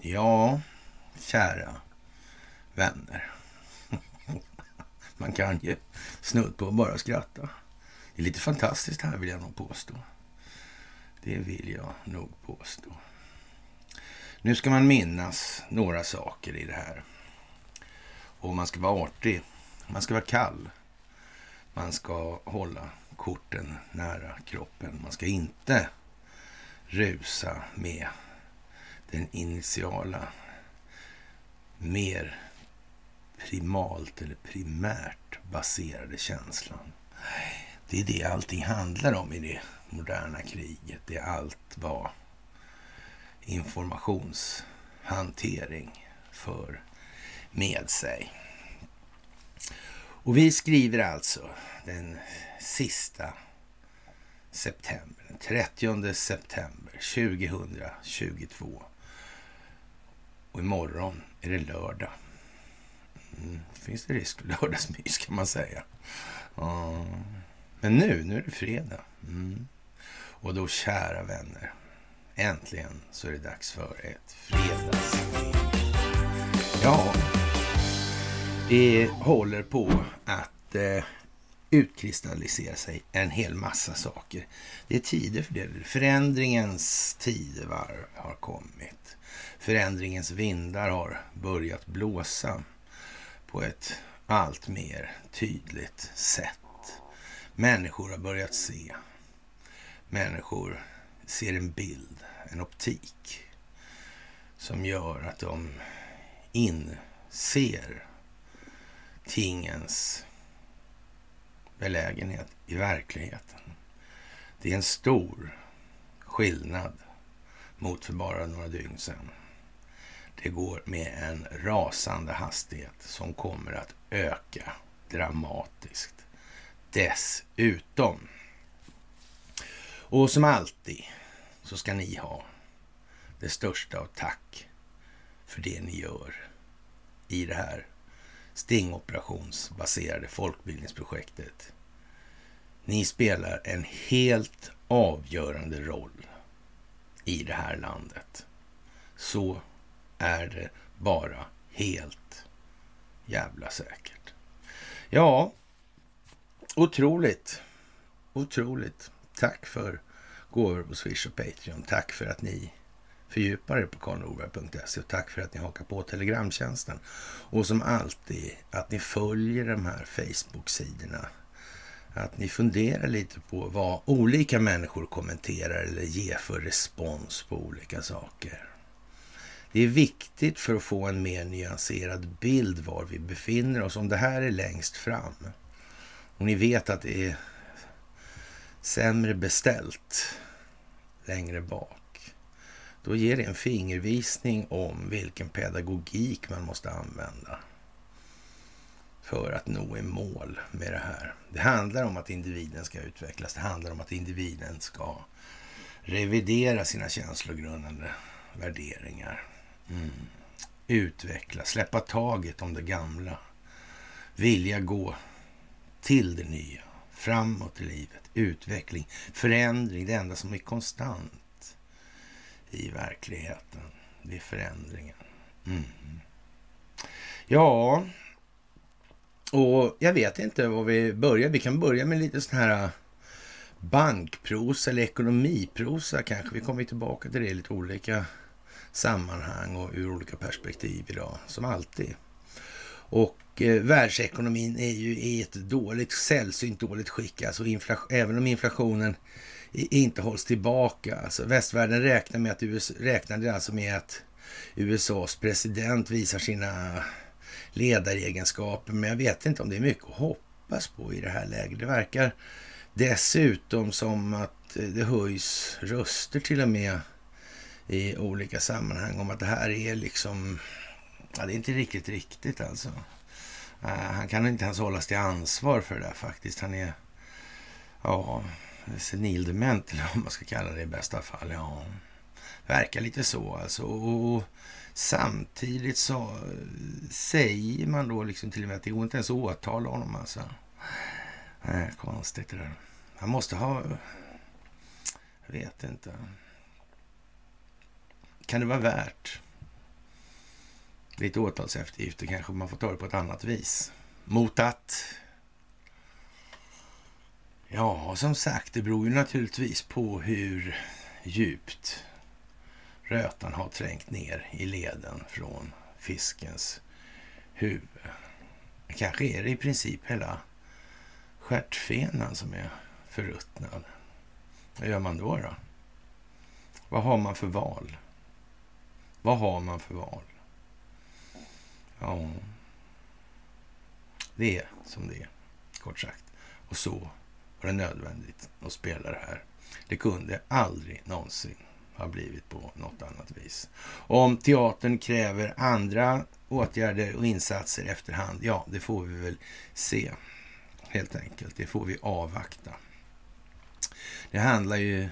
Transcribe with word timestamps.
Ja, 0.00 0.60
kära 1.18 1.76
vänner. 2.74 3.30
Man 5.16 5.32
kan 5.32 5.58
ju 5.62 5.76
snudd 6.20 6.56
på 6.56 6.70
bara 6.70 6.98
skratta. 6.98 7.48
Det 8.14 8.22
är 8.22 8.24
lite 8.24 8.40
fantastiskt 8.40 9.02
här 9.02 9.16
vill 9.16 9.28
jag 9.28 9.40
nog 9.40 9.56
påstå. 9.56 9.94
Det 11.22 11.38
vill 11.38 11.68
jag 11.76 11.92
nog 12.04 12.30
påstå. 12.46 12.90
Nu 14.42 14.54
ska 14.54 14.70
man 14.70 14.86
minnas 14.86 15.62
några 15.68 16.04
saker 16.04 16.56
i 16.56 16.64
det 16.64 16.72
här. 16.72 17.02
Och 18.40 18.54
man 18.54 18.66
ska 18.66 18.80
vara 18.80 19.02
artig. 19.02 19.42
Man 19.86 20.02
ska 20.02 20.14
vara 20.14 20.24
kall. 20.24 20.70
Man 21.74 21.92
ska 21.92 22.40
hålla 22.44 22.90
korten 23.20 23.76
nära 23.92 24.38
kroppen. 24.44 25.00
Man 25.02 25.12
ska 25.12 25.26
inte 25.26 25.88
rusa 26.86 27.62
med 27.74 28.08
den 29.10 29.28
initiala, 29.30 30.28
mer 31.78 32.38
primalt 33.38 34.22
eller 34.22 34.34
primärt 34.34 35.38
baserade 35.50 36.18
känslan. 36.18 36.92
Det 37.88 38.00
är 38.00 38.04
det 38.04 38.24
allting 38.24 38.64
handlar 38.64 39.12
om 39.12 39.32
i 39.32 39.38
det 39.38 39.60
moderna 39.90 40.42
kriget. 40.42 41.00
Det 41.06 41.16
är 41.16 41.22
allt 41.22 41.74
vad 41.74 42.10
informationshantering 43.40 46.06
för 46.32 46.82
med 47.50 47.90
sig. 47.90 48.32
Och 50.22 50.36
vi 50.36 50.52
skriver 50.52 50.98
alltså 50.98 51.50
den 51.84 52.18
sista 52.60 53.34
september, 54.50 55.24
den 55.28 55.38
30 55.38 56.14
september 56.14 56.92
2022. 57.14 58.82
Och 60.52 60.60
imorgon 60.60 61.22
är 61.40 61.50
det 61.50 61.58
lördag. 61.58 62.10
Mm, 63.38 63.60
finns 63.72 64.06
det 64.06 64.14
risk 64.14 64.40
för 64.40 64.48
lördagsmys 64.48 65.18
kan 65.18 65.34
man 65.34 65.46
säga. 65.46 65.84
Mm. 66.58 67.24
Men 67.80 67.94
nu, 67.94 68.24
nu 68.24 68.36
är 68.36 68.42
det 68.42 68.50
fredag. 68.50 69.00
Mm. 69.28 69.68
Och 70.42 70.54
då, 70.54 70.68
kära 70.68 71.22
vänner, 71.22 71.72
äntligen 72.34 73.00
så 73.10 73.28
är 73.28 73.32
det 73.32 73.38
dags 73.38 73.72
för 73.72 73.96
ett 74.04 74.32
fredagsmys. 74.32 75.60
Ja, 76.82 77.14
det 78.68 79.06
håller 79.06 79.62
på 79.62 80.04
att 80.24 80.74
eh, 80.74 81.04
utkristallisera 81.70 82.76
sig 82.76 83.02
en 83.12 83.30
hel 83.30 83.54
massa 83.54 83.94
saker. 83.94 84.46
Det 84.88 84.96
är 84.96 85.00
tider 85.00 85.42
för 85.42 85.54
det. 85.54 85.68
Förändringens 85.84 87.16
tidevarv 87.18 88.04
har 88.14 88.34
kommit. 88.34 89.16
Förändringens 89.58 90.30
vindar 90.30 90.90
har 90.90 91.20
börjat 91.34 91.86
blåsa 91.86 92.64
på 93.46 93.62
ett 93.62 93.92
allt 94.26 94.68
mer 94.68 95.12
tydligt 95.32 96.10
sätt. 96.14 96.58
Människor 97.54 98.10
har 98.10 98.18
börjat 98.18 98.54
se. 98.54 98.94
Människor 100.08 100.86
ser 101.26 101.54
en 101.54 101.70
bild, 101.70 102.18
en 102.48 102.60
optik 102.60 103.40
som 104.58 104.84
gör 104.84 105.22
att 105.22 105.38
de 105.38 105.68
inser 106.52 108.04
tingens 109.26 110.24
belägenhet 111.80 112.46
i 112.66 112.74
verkligheten. 112.74 113.60
Det 114.62 114.72
är 114.72 114.76
en 114.76 114.82
stor 114.82 115.58
skillnad 116.18 116.92
mot 117.78 118.04
för 118.04 118.12
bara 118.12 118.46
några 118.46 118.68
dygn 118.68 118.98
sedan. 118.98 119.30
Det 120.42 120.48
går 120.48 120.82
med 120.84 121.14
en 121.22 121.46
rasande 121.50 122.32
hastighet 122.32 123.02
som 123.02 123.34
kommer 123.34 123.72
att 123.72 123.94
öka 124.10 124.72
dramatiskt 125.08 126.14
dessutom. 126.90 128.28
Och 129.86 130.30
som 130.30 130.44
alltid 130.44 131.04
så 131.62 131.76
ska 131.76 131.94
ni 131.94 132.16
ha 132.16 132.44
det 133.40 133.48
största 133.48 133.98
av 133.98 134.08
tack 134.14 134.68
för 135.46 135.62
det 135.62 135.80
ni 135.80 136.00
gör 136.00 136.34
i 137.28 137.46
det 137.46 137.54
här 137.54 137.86
stingoperationsbaserade 138.60 140.28
folkbildningsprojektet. 140.28 141.72
Ni 142.84 143.04
spelar 143.04 143.60
en 143.64 143.84
helt 143.84 144.70
avgörande 144.88 145.80
roll 145.80 146.26
i 147.24 147.42
det 147.42 147.54
här 147.54 147.76
landet. 147.76 148.46
Så 149.16 149.60
är 150.18 150.46
det 150.46 150.70
bara 150.98 151.44
helt 151.70 152.44
jävla 153.26 153.70
säkert. 153.70 154.34
Ja, 155.10 155.52
otroligt. 156.76 157.62
Otroligt. 158.32 159.10
Tack 159.34 159.66
för 159.66 160.00
gåvor 160.50 160.82
på 160.82 160.94
Swish 160.94 161.26
och 161.26 161.36
Patreon. 161.36 161.82
Tack 161.82 162.12
för 162.12 162.26
att 162.26 162.42
ni 162.42 162.72
Fördjupa 163.30 163.78
er 163.78 163.86
på 163.86 163.98
karlnorberg.se 163.98 165.00
och 165.00 165.08
tack 165.08 165.30
för 165.30 165.42
att 165.42 165.54
ni 165.54 165.60
hakar 165.60 165.84
på 165.84 166.02
Telegramtjänsten. 166.02 166.98
Och 167.50 167.66
som 167.66 167.82
alltid 167.82 168.56
att 168.70 168.90
ni 168.90 168.98
följer 168.98 169.64
de 169.64 169.86
här 169.86 170.04
Facebook-sidorna. 170.04 171.26
Att 172.14 172.38
ni 172.38 172.48
funderar 172.48 173.06
lite 173.06 173.40
på 173.40 173.66
vad 173.66 174.00
olika 174.04 174.60
människor 174.60 175.06
kommenterar 175.06 175.82
eller 175.82 176.02
ger 176.02 176.38
för 176.38 176.60
respons 176.60 177.42
på 177.48 177.56
olika 177.56 178.02
saker. 178.02 178.68
Det 179.72 179.80
är 179.80 179.86
viktigt 179.86 180.58
för 180.58 180.74
att 180.74 180.82
få 180.82 181.06
en 181.06 181.22
mer 181.22 181.44
nyanserad 181.44 182.28
bild 182.40 182.78
var 182.78 183.04
vi 183.04 183.18
befinner 183.18 183.82
oss. 183.82 183.96
Om 183.96 184.08
det 184.08 184.16
här 184.16 184.42
är 184.42 184.50
längst 184.50 184.96
fram 184.96 185.34
och 186.36 186.46
ni 186.46 186.54
vet 186.54 186.90
att 186.90 187.02
det 187.02 187.26
är 187.26 187.36
sämre 188.80 189.34
beställt 189.34 190.34
längre 191.24 191.60
bak. 191.60 191.99
Då 193.04 193.16
ger 193.16 193.36
det 193.36 193.42
en 193.42 193.54
fingervisning 193.54 194.66
om 194.70 195.10
vilken 195.10 195.48
pedagogik 195.48 196.50
man 196.50 196.64
måste 196.64 196.90
använda 196.90 197.58
för 199.22 199.52
att 199.52 199.66
nå 199.66 199.96
i 199.96 200.02
mål 200.02 200.60
med 200.70 200.92
det 200.92 201.02
här. 201.04 201.34
Det 201.52 201.60
handlar 201.60 202.04
om 202.04 202.16
att 202.16 202.30
individen 202.30 202.84
ska 202.84 203.00
utvecklas. 203.00 203.54
Det 203.54 203.60
handlar 203.60 203.90
om 203.90 204.00
att 204.00 204.12
individen 204.12 204.80
ska 204.80 205.18
revidera 206.02 206.84
sina 206.84 207.08
känslogrundande 207.08 208.06
värderingar. 208.58 209.42
Mm. 209.88 210.10
Utveckla, 210.86 211.64
släppa 211.64 212.00
taget 212.00 212.62
om 212.62 212.74
det 212.74 212.82
gamla. 212.82 213.38
Vilja 214.36 214.80
gå 214.80 215.14
till 216.00 216.36
det 216.36 216.44
nya, 216.44 216.82
framåt 217.10 217.80
i 217.80 217.84
livet, 217.84 218.30
utveckling, 218.34 219.08
förändring. 219.32 220.06
Det 220.06 220.12
enda 220.14 220.36
som 220.36 220.54
är 220.54 220.58
konstant 220.58 221.32
i 222.70 222.90
verkligheten, 222.90 223.80
det 224.22 224.36
är 224.36 224.40
förändringen. 224.40 225.16
Mm. 225.66 225.84
Ja, 227.46 228.04
och 229.52 229.96
jag 229.98 230.12
vet 230.12 230.38
inte 230.38 230.68
var 230.68 230.84
vi 230.84 231.12
börjar. 231.12 231.48
Vi 231.48 231.58
kan 231.58 231.80
börja 231.80 232.06
med 232.06 232.18
lite 232.18 232.40
sån 232.40 232.58
här 232.58 232.84
äh, 232.84 232.90
bankprosa 233.80 234.90
eller 234.90 235.02
ekonomiprosa 235.02 236.22
kanske. 236.22 236.54
Vi 236.54 236.60
kommer 236.60 236.84
tillbaka 236.84 237.30
till 237.30 237.40
det 237.40 237.48
i 237.48 237.54
lite 237.54 237.72
olika 237.72 238.24
sammanhang 238.92 239.76
och 239.76 239.90
ur 239.94 240.10
olika 240.10 240.36
perspektiv 240.36 241.04
idag, 241.08 241.38
som 241.46 241.64
alltid. 241.64 242.14
Och 242.92 243.38
eh, 243.56 243.82
världsekonomin 243.82 244.76
är 244.78 244.90
ju 244.90 245.10
i 245.16 245.42
ett 245.42 245.52
dåligt, 245.52 246.12
sällsynt 246.12 246.80
dåligt 246.80 247.08
skick. 247.08 247.42
Alltså 247.42 247.64
även 248.10 248.38
om 248.38 248.46
inflationen 248.46 249.16
inte 249.72 250.22
hålls 250.22 250.44
tillbaka. 250.44 251.16
Alltså 251.16 251.44
västvärlden 251.44 252.02
räknar 252.02 252.40
med 252.40 252.52
att 252.52 252.62
USA, 252.62 252.94
räknade 253.00 253.54
alltså 253.54 253.74
med 253.74 253.96
att 253.96 254.22
USAs 254.74 255.36
president 255.36 256.10
visar 256.10 256.38
sina 256.38 257.04
ledaregenskaper. 257.72 258.92
Men 258.92 259.10
jag 259.10 259.16
vet 259.16 259.46
inte 259.46 259.62
om 259.62 259.70
det 259.70 259.76
är 259.76 259.80
mycket 259.80 260.04
att 260.04 260.10
hoppas 260.10 260.88
på 260.88 261.14
i 261.14 261.20
det 261.20 261.28
här 261.28 261.46
läget. 261.46 261.78
Det 261.78 261.86
verkar 261.86 262.34
dessutom 262.94 263.92
som 263.92 264.34
att 264.34 264.76
eh, 264.76 264.82
det 264.82 265.04
höjs 265.04 265.78
röster 265.80 266.40
till 266.40 266.60
och 266.60 266.68
med 266.68 267.00
i 267.88 268.16
olika 268.16 268.60
sammanhang 268.60 269.20
om 269.20 269.30
att 269.30 269.40
det 269.40 269.46
här 269.46 269.70
är 269.70 269.94
liksom 269.94 270.58
Ja, 271.36 271.46
det 271.46 271.52
är 271.52 271.56
inte 271.56 271.72
riktigt 271.72 272.08
riktigt 272.08 272.60
alltså. 272.60 272.88
Uh, 273.84 273.88
han 273.88 274.28
kan 274.28 274.46
inte 274.46 274.64
ens 274.64 274.78
hållas 274.78 275.06
till 275.06 275.16
ansvar 275.16 275.80
för 275.80 275.94
det 275.94 276.00
där 276.00 276.12
faktiskt. 276.12 276.60
Han 276.60 276.74
är 276.74 276.92
ja, 278.02 278.44
senildement 278.98 279.90
eller 279.92 280.10
vad 280.14 280.22
man 280.22 280.30
ska 280.30 280.44
kalla 280.44 280.72
det 280.72 280.82
i 280.82 280.86
bästa 280.86 281.22
fall. 281.22 281.50
Ja, 281.50 281.84
verkar 282.66 283.00
lite 283.00 283.24
så 283.24 283.54
alltså. 283.54 283.82
Och 283.82 284.44
samtidigt 284.94 285.98
så 285.98 286.22
eh, 286.22 287.10
säger 287.10 287.86
man 287.86 288.08
då 288.08 288.22
liksom 288.22 288.50
till 288.50 288.62
och 288.62 288.68
med 288.68 288.76
att 288.76 288.82
det 288.82 288.90
går 288.90 289.02
inte 289.02 289.16
ens 289.16 289.30
att 289.30 289.36
åtala 289.36 289.88
honom 289.88 290.16
alltså. 290.16 290.40
Nej, 291.62 291.90
konstigt 291.98 292.48
det 292.48 292.56
där. 292.56 292.72
Han 293.16 293.28
måste 293.28 293.56
ha... 293.56 293.82
Jag 295.46 295.52
vet 295.52 295.84
inte. 295.84 296.14
Kan 298.46 298.60
det 298.60 298.66
vara 298.66 298.78
värt 298.78 299.40
lite 301.20 301.40
åtalseftergifter 301.40 302.26
kanske 302.26 302.52
man 302.52 302.68
får 302.68 302.76
ta 302.76 302.90
det 302.90 302.96
på 302.96 303.06
ett 303.06 303.14
annat 303.14 303.44
vis. 303.44 303.92
Mot 304.24 304.58
att... 304.58 305.14
Ja, 307.72 308.16
som 308.16 308.34
sagt, 308.34 308.72
det 308.72 308.82
beror 308.82 309.08
ju 309.08 309.14
naturligtvis 309.14 309.82
på 309.82 310.20
hur 310.20 310.76
djupt 311.22 312.04
rötan 313.02 313.52
har 313.52 313.68
trängt 313.68 314.10
ner 314.10 314.48
i 314.50 314.66
leden 314.66 315.24
från 315.28 315.72
fiskens 315.98 316.80
huvud. 317.54 317.88
Kanske 318.88 319.24
är 319.24 319.42
det 319.42 319.50
i 319.50 319.56
princip 319.56 320.00
hela 320.06 320.40
stjärtfenan 321.38 322.34
som 322.34 322.54
är 322.54 322.70
förruttnad. 323.08 323.84
Vad 324.76 324.88
gör 324.88 324.98
man 324.98 325.16
då, 325.16 325.36
då? 325.36 325.54
Vad 326.88 327.02
har 327.02 327.16
man 327.16 327.34
för 327.34 327.46
val? 327.46 327.96
Vad 329.22 329.38
har 329.38 329.60
man 329.60 329.80
för 329.80 329.94
val? 329.94 330.22
Ja, 332.00 332.30
det 334.36 334.58
är 334.58 334.68
som 334.84 335.08
det 335.08 335.16
är, 335.16 335.28
kort 335.80 336.00
sagt. 336.00 336.24
Och 336.68 336.76
så 336.76 337.10
var 337.60 337.70
det 337.70 337.76
nödvändigt 337.76 338.48
att 338.60 338.72
spela 338.72 339.10
det 339.10 339.20
här. 339.26 339.44
Det 339.88 339.96
kunde 339.96 340.40
aldrig 340.48 341.02
någonsin 341.04 341.56
ha 341.94 342.08
blivit 342.08 342.48
på 342.48 342.70
något 342.74 343.02
annat 343.02 343.30
vis. 343.36 343.68
Om 343.92 344.36
teatern 344.36 344.98
kräver 344.98 345.54
andra 345.56 346.24
åtgärder 346.48 347.16
och 347.16 347.26
insatser 347.26 347.84
efterhand, 347.84 348.38
ja, 348.42 348.66
det 348.70 348.80
får 348.80 349.04
vi 349.04 349.20
väl 349.20 349.36
se. 349.74 350.10
Helt 350.88 351.16
enkelt. 351.16 351.56
Det 351.56 351.66
får 351.66 351.84
vi 351.84 351.98
avvakta. 352.02 352.70
Det 354.30 354.38
handlar 354.38 354.76
ju 354.76 355.08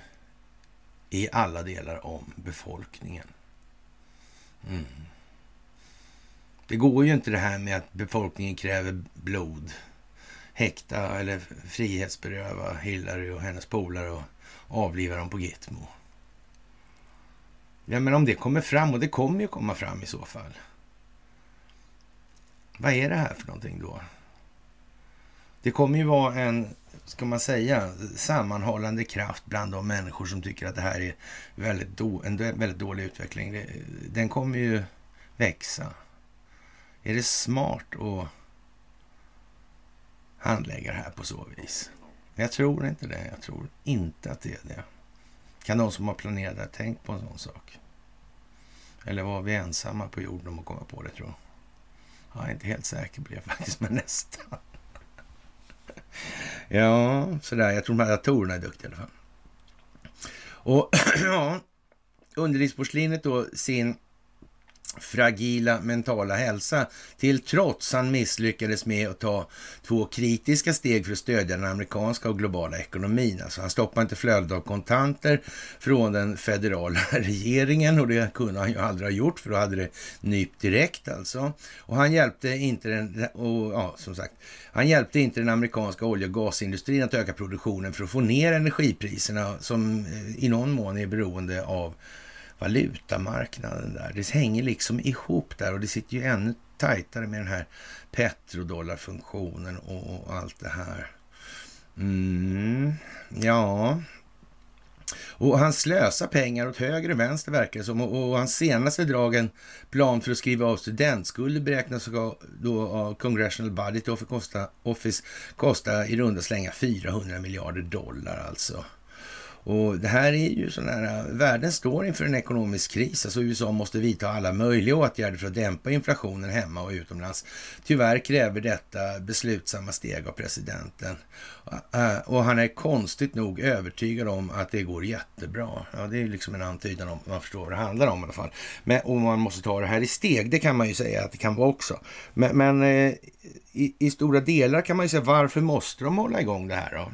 i 1.11 1.29
alla 1.33 1.63
delar 1.63 2.07
om 2.07 2.33
befolkningen. 2.37 3.27
Mm. 4.69 4.85
Det 6.67 6.77
går 6.77 7.07
ju 7.07 7.13
inte 7.13 7.31
det 7.31 7.39
här 7.39 7.59
med 7.59 7.77
att 7.77 7.93
befolkningen 7.93 8.57
kräver 8.57 9.05
blod. 9.15 9.73
Häkta 10.59 11.19
eller 11.19 11.39
frihetsberöva 11.69 12.75
Hillary 12.75 13.31
och 13.31 13.41
hennes 13.41 13.67
polare 13.67 14.11
och 14.11 14.23
avliva 14.69 15.17
dem 15.17 15.31
på 15.31 15.41
Gitmo. 15.41 15.89
Ja, 17.85 18.01
men 18.01 18.15
om 18.15 18.25
det 18.25 18.35
kommer 18.35 18.61
fram, 18.61 18.95
och 18.95 19.01
det 19.01 19.09
kommer 19.09 19.41
ju 19.41 19.49
komma 19.49 19.75
fram 19.75 20.03
i 20.03 20.07
så 20.07 20.25
fall. 20.25 20.53
Vad 22.79 22.93
är 22.93 23.09
det 23.09 23.17
här 23.17 23.35
för 23.35 23.47
någonting 23.47 23.81
då? 23.81 24.01
Det 25.63 25.71
kommer 25.71 25.99
ju 25.99 26.05
vara 26.05 26.35
en, 26.41 26.75
ska 27.05 27.25
man 27.25 27.41
säga, 27.41 27.93
sammanhållande 28.17 29.05
kraft 29.05 29.47
bland 29.47 29.73
de 29.73 29.87
människor 29.87 30.27
som 30.27 30.43
tycker 30.43 30.67
att 30.67 30.75
det 30.75 30.81
här 30.81 31.01
är 31.01 31.15
väldigt 31.55 32.01
en 32.01 32.37
väldigt 32.37 32.79
dålig 32.79 33.05
utveckling. 33.05 33.65
Den 34.13 34.29
kommer 34.29 34.59
ju 34.59 34.83
växa. 35.37 35.95
Är 37.03 37.15
det 37.15 37.23
smart 37.23 37.95
att 37.95 38.38
handlägga 40.49 40.93
det 40.93 40.99
här 40.99 41.11
på 41.11 41.25
så 41.25 41.47
vis? 41.57 41.91
Jag 42.35 42.53
tror 42.53 42.87
inte 42.87 43.07
det. 43.07 43.29
Jag 43.31 43.43
tror 43.43 43.69
inte 43.85 44.33
att 44.33 44.41
det 44.41 44.53
är 44.53 44.61
det. 44.63 44.85
Kan 45.63 45.79
de 45.79 45.93
som 45.93 46.09
har 46.09 46.15
planerat 46.15 46.57
det 46.57 46.63
ha 46.63 46.69
tänkt 46.69 47.05
på 47.05 47.13
en 47.13 47.21
sån 47.21 47.39
sak? 47.39 47.79
Eller 49.05 49.23
var 49.23 49.43
vi 49.43 49.55
ensamma 49.55 50.09
på 50.09 50.21
jorden 50.21 50.49
om 50.49 50.59
att 50.59 50.65
komma 50.65 50.85
på 50.85 51.03
det, 51.03 51.09
tror 51.09 51.29
jag. 51.29 51.37
Jag 52.33 52.49
är 52.49 52.53
inte 52.53 52.67
helt 52.67 52.87
säker 52.87 53.23
på 53.23 53.35
det 53.35 53.41
faktiskt, 53.41 53.81
men 53.81 53.95
nästan. 53.95 54.59
ja, 56.69 57.39
sådär. 57.43 57.71
Jag 57.71 57.85
tror 57.85 57.97
de 57.97 58.05
här 58.05 58.11
datorerna 58.11 58.55
är 58.55 58.59
duktiga 58.59 58.91
i 58.91 58.95
alla 58.95 59.03
fall. 59.03 59.11
Och 60.49 60.91
ja, 61.25 61.61
underlivsporslinet 62.37 63.23
då, 63.23 63.47
sin 63.55 63.97
fragila 65.01 65.81
mentala 65.81 66.37
hälsa 66.37 66.87
till 67.19 67.41
trots 67.41 67.93
han 67.93 68.11
misslyckades 68.11 68.87
med 68.87 69.09
att 69.09 69.19
ta 69.19 69.49
två 69.87 70.05
kritiska 70.05 70.75
steg 70.75 71.07
för 71.07 71.13
att 71.13 71.19
stödja 71.19 71.57
den 71.57 71.65
amerikanska 71.65 72.29
och 72.29 72.39
globala 72.39 72.79
ekonomin. 72.79 73.41
Alltså 73.45 73.61
han 73.61 73.71
stoppade 73.71 74.03
inte 74.03 74.17
flödet 74.17 74.53
av 74.53 74.61
kontanter 74.61 75.41
från 75.79 76.13
den 76.13 76.37
federala 76.37 77.01
regeringen 77.11 78.01
och 78.01 78.09
det 78.09 78.35
kunde 78.35 78.61
han 78.61 78.71
ju 78.71 78.79
aldrig 78.79 79.07
ha 79.07 79.17
gjort 79.17 79.41
för 79.41 79.51
då 79.51 79.57
hade 79.57 79.77
det 79.77 79.89
nypt 80.21 80.61
direkt 80.61 81.09
alltså. 81.09 81.53
Och 81.79 81.97
han 81.97 82.13
hjälpte 82.13 82.49
inte 82.49 82.89
den, 82.89 83.27
och, 83.33 83.73
ja, 83.73 83.95
som 83.99 84.15
sagt, 84.15 84.33
han 84.73 84.89
hjälpte 84.89 85.21
inte 85.21 85.41
den 85.41 85.49
amerikanska 85.49 86.07
olje 86.07 86.27
och 86.27 86.35
gasindustrin 86.35 87.03
att 87.03 87.15
öka 87.15 87.33
produktionen 87.33 87.93
för 87.93 88.05
att 88.05 88.11
få 88.11 88.21
ner 88.21 88.53
energipriserna 88.53 89.59
som 89.61 90.07
eh, 90.07 90.45
i 90.45 90.49
någon 90.49 90.71
mån 90.71 90.99
är 90.99 91.07
beroende 91.07 91.65
av 91.65 91.95
valutamarknaden 92.59 93.95
där. 93.95 94.13
Det 94.15 94.31
hänger 94.31 94.63
liksom 94.63 95.01
ihop 95.01 95.59
där 95.59 95.73
och 95.73 95.81
det 95.81 95.87
sitter 95.87 96.15
ju 96.15 96.23
ännu 96.23 96.55
tajtare 96.77 97.27
med 97.27 97.41
den 97.41 97.49
här 97.49 97.67
petrodollarfunktionen 98.13 99.77
och 99.79 100.35
allt 100.35 100.61
det 100.61 100.69
här. 100.69 101.11
Mm, 101.97 102.93
ja, 103.29 103.99
och 105.29 105.59
han 105.59 105.73
slösar 105.73 106.27
pengar 106.27 106.69
åt 106.69 106.77
höger 106.77 107.11
och 107.11 107.21
vänster 107.21 107.53
verkar 107.53 107.81
det 107.81 107.87
som. 107.87 108.01
Och, 108.01 108.31
och 108.31 108.39
hans 108.39 108.57
senaste 108.57 109.05
dragen 109.05 109.51
plan 109.91 110.21
för 110.21 110.31
att 110.31 110.39
skriva 110.39 110.67
av 110.67 110.77
studentskulder 110.77 111.61
beräknas 111.61 112.09
då 112.61 112.89
av 112.89 113.15
Congressional 113.15 113.71
Budget 113.71 114.09
Office 114.83 115.23
kosta 115.57 116.07
i 116.07 116.17
runda 116.17 116.43
slänga 116.43 116.73
400 116.73 117.39
miljarder 117.39 117.83
dollar 117.83 118.45
alltså. 118.49 118.85
Och 119.69 119.99
det 119.99 120.09
här 120.09 120.33
är 120.33 120.49
ju 120.49 120.71
sådana 120.71 120.93
här, 120.93 121.25
världen 121.31 121.73
står 121.73 122.07
inför 122.07 122.25
en 122.25 122.35
ekonomisk 122.35 122.91
kris. 122.91 123.25
Alltså 123.25 123.43
USA 123.43 123.73
måste 123.73 123.99
vidta 123.99 124.31
alla 124.31 124.53
möjliga 124.53 124.97
åtgärder 124.97 125.37
för 125.37 125.47
att 125.47 125.55
dämpa 125.55 125.91
inflationen 125.91 126.51
hemma 126.51 126.83
och 126.83 126.91
utomlands. 126.91 127.45
Tyvärr 127.85 128.19
kräver 128.19 128.61
detta 128.61 129.21
beslutsamma 129.21 129.93
steg 129.93 130.29
av 130.29 130.33
presidenten. 130.33 131.17
Eh, 131.95 132.19
och 132.27 132.45
han 132.45 132.59
är 132.59 132.75
konstigt 132.75 133.35
nog 133.35 133.61
övertygad 133.61 134.29
om 134.29 134.51
att 134.51 134.71
det 134.71 134.83
går 134.83 135.05
jättebra. 135.05 135.87
Ja, 135.93 136.07
det 136.07 136.23
är 136.23 136.29
liksom 136.29 136.55
en 136.55 136.63
antydan 136.63 137.09
om 137.09 137.19
man 137.25 137.41
förstår 137.41 137.61
vad 137.61 137.73
det 137.73 137.77
handlar 137.77 138.07
om 138.07 138.21
i 138.21 138.23
alla 138.23 138.33
fall. 138.33 138.51
Men, 138.85 139.01
och 139.01 139.17
man 139.17 139.39
måste 139.39 139.63
ta 139.63 139.81
det 139.81 139.87
här 139.87 140.01
i 140.01 140.07
steg, 140.07 140.51
det 140.51 140.59
kan 140.59 140.77
man 140.77 140.89
ju 140.89 140.95
säga 140.95 141.25
att 141.25 141.33
det 141.33 141.39
kan 141.39 141.55
vara 141.55 141.69
också. 141.69 142.01
Men, 142.35 142.57
men 142.57 142.83
eh, 142.83 143.15
i, 143.73 143.95
i, 143.99 144.11
stora 144.11 144.41
delar 144.41 144.81
kan 144.81 144.97
man 144.97 145.05
ju 145.05 145.11
säga, 145.11 145.23
varför 145.23 145.61
måste 145.61 146.05
de 146.05 146.19
hålla 146.19 146.41
igång 146.41 146.69
det 146.69 146.75
här 146.75 146.93
då? 146.95 147.13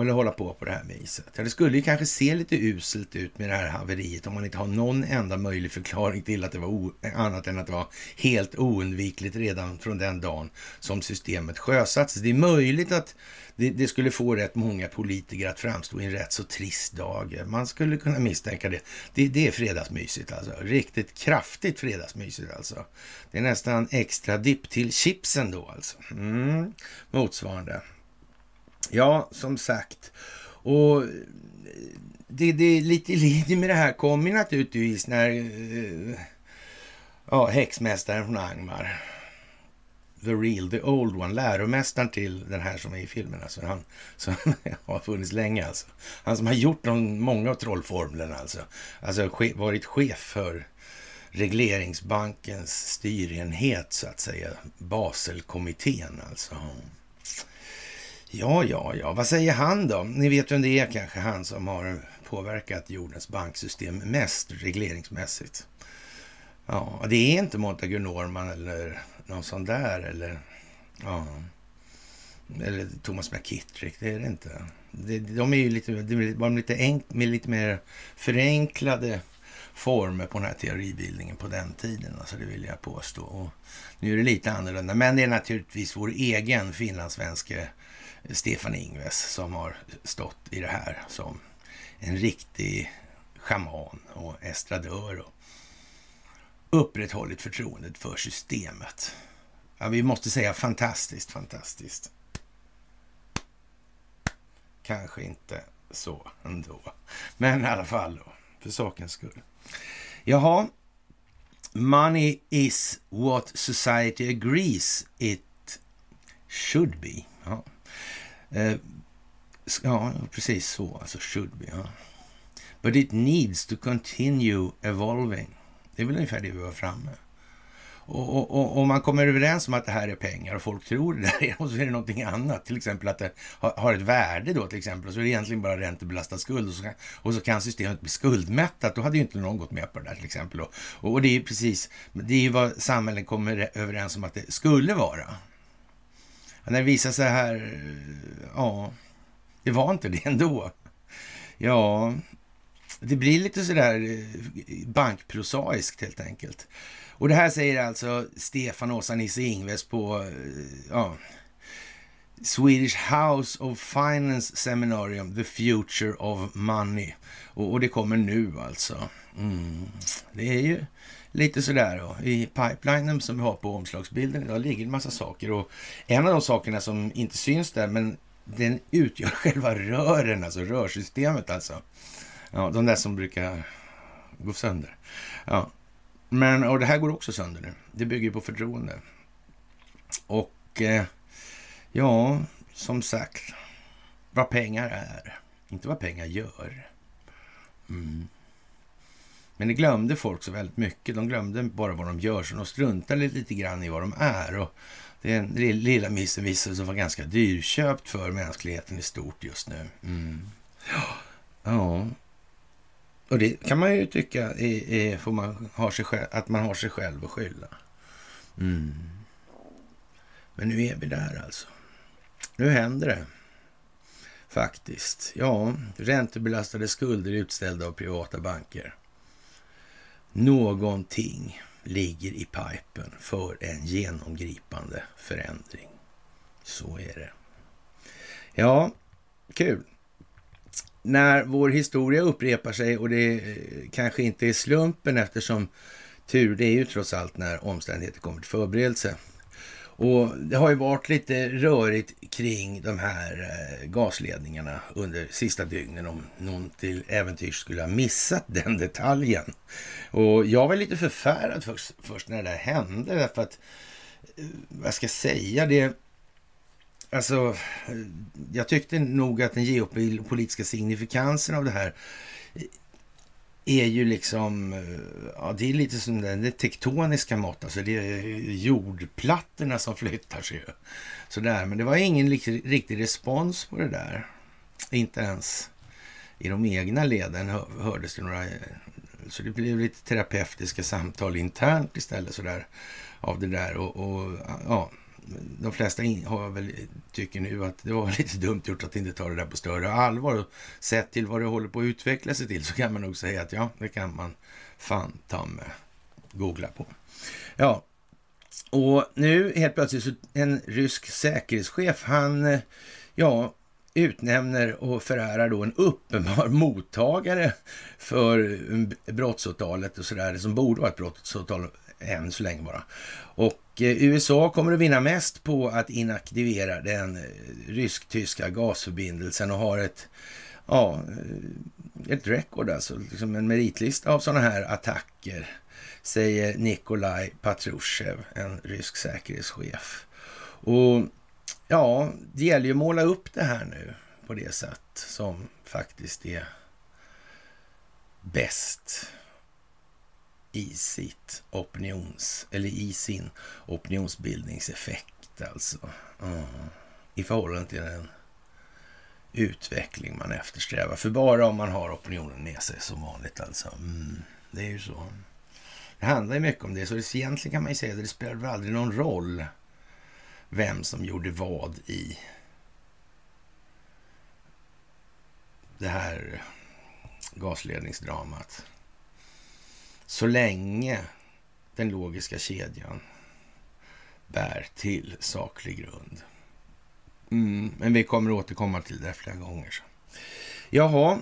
Eller 0.00 0.12
hålla 0.12 0.30
på 0.30 0.54
på 0.54 0.64
det 0.64 0.70
här 0.70 0.84
viset. 0.84 1.26
Ja, 1.34 1.42
det 1.42 1.50
skulle 1.50 1.76
ju 1.76 1.82
kanske 1.82 2.06
se 2.06 2.34
lite 2.34 2.56
uselt 2.56 3.16
ut 3.16 3.38
med 3.38 3.48
det 3.48 3.56
här 3.56 3.68
haveriet 3.68 4.26
om 4.26 4.34
man 4.34 4.44
inte 4.44 4.58
har 4.58 4.66
någon 4.66 5.04
enda 5.04 5.36
möjlig 5.36 5.72
förklaring 5.72 6.22
till 6.22 6.44
att 6.44 6.52
det 6.52 6.58
var 6.58 6.90
annat 7.14 7.46
än 7.46 7.58
att 7.58 7.66
det 7.66 7.72
var 7.72 7.86
helt 8.16 8.58
oundvikligt 8.58 9.36
redan 9.36 9.78
från 9.78 9.98
den 9.98 10.20
dagen 10.20 10.50
som 10.80 11.02
systemet 11.02 11.58
sjösattes. 11.58 12.14
Det 12.14 12.30
är 12.30 12.34
möjligt 12.34 12.92
att 12.92 13.14
det, 13.56 13.70
det, 13.70 13.88
skulle 13.88 14.10
få 14.10 14.36
rätt 14.36 14.54
många 14.54 14.88
politiker 14.88 15.48
att 15.48 15.60
framstå 15.60 16.00
i 16.00 16.04
en 16.04 16.12
rätt 16.12 16.32
så 16.32 16.44
trist 16.44 16.92
dag. 16.92 17.42
Man 17.46 17.66
skulle 17.66 17.96
kunna 17.96 18.18
misstänka 18.18 18.68
det. 18.68 18.80
Det, 19.14 19.28
det 19.28 19.46
är 19.46 19.50
fredagsmysigt 19.50 20.32
alltså. 20.32 20.52
Riktigt 20.60 21.18
kraftigt 21.18 21.80
fredagsmysigt 21.80 22.52
alltså. 22.52 22.86
Det 23.30 23.38
är 23.38 23.42
nästan 23.42 23.88
extra 23.90 24.38
dipp 24.38 24.70
till 24.70 24.92
chipsen 24.92 25.50
då 25.50 25.68
alltså. 25.74 25.98
Mm, 26.10 26.72
motsvarande. 27.10 27.80
Ja, 28.90 29.28
som 29.30 29.58
sagt. 29.58 30.12
Och 30.62 31.02
eh, 31.02 31.08
det, 32.28 32.52
det 32.52 32.64
är 32.64 32.80
lite 32.80 33.12
i 33.12 33.16
linje 33.16 33.56
med 33.56 33.70
det 33.70 33.74
här 33.74 33.92
kommer 33.92 34.32
naturligtvis 34.32 35.06
när 35.06 35.30
eh, 35.30 36.18
ja, 37.30 37.46
häxmästaren 37.46 38.24
från 38.24 38.36
Angmar, 38.36 39.02
the 40.24 40.34
real, 40.34 40.70
the 40.70 40.80
old 40.82 41.16
one, 41.16 41.34
läromästaren 41.34 42.08
till 42.08 42.48
den 42.50 42.60
här 42.60 42.78
som 42.78 42.94
är 42.94 42.98
i 42.98 43.06
filmen, 43.06 43.42
alltså 43.42 43.66
han 43.66 43.84
som 44.16 44.34
har 44.84 44.98
funnits 44.98 45.32
länge 45.32 45.66
alltså. 45.66 45.86
Han 46.24 46.36
som 46.36 46.46
har 46.46 46.54
gjort 46.54 46.84
någon, 46.84 47.20
många 47.20 47.50
av 47.50 47.54
trollformlerna 47.54 48.36
alltså. 48.36 48.60
Alltså 49.00 49.30
varit 49.54 49.84
chef 49.84 50.18
för 50.18 50.66
regleringsbankens 51.30 52.88
styrenhet 52.88 53.92
så 53.92 54.06
att 54.06 54.20
säga, 54.20 54.48
Baselkommittén 54.78 56.22
alltså. 56.30 56.56
Ja, 58.34 58.64
ja, 58.64 58.94
ja, 58.94 59.12
vad 59.12 59.26
säger 59.26 59.52
han 59.52 59.88
då? 59.88 60.02
Ni 60.02 60.28
vet 60.28 60.52
vem 60.52 60.62
det 60.62 60.68
är 60.68 60.86
kanske, 60.86 61.20
han 61.20 61.44
som 61.44 61.68
har 61.68 62.08
påverkat 62.24 62.90
jordens 62.90 63.28
banksystem 63.28 63.96
mest 63.96 64.52
regleringsmässigt. 64.52 65.66
Ja, 66.66 67.04
det 67.08 67.16
är 67.16 67.38
inte 67.38 67.58
Montague 67.58 67.98
Norman 67.98 68.48
eller 68.48 69.02
någon 69.26 69.42
sån 69.42 69.64
där 69.64 70.00
eller, 70.00 70.38
ja, 71.02 71.26
eller 72.62 72.86
Thomas 73.02 73.32
McKittrick, 73.32 73.94
det 73.98 74.12
är 74.12 74.20
det 74.20 74.26
inte. 74.26 74.64
De 75.36 75.52
är 75.52 75.56
ju 75.56 75.70
lite, 75.70 75.92
de 75.92 76.42
är 76.42 76.56
lite, 76.56 76.74
enk, 76.74 77.04
med 77.08 77.28
lite 77.28 77.50
mer 77.50 77.80
förenklade 78.16 79.20
former 79.74 80.26
på 80.26 80.38
den 80.38 80.46
här 80.46 80.54
teoribildningen 80.54 81.36
på 81.36 81.48
den 81.48 81.72
tiden. 81.72 82.16
Alltså 82.20 82.36
det 82.36 82.44
vill 82.44 82.64
jag 82.64 82.80
påstå. 82.80 83.22
Och 83.22 83.48
nu 83.98 84.12
är 84.12 84.16
det 84.16 84.22
lite 84.22 84.52
annorlunda, 84.52 84.94
men 84.94 85.16
det 85.16 85.22
är 85.22 85.28
naturligtvis 85.28 85.96
vår 85.96 86.10
egen 86.10 86.72
finlandssvenske 86.72 87.68
Stefan 88.30 88.74
Ingves 88.74 89.32
som 89.32 89.52
har 89.52 89.76
stått 90.04 90.38
i 90.50 90.60
det 90.60 90.66
här 90.66 91.04
som 91.08 91.40
en 91.98 92.16
riktig 92.16 92.92
schaman 93.36 93.98
och 94.12 94.42
estradör 94.42 95.18
och 95.20 95.34
upprätthållit 96.70 97.42
förtroendet 97.42 97.98
för 97.98 98.16
systemet. 98.16 99.14
Ja, 99.78 99.88
vi 99.88 100.02
måste 100.02 100.30
säga 100.30 100.54
fantastiskt, 100.54 101.30
fantastiskt. 101.30 102.10
Kanske 104.82 105.22
inte 105.22 105.64
så 105.90 106.30
ändå. 106.44 106.80
Men 107.36 107.64
i 107.64 107.66
alla 107.66 107.84
fall 107.84 108.16
då, 108.16 108.32
för 108.60 108.70
sakens 108.70 109.12
skull. 109.12 109.42
Jaha. 110.24 110.68
Money 111.74 112.40
is 112.50 113.00
what 113.08 113.58
society 113.58 114.28
agrees 114.28 115.06
it 115.18 115.80
should 116.48 117.00
be. 117.00 117.24
Ja, 117.44 117.64
eh, 118.54 118.74
ja 119.82 120.12
precis 120.30 120.68
så. 120.68 120.98
Alltså 121.00 121.18
should 121.20 121.56
be. 121.56 121.64
Ja. 121.68 121.88
But 122.82 122.96
it 122.96 123.12
needs 123.12 123.66
to 123.66 123.76
continue 123.76 124.70
evolving. 124.82 125.56
Det 125.96 126.02
är 126.02 126.06
väl 126.06 126.16
ungefär 126.16 126.40
det 126.40 126.50
vi 126.50 126.58
var 126.58 126.72
framme. 126.72 127.10
Och, 128.04 128.36
och, 128.36 128.50
och, 128.50 128.78
och, 128.78 128.86
man 128.86 129.00
kommer 129.00 129.26
överens 129.26 129.68
om 129.68 129.74
att 129.74 129.86
det 129.86 129.92
här 129.92 130.08
är 130.08 130.14
pengar 130.14 130.54
och 130.54 130.62
folk 130.62 130.84
tror 130.84 131.14
det 131.14 131.20
där 131.20 131.54
och 131.58 131.70
så 131.70 131.76
är 131.76 131.84
det 131.84 131.90
någonting 131.90 132.22
annat. 132.22 132.64
Till 132.64 132.76
exempel 132.76 133.08
att 133.08 133.18
det 133.18 133.32
har, 133.60 133.94
ett 133.94 134.02
värde 134.02 134.52
då 134.52 134.66
till 134.66 134.78
exempel 134.78 135.08
och 135.08 135.14
så 135.14 135.20
är 135.20 135.24
det 135.24 135.30
egentligen 135.30 135.62
bara 135.62 135.80
räntebelastad 135.80 136.38
skuld 136.38 136.68
och 136.68 136.74
så, 136.74 136.82
kan, 136.82 136.92
och 137.16 137.34
så 137.34 137.40
kan 137.40 137.62
systemet 137.62 138.00
bli 138.00 138.08
skuldmättat. 138.08 138.94
Då 138.94 139.02
hade 139.02 139.16
ju 139.16 139.22
inte 139.22 139.38
någon 139.38 139.58
gått 139.58 139.70
med 139.70 139.92
på 139.92 139.98
det 139.98 140.04
där 140.04 140.14
till 140.14 140.24
exempel. 140.24 140.60
Och, 140.60 140.72
och 141.00 141.22
det 141.22 141.28
är 141.28 141.32
ju 141.32 141.42
precis, 141.42 141.88
det 142.12 142.34
är 142.34 142.40
ju 142.40 142.48
vad 142.48 142.82
samhällen 142.82 143.24
kommer 143.24 143.70
överens 143.74 144.16
om 144.16 144.24
att 144.24 144.34
det 144.34 144.52
skulle 144.52 144.94
vara. 144.94 145.36
När 146.64 146.78
det 146.78 146.84
visar 146.84 147.12
sig 147.12 147.28
här, 147.28 147.82
ja, 148.54 148.92
det 149.62 149.70
var 149.70 149.92
inte 149.92 150.08
det 150.08 150.26
ändå. 150.26 150.72
Ja, 151.58 152.14
det 153.00 153.16
blir 153.16 153.40
lite 153.40 153.64
sådär 153.64 153.94
eh, 153.94 154.86
bankprosaiskt 154.86 156.00
helt 156.00 156.20
enkelt. 156.20 156.68
Och 157.10 157.28
det 157.28 157.34
här 157.34 157.50
säger 157.50 157.84
alltså 157.84 158.26
Stefan 158.36 158.90
Åsa 158.90 159.14
Nisse 159.14 159.42
Ingves 159.42 159.84
på 159.84 160.22
eh, 160.22 160.28
ja, 160.90 161.16
Swedish 162.42 162.96
House 163.12 163.62
of 163.62 163.78
Finance 163.78 164.56
Seminarium, 164.56 165.34
The 165.34 165.44
Future 165.44 166.12
of 166.12 166.54
Money. 166.54 167.12
Och, 167.54 167.72
och 167.72 167.80
det 167.80 167.88
kommer 167.88 168.16
nu 168.16 168.52
alltså. 168.60 169.08
Mm. 169.38 169.86
Det 170.32 170.48
är 170.48 170.60
ju 170.60 170.84
lite 171.32 171.62
sådär 171.62 171.98
då. 171.98 172.24
I 172.24 172.46
pipelinen 172.46 173.20
som 173.20 173.36
vi 173.36 173.42
har 173.42 173.54
på 173.54 173.76
omslagsbilden 173.76 174.42
idag 174.42 174.60
ligger 174.60 174.84
en 174.84 174.90
massa 174.90 175.10
saker. 175.10 175.50
Och 175.50 175.70
en 176.06 176.26
av 176.26 176.32
de 176.32 176.40
sakerna 176.40 176.80
som 176.80 177.12
inte 177.14 177.36
syns 177.36 177.72
där, 177.72 177.86
men 177.86 178.16
den 178.44 178.80
utgör 178.90 179.28
själva 179.34 179.74
rören, 179.74 180.44
alltså 180.44 180.60
rörsystemet 180.60 181.50
alltså. 181.50 181.82
Ja, 182.50 182.70
de 182.70 182.86
där 182.86 182.96
som 182.96 183.16
brukar 183.16 183.68
gå 184.38 184.52
sönder. 184.52 184.96
Ja. 185.44 185.70
Men, 186.28 186.64
och 186.64 186.78
det 186.78 186.86
här 186.86 186.98
går 186.98 187.10
också 187.10 187.32
sönder 187.32 187.60
nu. 187.60 187.72
Det 187.92 188.04
bygger 188.04 188.30
på 188.30 188.40
förtroende. 188.40 188.98
Och 190.26 190.82
eh, 190.82 191.04
ja, 191.92 192.42
som 192.72 193.02
sagt, 193.02 193.42
vad 194.30 194.50
pengar 194.50 194.88
är. 194.90 195.38
Inte 195.68 195.88
vad 195.88 196.00
pengar 196.00 196.24
gör. 196.24 196.88
Mm. 197.88 198.28
Men 199.62 199.68
det 199.68 199.74
glömde 199.74 200.16
folk 200.16 200.42
så 200.42 200.50
väldigt 200.50 200.76
mycket. 200.76 201.14
De 201.14 201.28
glömde 201.28 201.62
bara 201.62 201.92
vad 201.92 202.06
de 202.06 202.20
gör, 202.20 202.42
så 202.42 202.54
de 202.54 202.66
struntade 202.66 203.28
lite 203.28 203.54
grann 203.54 203.82
i 203.82 203.88
vad 203.88 204.02
de 204.02 204.14
är. 204.18 204.58
Och 204.58 204.74
den 205.22 205.46
lilla 205.56 206.10
missen 206.10 206.44
visade 206.44 206.76
sig 206.76 206.84
vara 206.84 206.96
ganska 206.96 207.24
dyrköpt 207.24 208.08
för 208.08 208.30
mänskligheten 208.30 208.98
i 208.98 209.02
stort 209.02 209.44
just 209.44 209.68
nu. 209.68 209.88
Mm. 210.02 210.50
Ja, 211.62 212.06
och 213.28 213.38
det 213.38 213.50
kan 213.50 213.78
man 213.78 213.96
ju 213.96 214.06
tycka 214.06 214.50
är, 214.50 214.92
är, 214.92 215.18
får 215.18 215.32
man 215.32 215.68
ha 215.74 215.90
sig 215.90 216.04
själv, 216.04 216.26
att 216.30 216.48
man 216.48 216.62
har 216.62 216.74
sig 216.74 216.90
själv 216.90 217.24
att 217.24 217.30
skylla. 217.30 217.68
Mm. 218.58 218.94
Men 220.54 220.68
nu 220.68 220.84
är 220.84 220.96
vi 220.96 221.06
där 221.06 221.42
alltså. 221.44 221.68
Nu 222.56 222.70
händer 222.70 223.06
det. 223.06 223.24
Faktiskt. 224.48 225.32
Ja, 225.34 225.74
räntebelastade 225.96 226.88
skulder 226.88 227.32
utställda 227.32 227.86
av 227.86 227.92
privata 227.92 228.40
banker. 228.40 228.94
Någonting 230.32 231.62
ligger 231.82 232.32
i 232.32 232.44
pipen 232.44 233.14
för 233.20 233.56
en 233.60 233.86
genomgripande 233.86 235.02
förändring. 235.16 235.88
Så 236.64 236.98
är 236.98 237.14
det. 237.14 237.30
Ja, 238.54 238.90
kul 239.54 239.82
när 241.02 241.44
vår 241.44 241.68
historia 241.68 242.20
upprepar 242.22 242.72
sig 242.72 242.98
och 242.98 243.08
det 243.08 243.34
eh, 243.34 243.90
kanske 243.92 244.22
inte 244.22 244.46
är 244.46 244.52
slumpen 244.52 245.16
eftersom 245.16 245.68
tur, 246.26 246.56
det 246.56 246.64
är 246.64 246.72
ju 246.72 246.84
trots 246.84 247.14
allt 247.14 247.36
när 247.36 247.64
omständigheter 247.64 248.20
kommer 248.20 248.40
till 248.40 248.50
förberedelse. 248.50 249.16
Och 250.02 250.38
det 250.38 250.56
har 250.56 250.70
ju 250.70 250.76
varit 250.76 251.08
lite 251.08 251.48
rörigt 251.48 252.30
kring 252.30 252.82
de 252.82 252.98
här 252.98 253.32
eh, 253.32 253.88
gasledningarna 253.88 254.80
under 254.94 255.26
sista 255.30 255.64
dygnen 255.64 256.06
om 256.06 256.22
någon 256.38 256.70
till 256.70 257.02
äventyrs 257.08 257.56
skulle 257.56 257.82
ha 257.82 257.88
missat 257.88 258.44
den 258.46 258.78
detaljen. 258.78 259.54
Och 260.10 260.46
jag 260.46 260.68
var 260.68 260.76
lite 260.76 260.96
förfärad 260.96 261.64
först, 261.64 261.92
först 262.02 262.28
när 262.28 262.36
det 262.36 262.50
där 262.50 262.56
hände 262.56 263.14
därför 263.14 263.42
att, 263.42 263.58
eh, 264.36 264.44
vad 264.68 264.94
ska 264.94 265.04
jag 265.04 265.10
säga, 265.10 265.66
det 265.66 265.96
Alltså, 267.10 267.56
eh, 267.88 267.96
jag 268.52 268.68
tyckte 268.68 268.98
nog 268.98 269.42
att 269.42 269.52
den 269.52 269.64
geopolitiska 269.64 270.64
signifikansen 270.64 271.54
av 271.54 271.64
det 271.64 271.70
här 271.70 271.94
är 273.64 273.86
ju 273.86 274.04
liksom, 274.04 274.72
eh, 274.72 274.80
ja 275.36 275.54
det 275.58 275.70
är 275.70 275.74
lite 275.74 276.00
som 276.00 276.20
det 276.20 276.50
tektoniska 276.50 277.36
mått, 277.36 277.64
alltså 277.64 277.82
det 277.82 277.96
är 277.96 278.22
jordplattorna 278.50 279.78
som 279.78 279.96
flyttar 279.96 280.42
sig. 280.42 280.64
Sådär, 281.28 281.66
men 281.66 281.78
det 281.78 281.84
var 281.84 281.96
ingen 281.96 282.30
riktig 282.64 283.00
respons 283.00 283.64
på 283.64 283.76
det 283.76 283.88
där. 283.88 284.26
Inte 284.90 285.20
ens 285.20 285.70
i 286.38 286.48
de 286.48 286.66
egna 286.66 287.04
leden 287.04 287.48
hördes 287.80 288.14
det 288.14 288.22
några, 288.22 288.44
så 289.28 289.42
det 289.42 289.50
blev 289.50 289.78
lite 289.78 290.04
terapeutiska 290.04 290.82
samtal 290.82 291.36
internt 291.36 291.96
istället 291.96 292.34
sådär 292.34 292.66
av 293.20 293.40
det 293.40 293.46
där 293.46 293.76
och, 293.76 293.96
och 293.96 294.38
ja, 294.68 294.90
de 295.60 295.72
flesta 295.72 296.02
har 296.26 296.50
väl, 296.50 296.72
tycker 297.12 297.40
nu 297.40 297.64
att 297.64 297.78
det 297.82 297.92
var 297.92 298.06
lite 298.18 298.36
dumt 298.36 298.62
gjort 298.64 298.84
att 298.84 298.96
inte 298.96 299.12
ta 299.12 299.28
det 299.28 299.36
där 299.36 299.46
på 299.46 299.56
större 299.56 299.92
allvar. 299.92 300.34
Och 300.34 300.46
sett 300.80 301.10
till 301.10 301.26
vad 301.26 301.40
det 301.40 301.46
håller 301.46 301.68
på 301.68 301.80
att 301.80 301.84
utveckla 301.84 302.34
sig 302.34 302.48
till 302.48 302.64
så 302.64 302.74
kan 302.74 302.92
man 302.92 303.02
nog 303.02 303.16
säga 303.16 303.42
att 303.42 303.52
ja, 303.52 303.70
det 303.78 303.88
kan 303.88 304.16
man 304.16 304.34
fan 304.78 305.18
ta 305.28 305.46
med 305.46 305.70
googla 306.32 306.68
på. 306.68 306.86
Ja, 307.56 307.84
och 308.70 309.04
nu 309.14 309.52
helt 309.56 309.74
plötsligt 309.74 310.04
så 310.04 310.10
en 310.32 310.60
rysk 310.66 311.06
säkerhetschef, 311.06 312.02
han 312.04 312.44
eh, 312.44 312.60
ja, 313.14 313.54
utnämner 313.94 314.84
och 314.84 315.02
förärar 315.02 315.48
då 315.48 315.62
en 315.62 315.74
uppenbar 315.76 316.48
mottagare 316.48 317.52
för 317.98 318.58
eh, 318.72 319.14
brottsåtalet 319.14 319.98
och 319.98 320.04
sådär, 320.04 320.36
som 320.38 320.54
borde 320.54 320.80
vara 320.80 320.90
ett 320.90 320.96
brottsåtal 320.96 321.68
än 322.02 322.32
så 322.32 322.42
länge 322.42 322.62
bara. 322.62 322.82
Och 323.34 323.82
eh, 323.82 324.04
USA 324.04 324.50
kommer 324.50 324.72
att 324.72 324.78
vinna 324.78 325.00
mest 325.00 325.44
på 325.44 325.68
att 325.68 325.90
inaktivera 325.90 326.80
den 326.80 327.16
eh, 327.16 327.22
rysk-tyska 327.66 328.48
gasförbindelsen 328.48 329.50
och 329.50 329.58
har 329.58 329.78
ett, 329.78 330.08
ja, 330.66 331.02
eh, 331.08 332.12
ett 332.14 332.26
record, 332.26 332.70
alltså 332.70 332.98
liksom 332.98 333.36
en 333.36 333.48
meritlista 333.48 334.10
av 334.10 334.18
sådana 334.20 334.40
här 334.40 334.62
attacker, 334.62 335.50
säger 336.02 336.58
Nikolaj 336.58 337.34
Patrushev, 337.40 338.18
en 338.34 338.60
rysk 338.64 338.96
säkerhetschef. 338.96 340.06
Och 340.64 341.06
ja, 341.68 342.12
det 342.34 342.44
gäller 342.44 342.66
ju 342.66 342.70
att 342.70 342.76
måla 342.76 343.02
upp 343.02 343.32
det 343.32 343.42
här 343.42 343.64
nu 343.64 343.94
på 344.26 344.34
det 344.34 344.54
sätt 344.54 344.80
som 344.94 345.48
faktiskt 345.64 346.26
är 346.26 346.48
bäst 348.20 349.06
i 350.52 350.74
sitt 350.74 351.42
opinions, 351.50 352.46
eller 352.50 352.68
i 352.68 352.92
sin 352.92 353.30
opinionsbildningseffekt 353.66 355.42
alltså. 355.52 355.78
Mm. 356.22 356.44
I 357.14 357.24
förhållande 357.24 357.68
till 357.68 357.80
den 357.80 358.08
utveckling 359.32 360.18
man 360.18 360.32
eftersträvar. 360.32 360.96
För 360.96 361.10
bara 361.10 361.46
om 361.46 361.56
man 361.56 361.72
har 361.72 361.94
opinionen 361.94 362.44
med 362.44 362.62
sig 362.62 362.80
som 362.80 363.02
vanligt 363.02 363.40
alltså. 363.40 363.68
Mm. 363.68 364.22
Det 364.50 364.60
är 364.60 364.70
ju 364.70 364.78
så. 364.78 365.06
Det 365.98 366.06
handlar 366.06 366.34
ju 366.34 366.40
mycket 366.40 366.64
om 366.64 366.74
det, 366.74 366.86
så 366.86 366.94
det, 366.94 367.14
egentligen 367.14 367.52
kan 367.52 367.62
man 367.62 367.72
ju 367.72 367.76
säga 367.76 367.92
att 367.92 368.00
det 368.00 368.08
spelar 368.08 368.34
väl 368.34 368.50
aldrig 368.50 368.72
någon 368.72 368.92
roll 368.92 369.44
vem 370.48 370.84
som 370.84 371.04
gjorde 371.04 371.30
vad 371.30 371.78
i 371.86 372.18
det 375.78 375.88
här 375.88 376.42
gasledningsdramat. 377.34 378.64
Så 380.12 380.26
länge 380.26 381.00
den 381.76 381.88
logiska 381.88 382.38
kedjan 382.38 383.00
bär 384.26 384.66
till 384.74 385.16
saklig 385.20 385.76
grund. 385.76 386.20
Mm, 387.30 387.72
men 387.78 387.92
vi 387.92 388.04
kommer 388.04 388.30
återkomma 388.30 388.82
till 388.82 389.00
det 389.00 389.12
flera 389.12 389.36
gånger. 389.36 389.70
Så. 389.70 389.82
Jaha, 390.70 391.20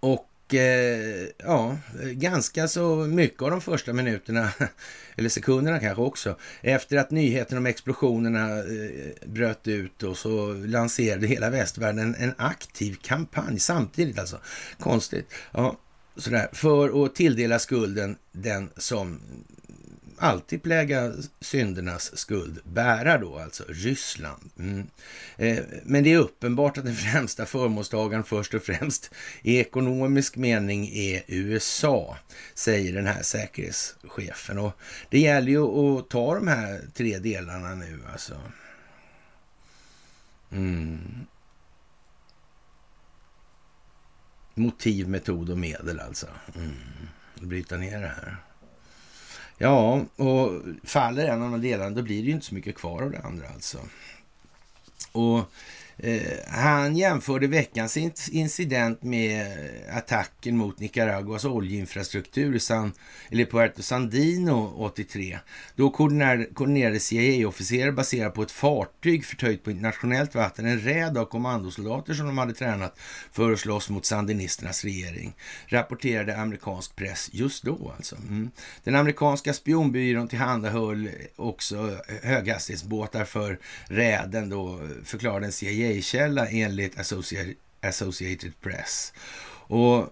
och 0.00 0.54
eh, 0.54 1.28
ja, 1.38 1.76
ganska 2.02 2.68
så 2.68 2.96
mycket 2.96 3.42
av 3.42 3.50
de 3.50 3.60
första 3.60 3.92
minuterna, 3.92 4.50
eller 5.16 5.28
sekunderna 5.28 5.80
kanske 5.80 6.02
också, 6.02 6.38
efter 6.62 6.96
att 6.96 7.10
nyheten 7.10 7.58
om 7.58 7.66
explosionerna 7.66 8.58
eh, 8.58 9.28
bröt 9.28 9.68
ut 9.68 10.02
och 10.02 10.16
så 10.16 10.52
lanserade 10.52 11.26
hela 11.26 11.50
västvärlden 11.50 12.14
en, 12.18 12.34
aktiv 12.38 12.96
kampanj 13.02 13.58
samtidigt 13.58 14.18
alltså. 14.18 14.40
Konstigt. 14.78 15.32
Ja, 15.52 15.76
sådär, 16.16 16.48
för 16.52 17.04
att 17.04 17.14
tilldela 17.14 17.58
skulden 17.58 18.16
den 18.32 18.70
som 18.76 19.20
alltid 20.18 20.62
pläga 20.62 21.12
syndernas 21.40 22.18
skuld 22.18 22.60
bära 22.64 23.18
då, 23.18 23.38
alltså 23.38 23.64
Ryssland. 23.68 24.50
Mm. 24.58 24.86
Eh, 25.36 25.64
men 25.84 26.04
det 26.04 26.12
är 26.12 26.18
uppenbart 26.18 26.78
att 26.78 26.84
den 26.84 26.94
främsta 27.12 27.46
förmånstagaren 27.46 28.24
först 28.24 28.54
och 28.54 28.62
främst 28.62 29.10
i 29.42 29.58
ekonomisk 29.58 30.36
mening 30.36 30.88
är 30.88 31.22
USA, 31.26 32.16
säger 32.54 32.92
den 32.92 33.06
här 33.06 33.22
säkerhetschefen. 33.22 34.58
Och 34.58 34.72
det 35.10 35.18
gäller 35.18 35.48
ju 35.48 35.64
att 35.64 36.08
ta 36.08 36.34
de 36.34 36.48
här 36.48 36.80
tre 36.94 37.18
delarna 37.18 37.74
nu 37.74 38.00
alltså. 38.12 38.34
Mm. 40.52 41.26
Motiv, 44.58 45.08
metod 45.08 45.50
och 45.50 45.58
medel 45.58 46.00
alltså. 46.00 46.26
Mm. 46.54 46.74
Bryta 47.34 47.76
ner 47.76 48.00
det 48.00 48.06
här. 48.06 48.36
Ja, 49.58 50.04
och 50.16 50.62
faller 50.84 51.28
en 51.28 51.42
av 51.42 51.50
de 51.50 51.60
delarna 51.60 51.90
då 51.90 52.02
blir 52.02 52.22
det 52.22 52.26
ju 52.26 52.32
inte 52.32 52.46
så 52.46 52.54
mycket 52.54 52.74
kvar 52.76 53.02
av 53.02 53.10
det 53.10 53.20
andra 53.22 53.48
alltså. 53.48 53.78
Och 55.12 55.50
Eh, 55.98 56.20
han 56.48 56.96
jämförde 56.96 57.46
veckans 57.46 57.96
incident 58.30 59.02
med 59.02 59.40
eh, 59.40 59.96
attacken 59.96 60.56
mot 60.56 60.80
Nicaraguas 60.80 61.44
oljeinfrastruktur 61.44 62.54
i 62.54 62.60
San, 62.60 62.92
eller 63.30 63.44
Puerto 63.44 63.82
Sandino 63.82 64.72
83. 64.76 65.38
Då 65.76 65.90
koordinerade 65.90 67.00
CIA-officerare 67.00 67.92
baserat 67.92 68.34
på 68.34 68.42
ett 68.42 68.50
fartyg 68.50 69.24
förtöjt 69.24 69.64
på 69.64 69.70
internationellt 69.70 70.34
vatten 70.34 70.66
en 70.66 70.80
räd 70.80 71.18
av 71.18 71.24
kommandosoldater 71.24 72.14
som 72.14 72.26
de 72.26 72.38
hade 72.38 72.54
tränat 72.54 72.98
för 73.32 73.52
att 73.52 73.60
slåss 73.60 73.90
mot 73.90 74.06
sandinisternas 74.06 74.84
regering, 74.84 75.34
rapporterade 75.66 76.36
amerikansk 76.36 76.96
press 76.96 77.30
just 77.32 77.64
då 77.64 77.92
alltså. 77.96 78.16
Mm. 78.16 78.50
Den 78.84 78.94
amerikanska 78.94 79.52
spionbyrån 79.52 80.28
tillhandahöll 80.28 81.10
också 81.36 81.76
eh, 82.08 82.28
höghastighetsbåtar 82.28 83.24
för 83.24 83.58
räden 83.84 84.48
då, 84.48 84.80
förklarade 85.04 85.46
en 85.46 85.52
CIA 85.52 85.85
CIA-källa 85.92 86.48
enligt 86.48 86.98
Associated 87.82 88.60
Press. 88.60 89.12
Och 89.68 90.08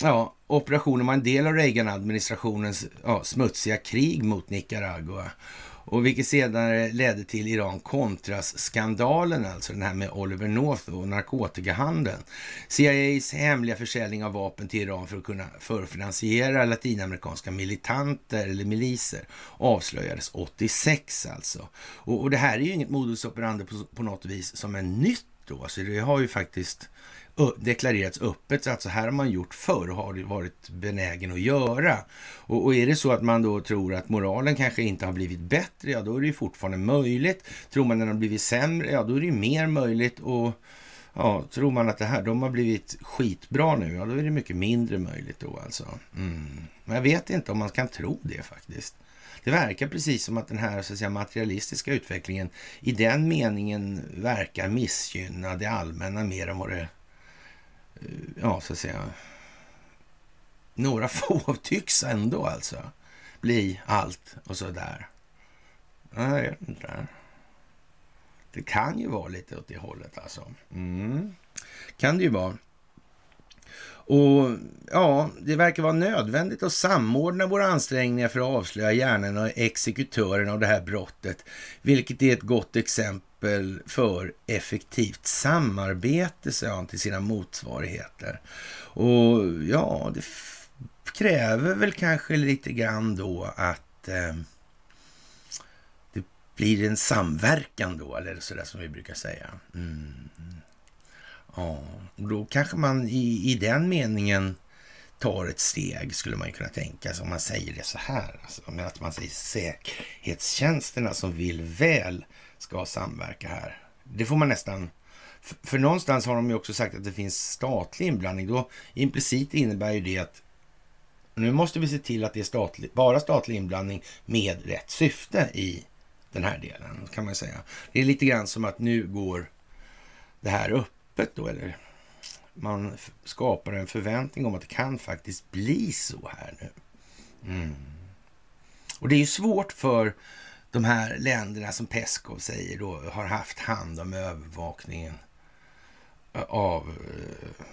ja, 0.00 0.34
operationen 0.46 1.06
var 1.06 1.14
en 1.14 1.22
del 1.22 1.46
av 1.46 1.52
Reagan-administrationens 1.52 2.86
ja, 3.04 3.24
smutsiga 3.24 3.76
krig 3.76 4.22
mot 4.22 4.50
Nicaragua. 4.50 5.30
Och 5.90 6.06
vilket 6.06 6.26
senare 6.26 6.92
ledde 6.92 7.24
till 7.24 7.48
Iran-Contras-skandalen, 7.48 9.44
alltså 9.44 9.72
den 9.72 9.82
här 9.82 9.94
med 9.94 10.10
Oliver 10.10 10.48
North 10.48 10.94
och 10.94 11.08
narkotikahandeln. 11.08 12.22
CIAs 12.68 13.32
hemliga 13.32 13.76
försäljning 13.76 14.24
av 14.24 14.32
vapen 14.32 14.68
till 14.68 14.80
Iran 14.80 15.06
för 15.06 15.16
att 15.16 15.24
kunna 15.24 15.46
förfinansiera 15.60 16.64
latinamerikanska 16.64 17.50
militanter 17.50 18.46
eller 18.46 18.64
miliser 18.64 19.20
avslöjades 19.56 20.30
86 20.34 21.26
alltså. 21.26 21.68
Och, 21.78 22.20
och 22.20 22.30
det 22.30 22.36
här 22.36 22.58
är 22.58 22.62
ju 22.62 22.72
inget 22.72 22.90
modus 22.90 23.24
operandi 23.24 23.64
på, 23.64 23.84
på 23.94 24.02
något 24.02 24.26
vis 24.26 24.56
som 24.56 24.74
är 24.74 24.82
nytt 24.82 25.24
då. 25.46 25.68
så 25.68 25.80
det 25.80 25.98
har 25.98 26.20
ju 26.20 26.28
faktiskt 26.28 26.88
deklarerats 27.56 28.20
öppet 28.22 28.64
så 28.64 28.70
att 28.70 28.82
så 28.82 28.88
här 28.88 29.04
har 29.04 29.10
man 29.10 29.30
gjort 29.30 29.54
förr 29.54 29.90
och 29.90 29.96
har 29.96 30.24
varit 30.24 30.70
benägen 30.70 31.32
att 31.32 31.40
göra. 31.40 31.98
Och, 32.36 32.64
och, 32.64 32.74
är 32.74 32.86
det 32.86 32.96
så 32.96 33.12
att 33.12 33.22
man 33.22 33.42
då 33.42 33.60
tror 33.60 33.94
att 33.94 34.08
moralen 34.08 34.56
kanske 34.56 34.82
inte 34.82 35.06
har 35.06 35.12
blivit 35.12 35.40
bättre, 35.40 35.90
ja 35.90 36.02
då 36.02 36.16
är 36.16 36.20
det 36.20 36.26
ju 36.26 36.32
fortfarande 36.32 36.78
möjligt. 36.78 37.44
Tror 37.70 37.84
man 37.84 37.98
den 37.98 38.08
har 38.08 38.14
blivit 38.14 38.42
sämre, 38.42 38.90
ja 38.90 39.02
då 39.02 39.16
är 39.16 39.20
det 39.20 39.26
ju 39.26 39.32
mer 39.32 39.66
möjligt. 39.66 40.20
Och 40.20 40.52
ja, 41.14 41.44
tror 41.50 41.70
man 41.70 41.88
att 41.88 41.98
det 41.98 42.04
här, 42.04 42.22
de 42.22 42.42
har 42.42 42.50
blivit 42.50 42.96
skitbra 43.02 43.76
nu, 43.76 43.94
ja 43.94 44.04
då 44.04 44.12
är 44.12 44.22
det 44.22 44.30
mycket 44.30 44.56
mindre 44.56 44.98
möjligt 44.98 45.40
då 45.40 45.60
alltså. 45.64 45.84
Mm. 46.16 46.46
Men 46.84 46.94
jag 46.94 47.02
vet 47.02 47.30
inte 47.30 47.52
om 47.52 47.58
man 47.58 47.68
kan 47.68 47.88
tro 47.88 48.20
det 48.22 48.42
faktiskt. 48.42 48.94
Det 49.44 49.50
verkar 49.50 49.88
precis 49.88 50.24
som 50.24 50.38
att 50.38 50.48
den 50.48 50.58
här 50.58 50.82
så 50.82 50.92
att 50.92 50.98
säga, 50.98 51.10
materialistiska 51.10 51.92
utvecklingen 51.92 52.50
i 52.80 52.92
den 52.92 53.28
meningen 53.28 54.02
verkar 54.16 54.68
missgynna 54.68 55.56
det 55.56 55.66
allmänna 55.66 56.24
mer 56.24 56.46
än 56.46 56.58
vad 56.58 56.70
det 56.70 56.88
Eh, 58.02 58.08
ja, 58.42 58.60
så 58.60 58.72
att 58.72 58.78
säga, 58.78 59.04
några 60.74 61.08
få 61.08 61.54
tycks 61.62 62.02
ändå 62.02 62.46
alltså 62.46 62.82
bli 63.40 63.80
allt 63.86 64.36
och 64.44 64.56
så 64.56 64.70
där. 64.70 65.08
Jag 66.14 66.30
vet 66.30 66.68
inte. 66.68 67.06
Det 68.52 68.62
kan 68.62 68.98
ju 68.98 69.08
vara 69.08 69.28
lite 69.28 69.56
åt 69.56 69.68
det 69.68 69.76
hållet 69.76 70.18
alltså. 70.18 70.52
Mm. 70.74 71.34
Kan 71.96 72.18
det 72.18 72.24
ju 72.24 72.30
vara. 72.30 72.58
Och 74.10 74.50
ja, 74.92 75.30
det 75.40 75.56
verkar 75.56 75.82
vara 75.82 75.92
nödvändigt 75.92 76.62
att 76.62 76.72
samordna 76.72 77.46
våra 77.46 77.66
ansträngningar 77.66 78.28
för 78.28 78.40
att 78.40 78.46
avslöja 78.46 78.92
hjärnan 78.92 79.36
och 79.36 79.50
exekutören 79.54 80.48
av 80.48 80.60
det 80.60 80.66
här 80.66 80.80
brottet, 80.80 81.44
vilket 81.82 82.22
är 82.22 82.32
ett 82.32 82.42
gott 82.42 82.76
exempel 82.76 83.27
för 83.86 84.32
effektivt 84.46 85.26
samarbete, 85.26 86.52
sa 86.52 86.66
han 86.66 86.86
till 86.86 87.00
sina 87.00 87.20
motsvarigheter. 87.20 88.40
Och 88.80 89.62
ja, 89.62 90.10
det 90.14 90.24
kräver 91.12 91.74
väl 91.74 91.92
kanske 91.92 92.36
lite 92.36 92.72
grann 92.72 93.16
då 93.16 93.54
att 93.56 94.08
eh, 94.08 94.36
det 96.12 96.22
blir 96.56 96.88
en 96.88 96.96
samverkan 96.96 97.98
då, 97.98 98.16
eller 98.16 98.40
sådär 98.40 98.64
som 98.64 98.80
vi 98.80 98.88
brukar 98.88 99.14
säga. 99.14 99.50
Mm. 99.74 100.28
Ja, 101.56 101.84
då 102.16 102.44
kanske 102.44 102.76
man 102.76 103.08
i, 103.08 103.52
i 103.52 103.54
den 103.54 103.88
meningen 103.88 104.56
tar 105.18 105.46
ett 105.46 105.60
steg, 105.60 106.14
skulle 106.14 106.36
man 106.36 106.52
kunna 106.52 106.68
tänka 106.68 107.14
sig, 107.14 107.22
om 107.22 107.28
man 107.28 107.40
säger 107.40 107.74
det 107.74 107.84
så 107.84 107.98
här. 107.98 108.40
Alltså, 108.42 108.62
att 108.80 109.00
man 109.00 109.12
säger 109.12 109.30
säkerhetstjänsterna 109.30 111.14
som 111.14 111.32
vill 111.32 111.62
väl 111.62 112.24
ska 112.58 112.86
samverka 112.86 113.48
här. 113.48 113.82
Det 114.04 114.24
får 114.24 114.36
man 114.36 114.48
nästan... 114.48 114.90
För, 115.40 115.56
för 115.62 115.78
någonstans 115.78 116.26
har 116.26 116.34
de 116.34 116.48
ju 116.50 116.56
också 116.56 116.74
sagt 116.74 116.94
att 116.94 117.04
det 117.04 117.12
finns 117.12 117.50
statlig 117.50 118.06
inblandning. 118.06 118.46
Då 118.46 118.70
implicit 118.94 119.54
innebär 119.54 119.92
ju 119.92 120.00
det 120.00 120.18
att 120.18 120.42
nu 121.34 121.52
måste 121.52 121.80
vi 121.80 121.88
se 121.88 121.98
till 121.98 122.24
att 122.24 122.34
det 122.34 122.40
är 122.40 122.44
statlig, 122.44 122.90
bara 122.94 123.20
statlig 123.20 123.56
inblandning 123.56 124.02
med 124.26 124.66
rätt 124.66 124.90
syfte 124.90 125.50
i 125.54 125.84
den 126.32 126.44
här 126.44 126.58
delen, 126.58 127.08
kan 127.12 127.24
man 127.24 127.34
säga. 127.34 127.58
Det 127.92 128.00
är 128.00 128.04
lite 128.04 128.26
grann 128.26 128.46
som 128.46 128.64
att 128.64 128.78
nu 128.78 129.06
går 129.06 129.50
det 130.40 130.50
här 130.50 130.70
öppet 130.70 131.34
då, 131.34 131.46
eller 131.46 131.76
man 132.54 132.92
skapar 133.24 133.72
en 133.72 133.86
förväntning 133.86 134.46
om 134.46 134.54
att 134.54 134.60
det 134.60 134.66
kan 134.66 134.98
faktiskt 134.98 135.50
bli 135.50 135.92
så 135.92 136.30
här 136.36 136.54
nu. 136.60 136.70
Mm. 137.52 137.74
Och 139.00 139.08
det 139.08 139.14
är 139.14 139.18
ju 139.18 139.26
svårt 139.26 139.72
för 139.72 140.14
de 140.70 140.84
här 140.84 141.18
länderna 141.18 141.72
som 141.72 141.86
Peskov 141.86 142.38
säger 142.38 142.78
då 142.78 143.00
har 143.10 143.24
haft 143.24 143.58
hand 143.58 144.00
om 144.00 144.12
övervakningen 144.12 145.14
av 146.48 146.88
eh, 146.88 147.64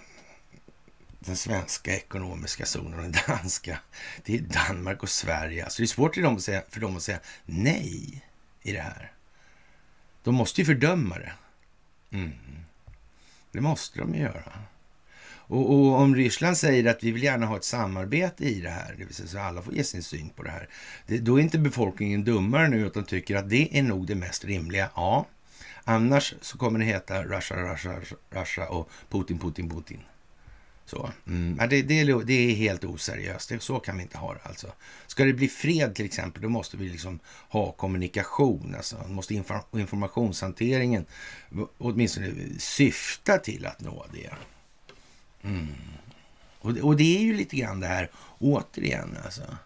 den 1.18 1.36
svenska 1.36 1.96
ekonomiska 1.96 2.66
zonen 2.66 2.94
och 2.94 3.02
den 3.02 3.14
danska. 3.28 3.78
Det 4.24 4.34
är 4.34 4.40
Danmark 4.40 5.02
och 5.02 5.08
Sverige. 5.08 5.64
Alltså 5.64 5.82
det 5.82 5.84
är 5.84 5.86
svårt 5.86 6.14
för 6.14 6.22
dem 6.22 6.36
att 6.36 6.42
säga, 6.42 6.62
för 6.68 6.80
dem 6.80 6.96
att 6.96 7.02
säga 7.02 7.20
nej 7.44 8.24
i 8.62 8.72
det 8.72 8.80
här. 8.80 9.12
De 10.22 10.34
måste 10.34 10.60
ju 10.60 10.64
fördöma 10.64 11.18
det. 11.18 11.32
Mm. 12.10 12.32
Det 13.52 13.60
måste 13.60 13.98
de 13.98 14.14
ju 14.14 14.20
göra. 14.20 14.52
Och, 15.48 15.70
och, 15.70 16.00
om 16.00 16.16
Ryssland 16.16 16.56
säger 16.56 16.90
att 16.90 17.04
vi 17.04 17.10
vill 17.10 17.22
gärna 17.22 17.46
ha 17.46 17.56
ett 17.56 17.64
samarbete 17.64 18.44
i 18.44 18.60
det 18.60 18.70
här, 18.70 18.94
det 18.98 19.04
vill 19.04 19.14
säga 19.14 19.28
så 19.28 19.38
alla 19.38 19.62
får 19.62 19.74
ge 19.74 19.84
sin 19.84 20.02
syn 20.02 20.28
på 20.28 20.42
det 20.42 20.50
här, 20.50 20.68
det, 21.06 21.18
då 21.18 21.38
är 21.38 21.42
inte 21.42 21.58
befolkningen 21.58 22.24
dummare 22.24 22.68
nu 22.68 22.86
utan 22.86 23.04
tycker 23.04 23.36
att 23.36 23.50
det 23.50 23.78
är 23.78 23.82
nog 23.82 24.06
det 24.06 24.14
mest 24.14 24.44
rimliga. 24.44 24.90
Ja, 24.94 25.26
annars 25.84 26.34
så 26.40 26.58
kommer 26.58 26.78
det 26.78 26.84
heta 26.84 27.24
Russia, 27.24 27.72
Russia, 27.72 28.00
Russia 28.30 28.68
och 28.68 28.90
Putin, 29.10 29.38
Putin, 29.38 29.70
Putin. 29.70 30.00
Så. 30.86 31.10
Mm. 31.26 31.56
det, 31.56 31.82
det, 31.82 32.04
det, 32.24 32.34
är 32.34 32.54
helt 32.54 32.84
oseriöst. 32.84 33.52
så 33.58 33.78
kan 33.78 33.96
vi 33.96 34.02
inte 34.02 34.18
ha 34.18 34.34
det. 34.34 34.40
Alltså. 34.42 34.72
Ska 35.06 35.24
det 35.24 35.32
bli 35.32 35.48
fred 35.48 35.94
till 35.94 36.04
exempel, 36.04 36.42
då 36.42 36.48
måste 36.48 36.76
vi 36.76 36.88
liksom 36.88 37.18
ha 37.48 37.72
kommunikation. 37.72 38.74
Alltså. 38.76 38.96
Måste 39.08 39.34
informationshanteringen 39.72 41.06
åtminstone 41.78 42.32
syfta 42.58 43.38
till 43.38 43.66
att 43.66 43.80
nå 43.80 44.06
det. 44.12 44.30
Mm. 45.46 45.74
Och, 46.58 46.76
och, 46.76 46.96
det 46.96 47.16
är 47.16 47.20
ju 47.20 47.36
lite 47.36 47.56
grann 47.56 47.80
det 47.80 47.86
här, 47.86 48.10
återigen 48.38 49.16
alltså. 49.24 49.56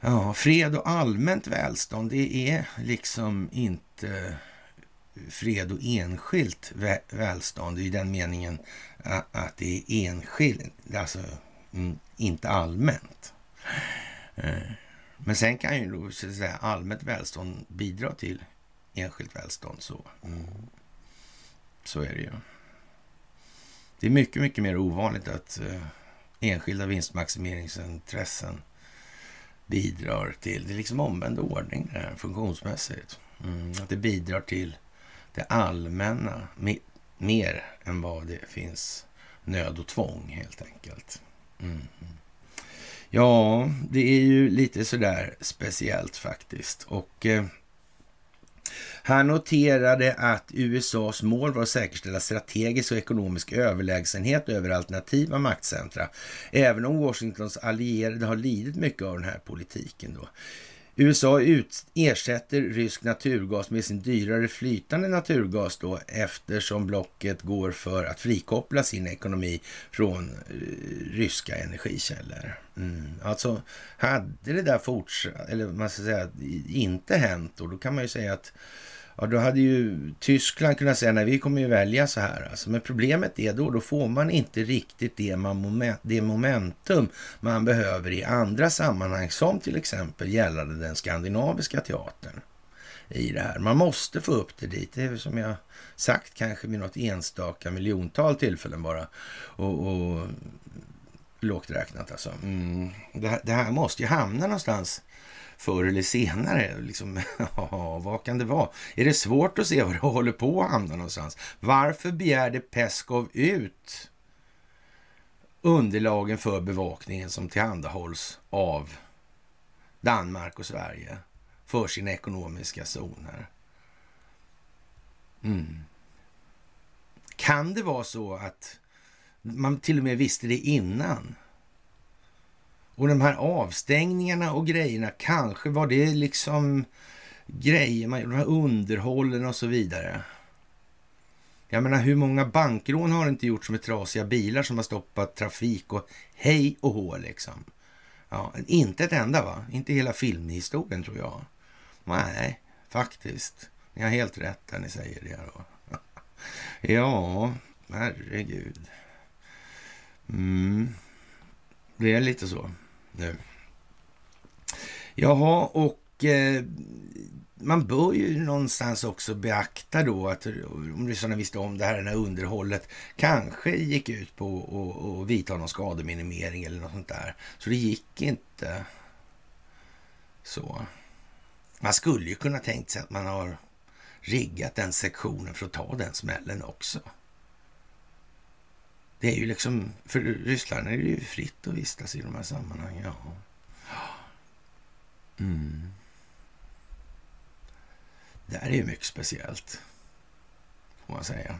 Ja, 0.00 0.34
fred 0.34 0.76
och 0.76 0.88
allmänt 0.88 1.46
välstånd, 1.46 2.10
det 2.10 2.50
är 2.50 2.68
liksom 2.78 3.48
inte 3.52 4.36
fred 5.28 5.72
och 5.72 5.78
enskilt 5.82 6.72
välstånd 7.10 7.78
i 7.78 7.90
den 7.90 8.10
meningen 8.10 8.58
att 9.32 9.56
det 9.56 9.84
är 9.86 10.08
enskilt, 10.08 10.72
alltså 10.94 11.18
mm, 11.72 11.98
inte 12.16 12.48
allmänt. 12.48 13.32
Eh, 14.36 14.70
men 15.16 15.36
sen 15.36 15.58
kan 15.58 15.78
ju 15.78 15.90
då 15.90 16.10
så 16.10 16.28
att 16.28 16.36
säga, 16.36 16.56
allmänt 16.56 17.02
välstånd 17.02 17.64
bidra 17.68 18.14
till 18.14 18.44
enskilt 18.94 19.36
välstånd. 19.36 19.82
Så, 19.82 20.04
mm. 20.22 20.46
så 21.84 22.00
är 22.00 22.14
det 22.14 22.20
ju. 22.20 22.32
Det 24.00 24.06
är 24.06 24.10
mycket, 24.10 24.42
mycket 24.42 24.64
mer 24.64 24.76
ovanligt 24.76 25.28
att 25.28 25.60
eh, 25.60 25.82
enskilda 26.40 26.86
vinstmaximeringsintressen 26.86 28.62
bidrar 29.66 30.34
till, 30.40 30.66
det 30.66 30.72
är 30.72 30.76
liksom 30.76 31.00
omvänd 31.00 31.38
ordning 31.38 31.90
det 31.92 31.98
här, 31.98 32.14
funktionsmässigt. 32.16 33.18
Mm, 33.44 33.72
att 33.72 33.88
det 33.88 33.96
bidrar 33.96 34.40
till 34.40 34.76
det 35.34 35.42
allmänna 35.42 36.48
me 36.56 36.76
mer 37.18 37.64
än 37.84 38.00
vad 38.00 38.26
det 38.26 38.48
finns 38.48 39.06
nöd 39.44 39.78
och 39.78 39.86
tvång 39.86 40.28
helt 40.28 40.62
enkelt. 40.62 41.22
Mm. 41.60 41.80
Ja, 43.10 43.70
det 43.90 44.00
är 44.00 44.20
ju 44.20 44.50
lite 44.50 44.84
sådär 44.84 45.34
speciellt 45.40 46.16
faktiskt. 46.16 46.82
Och 46.82 47.26
eh, 47.26 47.44
han 49.02 49.26
noterade 49.26 50.14
att 50.14 50.50
USAs 50.54 51.22
mål 51.22 51.52
var 51.52 51.62
att 51.62 51.68
säkerställa 51.68 52.20
strategisk 52.20 52.92
och 52.92 52.98
ekonomisk 52.98 53.52
överlägsenhet 53.52 54.48
över 54.48 54.70
alternativa 54.70 55.38
maktcentra, 55.38 56.08
även 56.52 56.84
om 56.84 56.98
Washingtons 56.98 57.56
allierade 57.56 58.26
har 58.26 58.36
lidit 58.36 58.76
mycket 58.76 59.02
av 59.02 59.14
den 59.14 59.24
här 59.24 59.40
politiken. 59.44 60.14
Då. 60.20 60.28
USA 61.00 61.40
ut, 61.40 61.86
ersätter 61.94 62.60
rysk 62.60 63.02
naturgas 63.02 63.70
med 63.70 63.84
sin 63.84 64.00
dyrare 64.00 64.48
flytande 64.48 65.08
naturgas 65.08 65.76
då 65.76 65.98
eftersom 66.06 66.86
blocket 66.86 67.42
går 67.42 67.72
för 67.72 68.04
att 68.04 68.20
frikoppla 68.20 68.82
sin 68.82 69.06
ekonomi 69.06 69.60
från 69.90 70.30
eh, 70.30 70.54
ryska 71.12 71.56
energikällor. 71.56 72.58
Mm. 72.76 73.12
Alltså, 73.22 73.62
hade 73.96 74.28
det 74.42 74.62
där 74.62 74.78
fortsatt, 74.78 75.48
eller 75.48 75.66
man 75.66 75.90
ska 75.90 76.02
säga 76.02 76.28
inte 76.68 77.16
hänt 77.16 77.52
då, 77.56 77.66
då 77.66 77.78
kan 77.78 77.94
man 77.94 78.04
ju 78.04 78.08
säga 78.08 78.32
att 78.32 78.52
Ja, 79.20 79.26
då 79.26 79.38
hade 79.38 79.60
ju 79.60 79.98
Tyskland 80.18 80.78
kunnat 80.78 80.98
säga 80.98 81.12
nej, 81.12 81.24
vi 81.24 81.38
kommer 81.38 81.60
ju 81.60 81.66
välja 81.66 82.06
så 82.06 82.20
här. 82.20 82.48
Alltså. 82.50 82.70
Men 82.70 82.80
problemet 82.80 83.38
är 83.38 83.52
då, 83.52 83.70
då 83.70 83.80
får 83.80 84.08
man 84.08 84.30
inte 84.30 84.64
riktigt 84.64 85.16
det, 85.16 85.36
man 85.36 85.56
moment, 85.56 85.98
det 86.02 86.20
momentum 86.20 87.08
man 87.40 87.64
behöver 87.64 88.10
i 88.10 88.24
andra 88.24 88.70
sammanhang, 88.70 89.30
som 89.30 89.60
till 89.60 89.76
exempel 89.76 90.28
gällande 90.28 90.86
den 90.86 90.96
skandinaviska 90.96 91.80
teatern 91.80 92.40
i 93.08 93.32
det 93.32 93.40
här. 93.40 93.58
Man 93.58 93.76
måste 93.76 94.20
få 94.20 94.32
upp 94.32 94.50
det 94.58 94.66
dit. 94.66 94.92
Det 94.92 95.02
är 95.02 95.16
som 95.16 95.38
jag 95.38 95.54
sagt 95.96 96.34
kanske 96.34 96.66
vid 96.66 96.80
något 96.80 96.96
enstaka 96.96 97.70
miljontal 97.70 98.36
tillfällen 98.36 98.82
bara. 98.82 99.06
Och, 99.56 99.88
och 99.88 100.28
lågt 101.40 101.70
räknat 101.70 102.10
alltså. 102.10 102.32
Mm. 102.42 102.90
Det, 103.12 103.28
här, 103.28 103.40
det, 103.44 103.52
här, 103.52 103.70
måste 103.70 104.02
ju 104.02 104.08
hamna 104.08 104.46
någonstans 104.46 105.02
förr 105.58 105.84
eller 105.84 106.02
senare. 106.02 106.80
Liksom, 106.80 107.20
ja, 107.56 107.98
vad 107.98 108.24
kan 108.24 108.38
det 108.38 108.44
vara? 108.44 108.68
Är 108.94 109.04
det 109.04 109.14
svårt 109.14 109.58
att 109.58 109.66
se 109.66 109.82
var 109.82 109.92
det 109.92 109.98
håller 109.98 110.32
på 110.32 110.62
att 110.62 110.70
hamna 110.70 110.96
någonstans? 110.96 111.36
Varför 111.60 112.12
begärde 112.12 112.60
Peskov 112.60 113.28
ut 113.32 114.10
underlagen 115.62 116.38
för 116.38 116.60
bevakningen 116.60 117.30
som 117.30 117.48
tillhandahålls 117.48 118.40
av 118.50 118.96
Danmark 120.00 120.58
och 120.58 120.66
Sverige 120.66 121.18
för 121.66 121.86
sina 121.86 122.12
ekonomiska 122.12 122.84
zoner? 122.84 123.50
Mm. 125.42 125.84
Kan 127.36 127.74
det 127.74 127.82
vara 127.82 128.04
så 128.04 128.34
att 128.34 128.80
man 129.42 129.80
till 129.80 129.98
och 129.98 130.04
med 130.04 130.18
visste 130.18 130.46
det 130.46 130.56
innan? 130.56 131.34
Och 132.98 133.08
de 133.08 133.20
här 133.20 133.34
avstängningarna 133.34 134.52
och 134.52 134.66
grejerna, 134.66 135.10
kanske 135.10 135.70
var 135.70 135.86
det 135.86 136.06
liksom 136.06 136.84
grejer, 137.46 138.08
de 138.08 138.32
här 138.32 138.44
underhållen 138.44 139.46
och 139.46 139.56
så 139.56 139.66
vidare. 139.66 140.22
Jag 141.68 141.82
menar, 141.82 141.98
hur 141.98 142.14
många 142.14 142.46
bankrån 142.46 143.12
har 143.12 143.24
det 143.24 143.28
inte 143.28 143.46
gjorts 143.46 143.70
med 143.70 143.82
trasiga 143.82 144.24
bilar 144.24 144.62
som 144.62 144.78
har 144.78 144.82
stoppat 144.82 145.36
trafik 145.36 145.92
och 145.92 146.10
hej 146.34 146.76
och 146.80 146.92
hå 146.92 147.16
liksom. 147.16 147.64
Ja, 148.28 148.52
inte 148.66 149.04
ett 149.04 149.12
enda 149.12 149.44
va? 149.44 149.66
Inte 149.72 149.92
hela 149.92 150.12
filmhistorien 150.12 151.02
tror 151.02 151.16
jag. 151.16 151.40
Nej, 152.04 152.60
faktiskt. 152.88 153.70
Ni 153.94 154.02
har 154.02 154.10
helt 154.10 154.38
rätt 154.38 154.72
när 154.72 154.78
ni 154.78 154.88
säger 154.88 155.20
det. 155.22 155.38
Då. 155.54 155.64
ja, 156.94 157.52
herregud. 157.88 158.80
Mm. 160.28 160.88
Det 161.96 162.12
är 162.12 162.20
lite 162.20 162.48
så 162.48 162.70
nu. 163.18 163.36
Jaha, 165.14 165.66
och 165.66 166.24
eh, 166.24 166.64
man 167.54 167.86
bör 167.86 168.12
ju 168.12 168.40
någonstans 168.40 169.04
också 169.04 169.34
beakta 169.34 170.02
då 170.02 170.28
att 170.28 170.46
om 170.46 171.08
ryssarna 171.08 171.36
visste 171.36 171.58
om 171.58 171.78
det 171.78 171.84
här, 171.84 172.02
det 172.02 172.10
här 172.10 172.16
underhållet 172.16 172.88
kanske 173.16 173.70
gick 173.70 174.08
ut 174.08 174.36
på 174.36 175.20
att 175.22 175.30
vidta 175.30 175.56
någon 175.56 175.68
skademinimering 175.68 176.64
eller 176.64 176.80
något 176.80 176.92
sånt 176.92 177.08
där. 177.08 177.36
Så 177.58 177.70
det 177.70 177.76
gick 177.76 178.22
inte 178.22 178.84
så. 180.42 180.86
Man 181.80 181.92
skulle 181.92 182.28
ju 182.28 182.34
kunna 182.34 182.58
tänkt 182.58 182.90
sig 182.90 183.02
att 183.02 183.10
man 183.10 183.26
har 183.26 183.56
riggat 184.20 184.74
den 184.74 184.92
sektionen 184.92 185.54
för 185.54 185.66
att 185.66 185.72
ta 185.72 185.96
den 185.96 186.14
smällen 186.14 186.62
också. 186.62 187.00
Det 189.20 189.28
är 189.28 189.36
ju 189.36 189.46
liksom, 189.46 189.92
för 190.04 190.20
Ryssland 190.20 190.86
är 190.86 190.90
det 190.90 190.96
ju 190.96 191.20
fritt 191.20 191.66
att 191.66 191.74
vistas 191.74 192.16
i 192.16 192.20
de 192.20 192.34
här 192.34 192.42
sammanhangen. 192.42 193.04
Ja. 193.04 193.34
Mm. 195.38 195.92
Det 198.46 198.58
här 198.58 198.68
är 198.68 198.74
ju 198.74 198.84
mycket 198.84 199.04
speciellt, 199.04 199.80
får 201.06 201.14
man 201.14 201.24
säga. 201.24 201.58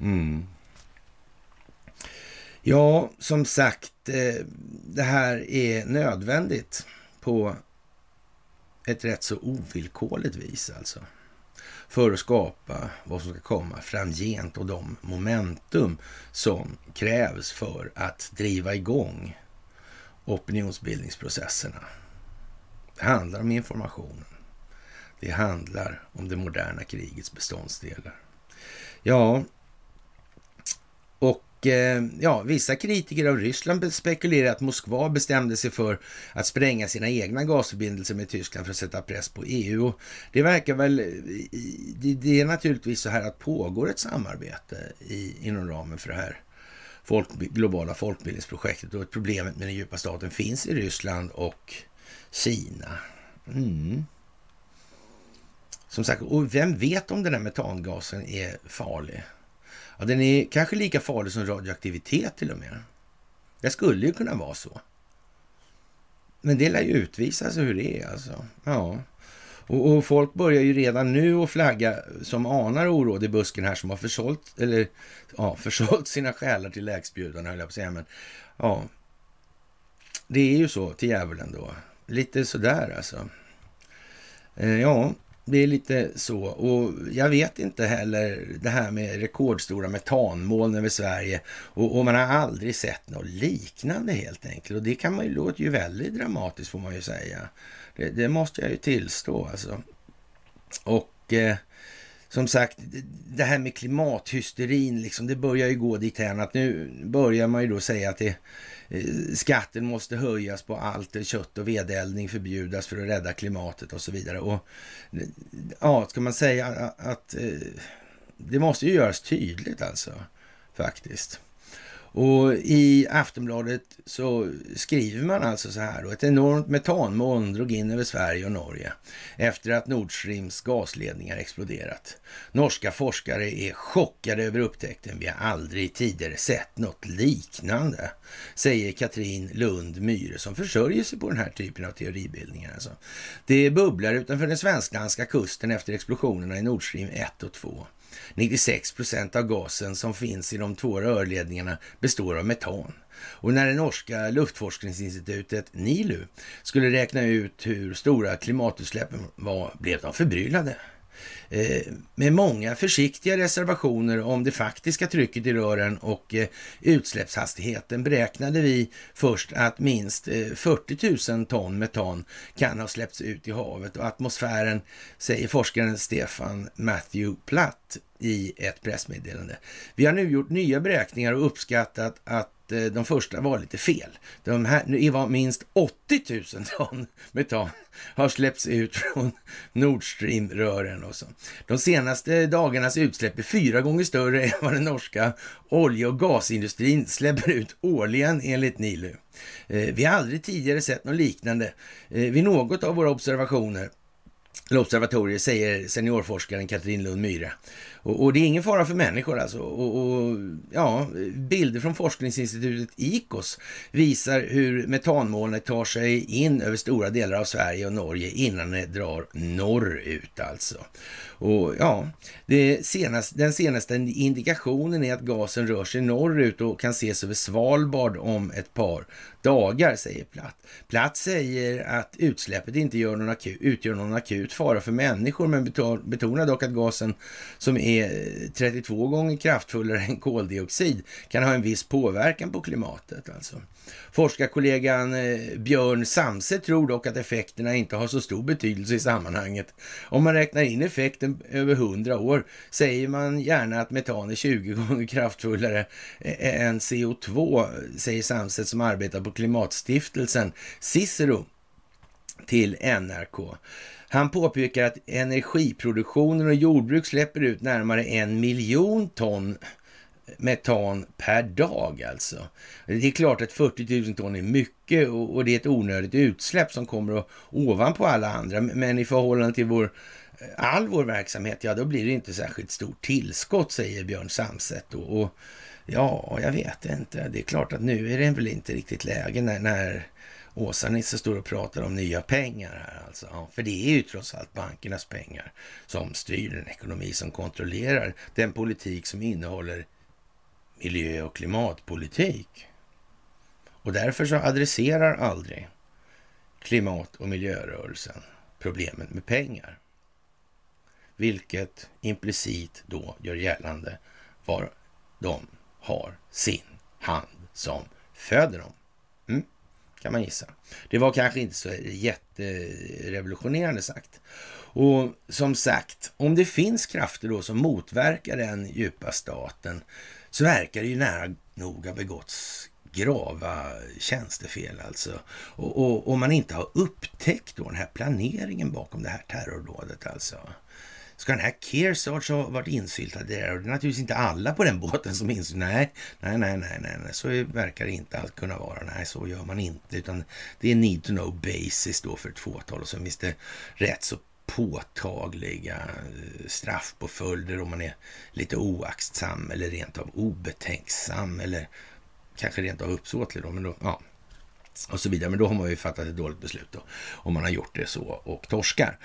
Mm. 0.00 0.46
Ja, 2.62 3.10
som 3.18 3.44
sagt, 3.44 4.08
eh, 4.08 4.44
det 4.84 5.02
här 5.02 5.50
är 5.50 5.86
nödvändigt 5.86 6.86
på 7.20 7.56
ett 8.86 9.04
rätt 9.04 9.22
så 9.22 9.36
ovillkorligt 9.36 10.36
vis 10.36 10.70
alltså 10.70 11.00
för 11.88 12.12
att 12.12 12.18
skapa 12.18 12.90
vad 13.04 13.22
som 13.22 13.30
ska 13.30 13.40
komma 13.40 13.80
framgent 13.80 14.56
och 14.56 14.66
de 14.66 14.96
momentum 15.00 15.98
som 16.32 16.76
krävs 16.94 17.52
för 17.52 17.92
att 17.94 18.30
driva 18.32 18.74
igång 18.74 19.38
opinionsbildningsprocesserna. 20.24 21.84
Det 22.96 23.04
handlar 23.04 23.40
om 23.40 23.52
informationen. 23.52 24.24
Det 25.20 25.30
handlar 25.30 26.02
om 26.12 26.28
det 26.28 26.36
moderna 26.36 26.84
krigets 26.84 27.32
beståndsdelar. 27.32 28.14
Ja, 29.02 29.42
Eh, 31.66 32.02
ja, 32.20 32.42
vissa 32.42 32.76
kritiker 32.76 33.26
av 33.26 33.36
Ryssland 33.36 33.92
spekulerar 33.92 34.52
att 34.52 34.60
Moskva 34.60 35.08
bestämde 35.08 35.56
sig 35.56 35.70
för 35.70 35.98
att 36.32 36.46
spränga 36.46 36.88
sina 36.88 37.08
egna 37.08 37.44
gasförbindelser 37.44 38.14
med 38.14 38.28
Tyskland 38.28 38.66
för 38.66 38.70
att 38.70 38.76
sätta 38.76 39.02
press 39.02 39.28
på 39.28 39.44
EU. 39.46 39.92
Det 40.32 40.42
verkar 40.42 40.74
väl, 40.74 41.00
eh, 41.00 41.06
det 42.14 42.40
är 42.40 42.44
naturligtvis 42.44 43.00
så 43.00 43.10
här 43.10 43.22
att 43.22 43.38
pågår 43.38 43.90
ett 43.90 43.98
samarbete 43.98 44.92
i, 44.98 45.34
inom 45.42 45.68
ramen 45.68 45.98
för 45.98 46.08
det 46.08 46.14
här 46.14 46.40
folk, 47.04 47.28
globala 47.38 47.94
folkbildningsprojektet 47.94 48.94
och 48.94 49.10
problemet 49.10 49.56
med 49.56 49.68
den 49.68 49.74
djupa 49.74 49.96
staten 49.96 50.30
finns 50.30 50.66
i 50.66 50.74
Ryssland 50.74 51.30
och 51.30 51.74
Kina. 52.30 52.98
Mm. 53.46 54.04
Som 55.88 56.04
sagt, 56.04 56.22
och 56.22 56.54
vem 56.54 56.78
vet 56.78 57.10
om 57.10 57.22
den 57.22 57.34
här 57.34 57.40
metangasen 57.40 58.26
är 58.26 58.56
farlig? 58.66 59.22
Ja, 59.98 60.04
den 60.04 60.20
är 60.20 60.44
kanske 60.50 60.76
lika 60.76 61.00
farlig 61.00 61.32
som 61.32 61.46
radioaktivitet 61.46 62.36
till 62.36 62.50
och 62.50 62.58
med. 62.58 62.78
Det 63.60 63.70
skulle 63.70 64.06
ju 64.06 64.12
kunna 64.12 64.34
vara 64.34 64.54
så. 64.54 64.80
Men 66.40 66.58
det 66.58 66.70
lär 66.70 66.82
ju 66.82 66.92
utvisa 66.92 67.50
sig 67.50 67.64
hur 67.64 67.74
det 67.74 68.00
är 68.02 68.10
alltså. 68.10 68.44
Ja. 68.64 68.98
Och, 69.66 69.96
och, 69.96 70.04
folk 70.04 70.34
börjar 70.34 70.62
ju 70.62 70.72
redan 70.72 71.12
nu 71.12 71.34
att 71.34 71.50
flagga 71.50 71.98
som 72.22 72.46
anar 72.46 72.86
oråd 72.86 73.24
i 73.24 73.28
busken 73.28 73.64
här 73.64 73.74
som 73.74 73.90
har 73.90 73.96
försålt, 73.96 74.58
eller, 74.58 74.88
ja, 75.36 75.56
försålt 75.60 76.08
sina 76.08 76.32
själar 76.32 76.70
till 76.70 76.84
lägstbjudarna 76.84 77.48
höll 77.48 77.58
jag 77.58 77.66
på 77.66 77.70
att 77.70 77.74
säga. 77.74 77.90
Men 77.90 78.04
ja, 78.56 78.82
det 80.26 80.40
är 80.40 80.58
ju 80.58 80.68
så 80.68 80.92
till 80.92 81.08
djävulen 81.08 81.52
då. 81.52 81.70
Lite 82.06 82.44
sådär 82.44 82.94
alltså. 82.96 83.28
Eh, 84.56 84.80
ja, 84.80 85.14
det 85.50 85.58
är 85.58 85.66
lite 85.66 86.10
så. 86.14 86.44
Och 86.44 86.92
jag 87.12 87.28
vet 87.28 87.58
inte 87.58 87.86
heller 87.86 88.48
det 88.62 88.68
här 88.68 88.90
med 88.90 89.20
rekordstora 89.20 89.88
metanmoln 89.88 90.74
över 90.74 90.88
Sverige. 90.88 91.40
Och, 91.48 91.98
och, 91.98 92.04
man 92.04 92.14
har 92.14 92.22
aldrig 92.22 92.74
sett 92.74 93.10
något 93.10 93.26
liknande 93.26 94.12
helt 94.12 94.46
enkelt. 94.46 94.76
Och 94.76 94.82
det 94.82 94.94
kan 94.94 95.14
man 95.14 95.24
ju, 95.24 95.34
låter 95.34 95.62
ju 95.62 95.70
väldigt 95.70 96.14
dramatiskt 96.14 96.70
får 96.70 96.78
man 96.78 96.94
ju 96.94 97.02
säga. 97.02 97.48
Det, 97.96 98.10
det 98.10 98.28
måste 98.28 98.60
jag 98.60 98.70
ju 98.70 98.76
tillstå 98.76 99.48
alltså. 99.50 99.82
Och 100.84 101.32
eh, 101.32 101.56
som 102.28 102.48
sagt, 102.48 102.78
det 103.26 103.44
här 103.44 103.58
med 103.58 103.74
klimathysterin, 103.74 105.02
liksom, 105.02 105.26
det 105.26 105.36
börjar 105.36 105.68
ju 105.68 105.74
gå 105.74 105.96
dithän 105.96 106.40
att 106.40 106.54
nu 106.54 106.90
börjar 107.04 107.46
man 107.46 107.62
ju 107.62 107.68
då 107.68 107.80
säga 107.80 108.10
att 108.10 108.18
det, 108.18 108.36
Eh, 108.88 109.34
skatten 109.34 109.84
måste 109.84 110.16
höjas 110.16 110.62
på 110.62 110.76
allt, 110.76 111.16
eh, 111.16 111.22
kött 111.22 111.58
och 111.58 111.68
vedeldning 111.68 112.28
förbjudas 112.28 112.86
för 112.86 112.96
att 112.96 113.08
rädda 113.08 113.32
klimatet 113.32 113.92
och 113.92 114.00
så 114.00 114.12
vidare. 114.12 114.38
Och 114.38 114.68
eh, 115.12 115.28
ja, 115.80 116.06
ska 116.08 116.20
man 116.20 116.32
säga 116.32 116.66
att 116.96 117.34
det 118.36 118.58
måste 118.58 118.86
ju 118.86 118.92
göras 118.92 119.20
tydligt 119.20 119.82
alltså, 119.82 120.12
faktiskt. 120.74 121.40
Och 122.18 122.54
i 122.54 123.06
Aftonbladet 123.10 123.82
så 124.06 124.52
skriver 124.76 125.22
man 125.22 125.42
alltså 125.42 125.72
så 125.72 125.80
här 125.80 126.02
då. 126.02 126.10
Ett 126.10 126.24
enormt 126.24 126.68
metanmoln 126.68 127.52
drog 127.52 127.72
in 127.72 127.90
över 127.90 128.04
Sverige 128.04 128.44
och 128.44 128.52
Norge 128.52 128.92
efter 129.36 129.70
att 129.70 129.86
Nord 129.86 130.20
Streams 130.20 130.60
gasledningar 130.60 131.36
exploderat. 131.36 132.16
Norska 132.52 132.90
forskare 132.90 133.50
är 133.50 133.72
chockade 133.72 134.44
över 134.44 134.60
upptäckten. 134.60 135.18
Vi 135.18 135.26
har 135.26 135.46
aldrig 135.46 135.94
tidigare 135.94 136.36
sett 136.36 136.78
något 136.78 137.06
liknande, 137.06 138.10
säger 138.54 138.92
Katrin 138.92 139.50
Lund 139.54 140.00
Myhre 140.00 140.38
som 140.38 140.54
försörjer 140.54 141.04
sig 141.04 141.18
på 141.18 141.28
den 141.28 141.38
här 141.38 141.50
typen 141.50 141.84
av 141.84 141.90
teoribildningar. 141.90 142.72
Alltså. 142.74 142.90
Det 143.46 143.70
bubblar 143.70 144.14
utanför 144.14 144.46
den 144.46 144.58
svensk-danska 144.58 145.26
kusten 145.26 145.70
efter 145.70 145.92
explosionerna 145.92 146.58
i 146.58 146.62
Nord 146.62 146.88
Stream 146.88 147.08
1 147.12 147.42
och 147.42 147.52
2. 147.52 147.86
96 148.34 148.92
procent 148.92 149.36
av 149.36 149.42
gasen 149.42 149.96
som 149.96 150.14
finns 150.14 150.52
i 150.52 150.56
de 150.56 150.76
två 150.76 151.00
rörledningarna 151.00 151.78
består 152.00 152.38
av 152.38 152.46
metan. 152.46 152.92
Och 153.20 153.54
när 153.54 153.66
det 153.66 153.74
norska 153.74 154.30
luftforskningsinstitutet 154.30 155.66
NILU 155.72 156.26
skulle 156.62 156.90
räkna 156.90 157.22
ut 157.22 157.66
hur 157.66 157.94
stora 157.94 158.36
klimatutsläppen 158.36 159.20
var 159.36 159.74
blev 159.80 160.00
de 160.00 160.12
förbryllade. 160.12 160.76
Eh, 161.50 161.82
med 162.14 162.32
många 162.32 162.74
försiktiga 162.74 163.36
reservationer 163.36 164.20
om 164.22 164.44
det 164.44 164.50
faktiska 164.50 165.06
trycket 165.06 165.46
i 165.46 165.52
rören 165.52 165.98
och 165.98 166.34
eh, 166.34 166.48
utsläppshastigheten 166.80 168.02
beräknade 168.04 168.60
vi 168.60 168.90
först 169.14 169.52
att 169.52 169.78
minst 169.78 170.28
eh, 170.28 170.46
40 170.54 171.32
000 171.32 171.46
ton 171.46 171.78
metan 171.78 172.24
kan 172.56 172.80
ha 172.80 172.88
släppts 172.88 173.20
ut 173.20 173.48
i 173.48 173.50
havet 173.50 173.96
och 173.96 174.04
atmosfären, 174.04 174.80
säger 175.18 175.48
forskaren 175.48 175.98
Stefan 175.98 176.68
Matthew 176.74 177.40
Platt 177.46 177.98
i 178.18 178.52
ett 178.56 178.82
pressmeddelande. 178.82 179.56
Vi 179.94 180.06
har 180.06 180.12
nu 180.12 180.30
gjort 180.30 180.50
nya 180.50 180.80
beräkningar 180.80 181.32
och 181.32 181.46
uppskattat 181.46 182.20
att 182.24 182.50
Eh, 182.72 182.84
de 182.84 183.04
första 183.04 183.40
var 183.40 183.58
lite 183.58 183.78
fel. 183.78 184.18
De 184.44 184.64
här, 184.64 184.84
det 184.86 185.10
var 185.10 185.28
minst 185.28 185.66
80 185.72 186.22
000 186.54 186.64
ton 186.64 187.06
metan 187.32 187.68
har 188.14 188.28
släppts 188.28 188.66
ut 188.66 188.96
från 188.96 189.32
Nord 189.72 190.04
Stream-rören 190.04 191.04
och 191.04 191.14
så. 191.14 191.26
De 191.66 191.78
senaste 191.78 192.46
dagarnas 192.46 192.96
utsläpp 192.96 193.38
är 193.38 193.42
fyra 193.42 193.80
gånger 193.80 194.04
större 194.04 194.44
än 194.44 194.52
vad 194.62 194.72
den 194.72 194.84
norska 194.84 195.32
olje 195.68 196.06
och 196.06 196.20
gasindustrin 196.20 197.06
släpper 197.06 197.50
ut 197.50 197.76
årligen 197.80 198.40
enligt 198.44 198.78
Nilu. 198.78 199.14
Eh, 199.66 199.94
vi 199.94 200.04
har 200.04 200.14
aldrig 200.14 200.42
tidigare 200.42 200.80
sett 200.80 201.04
något 201.04 201.16
liknande 201.16 201.72
eh, 202.08 202.30
vid 202.30 202.44
något 202.44 202.84
av 202.84 202.94
våra 202.94 203.10
observationer 203.10 203.88
observatorier, 204.76 205.38
säger 205.38 205.88
seniorforskaren 205.88 206.66
Katrin 206.66 207.02
Lund 207.02 207.20
Myhre. 207.22 207.52
Och, 208.08 208.24
och, 208.24 208.32
det 208.32 208.40
är 208.40 208.44
ingen 208.44 208.62
fara 208.62 208.84
för 208.84 208.94
människor 208.94 209.38
alltså. 209.38 209.58
Och, 209.58 209.96
och, 209.96 210.36
ja, 210.70 211.06
bilder 211.34 211.80
från 211.80 211.94
forskningsinstitutet 211.94 212.88
IKOS 212.96 213.58
visar 213.90 214.40
hur 214.40 214.86
metanmolnet 214.86 215.64
tar 215.64 215.84
sig 215.84 216.24
in 216.24 216.60
över 216.62 216.76
stora 216.76 217.10
delar 217.10 217.38
av 217.38 217.44
Sverige 217.44 217.86
och 217.86 217.92
Norge 217.92 218.30
innan 218.30 218.70
det 218.70 218.86
drar 218.86 219.26
norrut 219.32 220.40
alltså. 220.40 220.78
Och 221.40 221.74
ja, 221.78 222.08
det 222.46 222.86
senaste, 222.86 223.38
den 223.38 223.52
senaste 223.52 223.94
indikationen 223.94 225.04
är 225.04 225.14
att 225.14 225.20
gasen 225.20 225.66
rör 225.66 225.84
sig 225.84 226.00
norrut 226.00 226.60
och 226.60 226.80
kan 226.80 226.90
ses 226.90 227.24
över 227.24 227.34
Svalbard 227.34 228.16
om 228.16 228.50
ett 228.50 228.74
par 228.74 229.06
dagar, 229.42 229.96
säger 229.96 230.24
Platt. 230.24 230.56
Platt 230.88 231.16
säger 231.16 231.84
att 231.84 232.14
utsläppet 232.18 232.76
inte 232.76 232.98
gör 232.98 233.16
någon 233.16 233.28
akut, 233.28 233.58
utgör 233.60 233.94
någon 233.94 234.14
akut 234.14 234.52
fara 234.52 234.80
för 234.80 234.92
människor, 234.92 235.46
men 235.46 235.64
betonar 236.04 236.46
dock 236.46 236.62
att 236.62 236.70
gasen 236.70 237.14
som 237.58 237.76
är 237.76 237.97
Eh, 238.00 238.50
32 238.54 239.08
gånger 239.08 239.36
kraftfullare 239.36 240.00
än 240.00 240.16
koldioxid 240.16 241.02
kan 241.28 241.42
ha 241.42 241.54
en 241.54 241.62
viss 241.62 241.84
påverkan 241.84 242.52
på 242.52 242.60
klimatet. 242.60 243.28
Alltså. 243.28 243.62
Forskarkollegan 244.12 245.14
eh, 245.14 245.58
Björn 245.58 246.06
Samse 246.06 246.58
tror 246.58 246.86
dock 246.86 247.06
att 247.06 247.16
effekterna 247.16 247.76
inte 247.76 247.96
har 247.96 248.06
så 248.06 248.20
stor 248.20 248.42
betydelse 248.42 248.94
i 248.94 249.00
sammanhanget. 249.00 249.74
Om 250.04 250.24
man 250.24 250.34
räknar 250.34 250.62
in 250.62 250.82
effekten 250.82 251.42
över 251.50 251.72
100 251.72 252.18
år 252.18 252.44
säger 252.70 253.08
man 253.08 253.40
gärna 253.40 253.80
att 253.80 253.90
metan 253.90 254.30
är 254.30 254.34
20 254.34 254.72
gånger 254.72 255.06
kraftfullare 255.06 255.86
än 256.20 256.78
CO2, 256.78 257.66
säger 257.96 258.22
Samse 258.22 258.64
som 258.64 258.80
arbetar 258.80 259.20
på 259.20 259.30
klimatstiftelsen 259.30 260.52
Cicero 260.80 261.44
till 262.46 262.76
NRK. 262.82 263.56
Han 264.08 264.30
påpekar 264.30 264.84
att 264.84 264.96
energiproduktionen 265.06 266.46
och 266.46 266.54
jordbruk 266.54 267.06
släpper 267.06 267.40
ut 267.40 267.60
närmare 267.60 268.04
en 268.04 268.40
miljon 268.40 269.08
ton 269.08 269.58
metan 270.36 271.06
per 271.16 271.42
dag 271.42 272.02
alltså. 272.02 272.48
Det 272.86 273.06
är 273.06 273.10
klart 273.10 273.42
att 273.42 273.52
40 273.52 274.00
000 274.00 274.14
ton 274.14 274.36
är 274.36 274.42
mycket 274.42 275.08
och, 275.08 275.44
det 275.44 275.54
är 275.54 275.56
ett 275.56 275.66
onödigt 275.66 276.14
utsläpp 276.14 276.72
som 276.72 276.86
kommer 276.86 277.24
ovanpå 277.50 278.06
alla 278.06 278.32
andra. 278.32 278.60
Men 278.60 278.98
i 278.98 279.04
förhållande 279.04 279.54
till 279.54 279.64
vår, 279.64 279.92
all 280.56 280.88
vår 280.88 281.04
verksamhet, 281.04 281.64
ja 281.64 281.74
då 281.74 281.84
blir 281.84 282.04
det 282.04 282.12
inte 282.12 282.34
särskilt 282.34 282.70
stort 282.70 283.04
tillskott, 283.04 283.72
säger 283.72 284.04
Björn 284.04 284.30
Samset. 284.30 284.94
Och, 284.94 285.20
och 285.20 285.34
ja, 285.90 286.38
jag 286.42 286.52
vet 286.52 286.84
inte. 286.84 287.28
Det 287.28 287.38
är 287.38 287.42
klart 287.42 287.72
att 287.72 287.80
nu 287.80 288.12
är 288.12 288.18
det 288.18 288.30
väl 288.30 288.48
inte 288.48 288.72
riktigt 288.72 289.04
läge 289.04 289.42
när, 289.42 289.58
när 289.58 290.06
Åsa-Nisse 290.54 291.18
står 291.18 291.38
och 291.38 291.44
pratar 291.44 291.82
om 291.82 291.94
nya 291.94 292.22
pengar 292.22 292.70
här 292.70 293.02
alltså. 293.06 293.28
Ja, 293.30 293.48
för 293.52 293.62
det 293.62 293.90
är 293.90 293.90
ju 293.90 294.02
trots 294.02 294.34
allt 294.34 294.52
bankernas 294.52 295.04
pengar 295.04 295.52
som 295.86 296.14
styr 296.14 296.50
den 296.50 296.68
ekonomi 296.68 297.12
som 297.12 297.30
kontrollerar 297.30 298.14
den 298.34 298.52
politik 298.52 299.06
som 299.06 299.22
innehåller 299.22 299.86
miljö 300.78 301.22
och 301.22 301.36
klimatpolitik. 301.36 302.66
Och 303.68 303.92
därför 303.92 304.26
så 304.26 304.36
adresserar 304.36 305.14
aldrig 305.14 305.68
klimat 306.58 307.16
och 307.16 307.28
miljörörelsen 307.28 308.22
problemet 308.58 309.10
med 309.10 309.26
pengar. 309.26 309.78
Vilket 311.16 311.90
implicit 312.00 312.84
då 312.86 313.16
gör 313.22 313.34
gällande 313.34 313.98
var 314.44 314.70
de 315.18 315.46
har 315.88 316.18
sin 316.30 316.62
hand 316.98 317.28
som 317.52 317.82
föder 318.14 318.58
dem. 318.58 318.72
Mm, 319.28 319.42
kan 320.00 320.12
man 320.12 320.22
gissa. 320.22 320.46
Det 320.90 320.98
var 320.98 321.12
kanske 321.12 321.40
inte 321.40 321.54
så 321.54 321.70
jätterevolutionerande 321.84 323.82
sagt. 323.82 324.20
Och 324.72 325.14
som 325.28 325.54
sagt, 325.54 326.12
om 326.16 326.34
det 326.34 326.44
finns 326.44 326.86
krafter 326.86 327.28
då 327.28 327.42
som 327.42 327.58
motverkar 327.58 328.36
den 328.36 328.66
djupa 328.66 329.12
staten 329.12 329.82
så 330.30 330.44
verkar 330.44 330.80
det 330.80 330.86
ju 330.88 330.96
nära 330.96 331.34
nog 331.54 331.86
ha 331.86 331.94
begåtts 331.94 332.68
grava 332.92 333.72
tjänstefel 333.98 334.80
alltså. 334.86 335.20
Och, 335.30 335.78
och, 335.78 336.08
och 336.08 336.18
man 336.18 336.32
inte 336.32 336.54
har 336.54 336.70
upptäckt 336.74 337.56
då 337.56 337.64
den 337.64 337.76
här 337.76 337.90
planeringen 337.94 338.72
bakom 338.72 339.02
det 339.02 339.08
här 339.08 339.24
terrordådet 339.28 340.06
alltså. 340.06 340.36
Ska 341.18 341.32
den 341.32 341.40
här 341.40 341.54
Kearsarge 341.60 342.32
ha 342.32 342.48
varit 342.48 342.68
insyltad 342.68 343.22
där? 343.22 343.52
Och 343.52 343.60
det 343.60 343.68
är 343.68 343.70
naturligtvis 343.70 344.00
inte 344.00 344.14
alla 344.14 344.52
på 344.52 344.64
den 344.64 344.80
båten 344.80 345.14
som 345.14 345.30
inser 345.30 345.56
nej, 345.56 345.92
nej, 346.20 346.38
nej, 346.38 346.56
nej, 346.56 346.78
nej, 346.80 346.96
nej, 347.04 347.14
så 347.14 347.28
verkar 347.28 347.84
det 347.84 347.90
inte 347.90 348.18
allt 348.18 348.36
kunna 348.36 348.58
vara. 348.58 348.82
Nej, 348.96 349.06
så 349.06 349.28
gör 349.28 349.44
man 349.44 349.58
inte, 349.58 349.96
utan 349.96 350.24
det 350.60 350.70
är 350.70 350.74
need 350.74 351.02
to 351.02 351.08
know 351.08 351.40
basis 351.40 352.00
då 352.00 352.16
för 352.16 352.28
ett 352.28 352.38
fåtal 352.38 352.80
och 352.80 352.88
så 352.88 352.98
finns 352.98 353.16
det 353.16 353.34
rätt 353.74 354.04
så 354.04 354.18
påtagliga 354.46 355.76
eh, 355.76 356.46
straffpåföljder 356.46 357.60
om 357.60 357.70
man 357.70 357.82
är 357.82 357.96
lite 358.32 358.56
oaktsam 358.56 359.50
eller 359.50 359.70
rent 359.70 359.98
av 359.98 360.10
obetänksam 360.14 361.40
eller 361.40 361.68
kanske 362.36 362.62
rent 362.62 362.82
av 362.82 362.90
uppsåtlig 362.90 363.44
då, 363.44 363.50
men 363.50 363.62
då, 363.62 363.76
ja, 363.80 364.00
och 364.90 365.00
så 365.00 365.08
vidare. 365.08 365.30
Men 365.30 365.38
då 365.38 365.46
har 365.46 365.54
man 365.54 365.70
ju 365.70 365.76
fattat 365.76 366.06
ett 366.06 366.16
dåligt 366.16 366.40
beslut 366.40 366.68
då, 366.70 366.82
om 367.12 367.34
man 367.34 367.42
har 367.42 367.50
gjort 367.50 367.76
det 367.76 367.86
så 367.86 368.02
och 368.02 368.48
torskar. 368.48 368.98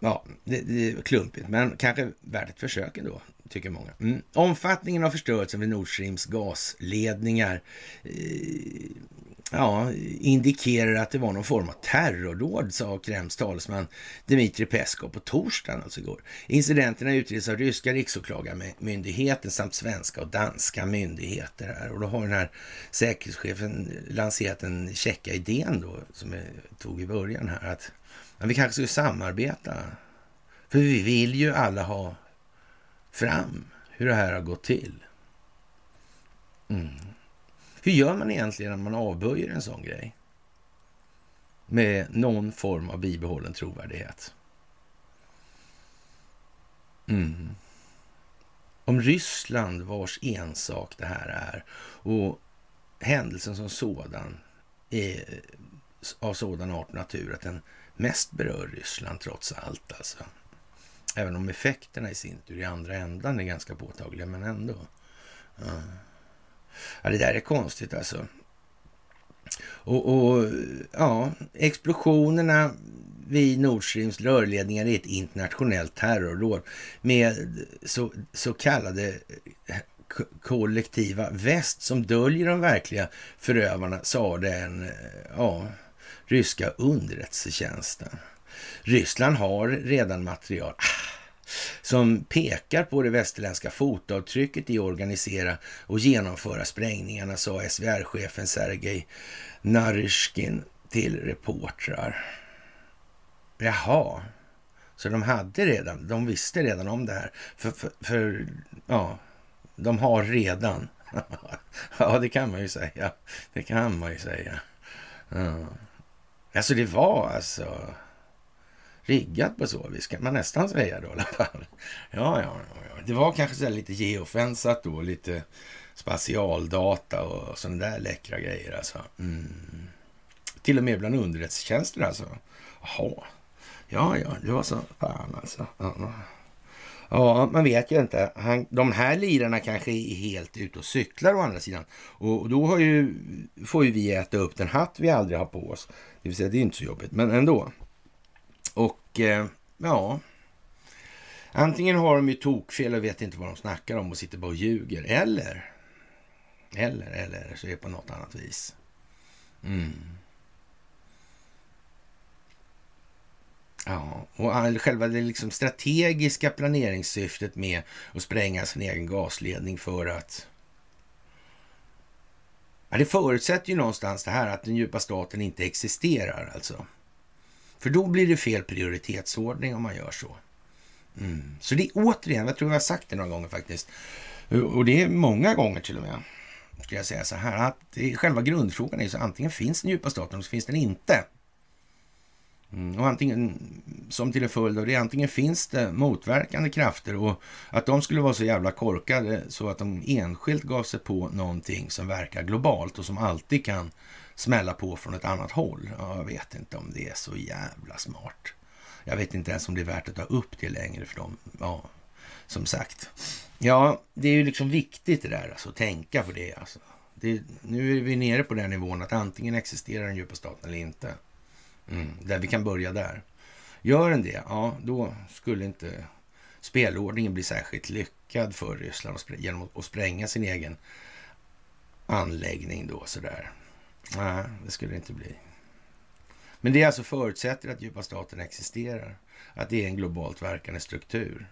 Ja, 0.00 0.24
det, 0.44 0.60
det 0.60 0.90
är 0.90 1.02
klumpigt, 1.02 1.48
men 1.48 1.76
kanske 1.76 2.10
värt 2.20 2.48
ett 2.48 2.60
försök 2.60 2.98
ändå, 2.98 3.22
tycker 3.48 3.70
många. 3.70 3.90
Mm. 4.00 4.22
Omfattningen 4.34 5.04
av 5.04 5.10
förstörelsen 5.10 5.60
vid 5.60 5.68
Nord 5.68 5.94
Streams 5.94 6.26
gasledningar 6.26 7.62
eh, 8.02 8.10
ja, 9.52 9.92
indikerar 10.20 10.94
att 10.94 11.10
det 11.10 11.18
var 11.18 11.32
någon 11.32 11.44
form 11.44 11.68
av 11.68 11.72
terrordåd, 11.72 12.74
sa 12.74 12.98
Kremls 12.98 13.36
talesman 13.36 13.86
Dmitrij 14.26 14.66
Peskov 14.66 15.08
på 15.08 15.20
torsdagen, 15.20 15.82
alltså 15.82 16.00
igår. 16.00 16.22
Incidenterna 16.46 17.14
utreds 17.14 17.48
av 17.48 17.56
ryska 17.56 17.92
riksåklagarmyndigheten 17.92 19.50
samt 19.50 19.74
svenska 19.74 20.20
och 20.20 20.28
danska 20.28 20.86
myndigheter. 20.86 21.76
Här. 21.80 21.90
Och 21.90 22.00
då 22.00 22.06
har 22.06 22.22
den 22.22 22.32
här 22.32 22.50
säkerhetschefen 22.90 23.92
lanserat 24.08 24.58
den 24.58 24.94
käcka 24.94 25.32
idén 25.32 25.80
då, 25.80 25.98
som 26.12 26.32
jag 26.32 26.42
tog 26.78 27.00
i 27.00 27.06
början 27.06 27.48
här, 27.48 27.72
att 27.72 27.92
vi 28.38 28.54
kanske 28.54 28.72
skulle 28.72 28.88
samarbeta. 28.88 29.76
För 30.68 30.78
vi 30.78 31.02
vill 31.02 31.34
ju 31.34 31.54
alla 31.54 31.82
ha 31.82 32.16
fram 33.10 33.64
hur 33.90 34.06
det 34.06 34.14
här 34.14 34.32
har 34.32 34.40
gått 34.40 34.64
till. 34.64 35.04
Mm. 36.68 36.94
Hur 37.82 37.92
gör 37.92 38.16
man 38.16 38.30
egentligen 38.30 38.72
när 38.72 38.78
man 38.90 38.94
avböjer 38.94 39.50
en 39.50 39.62
sån 39.62 39.82
grej? 39.82 40.14
Med 41.66 42.16
någon 42.16 42.52
form 42.52 42.90
av 42.90 42.98
bibehållen 42.98 43.52
trovärdighet. 43.52 44.34
Mm. 47.06 47.50
Om 48.84 49.00
Ryssland, 49.00 49.82
vars 49.82 50.18
ensak 50.22 50.94
det 50.98 51.06
här 51.06 51.28
är, 51.28 51.64
och 51.80 52.40
händelsen 53.00 53.56
som 53.56 53.68
sådan 53.68 54.38
är 54.90 55.40
av 56.20 56.34
sådan 56.34 56.70
art 56.70 56.88
och 56.88 56.94
natur 56.94 57.34
att 57.34 57.40
den 57.40 57.60
mest 57.98 58.32
berör 58.32 58.70
Ryssland 58.76 59.20
trots 59.20 59.52
allt. 59.52 59.92
Alltså. 59.92 60.18
Även 61.16 61.36
om 61.36 61.48
effekterna 61.48 62.10
i 62.10 62.14
sin 62.14 62.38
tur 62.46 62.58
i 62.58 62.64
andra 62.64 62.96
ändan 62.96 63.40
är 63.40 63.44
ganska 63.44 63.74
påtagliga, 63.74 64.26
men 64.26 64.42
ändå. 64.42 64.76
Ja. 65.56 65.82
ja 67.02 67.10
det 67.10 67.18
där 67.18 67.34
är 67.34 67.40
konstigt 67.40 67.94
alltså. 67.94 68.26
Och, 69.60 70.28
och, 70.28 70.44
ja, 70.92 71.32
explosionerna 71.54 72.70
vid 73.28 73.60
Nord 73.60 73.90
Streams 73.90 74.20
rörledningar 74.20 74.86
är 74.86 74.94
ett 74.94 75.06
internationellt 75.06 75.94
terrordåd 75.94 76.62
med 77.00 77.56
så, 77.82 78.12
så 78.32 78.52
kallade 78.52 79.08
eh, 79.66 79.76
kollektiva 80.42 81.30
väst 81.30 81.82
som 81.82 82.06
döljer 82.06 82.48
de 82.48 82.60
verkliga 82.60 83.08
förövarna, 83.38 84.00
sa 84.02 84.36
den 84.36 84.82
eh, 84.82 84.90
ja, 85.36 85.66
ryska 86.28 86.68
underrättelsetjänsten. 86.68 88.18
Ryssland 88.82 89.36
har 89.36 89.68
redan 89.68 90.24
material 90.24 90.74
ah, 90.78 90.82
som 91.82 92.24
pekar 92.24 92.84
på 92.84 93.02
det 93.02 93.10
västerländska 93.10 93.70
fotavtrycket 93.70 94.70
i 94.70 94.78
att 94.78 94.84
organisera 94.84 95.58
och 95.86 95.98
genomföra 95.98 96.64
sprängningarna, 96.64 97.36
sa 97.36 97.62
SVR-chefen 97.68 98.46
Sergej 98.46 99.06
Naryshkin 99.62 100.64
till 100.88 101.20
reportrar. 101.20 102.24
Jaha, 103.58 104.22
så 104.96 105.08
de 105.08 105.22
hade 105.22 105.66
redan, 105.66 106.08
de 106.08 106.26
visste 106.26 106.62
redan 106.62 106.88
om 106.88 107.06
det 107.06 107.12
här. 107.12 107.32
För, 107.56 107.70
för, 107.70 107.90
för 108.00 108.46
ja, 108.86 109.18
de 109.76 109.98
har 109.98 110.24
redan. 110.24 110.88
ja, 111.98 112.18
det 112.18 112.28
kan 112.28 112.50
man 112.50 112.60
ju 112.60 112.68
säga. 112.68 113.12
Det 113.52 113.62
kan 113.62 113.98
man 113.98 114.12
ju 114.12 114.18
säga. 114.18 114.60
Ja. 115.28 115.66
Alltså 116.58 116.74
det 116.74 116.84
var 116.84 117.28
alltså 117.28 117.94
riggat 119.02 119.56
på 119.56 119.66
så 119.66 119.88
vis 119.88 120.06
kan 120.06 120.22
man 120.22 120.34
nästan 120.34 120.68
säga 120.68 121.00
då 121.00 121.08
i 121.08 121.12
alla 121.12 121.24
fall. 121.24 121.66
Ja, 122.10 122.42
ja, 122.42 122.56
ja. 122.88 123.02
Det 123.06 123.12
var 123.12 123.32
kanske 123.32 123.56
så 123.56 123.68
lite 123.68 123.92
geofensat 123.92 124.84
då, 124.84 125.00
lite 125.00 125.42
spatialdata 125.94 127.22
och 127.22 127.58
sådana 127.58 127.86
där 127.86 127.98
läckra 127.98 128.40
grejer 128.40 128.76
alltså. 128.76 128.98
Mm. 129.18 129.88
Till 130.62 130.78
och 130.78 130.84
med 130.84 130.98
bland 130.98 131.14
underrättelsetjänster 131.14 132.00
alltså. 132.00 132.24
Jaha. 132.80 133.24
Ja, 133.88 134.18
ja, 134.18 134.36
det 134.42 134.52
var 134.52 134.62
så 134.62 134.80
fan 134.98 135.34
alltså. 135.40 135.66
Ja. 135.78 136.12
Ja, 137.08 137.48
man 137.52 137.64
vet 137.64 137.90
ju 137.90 138.00
inte. 138.00 138.32
Han, 138.36 138.66
de 138.70 138.92
här 138.92 139.16
lirarna 139.16 139.60
kanske 139.60 139.90
är 139.90 140.14
helt 140.14 140.56
ute 140.56 140.78
och 140.78 140.84
cyklar 140.84 141.34
å 141.34 141.40
andra 141.40 141.60
sidan. 141.60 141.84
Och 141.92 142.48
då 142.48 142.66
har 142.66 142.78
ju, 142.78 143.14
får 143.66 143.84
ju 143.84 143.90
vi 143.90 144.14
äta 144.14 144.36
upp 144.36 144.56
den 144.56 144.68
hatt 144.68 145.00
vi 145.00 145.10
aldrig 145.10 145.38
har 145.38 145.46
på 145.46 145.70
oss. 145.70 145.88
Det 146.22 146.28
vill 146.28 146.36
säga, 146.36 146.48
det 146.48 146.58
är 146.58 146.62
inte 146.62 146.76
så 146.76 146.84
jobbigt, 146.84 147.12
men 147.12 147.30
ändå. 147.30 147.72
Och 148.74 149.20
eh, 149.20 149.46
ja, 149.76 150.20
antingen 151.52 151.96
har 151.96 152.16
de 152.16 152.28
ju 152.28 152.34
tokfel 152.34 152.94
och 152.94 153.04
vet 153.04 153.22
inte 153.22 153.38
vad 153.38 153.48
de 153.48 153.56
snackar 153.56 153.96
om 153.96 154.10
och 154.10 154.16
sitter 154.16 154.38
bara 154.38 154.48
och 154.48 154.54
ljuger. 154.54 155.04
Eller, 155.04 155.70
eller, 156.76 157.06
eller 157.06 157.52
så 157.56 157.66
är 157.66 157.70
det 157.70 157.76
på 157.76 157.88
något 157.88 158.10
annat 158.10 158.34
vis. 158.34 158.76
Mm. 159.64 159.92
Ja, 163.86 164.26
och 164.36 164.80
själva 164.80 165.08
det 165.08 165.20
liksom 165.20 165.50
strategiska 165.50 166.50
planeringssyftet 166.50 167.54
med 167.54 167.82
att 168.14 168.22
spränga 168.22 168.66
sin 168.66 168.82
egen 168.82 169.06
gasledning 169.06 169.78
för 169.78 170.06
att... 170.06 170.46
Ja, 172.88 172.98
det 172.98 173.04
förutsätter 173.04 173.70
ju 173.70 173.76
någonstans 173.76 174.24
det 174.24 174.30
här 174.30 174.46
att 174.46 174.62
den 174.62 174.76
djupa 174.76 175.00
staten 175.00 175.40
inte 175.40 175.64
existerar 175.64 176.52
alltså. 176.54 176.86
För 177.78 177.90
då 177.90 178.06
blir 178.06 178.26
det 178.26 178.36
fel 178.36 178.62
prioritetsordning 178.62 179.74
om 179.74 179.82
man 179.82 179.96
gör 179.96 180.10
så. 180.10 180.36
Mm. 181.20 181.56
Så 181.60 181.74
det 181.74 181.82
är 181.82 181.90
återigen, 181.94 182.46
jag 182.46 182.56
tror 182.56 182.70
jag 182.70 182.74
har 182.74 182.80
sagt 182.80 183.08
det 183.08 183.16
några 183.16 183.30
gånger 183.30 183.48
faktiskt, 183.48 183.88
och 184.74 184.84
det 184.84 185.02
är 185.02 185.08
många 185.08 185.54
gånger 185.54 185.80
till 185.80 185.96
och 185.96 186.02
med, 186.02 186.22
ska 186.84 186.96
jag 186.96 187.06
säga 187.06 187.24
så 187.24 187.36
här, 187.36 187.56
att 187.68 187.98
själva 188.16 188.42
grundfrågan 188.42 189.00
är 189.00 189.08
så 189.08 189.18
antingen 189.18 189.50
finns 189.50 189.82
den 189.82 189.90
djupa 189.90 190.10
staten 190.10 190.34
eller 190.34 190.42
så 190.42 190.50
finns 190.50 190.66
den 190.66 190.76
inte. 190.76 191.24
Mm, 192.72 193.00
och 193.00 193.06
antingen, 193.06 193.58
som 194.08 194.32
till 194.32 194.42
en 194.42 194.48
följd 194.48 194.78
av 194.78 194.86
det, 194.86 194.96
antingen 194.96 195.28
finns 195.28 195.66
det 195.66 195.92
motverkande 195.92 196.70
krafter 196.70 197.16
och 197.16 197.42
att 197.70 197.86
de 197.86 198.02
skulle 198.02 198.20
vara 198.20 198.34
så 198.34 198.44
jävla 198.44 198.70
korkade 198.70 199.42
så 199.48 199.68
att 199.68 199.78
de 199.78 200.02
enskilt 200.06 200.62
gav 200.62 200.82
sig 200.82 201.00
på 201.00 201.28
någonting 201.28 201.90
som 201.90 202.06
verkar 202.06 202.42
globalt 202.42 202.98
och 202.98 203.04
som 203.04 203.18
alltid 203.18 203.64
kan 203.64 203.90
smälla 204.34 204.72
på 204.72 204.96
från 204.96 205.14
ett 205.14 205.24
annat 205.24 205.50
håll. 205.50 205.90
Ja, 205.98 206.16
jag 206.16 206.24
vet 206.24 206.54
inte 206.54 206.76
om 206.76 206.90
det 206.94 207.08
är 207.08 207.14
så 207.14 207.36
jävla 207.36 207.96
smart. 207.96 208.52
Jag 209.04 209.16
vet 209.16 209.34
inte 209.34 209.50
ens 209.50 209.68
om 209.68 209.74
det 209.74 209.80
är 209.80 209.84
värt 209.84 210.08
att 210.08 210.14
ta 210.14 210.22
upp 210.22 210.58
det 210.60 210.68
längre 210.68 211.04
för 211.04 211.16
dem. 211.16 211.36
Ja, 211.60 211.82
som 212.46 212.66
sagt. 212.66 213.10
Ja, 213.58 214.02
det 214.14 214.28
är 214.28 214.32
ju 214.32 214.44
liksom 214.44 214.70
viktigt 214.70 215.22
det 215.22 215.28
där, 215.28 215.48
alltså, 215.50 215.68
att 215.68 215.76
tänka 215.76 216.22
på 216.22 216.32
det. 216.32 216.54
Alltså. 216.54 216.78
det. 217.14 217.42
Nu 217.62 217.98
är 217.98 218.02
vi 218.02 218.16
nere 218.16 218.42
på 218.42 218.54
den 218.54 218.70
nivån 218.70 219.02
att 219.02 219.12
antingen 219.12 219.54
existerar 219.54 220.06
den 220.06 220.16
djupa 220.16 220.34
staten 220.34 220.68
eller 220.68 220.78
inte. 220.78 221.14
Mm, 221.90 222.10
där 222.22 222.38
vi 222.38 222.46
kan 222.46 222.64
börja 222.64 222.92
där. 222.92 223.22
Gör 223.82 224.10
den 224.10 224.22
det, 224.22 224.42
ja, 224.48 224.76
då 224.82 225.14
skulle 225.30 225.64
inte 225.64 226.04
spelordningen 226.60 227.34
bli 227.34 227.42
särskilt 227.42 227.90
lyckad 227.90 228.54
för 228.54 228.76
Ryssland 228.76 229.18
genom 229.38 229.68
att 229.74 229.84
spränga 229.84 230.28
sin 230.28 230.44
egen 230.44 230.76
anläggning 232.06 232.86
då 232.86 233.02
sådär. 233.06 233.50
Nej, 234.16 234.44
det 234.64 234.70
skulle 234.70 234.90
det 234.90 234.96
inte 234.96 235.12
bli. 235.12 235.34
Men 236.60 236.72
det 236.72 236.82
är 236.82 236.86
alltså 236.86 237.02
förutsätter 237.02 237.68
att 237.68 237.82
djupa 237.82 238.02
staten 238.02 238.40
existerar. 238.40 239.16
Att 239.54 239.68
det 239.68 239.84
är 239.84 239.88
en 239.88 239.96
globalt 239.96 240.42
verkande 240.42 240.80
struktur 240.80 241.46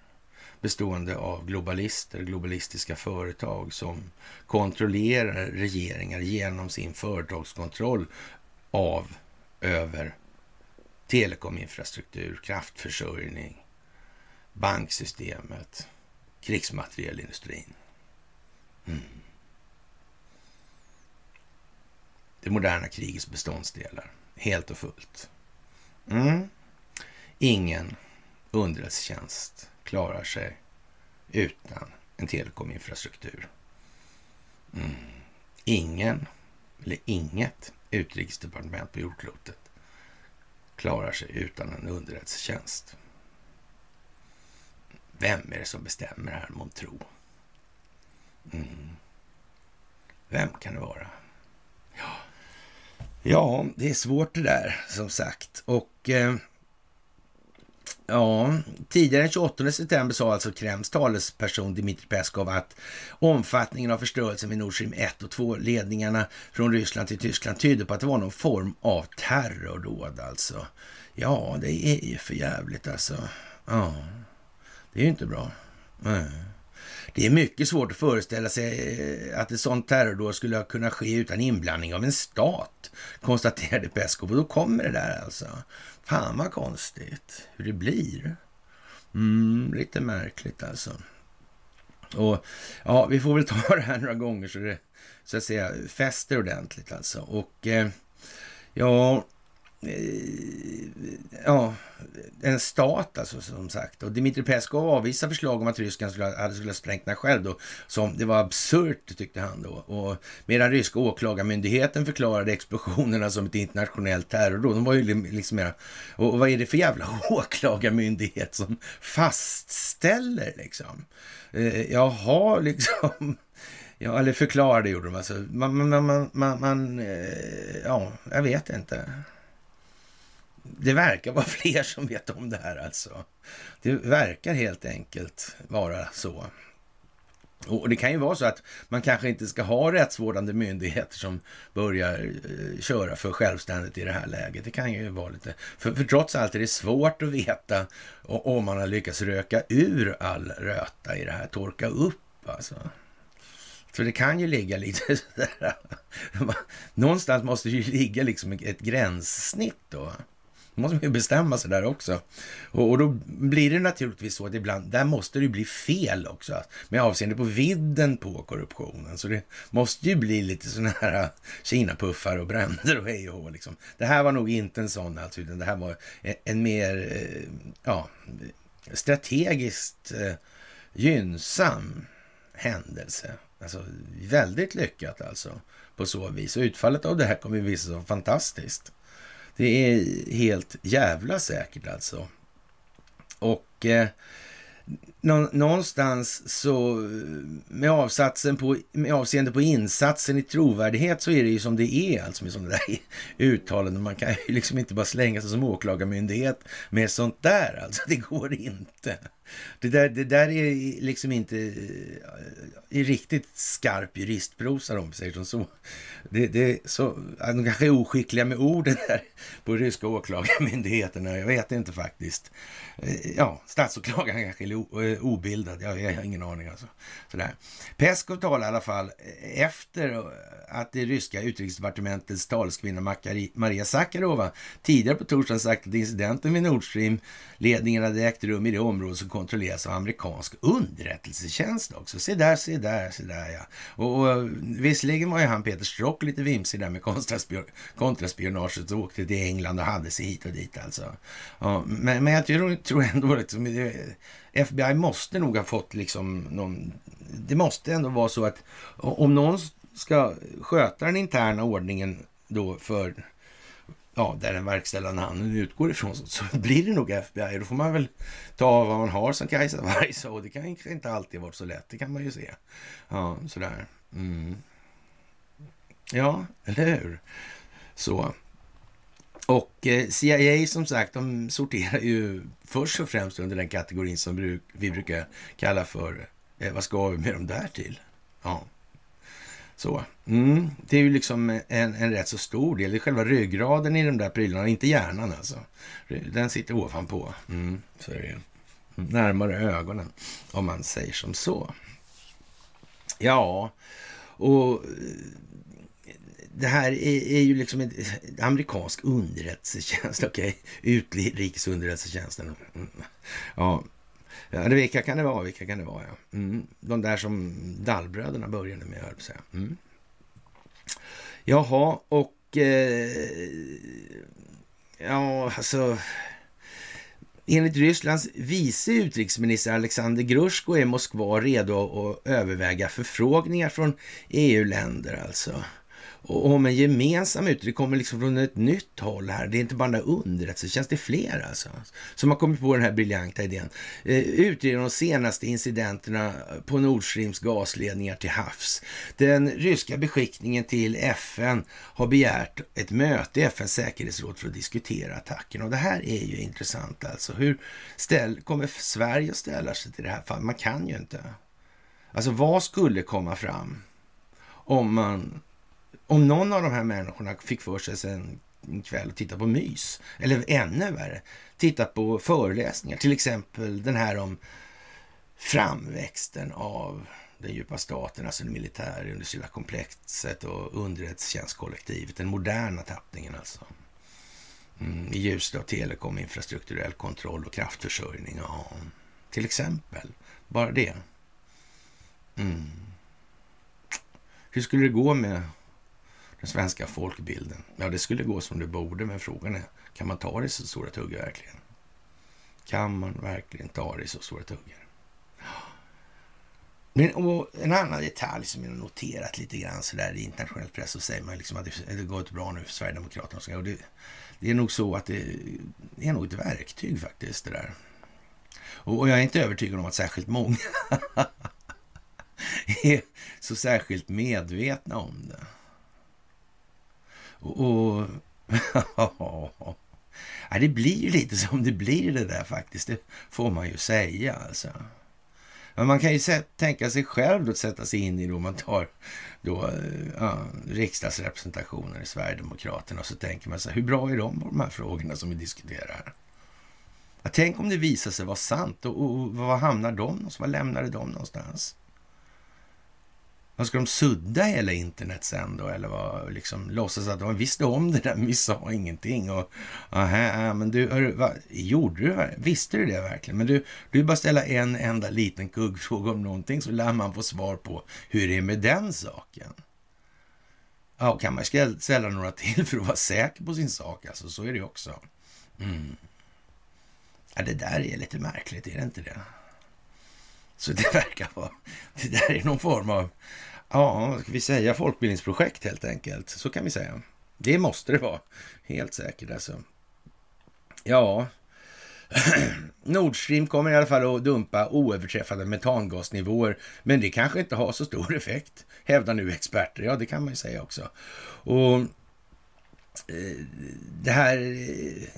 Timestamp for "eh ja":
56.10-58.54, 97.66-99.24, 99.80-101.74, 126.98-128.12, 177.12-178.08, 222.98-223.62, 322.56-325.52, 439.66-440.38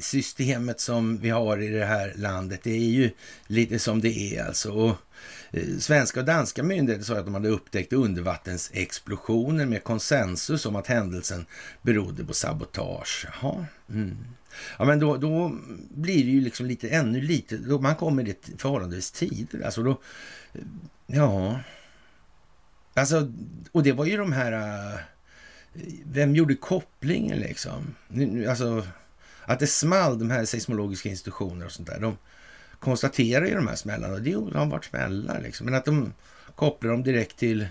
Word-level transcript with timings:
systemet 0.00 0.80
som 0.80 1.18
vi 1.18 1.30
har 1.30 1.62
i 1.62 1.68
det 1.68 1.84
här 1.84 2.12
landet, 2.16 2.60
det 2.62 2.70
är 2.70 2.90
ju 2.90 3.10
lite 3.46 3.78
som 3.78 4.00
det 4.00 4.36
är 4.36 4.44
alltså. 4.44 4.96
Eh, 5.50 5.78
svenska 5.78 6.20
och 6.20 6.26
danska 6.26 6.62
myndigheter 6.62 7.04
sa 7.04 7.18
att 7.18 7.24
de 7.24 7.34
hade 7.34 7.48
upptäckt 7.48 7.92
undervattensexplosioner 7.92 9.66
med 9.66 9.84
konsensus 9.84 10.66
om 10.66 10.76
att 10.76 10.86
händelsen 10.86 11.46
berodde 11.82 12.24
på 12.24 12.34
sabotage. 12.34 13.26
Jaha. 13.42 13.66
Mm. 13.88 14.16
Ja, 14.78 14.84
men 14.84 14.98
då, 14.98 15.16
då 15.16 15.56
blir 15.90 16.24
det 16.24 16.30
ju 16.30 16.40
liksom 16.40 16.66
lite 16.66 16.88
ännu 16.88 17.20
lite, 17.20 17.56
då 17.56 17.78
man 17.78 17.96
kommer 17.96 18.22
det 18.22 18.50
förhållandevis 18.58 19.10
tidigt. 19.10 19.64
Alltså 19.64 19.82
då, 19.82 19.90
eh, 20.52 20.60
ja. 21.06 21.60
Alltså, 22.94 23.32
och 23.72 23.82
det 23.82 23.92
var 23.92 24.04
ju 24.04 24.16
de 24.16 24.32
här 24.32 24.52
eh, 24.52 25.00
vem 26.04 26.34
gjorde 26.34 26.54
kopplingen 26.54 27.38
liksom? 27.38 27.94
Alltså, 28.48 28.86
att 29.44 29.58
det 29.58 29.66
small, 29.66 30.18
de 30.18 30.30
här 30.30 30.44
seismologiska 30.44 31.08
institutionerna 31.08 31.64
och 31.64 31.72
sånt 31.72 31.88
där. 31.88 32.00
De 32.00 32.16
konstaterar 32.80 33.46
ju 33.46 33.54
de 33.54 33.68
här 33.68 33.76
smällarna. 33.76 34.18
Det 34.18 34.32
har 34.32 34.66
varit 34.66 34.84
smällar 34.84 35.40
liksom. 35.40 35.64
Men 35.64 35.74
att 35.74 35.84
de 35.84 36.14
kopplar 36.54 36.90
dem 36.90 37.02
direkt 37.02 37.36
till 37.36 37.68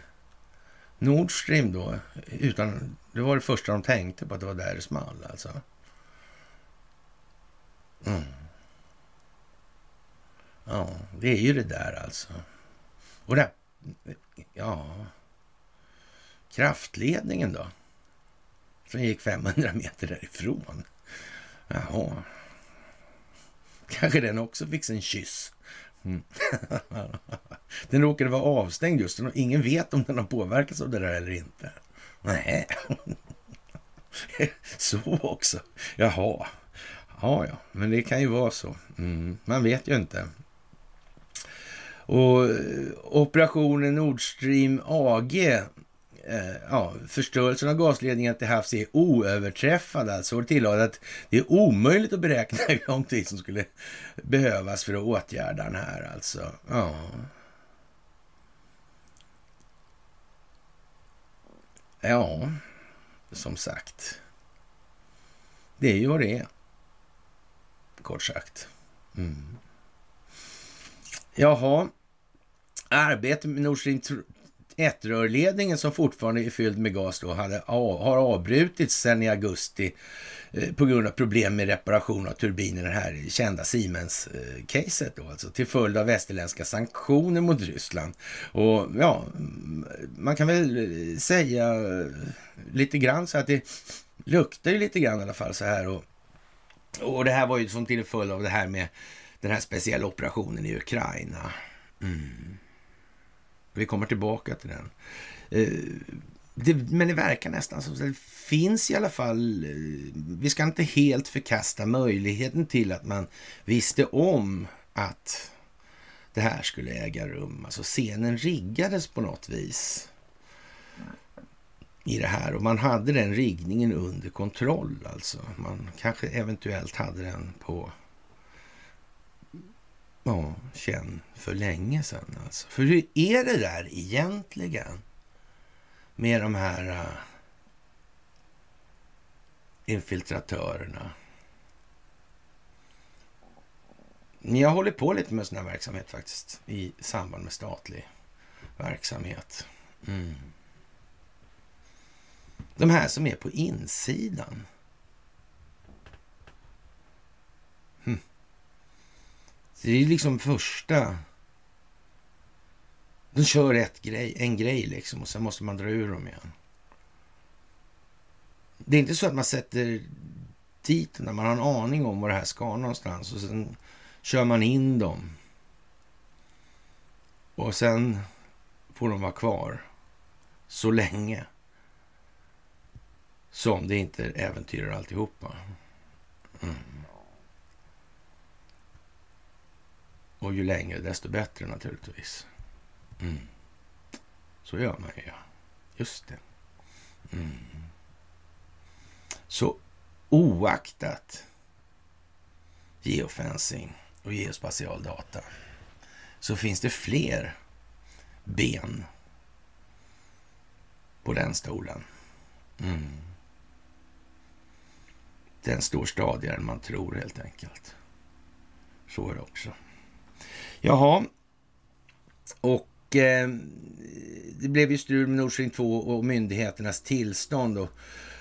Nord 1.00 1.42
Stream 1.42 1.72
då. 1.72 2.00
Utan, 2.28 2.98
det 3.12 3.22
var 3.22 3.36
det 3.36 3.42
första 3.42 3.72
de 3.72 3.82
tänkte 3.82 4.26
på, 4.26 4.34
att 4.34 4.40
det 4.40 4.46
var 4.46 4.54
där 4.54 4.76
det 4.76 4.82
small 4.82 5.26
alltså. 5.30 5.50
Mm. 8.06 8.24
Ja, 10.66 10.90
det 11.20 11.28
är 11.28 11.42
ju 11.42 11.54
det 11.54 11.64
där 11.64 12.04
alltså. 12.04 12.34
Och 13.26 13.36
det, 13.36 13.52
ja, 14.54 15.06
kraftledningen 16.50 17.54
då? 17.54 17.68
som 18.92 19.04
gick 19.04 19.22
500 19.22 19.72
meter 19.74 20.08
därifrån. 20.08 20.84
Jaha. 21.68 22.24
Kanske 23.90 24.20
den 24.20 24.38
också 24.38 24.68
fick 24.68 24.90
en 24.90 25.02
kyss. 25.02 25.54
Mm. 26.04 26.24
den 27.90 28.02
råkade 28.02 28.30
vara 28.30 28.42
avstängd 28.42 29.02
just 29.02 29.20
och 29.20 29.36
ingen 29.36 29.62
vet 29.62 29.94
om 29.94 30.04
den 30.04 30.18
har 30.18 30.26
påverkats 30.26 30.82
av 30.82 30.90
det 30.90 31.00
där 31.00 31.14
eller 31.14 31.32
inte. 31.32 31.72
Nej. 32.22 32.68
så 34.78 35.00
också. 35.22 35.60
Jaha. 35.96 36.48
Ja, 37.22 37.46
ja, 37.46 37.58
men 37.72 37.90
det 37.90 38.02
kan 38.02 38.22
ju 38.22 38.28
vara 38.28 38.52
så. 38.52 38.76
Mm. 38.98 39.38
Man 39.46 39.64
vet 39.64 39.88
ju 39.88 39.96
inte. 39.96 40.28
Och 42.10 42.46
eh, 42.46 42.56
operationen 43.04 43.96
Nord 43.96 44.22
Stream 44.22 44.82
AG 44.86 45.36
Eh, 46.24 46.56
ja, 46.70 46.94
förstörelsen 47.08 47.70
av 47.70 47.76
gasledningen 47.76 48.36
till 48.36 48.48
havs 48.48 48.74
är 48.74 48.86
oöverträffad 48.92 50.10
alltså. 50.10 50.38
Och 50.38 50.48
tillade 50.48 50.84
att 50.84 51.00
det 51.30 51.38
är 51.38 51.52
omöjligt 51.52 52.14
att 52.14 52.20
beräkna 52.20 52.58
hur 52.68 52.84
lång 52.88 53.04
tid 53.04 53.28
som 53.28 53.38
skulle 53.38 53.66
behövas 54.16 54.84
för 54.84 54.94
att 54.94 55.04
åtgärda 55.04 55.64
den 55.64 55.76
här 55.76 56.12
alltså. 56.14 56.52
Ja. 56.70 56.96
Ja, 62.02 62.52
som 63.32 63.58
sagt. 63.58 64.22
Det 65.78 65.92
är 65.92 65.98
ju 65.98 66.08
vad 66.08 66.20
det 66.20 66.38
är. 66.38 66.48
Kort 68.02 68.24
sagt. 68.24 68.68
Mm. 69.18 69.58
Jaha. 71.36 71.88
Arbetet 72.90 73.50
med 73.50 73.62
Nord 73.62 73.80
Stream 73.80 74.02
ettrörledningen 74.80 75.78
som 75.78 75.92
fortfarande 75.92 76.42
är 76.44 76.50
fylld 76.50 76.78
med 76.78 76.94
gas 76.94 77.20
då 77.20 77.34
hade, 77.34 77.62
har 77.66 78.18
avbrutits 78.18 78.96
sedan 78.96 79.24
i 79.24 79.30
augusti 79.30 79.94
eh, 80.52 80.74
på 80.74 80.86
grund 80.86 81.08
av 81.08 81.12
problem 81.12 81.56
med 81.56 81.68
reparation 81.68 82.28
av 82.28 82.32
turbiner, 82.32 82.84
det 82.84 82.90
här 82.90 83.30
kända 83.30 83.64
Siemens-caset 83.64 85.16
då, 85.16 85.30
alltså 85.30 85.50
till 85.50 85.68
följd 85.68 85.98
av 85.98 86.06
västerländska 86.06 86.66
sanktioner 86.66 87.42
mot 87.42 87.62
Ryssland. 87.62 88.14
Och 88.52 88.88
ja, 89.00 89.26
mm, 89.38 89.86
man 90.18 90.36
kan 90.36 90.48
väl 90.48 90.78
eh, 90.78 91.18
säga 91.18 91.74
eh, 91.74 92.06
lite 92.74 92.98
grann 92.98 93.28
så 93.28 93.38
att 93.38 93.48
det 93.48 93.64
luktar 94.26 94.72
ju 94.72 94.78
lite 94.78 95.00
grann 95.00 95.20
i 95.20 95.24
alla 95.24 95.34
fall 95.34 95.54
så 95.54 95.66
här 95.66 95.88
och, 95.88 96.04
och 97.02 97.26
det 97.26 97.32
här 97.32 97.48
var 97.48 97.58
ju 97.58 97.70
som 97.70 97.86
till 97.86 98.04
följd 98.04 98.32
av 98.32 98.44
det 98.44 98.50
här 98.50 98.68
med 98.68 98.88
den 99.42 99.52
här 99.52 99.60
speciella 99.60 100.06
operationen 100.06 100.66
i 100.66 100.76
Ukraina. 100.76 101.54
Mm. 102.02 102.59
Vi 103.74 103.86
kommer 103.86 104.06
tillbaka 104.06 104.56
till 104.56 104.70
den. 104.70 104.90
Eh, 105.50 105.74
det, 106.56 106.74
men 106.74 107.08
det 107.08 107.14
verkar 107.14 107.50
nästan 107.50 107.82
som 107.82 107.94
att 107.94 108.00
det 108.00 108.18
finns 108.18 108.92
i 108.92 108.96
alla 108.96 109.10
fall, 109.10 109.64
eh, 109.64 109.70
vi 110.40 110.50
ska 110.50 110.64
inte 110.64 110.84
helt 110.84 111.28
förkasta 111.28 111.86
möjligheten 111.86 112.66
till 112.66 112.92
att 112.92 113.06
man 113.06 113.28
visste 113.66 114.06
om 114.06 114.68
att 114.94 115.52
det 116.34 116.42
här 116.42 116.62
skulle 116.62 116.92
äga 116.92 117.28
rum. 117.28 117.62
Alltså 117.66 117.84
scenen 117.84 118.38
riggades 118.38 119.08
på 119.08 119.22
något 119.22 119.50
vis 119.50 120.10
i 122.04 122.18
det 122.18 122.28
här 122.28 122.56
och 122.56 122.62
man 122.62 122.78
hade 122.78 123.12
den 123.12 123.36
riggningen 123.36 123.94
under 123.94 124.30
kontroll 124.30 125.08
alltså. 125.14 125.38
Man 125.56 125.90
kanske 125.98 126.28
eventuellt 126.28 126.96
hade 126.96 127.22
den 127.22 127.54
på 127.60 127.92
ja, 130.24 130.54
känn 130.74 131.22
för 131.36 131.56
länge 131.56 132.04
sedan. 132.04 132.38
Alltså. 132.44 132.68
För 132.68 132.84
hur 132.84 133.08
är 133.14 133.44
det 133.44 133.58
där 133.58 133.88
egentligen 133.92 135.02
med 136.16 136.42
de 136.42 136.56
här 136.56 136.90
uh, 136.90 137.18
infiltratörerna? 139.86 141.12
Jag 144.40 144.70
hållit 144.70 144.98
på 144.98 145.14
lite 145.14 145.34
med 145.34 145.48
sån 145.48 145.58
här 145.58 145.66
verksamhet 145.66 146.12
faktiskt 146.12 146.62
i 146.66 146.92
samband 147.00 147.44
med 147.44 147.54
statlig 147.54 148.08
verksamhet. 148.78 149.68
Mm. 150.08 150.36
De 152.76 152.90
här 152.90 153.08
som 153.08 153.28
är 153.28 153.36
på 153.36 153.50
insidan. 153.50 154.66
Det 159.82 159.92
är 159.92 160.06
liksom 160.06 160.40
första... 160.40 161.18
De 163.32 163.46
kör 163.46 163.74
ett 163.74 164.02
grej, 164.02 164.34
en 164.38 164.58
grej 164.58 164.86
liksom 164.86 165.22
och 165.22 165.28
sen 165.28 165.44
måste 165.44 165.64
man 165.64 165.78
dra 165.78 165.86
ur 165.86 166.12
dem 166.12 166.28
igen. 166.28 166.52
Det 168.78 168.98
är 168.98 169.00
inte 169.00 169.16
så 169.16 169.28
att 169.28 169.36
man 169.36 169.44
sätter 169.44 170.02
dit 170.82 171.20
när 171.20 171.34
man 171.34 171.46
har 171.46 171.54
en 171.54 171.60
aning 171.60 172.06
om 172.06 172.22
var 172.22 172.30
det 172.30 172.36
här 172.36 172.44
ska 172.44 172.78
någonstans 172.78 173.34
och 173.34 173.40
sen 173.40 173.76
kör 174.22 174.46
man 174.46 174.64
in 174.64 175.00
dem. 175.00 175.36
Och 177.56 177.76
sen 177.76 178.20
får 178.94 179.10
de 179.10 179.22
vara 179.22 179.32
kvar 179.32 179.86
så 180.68 180.92
länge 180.92 181.46
som 183.52 183.88
det 183.88 183.96
inte 183.96 184.26
äventyrar 184.26 184.92
alltihopa. 184.92 185.56
Mm. 186.62 186.76
Och 190.40 190.54
ju 190.54 190.64
längre 190.64 191.00
desto 191.00 191.30
bättre 191.30 191.68
naturligtvis. 191.68 192.48
Mm. 193.22 193.40
Så 194.64 194.80
gör 194.80 194.98
man 194.98 195.12
ju, 195.16 195.24
ja. 195.26 195.34
Just 195.98 196.28
det. 196.28 196.38
Mm. 197.32 197.58
Så 199.48 199.78
oaktat 200.30 201.44
geofencing 203.02 203.98
och 204.24 204.34
geospatial 204.34 205.04
data 205.04 205.42
så 206.40 206.56
finns 206.56 206.80
det 206.80 206.90
fler 206.90 207.58
ben 208.44 209.06
på 211.24 211.34
den 211.34 211.56
stolen. 211.56 212.04
Mm. 212.78 213.18
Den 215.64 215.82
står 215.82 216.06
stadigare 216.06 216.56
än 216.56 216.66
man 216.66 216.80
tror 216.80 217.16
helt 217.16 217.40
enkelt. 217.40 217.96
Så 219.08 219.30
är 219.30 219.36
det 219.36 219.42
också. 219.42 219.74
Jaha, 220.82 221.26
och 222.62 223.16
eh, 223.16 223.50
det 224.62 224.68
blev 224.68 224.92
ju 224.92 224.98
strul 224.98 225.28
med 225.28 225.38
Nord 225.38 225.54
Stream 225.54 225.70
2 225.70 226.00
och 226.00 226.26
myndigheternas 226.26 227.02
tillstånd. 227.02 227.78
Och, 227.78 227.90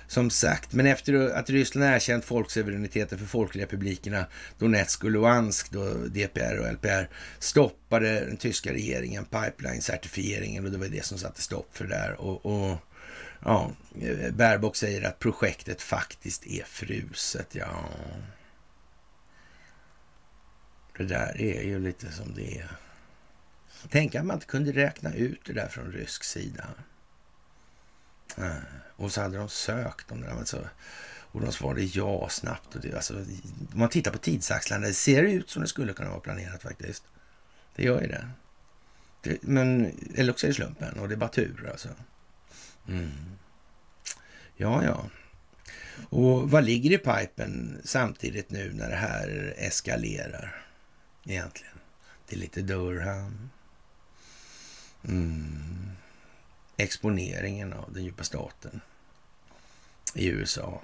som 0.09 0.31
sagt, 0.31 0.73
men 0.73 0.87
efter 0.87 1.15
att 1.15 1.51
Ryssland 1.51 1.95
erkänt 1.95 2.25
folksuveräniteten 2.25 3.19
för 3.19 3.27
folkrepublikerna 3.27 4.27
Donetsk 4.59 5.05
och 5.05 5.11
Luhansk, 5.11 5.71
då 5.71 5.95
DPR 5.95 6.59
och 6.59 6.73
LPR, 6.73 7.09
stoppade 7.39 8.21
den 8.21 8.37
tyska 8.37 8.73
regeringen 8.73 9.25
pipeline-certifieringen 9.25 10.65
och 10.65 10.71
det 10.71 10.79
var 10.79 10.87
det 10.87 11.05
som 11.05 11.19
satte 11.19 11.43
stopp 11.43 11.77
för 11.77 11.85
det 11.85 11.95
där. 11.95 12.21
Och, 12.21 12.47
och 12.47 12.77
ja, 13.45 13.71
eh, 14.03 14.31
Baerbock 14.35 14.77
säger 14.77 15.03
att 15.03 15.19
projektet 15.19 15.83
faktiskt 15.83 16.47
är 16.47 16.65
fruset. 16.65 17.49
Ja, 17.53 17.85
det 20.99 21.05
där 21.05 21.41
är 21.41 21.63
ju 21.63 21.79
lite 21.79 22.13
som 22.13 22.35
det 22.35 22.59
är. 22.59 22.71
Tänk 23.91 24.15
att 24.15 24.27
man 24.27 24.35
inte 24.35 24.47
kunde 24.47 24.73
räkna 24.73 25.15
ut 25.15 25.41
det 25.45 25.53
där 25.53 25.69
från 25.69 25.93
rysk 25.93 26.25
sida. 26.25 26.67
Eh, 28.37 28.57
och 28.97 29.13
så 29.13 29.21
hade 29.21 29.37
de 29.37 29.49
sökt 29.49 30.13
om 30.13 30.21
det. 30.21 30.33
Alltså, 30.33 30.69
och 31.31 31.41
de 31.41 31.53
svarade 31.53 31.83
ja 31.83 32.29
snabbt. 32.29 32.75
Och 32.75 32.81
det, 32.81 32.95
alltså, 32.95 33.15
om 33.73 33.79
man 33.79 33.89
tittar 33.89 34.11
på 34.11 34.19
tidsaxlarna, 34.19 34.87
det 34.87 34.95
ser 34.95 35.23
ut 35.23 35.51
som 35.51 35.63
det 35.63 35.69
skulle 35.69 35.93
kunna 35.93 36.11
vara 36.11 36.21
planerat 36.21 36.63
faktiskt. 36.63 37.05
Det 37.77 37.83
gör 37.83 38.01
ju 38.01 38.07
det. 38.07 38.29
det 39.23 39.39
men, 39.43 39.93
eller 40.15 40.33
också 40.33 40.47
är 40.47 40.49
det 40.49 40.55
slumpen 40.55 40.99
och 40.99 41.09
det 41.09 41.15
är 41.15 41.17
bara 41.17 41.31
tur 41.31 41.69
alltså. 41.73 41.89
Mm. 42.89 43.11
Ja, 44.57 44.85
ja. 44.85 45.05
Och 46.11 46.51
vad 46.51 46.65
ligger 46.65 46.93
i 46.93 46.99
pipen 46.99 47.81
samtidigt 47.85 48.51
nu 48.51 48.73
när 48.73 48.91
det 48.91 48.97
här 48.97 49.55
eskalerar 49.57 50.68
egentligen? 51.29 51.79
Det 52.26 52.37
är 52.37 52.41
lite 52.41 52.62
Durham. 52.62 53.51
Mm 55.05 55.89
exponeringen 56.79 57.72
av 57.72 57.93
den 57.93 58.05
djupa 58.05 58.24
staten 58.24 58.81
i 60.14 60.26
USA. 60.26 60.83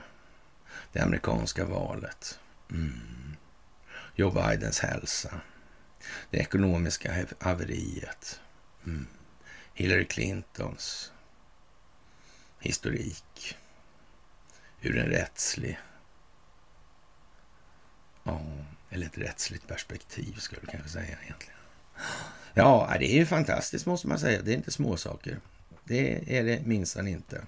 Det 0.92 1.00
amerikanska 1.00 1.64
valet. 1.64 2.38
Mm. 2.70 3.36
Joe 4.14 4.30
Bidens 4.30 4.80
hälsa. 4.80 5.40
Det 6.30 6.38
ekonomiska 6.38 7.26
haveriet. 7.40 8.40
Mm. 8.86 9.06
Hillary 9.74 10.04
Clintons 10.04 11.12
historik 12.58 13.56
ur 14.80 14.98
en 14.98 15.06
rättslig, 15.06 15.78
ja, 18.24 18.40
eller 18.94 19.06
ett 19.06 19.18
rättsligt 19.18 19.66
perspektiv 19.66 20.34
skulle 20.38 20.60
jag 20.64 20.70
kanske 20.70 20.88
säga 20.88 21.16
egentligen. 21.24 21.56
Ja, 22.54 22.96
det 22.98 23.14
är 23.14 23.18
ju 23.18 23.26
fantastiskt 23.26 23.86
måste 23.86 24.08
man 24.08 24.18
säga. 24.18 24.42
Det 24.42 24.52
är 24.52 24.56
inte 24.56 24.70
småsaker. 24.70 25.38
Det 25.84 26.38
är 26.38 26.44
det 26.44 26.66
minsann 26.66 27.08
inte. 27.08 27.42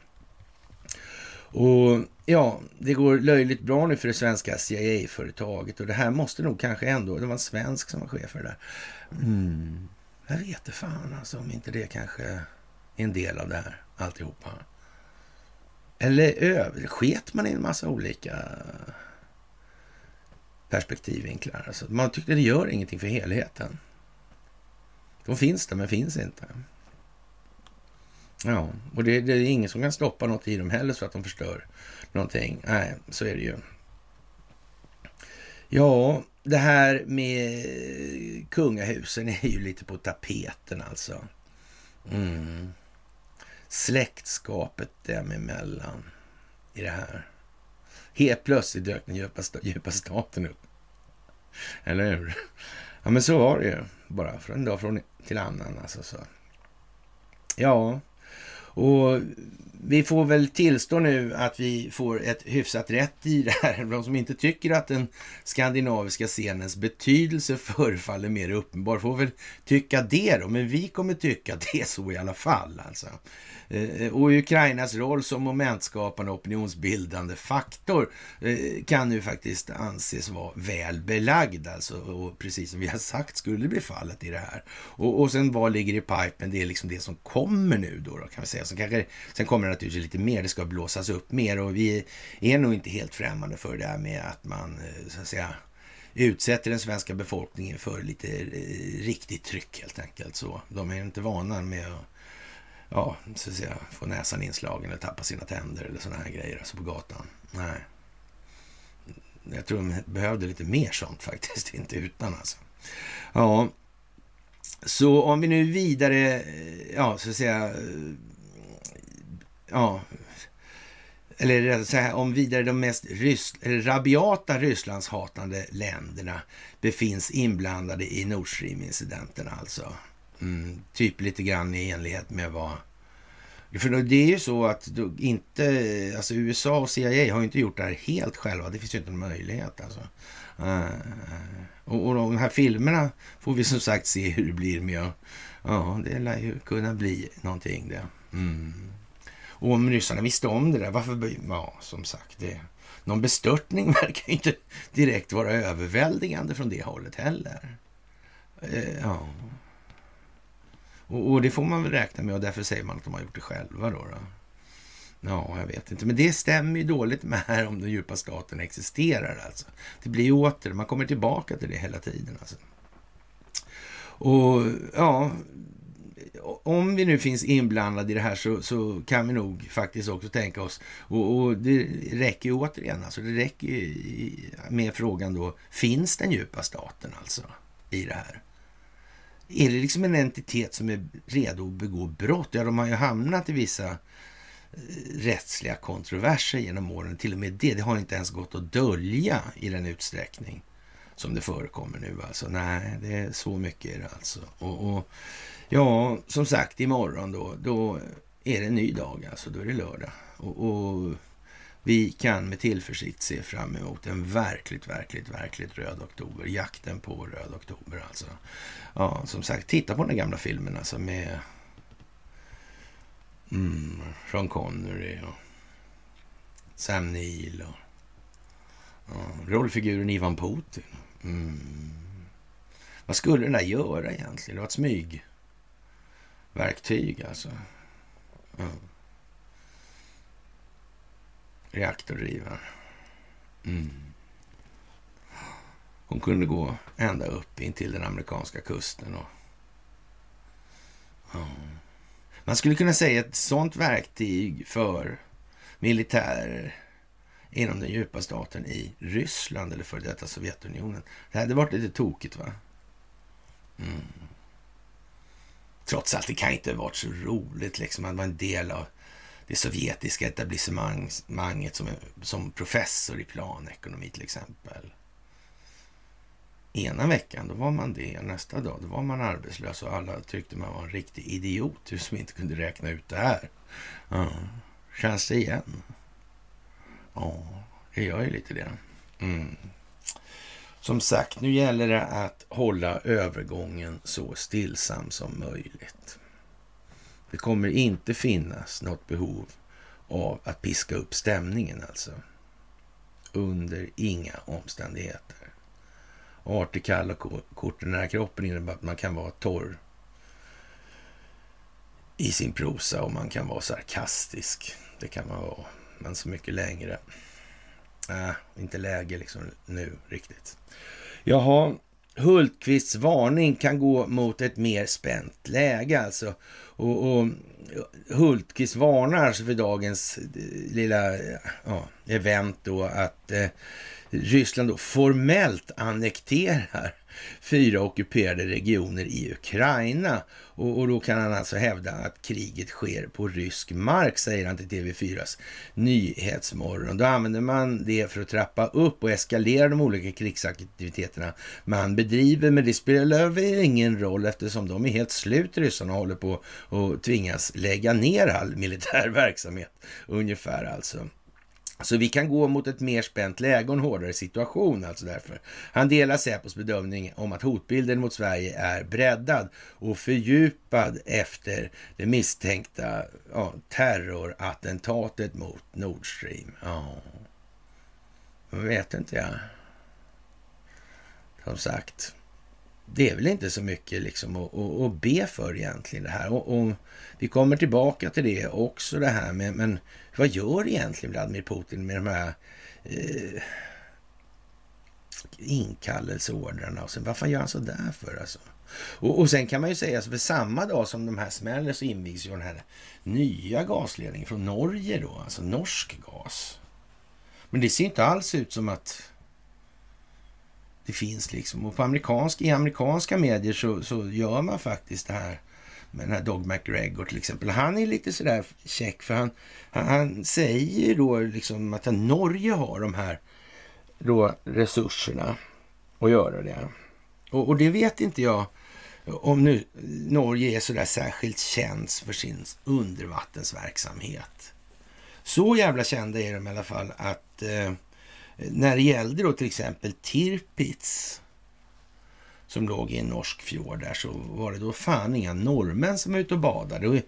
Och 1.48 2.04
ja, 2.26 2.60
det 2.78 2.94
går 2.94 3.18
löjligt 3.18 3.60
bra 3.60 3.86
nu 3.86 3.96
för 3.96 4.08
det 4.08 4.14
svenska 4.14 4.58
CIA-företaget 4.58 5.80
och 5.80 5.86
det 5.86 5.92
här 5.92 6.10
måste 6.10 6.42
nog 6.42 6.60
kanske 6.60 6.88
ändå, 6.88 7.18
det 7.18 7.26
var 7.26 7.32
en 7.32 7.38
svensk 7.38 7.90
som 7.90 8.00
var 8.00 8.08
chef 8.08 8.30
för 8.30 8.38
det 8.38 8.44
där. 8.44 8.58
Mm. 9.10 9.88
Jag 10.26 10.36
vet 10.36 10.48
inte 10.48 10.72
fan 10.72 11.16
alltså 11.18 11.38
om 11.38 11.50
inte 11.50 11.70
det 11.70 11.86
kanske 11.86 12.22
är 12.22 12.40
en 12.96 13.12
del 13.12 13.38
av 13.38 13.48
det 13.48 13.56
här 13.56 13.82
alltihopa. 13.96 14.50
Eller 15.98 16.32
över, 16.32 16.86
sket 16.86 17.34
man 17.34 17.46
i 17.46 17.50
en 17.50 17.62
massa 17.62 17.88
olika 17.88 18.36
perspektivvinklar. 20.68 21.64
Alltså, 21.66 21.86
man 21.88 22.10
tyckte 22.10 22.34
det 22.34 22.40
gör 22.40 22.68
ingenting 22.68 22.98
för 22.98 23.06
helheten. 23.06 23.78
De 25.24 25.36
finns 25.36 25.66
där 25.66 25.76
men 25.76 25.88
finns 25.88 26.16
inte. 26.16 26.46
Ja, 28.44 28.70
och 28.94 29.04
det, 29.04 29.20
det, 29.20 29.32
är 29.32 29.44
ingen 29.44 29.70
som 29.70 29.82
kan 29.82 29.92
stoppa 29.92 30.26
något 30.26 30.48
i 30.48 30.56
dem 30.56 30.70
heller 30.70 30.94
så 30.94 31.04
att 31.04 31.12
de 31.12 31.22
förstör 31.22 31.66
någonting. 32.12 32.60
Nej, 32.66 32.94
så 33.08 33.24
är 33.24 33.34
det 33.34 33.42
ju. 33.42 33.56
Ja, 35.68 36.22
det 36.42 36.56
här 36.56 37.04
med 37.06 38.50
kungahusen 38.50 39.28
är 39.28 39.46
ju 39.46 39.60
lite 39.60 39.84
på 39.84 39.96
tapeten 39.96 40.82
alltså. 40.82 41.24
Mm. 42.10 42.72
Släktskapet 43.68 44.90
dem 45.02 45.30
emellan 45.30 46.10
i 46.74 46.82
det 46.82 46.90
här. 46.90 47.26
Helt 48.16 48.44
plötsligt 48.44 48.84
dök 48.84 49.06
den 49.06 49.16
djupa, 49.16 49.42
djupa 49.62 49.90
staten 49.90 50.46
upp. 50.46 50.66
Eller 51.84 52.16
hur? 52.16 52.34
Ja, 53.02 53.10
men 53.10 53.22
så 53.22 53.38
var 53.38 53.58
det 53.58 53.64
ju 53.64 53.76
bara 54.08 54.38
från 54.38 54.56
en 54.56 54.64
dag 54.64 54.80
från 54.80 55.00
till 55.26 55.38
annan. 55.38 55.78
Alltså, 55.82 56.02
så. 56.02 56.16
Ja, 57.56 58.00
och 58.76 59.20
vi 59.84 60.02
får 60.02 60.24
väl 60.24 60.48
tillstå 60.48 60.98
nu 60.98 61.34
att 61.34 61.60
vi 61.60 61.90
får 61.92 62.22
ett 62.22 62.42
hyfsat 62.44 62.90
rätt 62.90 63.26
i 63.26 63.42
det 63.42 63.54
här. 63.62 63.84
De 63.84 64.04
som 64.04 64.16
inte 64.16 64.34
tycker 64.34 64.70
att 64.70 64.86
den 64.86 65.08
skandinaviska 65.44 66.28
scenens 66.28 66.76
betydelse 66.76 67.56
förefaller 67.56 68.28
mer 68.28 68.50
uppenbar 68.50 68.98
får 68.98 69.16
väl 69.16 69.30
tycka 69.64 70.02
det 70.02 70.38
då. 70.40 70.48
Men 70.48 70.68
vi 70.68 70.88
kommer 70.88 71.14
tycka 71.14 71.58
det 71.72 71.88
så 71.88 72.12
i 72.12 72.16
alla 72.16 72.34
fall. 72.34 72.82
Alltså. 72.86 73.06
Eh, 73.68 74.02
eh, 74.02 74.12
och 74.12 74.30
Ukrainas 74.30 74.94
roll 74.94 75.22
som 75.22 75.42
momentskapande 75.42 76.32
opinionsbildande 76.32 77.36
faktor 77.36 78.10
eh, 78.40 78.84
kan 78.84 79.12
ju 79.12 79.22
faktiskt 79.22 79.70
anses 79.70 80.28
vara 80.28 80.52
väl 80.54 81.00
belagd. 81.00 81.66
Alltså, 81.66 82.00
och 82.00 82.38
precis 82.38 82.70
som 82.70 82.80
vi 82.80 82.86
har 82.86 82.98
sagt 82.98 83.36
skulle 83.36 83.62
det 83.62 83.68
bli 83.68 83.80
fallet 83.80 84.24
i 84.24 84.30
det 84.30 84.38
här. 84.38 84.64
Och, 84.70 85.20
och 85.20 85.32
sen 85.32 85.52
vad 85.52 85.72
ligger 85.72 85.94
i 85.94 86.00
pipen? 86.00 86.50
Det 86.50 86.62
är 86.62 86.66
liksom 86.66 86.88
det 86.88 87.00
som 87.00 87.14
kommer 87.14 87.78
nu 87.78 88.02
då, 88.04 88.18
då 88.18 88.26
kan 88.26 88.40
vi 88.40 88.46
säga. 88.46 88.64
Sen, 88.64 88.76
kanske, 88.76 89.06
sen 89.34 89.46
kommer 89.46 89.66
det 89.66 89.72
naturligtvis 89.72 90.02
lite 90.02 90.18
mer. 90.18 90.42
Det 90.42 90.48
ska 90.48 90.64
blåsas 90.64 91.08
upp 91.08 91.32
mer 91.32 91.58
och 91.58 91.76
vi 91.76 92.04
är 92.40 92.58
nog 92.58 92.74
inte 92.74 92.90
helt 92.90 93.14
främmande 93.14 93.56
för 93.56 93.76
det 93.76 93.86
här 93.86 93.98
med 93.98 94.22
att 94.24 94.44
man 94.44 94.78
så 95.08 95.20
att 95.20 95.26
säga 95.26 95.48
utsätter 96.14 96.70
den 96.70 96.80
svenska 96.80 97.14
befolkningen 97.14 97.78
för 97.78 98.02
lite 98.02 98.26
riktigt 99.00 99.44
tryck 99.44 99.80
helt 99.80 99.98
enkelt. 99.98 100.36
Så 100.36 100.60
de 100.68 100.90
är 100.90 101.00
inte 101.00 101.20
vana 101.20 101.60
med 101.60 101.86
att 101.86 102.15
ja, 102.88 103.16
så 103.34 103.50
att 103.50 103.56
säga, 103.56 103.76
få 103.90 104.06
näsan 104.06 104.42
inslagen 104.42 104.90
eller 104.90 105.00
tappa 105.00 105.22
sina 105.22 105.44
tänder 105.44 105.84
eller 105.84 106.00
sådana 106.00 106.22
här 106.22 106.30
grejer 106.30 106.58
alltså 106.58 106.76
på 106.76 106.82
gatan. 106.82 107.26
Nej. 107.50 107.84
Jag 109.52 109.66
tror 109.66 109.78
de 109.78 109.94
behövde 110.06 110.46
lite 110.46 110.64
mer 110.64 110.90
sånt 110.90 111.22
faktiskt, 111.22 111.70
inte 111.74 111.96
utan 111.96 112.34
alltså. 112.34 112.58
Ja, 113.32 113.68
så 114.82 115.22
om 115.22 115.40
vi 115.40 115.48
nu 115.48 115.64
vidare, 115.64 116.42
ja, 116.94 117.18
så 117.18 117.30
att 117.30 117.36
säga, 117.36 117.74
ja, 119.66 120.00
eller 121.38 121.84
så 121.84 121.96
här, 121.96 122.14
om 122.14 122.32
vidare 122.32 122.62
de 122.62 122.80
mest 122.80 123.04
rys, 123.04 123.54
eller 123.60 123.82
rabiata 123.82 124.58
Rysslandshatande 124.58 125.66
länderna 125.70 126.40
befinns 126.80 127.30
inblandade 127.30 128.14
i 128.14 128.24
Nord 128.24 128.56
Stream-incidenten 128.56 129.48
alltså. 129.48 129.94
Mm, 130.40 130.82
typ 130.92 131.20
lite 131.20 131.42
grann 131.42 131.74
i 131.74 131.90
enlighet 131.90 132.30
med 132.30 132.52
vad... 132.52 132.72
För 133.78 133.88
det 133.88 134.16
är 134.16 134.26
ju 134.26 134.38
så 134.38 134.64
att 134.64 134.88
inte, 135.18 136.12
alltså 136.16 136.34
USA 136.34 136.78
och 136.78 136.90
CIA 136.90 137.34
har 137.34 137.40
ju 137.40 137.44
inte 137.44 137.58
gjort 137.58 137.76
det 137.76 137.82
här 137.82 137.98
helt 138.04 138.36
själva. 138.36 138.70
Det 138.70 138.78
finns 138.78 138.94
ju 138.94 138.98
inte 138.98 139.10
en 139.10 139.18
möjlighet 139.18 139.80
alltså. 139.80 140.00
Uh, 140.60 140.84
och, 141.84 142.08
och 142.08 142.14
de 142.14 142.36
här 142.36 142.48
filmerna 142.48 143.10
får 143.40 143.54
vi 143.54 143.64
som 143.64 143.80
sagt 143.80 144.06
se 144.06 144.28
hur 144.28 144.46
det 144.46 144.52
blir 144.52 144.80
med. 144.80 145.10
Ja, 145.62 146.00
det 146.04 146.18
lär 146.18 146.38
ju 146.38 146.58
kunna 146.58 146.94
bli 146.94 147.28
någonting 147.40 147.88
det. 147.88 148.06
Mm. 148.32 148.72
Och 149.48 149.72
om 149.72 149.90
ryssarna 149.90 150.20
visste 150.20 150.48
om 150.48 150.72
det 150.72 150.78
där, 150.78 150.90
varför... 150.90 151.36
Ja, 151.48 151.74
som 151.80 152.04
sagt, 152.04 152.38
det, 152.38 152.60
någon 153.04 153.20
bestörtning 153.20 153.92
verkar 154.02 154.28
ju 154.28 154.32
inte 154.32 154.54
direkt 154.92 155.32
vara 155.32 155.52
överväldigande 155.52 156.54
från 156.54 156.68
det 156.68 156.84
hållet 156.84 157.14
heller. 157.14 157.76
Uh, 158.62 159.00
ja. 159.02 159.28
Och, 161.06 161.32
och, 161.32 161.42
det 161.42 161.50
får 161.50 161.64
man 161.64 161.82
väl 161.82 161.92
räkna 161.92 162.24
med 162.24 162.34
och 162.34 162.40
därför 162.40 162.62
säger 162.62 162.84
man 162.84 162.96
att 162.96 163.04
de 163.04 163.14
har 163.14 163.20
gjort 163.20 163.34
det 163.34 163.40
själva 163.40 163.90
då. 163.90 163.98
då. 163.98 164.18
Ja, 165.20 165.56
jag 165.58 165.66
vet 165.66 165.90
inte. 165.90 166.06
Men 166.06 166.16
det 166.16 166.32
stämmer 166.32 166.80
ju 166.80 166.86
dåligt 166.86 167.22
med 167.22 167.38
här 167.38 167.66
om 167.66 167.80
den 167.80 167.90
djupa 167.90 168.16
staten 168.16 168.60
existerar 168.60 169.42
alltså. 169.46 169.66
Det 170.02 170.08
blir 170.08 170.24
ju 170.24 170.32
åter, 170.32 170.72
man 170.72 170.86
kommer 170.86 171.06
tillbaka 171.06 171.56
till 171.56 171.70
det 171.70 171.76
hela 171.76 171.98
tiden 171.98 172.36
alltså. 172.40 172.56
Och 174.18 174.62
ja, 174.94 175.30
om 176.62 176.96
vi 176.96 177.04
nu 177.04 177.18
finns 177.18 177.44
inblandade 177.44 178.12
i 178.12 178.14
det 178.14 178.20
här 178.20 178.34
så, 178.34 178.62
så 178.62 179.02
kan 179.06 179.28
vi 179.28 179.34
nog 179.34 179.68
faktiskt 179.70 180.08
också 180.08 180.28
tänka 180.28 180.62
oss, 180.62 180.80
och, 180.98 181.36
och 181.36 181.56
det 181.56 181.88
räcker 182.12 182.48
ju 182.48 182.54
återigen, 182.54 183.04
alltså 183.04 183.20
det 183.20 183.36
räcker 183.36 183.66
ju 183.66 183.94
med 184.70 184.94
frågan 184.94 185.34
då, 185.34 185.56
finns 185.70 186.16
den 186.16 186.32
djupa 186.32 186.62
staten 186.62 187.10
alltså 187.20 187.42
i 187.90 188.04
det 188.04 188.14
här? 188.14 188.42
Är 189.48 189.70
det 189.70 189.80
liksom 189.80 190.04
en 190.04 190.14
entitet 190.14 190.74
som 190.74 190.88
är 190.88 191.08
redo 191.26 191.66
att 191.66 191.72
begå 191.72 192.06
brott? 192.06 192.48
Ja, 192.50 192.64
de 192.64 192.78
har 192.78 192.86
ju 192.86 192.94
hamnat 192.94 193.48
i 193.48 193.52
vissa 193.52 193.86
eh, 193.86 193.96
rättsliga 195.14 195.74
kontroverser 195.74 196.58
genom 196.58 196.90
åren. 196.90 197.16
Till 197.16 197.32
och 197.32 197.38
med 197.38 197.52
det, 197.52 197.74
det 197.74 197.82
har 197.82 197.98
inte 197.98 198.14
ens 198.14 198.30
gått 198.30 198.54
att 198.54 198.72
dölja 198.72 199.42
i 199.54 199.68
den 199.68 199.86
utsträckning 199.86 200.62
som 201.16 201.34
det 201.34 201.40
förekommer 201.40 201.98
nu. 201.98 202.16
Alltså, 202.26 202.48
nej, 202.48 202.98
det 203.02 203.12
är 203.12 203.32
så 203.32 203.56
mycket 203.56 203.94
är 203.94 203.98
det 203.98 204.08
alltså. 204.08 204.40
Och, 204.58 204.96
och 204.96 205.08
Ja, 205.68 206.18
som 206.26 206.46
sagt, 206.46 206.80
imorgon 206.80 207.32
då, 207.32 207.54
då 207.62 207.98
är 208.44 208.60
det 208.60 208.66
en 208.66 208.74
ny 208.74 208.92
dag 208.92 209.26
alltså. 209.30 209.50
Då 209.50 209.60
är 209.60 209.64
det 209.64 209.72
lördag. 209.72 210.10
Och, 210.36 210.68
och, 210.68 211.14
vi 211.86 212.12
kan 212.12 212.48
med 212.48 212.58
tillförsikt 212.58 213.22
se 213.22 213.42
fram 213.42 213.76
emot 213.76 214.06
en 214.06 214.24
verkligt, 214.24 214.88
verkligt, 214.88 215.28
verkligt 215.28 215.78
röd 215.78 216.02
oktober. 216.02 216.46
Jakten 216.46 217.00
på 217.00 217.26
röd 217.26 217.54
oktober 217.54 218.04
alltså. 218.08 218.26
Ja, 218.94 219.22
som 219.26 219.42
sagt, 219.42 219.66
titta 219.66 219.94
på 219.94 220.04
den 220.04 220.16
gamla 220.16 220.36
filmen 220.36 220.76
alltså 220.76 220.98
med 220.98 221.38
mm, 223.50 224.02
Sean 224.30 224.48
Connery 224.48 225.18
och 225.20 225.34
Sam 226.74 227.12
Neill 227.12 227.62
och 227.62 227.76
ja, 229.08 229.30
rollfiguren 229.48 230.10
Ivan 230.10 230.36
Putin. 230.36 230.84
Mm. 231.24 231.90
Vad 233.06 233.16
skulle 233.16 233.44
den 233.44 233.52
där 233.52 233.60
göra 233.60 234.12
egentligen? 234.12 234.56
Det 234.56 234.60
var 234.60 234.66
ett 234.66 234.72
smygverktyg, 236.52 237.22
alltså. 237.22 237.48
Mm. 238.58 238.70
Reaktordrivaren. 241.76 242.58
Mm. 243.64 243.90
Hon 246.06 246.20
kunde 246.20 246.46
gå 246.46 246.76
ända 246.96 247.26
upp 247.26 247.60
in 247.60 247.72
till 247.72 247.92
den 247.92 248.04
amerikanska 248.04 248.60
kusten. 248.60 249.14
Och, 249.14 249.26
ja. 251.32 251.48
Man 252.44 252.56
skulle 252.56 252.74
kunna 252.74 252.92
säga 252.92 253.20
att 253.20 253.26
ett 253.26 253.34
sånt 253.34 253.76
verktyg 253.76 254.66
för 254.66 255.18
militärer 255.78 256.74
inom 257.50 257.80
den 257.80 257.90
djupa 257.90 258.22
staten 258.22 258.66
i 258.66 258.92
Ryssland 258.98 259.72
eller 259.72 259.84
för 259.84 260.00
detta 260.00 260.26
Sovjetunionen. 260.26 261.02
Det 261.32 261.38
hade 261.38 261.54
varit 261.54 261.72
lite 261.72 261.94
tokigt 261.94 262.36
va? 262.36 262.52
Mm. 263.78 264.02
Trots 265.84 266.14
allt, 266.14 266.26
det 266.26 266.34
kan 266.34 266.52
inte 266.52 266.70
ha 266.70 266.78
varit 266.78 266.96
så 266.96 267.08
roligt 267.08 267.78
liksom. 267.78 268.02
Man 268.02 268.16
var 268.16 268.24
en 268.24 268.36
del 268.36 268.70
av 268.70 268.86
det 269.46 269.56
sovjetiska 269.56 270.26
etablissemanget 270.26 271.76
som, 271.76 271.88
som 272.22 272.50
professor 272.50 273.20
i 273.20 273.24
planekonomi 273.24 274.10
till 274.10 274.22
exempel. 274.22 274.92
Ena 276.72 277.06
veckan 277.06 277.48
då 277.48 277.54
var 277.54 277.70
man 277.70 277.92
det, 277.92 278.22
nästa 278.22 278.60
dag 278.60 278.78
då 278.82 278.88
var 278.88 279.02
man 279.02 279.20
arbetslös 279.20 279.82
och 279.82 279.94
alla 279.94 280.20
tyckte 280.20 280.56
man 280.56 280.74
var 280.74 280.82
en 280.82 280.90
riktig 280.90 281.26
idiot 281.26 281.92
som 281.98 282.16
inte 282.16 282.32
kunde 282.32 282.54
räkna 282.54 282.90
ut 282.90 283.08
det 283.08 283.16
här. 283.16 283.50
Ja. 284.08 284.30
Känns 284.96 285.28
det 285.28 285.34
igen? 285.34 285.82
Ja, 287.14 287.46
det 287.94 288.04
gör 288.04 288.22
ju 288.22 288.30
lite 288.30 288.54
det. 288.54 288.70
Mm. 289.18 289.56
Som 290.80 291.00
sagt, 291.00 291.40
nu 291.40 291.52
gäller 291.52 291.88
det 291.88 292.02
att 292.02 292.46
hålla 292.48 292.98
övergången 292.98 294.00
så 294.04 294.34
stillsam 294.34 295.10
som 295.10 295.40
möjligt. 295.40 296.18
Det 297.30 297.36
kommer 297.36 297.68
inte 297.68 298.14
finnas 298.14 298.82
något 298.82 299.06
behov 299.06 299.46
av 300.08 300.40
att 300.44 300.62
piska 300.62 300.94
upp 300.94 301.14
stämningen 301.14 301.84
alltså. 301.88 302.10
Under 303.32 303.90
inga 303.96 304.34
omständigheter. 304.44 305.52
Artig, 306.44 306.84
kall 306.84 307.10
och 307.10 307.44
kort 307.54 307.80
den 307.80 307.94
här 307.94 308.06
kroppen 308.06 308.44
innebär 308.44 308.72
att 308.72 308.82
man 308.82 308.96
kan 308.96 309.14
vara 309.14 309.30
torr 309.30 309.78
i 312.16 312.32
sin 312.32 312.52
prosa 312.52 313.02
och 313.02 313.12
man 313.12 313.28
kan 313.28 313.46
vara 313.46 313.60
sarkastisk. 313.60 314.74
Det 315.00 315.08
kan 315.08 315.28
man 315.28 315.42
vara, 315.42 315.64
men 315.98 316.14
så 316.14 316.28
mycket 316.28 316.54
längre 316.54 316.98
Nej, 318.08 318.32
inte 318.56 318.78
läge 318.78 319.18
liksom 319.18 319.42
nu 319.66 319.92
riktigt. 320.08 320.58
Jaha, 321.24 321.74
Hultqvists 322.16 322.94
varning 322.94 323.56
kan 323.56 323.78
gå 323.78 324.06
mot 324.06 324.40
ett 324.40 324.56
mer 324.56 324.86
spänt 324.86 325.48
läge 325.48 326.00
alltså. 326.00 326.34
Och, 326.76 327.18
och 327.18 327.28
Hultqvist 328.10 328.76
varnar 328.76 329.26
alltså 329.26 329.44
för 329.44 329.54
dagens 329.54 330.18
eh, 330.18 330.74
lilla 330.74 331.14
eh, 331.14 331.38
ja, 331.64 331.88
event 332.06 332.58
då 332.62 332.82
att 332.84 333.30
eh, 333.32 333.46
Ryssland 334.10 334.68
då 334.68 334.76
formellt 334.76 335.70
annekterar 335.76 336.94
fyra 337.40 337.80
ockuperade 337.80 338.46
regioner 338.46 339.04
i 339.04 339.32
Ukraina. 339.32 340.22
Och, 340.58 340.78
och, 340.78 340.88
då 340.88 341.00
kan 341.00 341.20
han 341.20 341.32
alltså 341.32 341.56
hävda 341.56 341.92
att 341.92 342.22
kriget 342.22 342.68
sker 342.68 343.06
på 343.06 343.28
rysk 343.28 343.72
mark, 343.72 344.18
säger 344.18 344.46
han 344.46 344.56
till 344.56 344.68
TV4s 344.68 345.38
Nyhetsmorgon. 345.74 346.96
Då 346.96 347.04
använder 347.04 347.40
man 347.40 347.84
det 347.84 348.10
för 348.12 348.20
att 348.20 348.28
trappa 348.28 348.66
upp 348.66 349.02
och 349.02 349.10
eskalera 349.10 349.68
de 349.68 349.80
olika 349.80 350.12
krigsaktiviteterna 350.12 351.34
man 351.64 351.96
bedriver. 351.96 352.50
Men 352.50 352.64
det 352.64 352.74
spelar 352.74 353.28
väl 353.28 353.64
ingen 353.64 354.00
roll 354.00 354.26
eftersom 354.26 354.68
de 354.68 354.86
är 354.86 354.90
helt 354.90 355.10
slut, 355.10 355.58
ryssarna, 355.58 355.92
och 355.92 355.98
håller 355.98 356.14
på 356.14 356.42
att 356.70 357.02
tvingas 357.02 357.52
lägga 357.54 357.92
ner 357.92 358.26
all 358.26 358.56
militär 358.56 359.08
verksamhet. 359.14 359.70
Ungefär 360.06 360.64
alltså. 360.64 361.08
Så 361.80 361.96
vi 361.96 362.08
kan 362.08 362.28
gå 362.28 362.48
mot 362.48 362.66
ett 362.66 362.80
mer 362.80 363.02
spänt 363.02 363.40
läge 363.40 363.68
och 363.68 363.74
en 363.74 363.80
hårdare 363.80 364.12
situation 364.12 364.84
alltså 364.84 365.06
därför. 365.06 365.40
Han 365.72 365.88
delar 365.88 366.16
Säpos 366.16 366.54
bedömning 366.54 367.12
om 367.16 367.32
att 367.32 367.42
hotbilden 367.42 368.00
mot 368.00 368.12
Sverige 368.12 368.58
är 368.58 368.84
breddad 368.84 369.48
och 369.58 369.98
fördjupad 369.98 370.98
efter 371.06 371.70
det 371.96 372.06
misstänkta 372.06 373.04
ja, 373.32 373.54
terrorattentatet 373.68 375.34
mot 375.34 375.62
Nord 375.72 376.16
Stream. 376.16 376.52
Ja, 376.62 376.94
jag 378.50 378.58
vet 378.58 378.94
inte 378.94 379.16
jag. 379.16 379.34
Som 381.44 381.56
sagt, 381.56 382.14
det 382.94 383.10
är 383.10 383.16
väl 383.16 383.26
inte 383.26 383.50
så 383.50 383.62
mycket 383.62 384.02
liksom 384.02 384.36
att, 384.36 384.54
att, 384.54 384.80
att 384.80 385.00
be 385.00 385.26
för 385.26 385.56
egentligen 385.56 386.04
det 386.04 386.10
här. 386.10 386.32
Och, 386.32 386.58
och, 386.58 386.72
vi 387.18 387.28
kommer 387.28 387.56
tillbaka 387.56 388.10
till 388.10 388.24
det 388.24 388.46
också 388.46 388.98
det 388.98 389.08
här 389.08 389.32
med, 389.32 389.54
men 389.54 389.78
vad 390.16 390.28
gör 390.28 390.68
egentligen 390.68 391.12
Vladimir 391.12 391.42
Putin 391.42 391.86
med 391.86 391.96
de 391.96 392.06
här 392.06 392.34
eh, 392.84 393.42
inkallelseordrarna? 395.38 396.82
Och 396.82 396.90
sen, 396.90 397.04
vad 397.04 397.16
fan 397.16 397.30
gör 397.30 397.38
han 397.38 397.48
så 397.48 397.58
där 397.58 397.92
för 397.92 398.16
alltså? 398.20 398.38
Och, 398.76 399.18
och 399.18 399.30
sen 399.30 399.46
kan 399.46 399.60
man 399.60 399.70
ju 399.70 399.76
säga, 399.76 399.96
alltså 399.96 400.10
för 400.10 400.18
samma 400.18 400.66
dag 400.66 400.88
som 400.88 401.06
de 401.06 401.18
här 401.18 401.30
smäller 401.30 401.72
så 401.72 401.84
invigs 401.84 402.26
ju 402.26 402.30
den 402.30 402.42
här 402.42 402.62
nya 403.02 403.64
gasledningen 403.64 404.28
från 404.28 404.44
Norge 404.44 404.98
då, 405.00 405.20
alltså 405.24 405.42
norsk 405.42 405.98
gas. 406.06 406.58
Men 407.50 407.60
det 407.60 407.70
ser 407.70 407.84
inte 407.84 408.04
alls 408.04 408.34
ut 408.34 408.52
som 408.52 408.68
att 408.68 409.10
det 410.86 410.92
finns 410.92 411.32
liksom. 411.32 411.66
Och 411.66 411.76
på 411.76 411.82
amerikansk, 411.82 412.42
i 412.42 412.50
amerikanska 412.50 413.18
medier 413.18 413.52
så, 413.52 413.82
så 413.82 414.08
gör 414.08 414.42
man 414.42 414.58
faktiskt 414.58 415.06
det 415.06 415.12
här 415.12 415.40
med 415.96 416.06
den 416.06 416.14
här 416.14 416.22
Dog 416.22 416.46
McGregor 416.46 417.04
till 417.04 417.18
exempel. 417.18 417.50
Han 417.50 417.78
är 417.78 417.86
lite 417.86 418.12
sådär 418.12 418.44
check 418.64 419.02
för 419.02 419.14
han, 419.14 419.30
han, 419.70 419.86
han 419.86 420.24
säger 420.24 420.94
då 420.94 421.20
liksom 421.20 421.74
att 421.74 421.86
Norge 421.86 422.52
har 422.52 422.80
de 422.80 422.94
här 422.94 423.20
då 423.98 424.34
resurserna 424.44 425.36
att 425.98 426.10
göra 426.10 426.42
det. 426.42 426.68
Och, 427.30 427.48
och 427.48 427.56
det 427.56 427.70
vet 427.70 428.00
inte 428.00 428.22
jag 428.22 428.46
om 429.06 429.44
nu 429.44 429.64
Norge 430.08 430.56
är 430.56 430.60
sådär 430.60 430.84
särskilt 430.84 431.38
känt 431.38 431.92
för 431.92 432.12
sin 432.12 432.44
undervattensverksamhet. 432.64 434.52
Så 435.22 435.56
jävla 435.56 435.84
kända 435.84 436.20
är 436.20 436.34
de 436.34 436.46
i 436.46 436.50
alla 436.50 436.64
fall 436.64 436.92
att 436.96 437.42
eh, 437.42 437.72
när 438.36 438.76
det 438.76 438.82
gällde 438.82 439.22
då 439.22 439.32
till 439.32 439.46
exempel 439.46 439.92
Tirpitz 439.92 441.20
som 442.46 442.68
låg 442.68 442.90
i 442.90 442.98
en 442.98 443.06
norsk 443.06 443.42
fjord 443.42 443.80
där 443.80 443.94
så 443.94 444.10
var 444.12 444.52
det 444.52 444.58
då 444.58 444.72
fan 444.72 445.16
inga 445.16 445.34
norrmän 445.34 445.98
som 445.98 446.12
var 446.12 446.20
ute 446.20 446.34
och 446.34 446.40
badade. 446.40 446.88
Och, 446.88 446.96
eh, 446.96 447.02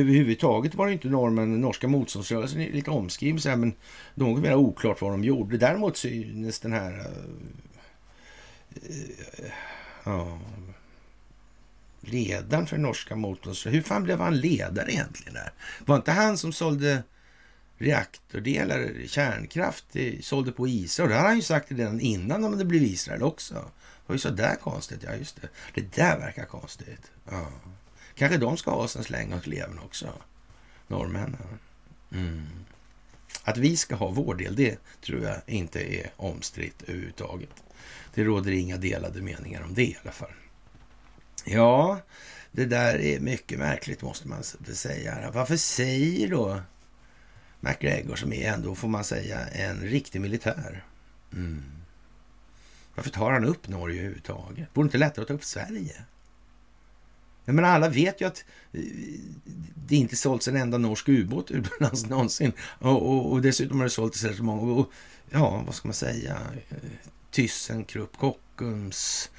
överhuvudtaget 0.00 0.74
var 0.74 0.86
det 0.86 0.92
inte 0.92 1.08
norrmän, 1.08 1.50
den 1.50 1.60
norska 1.60 1.88
motståndsrörelsen 1.88 2.60
är 2.60 2.72
lite 2.72 2.90
omskriven 2.90 3.40
så 3.40 3.48
här, 3.48 3.56
men 3.56 3.74
något 4.14 4.42
mer 4.42 4.54
oklart 4.54 5.00
vad 5.00 5.10
de 5.10 5.24
gjorde. 5.24 5.58
Däremot 5.58 5.96
synes 5.96 6.60
den 6.60 6.72
här 6.72 6.92
eh, 6.92 7.06
eh, 8.82 9.52
Ja... 10.04 10.38
ledaren 12.00 12.66
för 12.66 12.78
norska 12.78 13.16
motståndsrörelsen, 13.16 13.72
hur 13.72 13.82
fan 13.82 14.04
blev 14.04 14.20
han 14.20 14.40
ledare 14.40 14.92
egentligen 14.92 15.34
där? 15.34 15.52
Var 15.86 15.96
inte 15.96 16.12
han 16.12 16.38
som 16.38 16.52
sålde 16.52 17.02
reaktordelar, 17.78 19.06
kärnkraft, 19.06 19.84
eh, 19.92 20.12
sålde 20.20 20.52
på 20.52 20.68
Israel? 20.68 21.10
Det 21.10 21.16
hade 21.16 21.28
han 21.28 21.36
ju 21.36 21.42
sagt 21.42 21.72
redan 21.72 22.00
innan 22.00 22.42
de 22.42 22.52
hade 22.52 22.64
blivit 22.64 22.92
Israel 22.92 23.22
också 23.22 23.70
var 24.06 24.14
ju 24.14 24.18
sådär 24.18 24.54
konstigt. 24.54 25.02
Ja, 25.02 25.14
just 25.14 25.42
det. 25.42 25.48
Det 25.74 25.94
där 25.94 26.18
verkar 26.18 26.44
konstigt. 26.44 27.10
Ja. 27.30 27.46
Kanske 28.14 28.38
de 28.38 28.56
ska 28.56 28.70
ha 28.70 28.78
oss 28.78 28.96
en 28.96 29.04
släng 29.04 29.32
åt 29.34 29.46
levern 29.46 29.78
också. 29.78 30.12
Norrmännen. 30.88 31.58
Mm. 32.12 32.46
Att 33.44 33.58
vi 33.58 33.76
ska 33.76 33.94
ha 33.94 34.10
vår 34.10 34.34
del, 34.34 34.56
det 34.56 34.78
tror 35.00 35.22
jag 35.22 35.36
inte 35.46 35.94
är 35.94 36.10
omstritt 36.16 36.82
överhuvudtaget. 36.82 37.62
Det 38.14 38.24
råder 38.24 38.52
inga 38.52 38.76
delade 38.76 39.22
meningar 39.22 39.62
om 39.62 39.74
det 39.74 39.84
i 39.84 39.96
alla 40.02 40.12
fall. 40.12 40.32
Ja, 41.44 42.00
det 42.52 42.64
där 42.64 43.00
är 43.00 43.20
mycket 43.20 43.58
märkligt 43.58 44.02
måste 44.02 44.28
man 44.28 44.42
säga. 44.74 45.30
Varför 45.34 45.56
säger 45.56 46.28
då 46.28 46.60
MacGregor, 47.60 48.16
som 48.16 48.32
är 48.32 48.52
ändå, 48.52 48.74
får 48.74 48.88
man 48.88 49.04
säga, 49.04 49.46
en 49.46 49.80
riktig 49.80 50.20
militär. 50.20 50.84
Mm. 51.32 51.62
Varför 52.94 53.10
tar 53.10 53.32
han 53.32 53.44
upp 53.44 53.68
Norge 53.68 53.98
överhuvudtaget? 53.98 54.68
Vore 54.72 54.84
det 54.84 54.88
inte 54.88 54.98
lättare 54.98 55.22
att 55.22 55.28
ta 55.28 55.34
upp 55.34 55.44
Sverige? 55.44 55.94
Men 57.44 57.64
alla 57.64 57.88
vet 57.88 58.20
ju 58.20 58.26
att 58.26 58.44
eh, 58.72 58.80
det 59.74 59.96
inte 59.96 60.16
sålts 60.16 60.48
en 60.48 60.56
enda 60.56 60.78
norsk 60.78 61.08
ubåt 61.08 61.50
utomlands 61.50 62.06
någonsin. 62.08 62.52
Och, 62.60 63.10
och, 63.10 63.32
och 63.32 63.42
dessutom 63.42 63.78
har 63.78 63.84
det 63.84 63.90
sålts 63.90 64.20
så 64.36 64.42
många. 64.42 64.72
Och, 64.72 64.92
ja, 65.30 65.62
vad 65.66 65.74
ska 65.74 65.88
man 65.88 65.94
säga? 65.94 66.38
Eh, 66.68 66.76
Thyssenkrupp, 67.30 68.16
Kockums. 68.18 69.30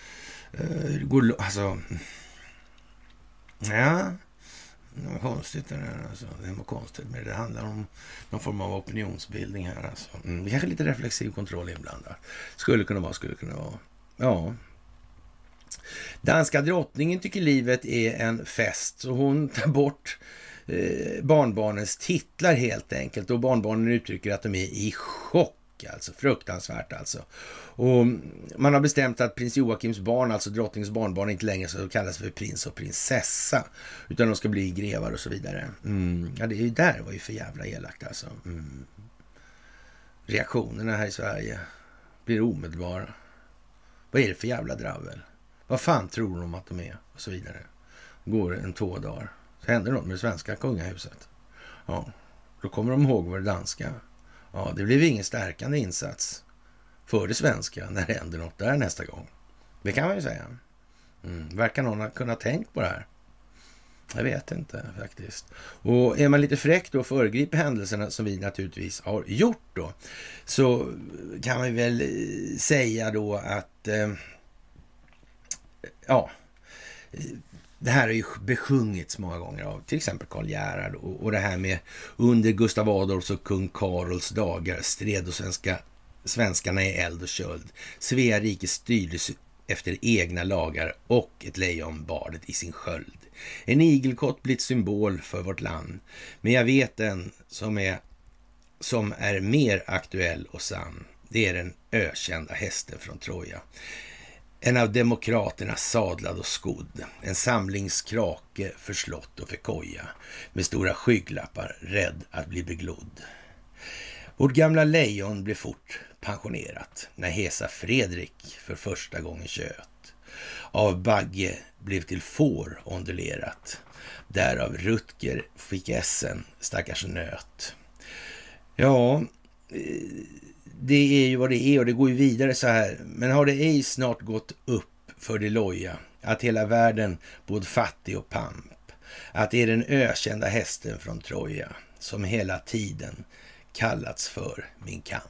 Eh, 0.52 1.36
alltså... 1.38 1.80
Ja, 3.60 4.12
det 4.96 5.10
var 5.10 5.20
konstigt 5.20 5.70
det 5.70 5.76
där 5.76 6.08
alltså. 6.10 6.26
Det 6.44 6.52
var 6.52 6.64
konstigt, 6.64 7.06
men 7.12 7.24
det 7.24 7.34
handlar 7.34 7.64
om 7.64 7.88
någon 8.30 8.40
form 8.40 8.62
av 8.62 8.74
opinionsbildning 8.74 9.68
här 9.68 9.90
alltså. 9.90 10.10
Mm, 10.26 10.50
kanske 10.50 10.68
lite 10.68 10.86
reflexiv 10.86 11.32
kontroll 11.32 11.70
inblandad. 11.70 12.16
Skulle 12.56 12.84
kunna 12.84 13.00
vara, 13.00 13.14
skulle 13.14 13.36
kunna 13.36 13.56
vara. 13.56 13.80
Ja. 14.18 14.54
Danska 16.22 16.62
drottningen 16.62 17.20
tycker 17.20 17.42
livet 17.42 17.86
är 17.86 18.14
en 18.14 18.46
fest, 18.46 19.00
så 19.00 19.12
hon 19.12 19.50
tar 19.50 19.68
bort 19.68 20.18
eh, 20.66 21.24
barnbarnens 21.24 21.98
titlar 21.98 22.54
helt 22.54 22.94
enkelt. 22.94 23.30
Och 23.30 23.40
barnbarnen 23.40 23.88
uttrycker 23.88 24.34
att 24.34 24.44
de 24.44 24.56
är 24.56 24.66
i 24.66 24.94
chock 24.98 25.56
alltså. 25.84 26.14
Fruktansvärt 26.14 26.94
alltså. 26.94 27.26
Och 27.78 28.06
man 28.56 28.74
har 28.74 28.82
bestämt 28.82 29.22
att 29.22 29.36
prins 29.36 29.58
Joakims 29.58 30.00
barn, 30.00 30.32
alltså 30.32 30.50
drottningens 30.50 30.90
barnbarn, 30.90 31.30
inte 31.30 31.46
längre 31.46 31.68
ska 31.68 31.90
kallas 31.90 32.18
för 32.18 32.30
prins 32.30 32.66
och 32.66 32.76
prinsessa. 32.76 33.66
Utan 34.08 34.28
de 34.28 34.36
ska 34.36 34.50
bli 34.50 34.72
grevar 34.72 35.12
och 35.12 35.20
så 35.20 35.30
vidare. 35.30 35.70
Mm. 35.86 36.36
Ja, 36.38 36.48
det 36.48 36.56
är 36.56 36.62
ju 36.62 36.70
där 36.70 37.00
var 37.06 37.12
ju 37.12 37.20
för 37.20 37.34
jävla 37.34 37.66
elakt 37.66 38.04
alltså. 38.04 38.28
Mm. 38.46 38.86
Reaktionerna 40.26 40.98
här 40.98 41.08
i 41.08 41.12
Sverige 41.12 41.60
blir 42.26 42.42
omedelbara. 42.42 43.14
Vad 44.12 44.22
är 44.22 44.28
det 44.28 44.36
för 44.36 44.48
jävla 44.48 44.76
dravel? 44.76 45.20
Vad 45.68 45.82
fan 45.82 46.08
tror 46.08 46.42
de 46.42 46.56
att 46.56 46.68
de 46.68 46.80
är? 46.80 46.98
Och 47.14 47.22
så 47.22 47.32
vidare. 47.32 47.60
Går 48.26 48.58
en 48.58 48.74
två 48.74 48.98
dagar. 48.98 49.32
Så 49.66 49.72
händer 49.72 49.92
något 49.92 50.06
med 50.06 50.16
det 50.16 50.20
svenska 50.20 50.56
kungahuset. 50.56 51.30
Ja, 51.86 52.12
då 52.62 52.70
kommer 52.70 52.92
de 52.92 53.04
ihåg 53.04 53.26
vad 53.26 53.40
det 53.40 53.46
danska 53.46 53.94
Ja, 54.56 54.74
det 54.76 54.84
blev 54.84 55.04
ingen 55.04 55.24
stärkande 55.24 55.78
insats 55.78 56.44
för 57.06 57.28
det 57.28 57.34
svenska 57.34 57.90
när 57.90 58.06
det 58.06 58.14
händer 58.14 58.38
något 58.38 58.58
där 58.58 58.78
nästa 58.78 59.06
gång. 59.06 59.28
Det 59.82 59.92
kan 59.92 60.08
man 60.08 60.16
ju 60.16 60.22
säga. 60.22 60.46
Mm. 61.24 61.58
Verkar 61.58 61.84
någon 61.84 62.02
ha 62.02 62.10
kunnat 62.10 62.40
tänkt 62.40 62.74
på 62.74 62.82
det 62.82 62.88
här? 62.88 63.08
Jag 64.16 64.24
vet 64.24 64.52
inte 64.52 64.86
faktiskt. 65.00 65.46
Och 65.82 66.20
är 66.20 66.30
man 66.30 66.42
lite 66.42 66.58
fräck 66.58 66.92
då 66.92 67.00
och 67.00 67.08
föregriper 67.08 67.58
händelserna 67.58 68.12
som 68.12 68.26
vi 68.26 68.38
naturligtvis 68.38 69.02
har 69.02 69.24
gjort 69.28 69.64
då, 69.74 69.94
så 70.46 70.94
kan 71.44 71.58
man 71.58 71.76
väl 71.76 72.02
eh, 72.02 72.58
säga 72.58 73.12
då 73.12 73.36
att 73.36 73.88
eh, 73.88 74.14
ja, 76.06 76.30
det 77.80 77.92
här 77.92 78.02
har 78.02 78.14
ju 78.14 78.24
besjungits 78.42 79.18
många 79.18 79.38
gånger 79.38 79.64
av 79.64 79.82
till 79.86 79.98
exempel 79.98 80.28
Karl 80.28 80.50
Gerhard 80.50 80.96
och, 80.96 81.24
och 81.24 81.32
det 81.32 81.38
här 81.38 81.58
med 81.58 81.80
under 82.18 82.52
Gustav 82.52 82.90
Adolfs 82.90 83.30
och 83.30 83.44
kung 83.44 83.68
Karls 83.68 84.30
dagar 84.30 84.82
stred 84.82 85.28
och 85.28 85.34
svenska, 85.34 85.80
svenskarna 86.26 86.84
i 86.84 86.94
eld 86.94 87.22
och 87.22 87.28
köld. 87.28 87.66
Svea 88.00 88.40
rike 88.40 88.68
styrdes 88.68 89.32
efter 89.68 89.98
egna 90.02 90.44
lagar 90.44 90.94
och 91.08 91.32
ett 91.40 91.58
lejon 91.58 92.06
bar 92.06 92.30
det 92.32 92.50
i 92.50 92.54
sin 92.54 92.72
sköld. 92.72 93.18
En 93.66 93.82
igelkott 93.82 94.44
blivit 94.44 94.62
symbol 94.62 95.22
för 95.22 95.42
vårt 95.42 95.62
land. 95.62 96.00
Men 96.42 96.54
jag 96.54 96.66
vet 96.66 97.00
en 97.00 97.32
som 97.48 97.78
är, 97.78 98.00
som 98.80 99.14
är 99.18 99.40
mer 99.40 99.84
aktuell 99.88 100.48
och 100.52 100.62
sann. 100.62 101.06
Det 101.30 101.48
är 101.48 101.54
den 101.54 101.74
ökända 101.92 102.54
hästen 102.54 103.00
från 103.00 103.18
Troja. 103.18 103.62
En 104.68 104.78
av 104.78 104.92
demokraterna 104.92 105.76
sadlad 105.76 106.40
och 106.40 106.46
skodd. 106.46 107.04
En 107.22 107.36
samlingskrake 107.36 108.72
för 108.78 108.94
slott 108.94 109.40
och 109.40 109.50
för 109.50 109.56
koja. 109.56 110.08
Med 110.54 110.66
stora 110.66 110.94
skygglappar, 110.94 111.78
rädd 111.82 112.24
att 112.32 112.48
bli 112.48 112.64
beglodd. 112.64 113.22
Vårt 114.38 114.54
gamla 114.54 114.84
lejon 114.84 115.44
blev 115.44 115.56
fort 115.56 116.00
pensionerat 116.22 117.10
när 117.16 117.30
Hesa 117.30 117.68
Fredrik 117.68 118.58
för 118.60 118.76
första 118.76 119.22
gången 119.22 119.48
tjöt. 119.48 120.14
Av 120.72 121.02
Bagge 121.02 121.58
blev 121.80 122.02
till 122.02 122.22
får 122.22 122.82
ondulerat. 122.86 123.82
Därav 124.28 124.78
Rutger 124.78 125.48
fick 125.56 125.90
essen, 125.90 126.44
stackars 126.60 127.06
nöt. 127.06 127.76
Ja, 128.76 129.24
eh, 129.70 130.45
det 130.82 131.26
är 131.26 131.30
ju 131.30 131.36
vad 131.36 131.50
det 131.50 131.64
är 131.68 131.80
och 131.80 131.86
det 131.86 131.92
går 131.92 132.10
ju 132.10 132.16
vidare 132.16 132.54
så 132.54 132.68
här. 132.68 133.00
Men 133.06 133.32
har 133.32 133.46
det 133.46 133.54
ej 133.54 133.84
snart 133.84 134.22
gått 134.22 134.52
upp 134.66 135.12
för 135.18 135.40
det 135.40 135.50
loja 135.50 135.98
att 136.22 136.42
hela 136.42 136.66
världen 136.66 137.18
både 137.48 137.66
fattig 137.66 138.18
och 138.18 138.30
pamp, 138.30 138.92
att 139.32 139.52
det 139.52 139.64
är 139.64 139.68
den 139.68 139.84
ökända 139.84 140.48
hästen 140.48 141.00
från 141.00 141.22
Troja 141.22 141.76
som 142.00 142.24
hela 142.24 142.60
tiden 142.60 143.24
kallats 143.74 144.30
för 144.30 144.66
min 144.86 145.02
kamp. 145.02 145.24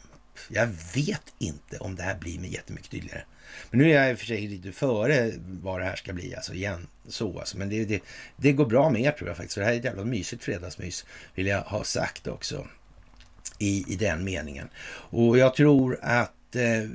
Jag 0.49 0.67
vet 0.95 1.33
inte 1.39 1.77
om 1.77 1.95
det 1.95 2.03
här 2.03 2.15
blir 2.15 2.39
mig 2.39 2.53
jättemycket 2.53 2.91
tydligare. 2.91 3.23
Men 3.69 3.79
nu 3.79 3.91
är 3.91 4.01
jag 4.01 4.11
i 4.11 4.13
och 4.13 4.19
för 4.19 4.25
sig 4.25 4.47
lite 4.47 4.71
före 4.71 5.31
vad 5.61 5.79
det 5.79 5.85
här 5.85 5.95
ska 5.95 6.13
bli, 6.13 6.35
alltså 6.35 6.53
igen 6.53 6.87
så 7.07 7.39
alltså. 7.39 7.57
Men 7.57 7.69
det, 7.69 7.85
det, 7.85 8.01
det 8.37 8.51
går 8.51 8.65
bra 8.65 8.89
med 8.89 9.01
er 9.01 9.11
tror 9.11 9.27
jag 9.27 9.37
faktiskt. 9.37 9.53
Så 9.53 9.59
det 9.59 9.65
här 9.65 9.73
är 9.73 9.77
ett 9.77 9.85
jävla 9.85 10.03
mysigt 10.03 10.43
fredagsmys, 10.43 11.05
vill 11.35 11.47
jag 11.47 11.61
ha 11.61 11.83
sagt 11.83 12.27
också 12.27 12.67
i, 13.59 13.85
i 13.87 13.95
den 13.95 14.23
meningen. 14.23 14.69
Och 15.09 15.37
jag 15.37 15.55
tror 15.55 15.99
att 16.01 16.55
eh, 16.55 16.89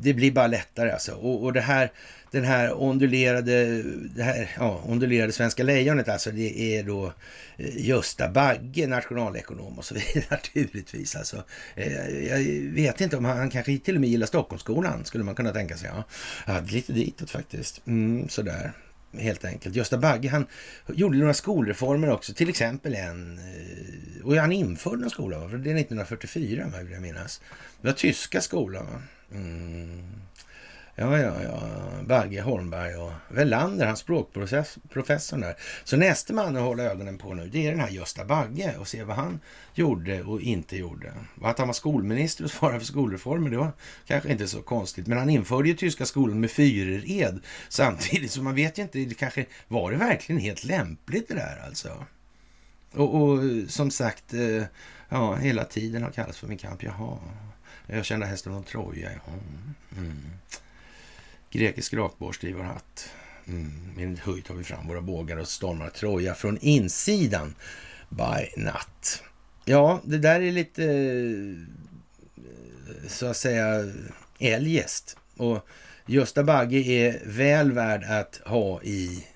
det 0.00 0.14
blir 0.14 0.32
bara 0.32 0.46
lättare 0.46 0.90
alltså. 0.90 1.12
Och, 1.12 1.44
och 1.44 1.52
det 1.52 1.60
här, 1.60 1.92
den 2.30 2.44
här 2.44 2.82
ondulerade, 2.82 3.82
det 4.16 4.22
här, 4.22 4.50
ja, 4.58 4.82
ondulerade 4.86 5.32
svenska 5.32 5.62
lejonet 5.62 6.08
alltså, 6.08 6.30
det 6.30 6.60
är 6.60 6.82
då 6.82 7.12
eh, 7.56 7.86
Gösta 7.86 8.28
Bagge, 8.28 8.86
nationalekonom 8.86 9.78
och 9.78 9.84
så 9.84 9.94
vidare 10.14 10.24
naturligtvis. 10.30 11.16
Alltså, 11.16 11.44
eh, 11.74 12.26
jag 12.26 12.38
vet 12.74 13.00
inte 13.00 13.16
om 13.16 13.24
han, 13.24 13.38
han 13.38 13.50
kanske 13.50 13.78
till 13.78 13.94
och 13.94 14.00
med 14.00 14.10
gillar 14.10 14.26
Stockholmsskolan, 14.26 15.04
skulle 15.04 15.24
man 15.24 15.34
kunna 15.34 15.52
tänka 15.52 15.76
sig. 15.76 15.90
Ja, 15.94 16.04
ja 16.46 16.60
lite 16.60 16.92
ditåt 16.92 17.30
faktiskt. 17.30 17.86
Mm, 17.86 18.28
sådär 18.28 18.72
helt 19.12 19.44
enkelt. 19.44 19.74
Gösta 19.74 19.98
Bagge, 19.98 20.28
han 20.28 20.46
gjorde 20.86 21.18
några 21.18 21.34
skolreformer 21.34 22.10
också, 22.10 22.34
till 22.34 22.48
exempel 22.48 22.94
en, 22.94 23.38
eh, 23.38 24.26
och 24.26 24.34
han 24.34 24.52
införde 24.52 25.04
en 25.04 25.10
skola, 25.10 25.48
för 25.48 25.58
det 25.58 25.70
är 25.70 25.74
1944 25.74 26.64
vill 26.82 26.92
jag 26.92 27.02
minnas. 27.02 27.40
Det 27.80 27.88
var 27.88 27.94
tyska 27.94 28.40
skolan. 28.40 29.02
Mm. 29.32 30.02
Ja, 31.00 31.18
ja, 31.18 31.42
ja. 31.42 31.60
Bagge 32.06 32.40
Holmberg 32.40 32.96
och 32.96 33.12
Velander, 33.28 33.86
han 33.86 33.96
språkprofessorn 33.96 35.40
där. 35.40 35.56
Så 35.84 35.96
nästa 35.96 36.32
man 36.32 36.56
att 36.56 36.62
hålla 36.62 36.82
ögonen 36.82 37.18
på 37.18 37.34
nu, 37.34 37.48
det 37.48 37.66
är 37.66 37.70
den 37.70 37.80
här 37.80 37.88
Gösta 37.88 38.24
Bagge 38.24 38.76
och 38.78 38.88
se 38.88 39.04
vad 39.04 39.16
han 39.16 39.40
gjorde 39.74 40.22
och 40.22 40.40
inte 40.40 40.76
gjorde. 40.76 41.12
Att 41.42 41.58
han 41.58 41.66
var 41.66 41.74
skolminister 41.74 42.44
och 42.44 42.50
svarade 42.50 42.78
för 42.78 42.86
skolreformer, 42.86 43.50
det 43.50 43.56
var 43.56 43.72
kanske 44.06 44.32
inte 44.32 44.48
så 44.48 44.62
konstigt. 44.62 45.06
Men 45.06 45.18
han 45.18 45.30
införde 45.30 45.68
ju 45.68 45.74
tyska 45.74 46.06
skolan 46.06 46.40
med 46.40 46.50
fyrered 46.50 47.40
samtidigt, 47.68 48.30
så 48.30 48.42
man 48.42 48.54
vet 48.54 48.78
ju 48.78 48.82
inte, 48.82 48.98
det 48.98 49.14
kanske 49.14 49.46
var 49.68 49.90
det 49.90 49.96
verkligen 49.96 50.40
helt 50.40 50.64
lämpligt 50.64 51.28
det 51.28 51.34
där 51.34 51.62
alltså? 51.66 52.04
Och, 52.92 53.22
och 53.22 53.40
som 53.68 53.90
sagt, 53.90 54.34
eh, 54.34 54.62
ja, 55.08 55.34
hela 55.34 55.64
tiden 55.64 56.02
har 56.02 56.10
kallats 56.10 56.38
för 56.38 56.46
min 56.46 56.58
kamp. 56.58 56.82
Jaha, 56.82 57.18
jag 57.86 58.04
kände 58.04 58.26
hästen 58.26 58.52
från 58.52 58.64
Troja. 58.64 59.10
jaha. 59.12 59.38
Mm. 59.96 60.16
Grekisk 61.50 61.94
rakborste 61.94 62.48
i 62.48 62.52
vår 62.52 62.62
hatt. 62.62 63.10
Mm. 63.46 63.72
Min 63.96 64.16
höjd 64.16 64.44
tar 64.44 64.54
vi 64.54 64.64
fram 64.64 64.88
våra 64.88 65.00
bågar 65.00 65.36
och 65.36 65.48
stormar 65.48 65.90
Troja 65.90 66.34
från 66.34 66.58
insidan 66.58 67.54
by 68.08 68.62
natt. 68.62 69.22
Ja, 69.64 70.00
det 70.04 70.18
där 70.18 70.40
är 70.40 70.52
lite 70.52 70.84
så 73.06 73.26
att 73.26 73.36
säga 73.36 73.92
eljest. 74.38 75.16
Och 75.36 75.68
Gösta 76.06 76.44
Bagge 76.44 76.78
är 76.78 77.22
väl 77.26 77.72
värd 77.72 78.04
att 78.04 78.40
ha 78.44 78.82
i 78.82 79.26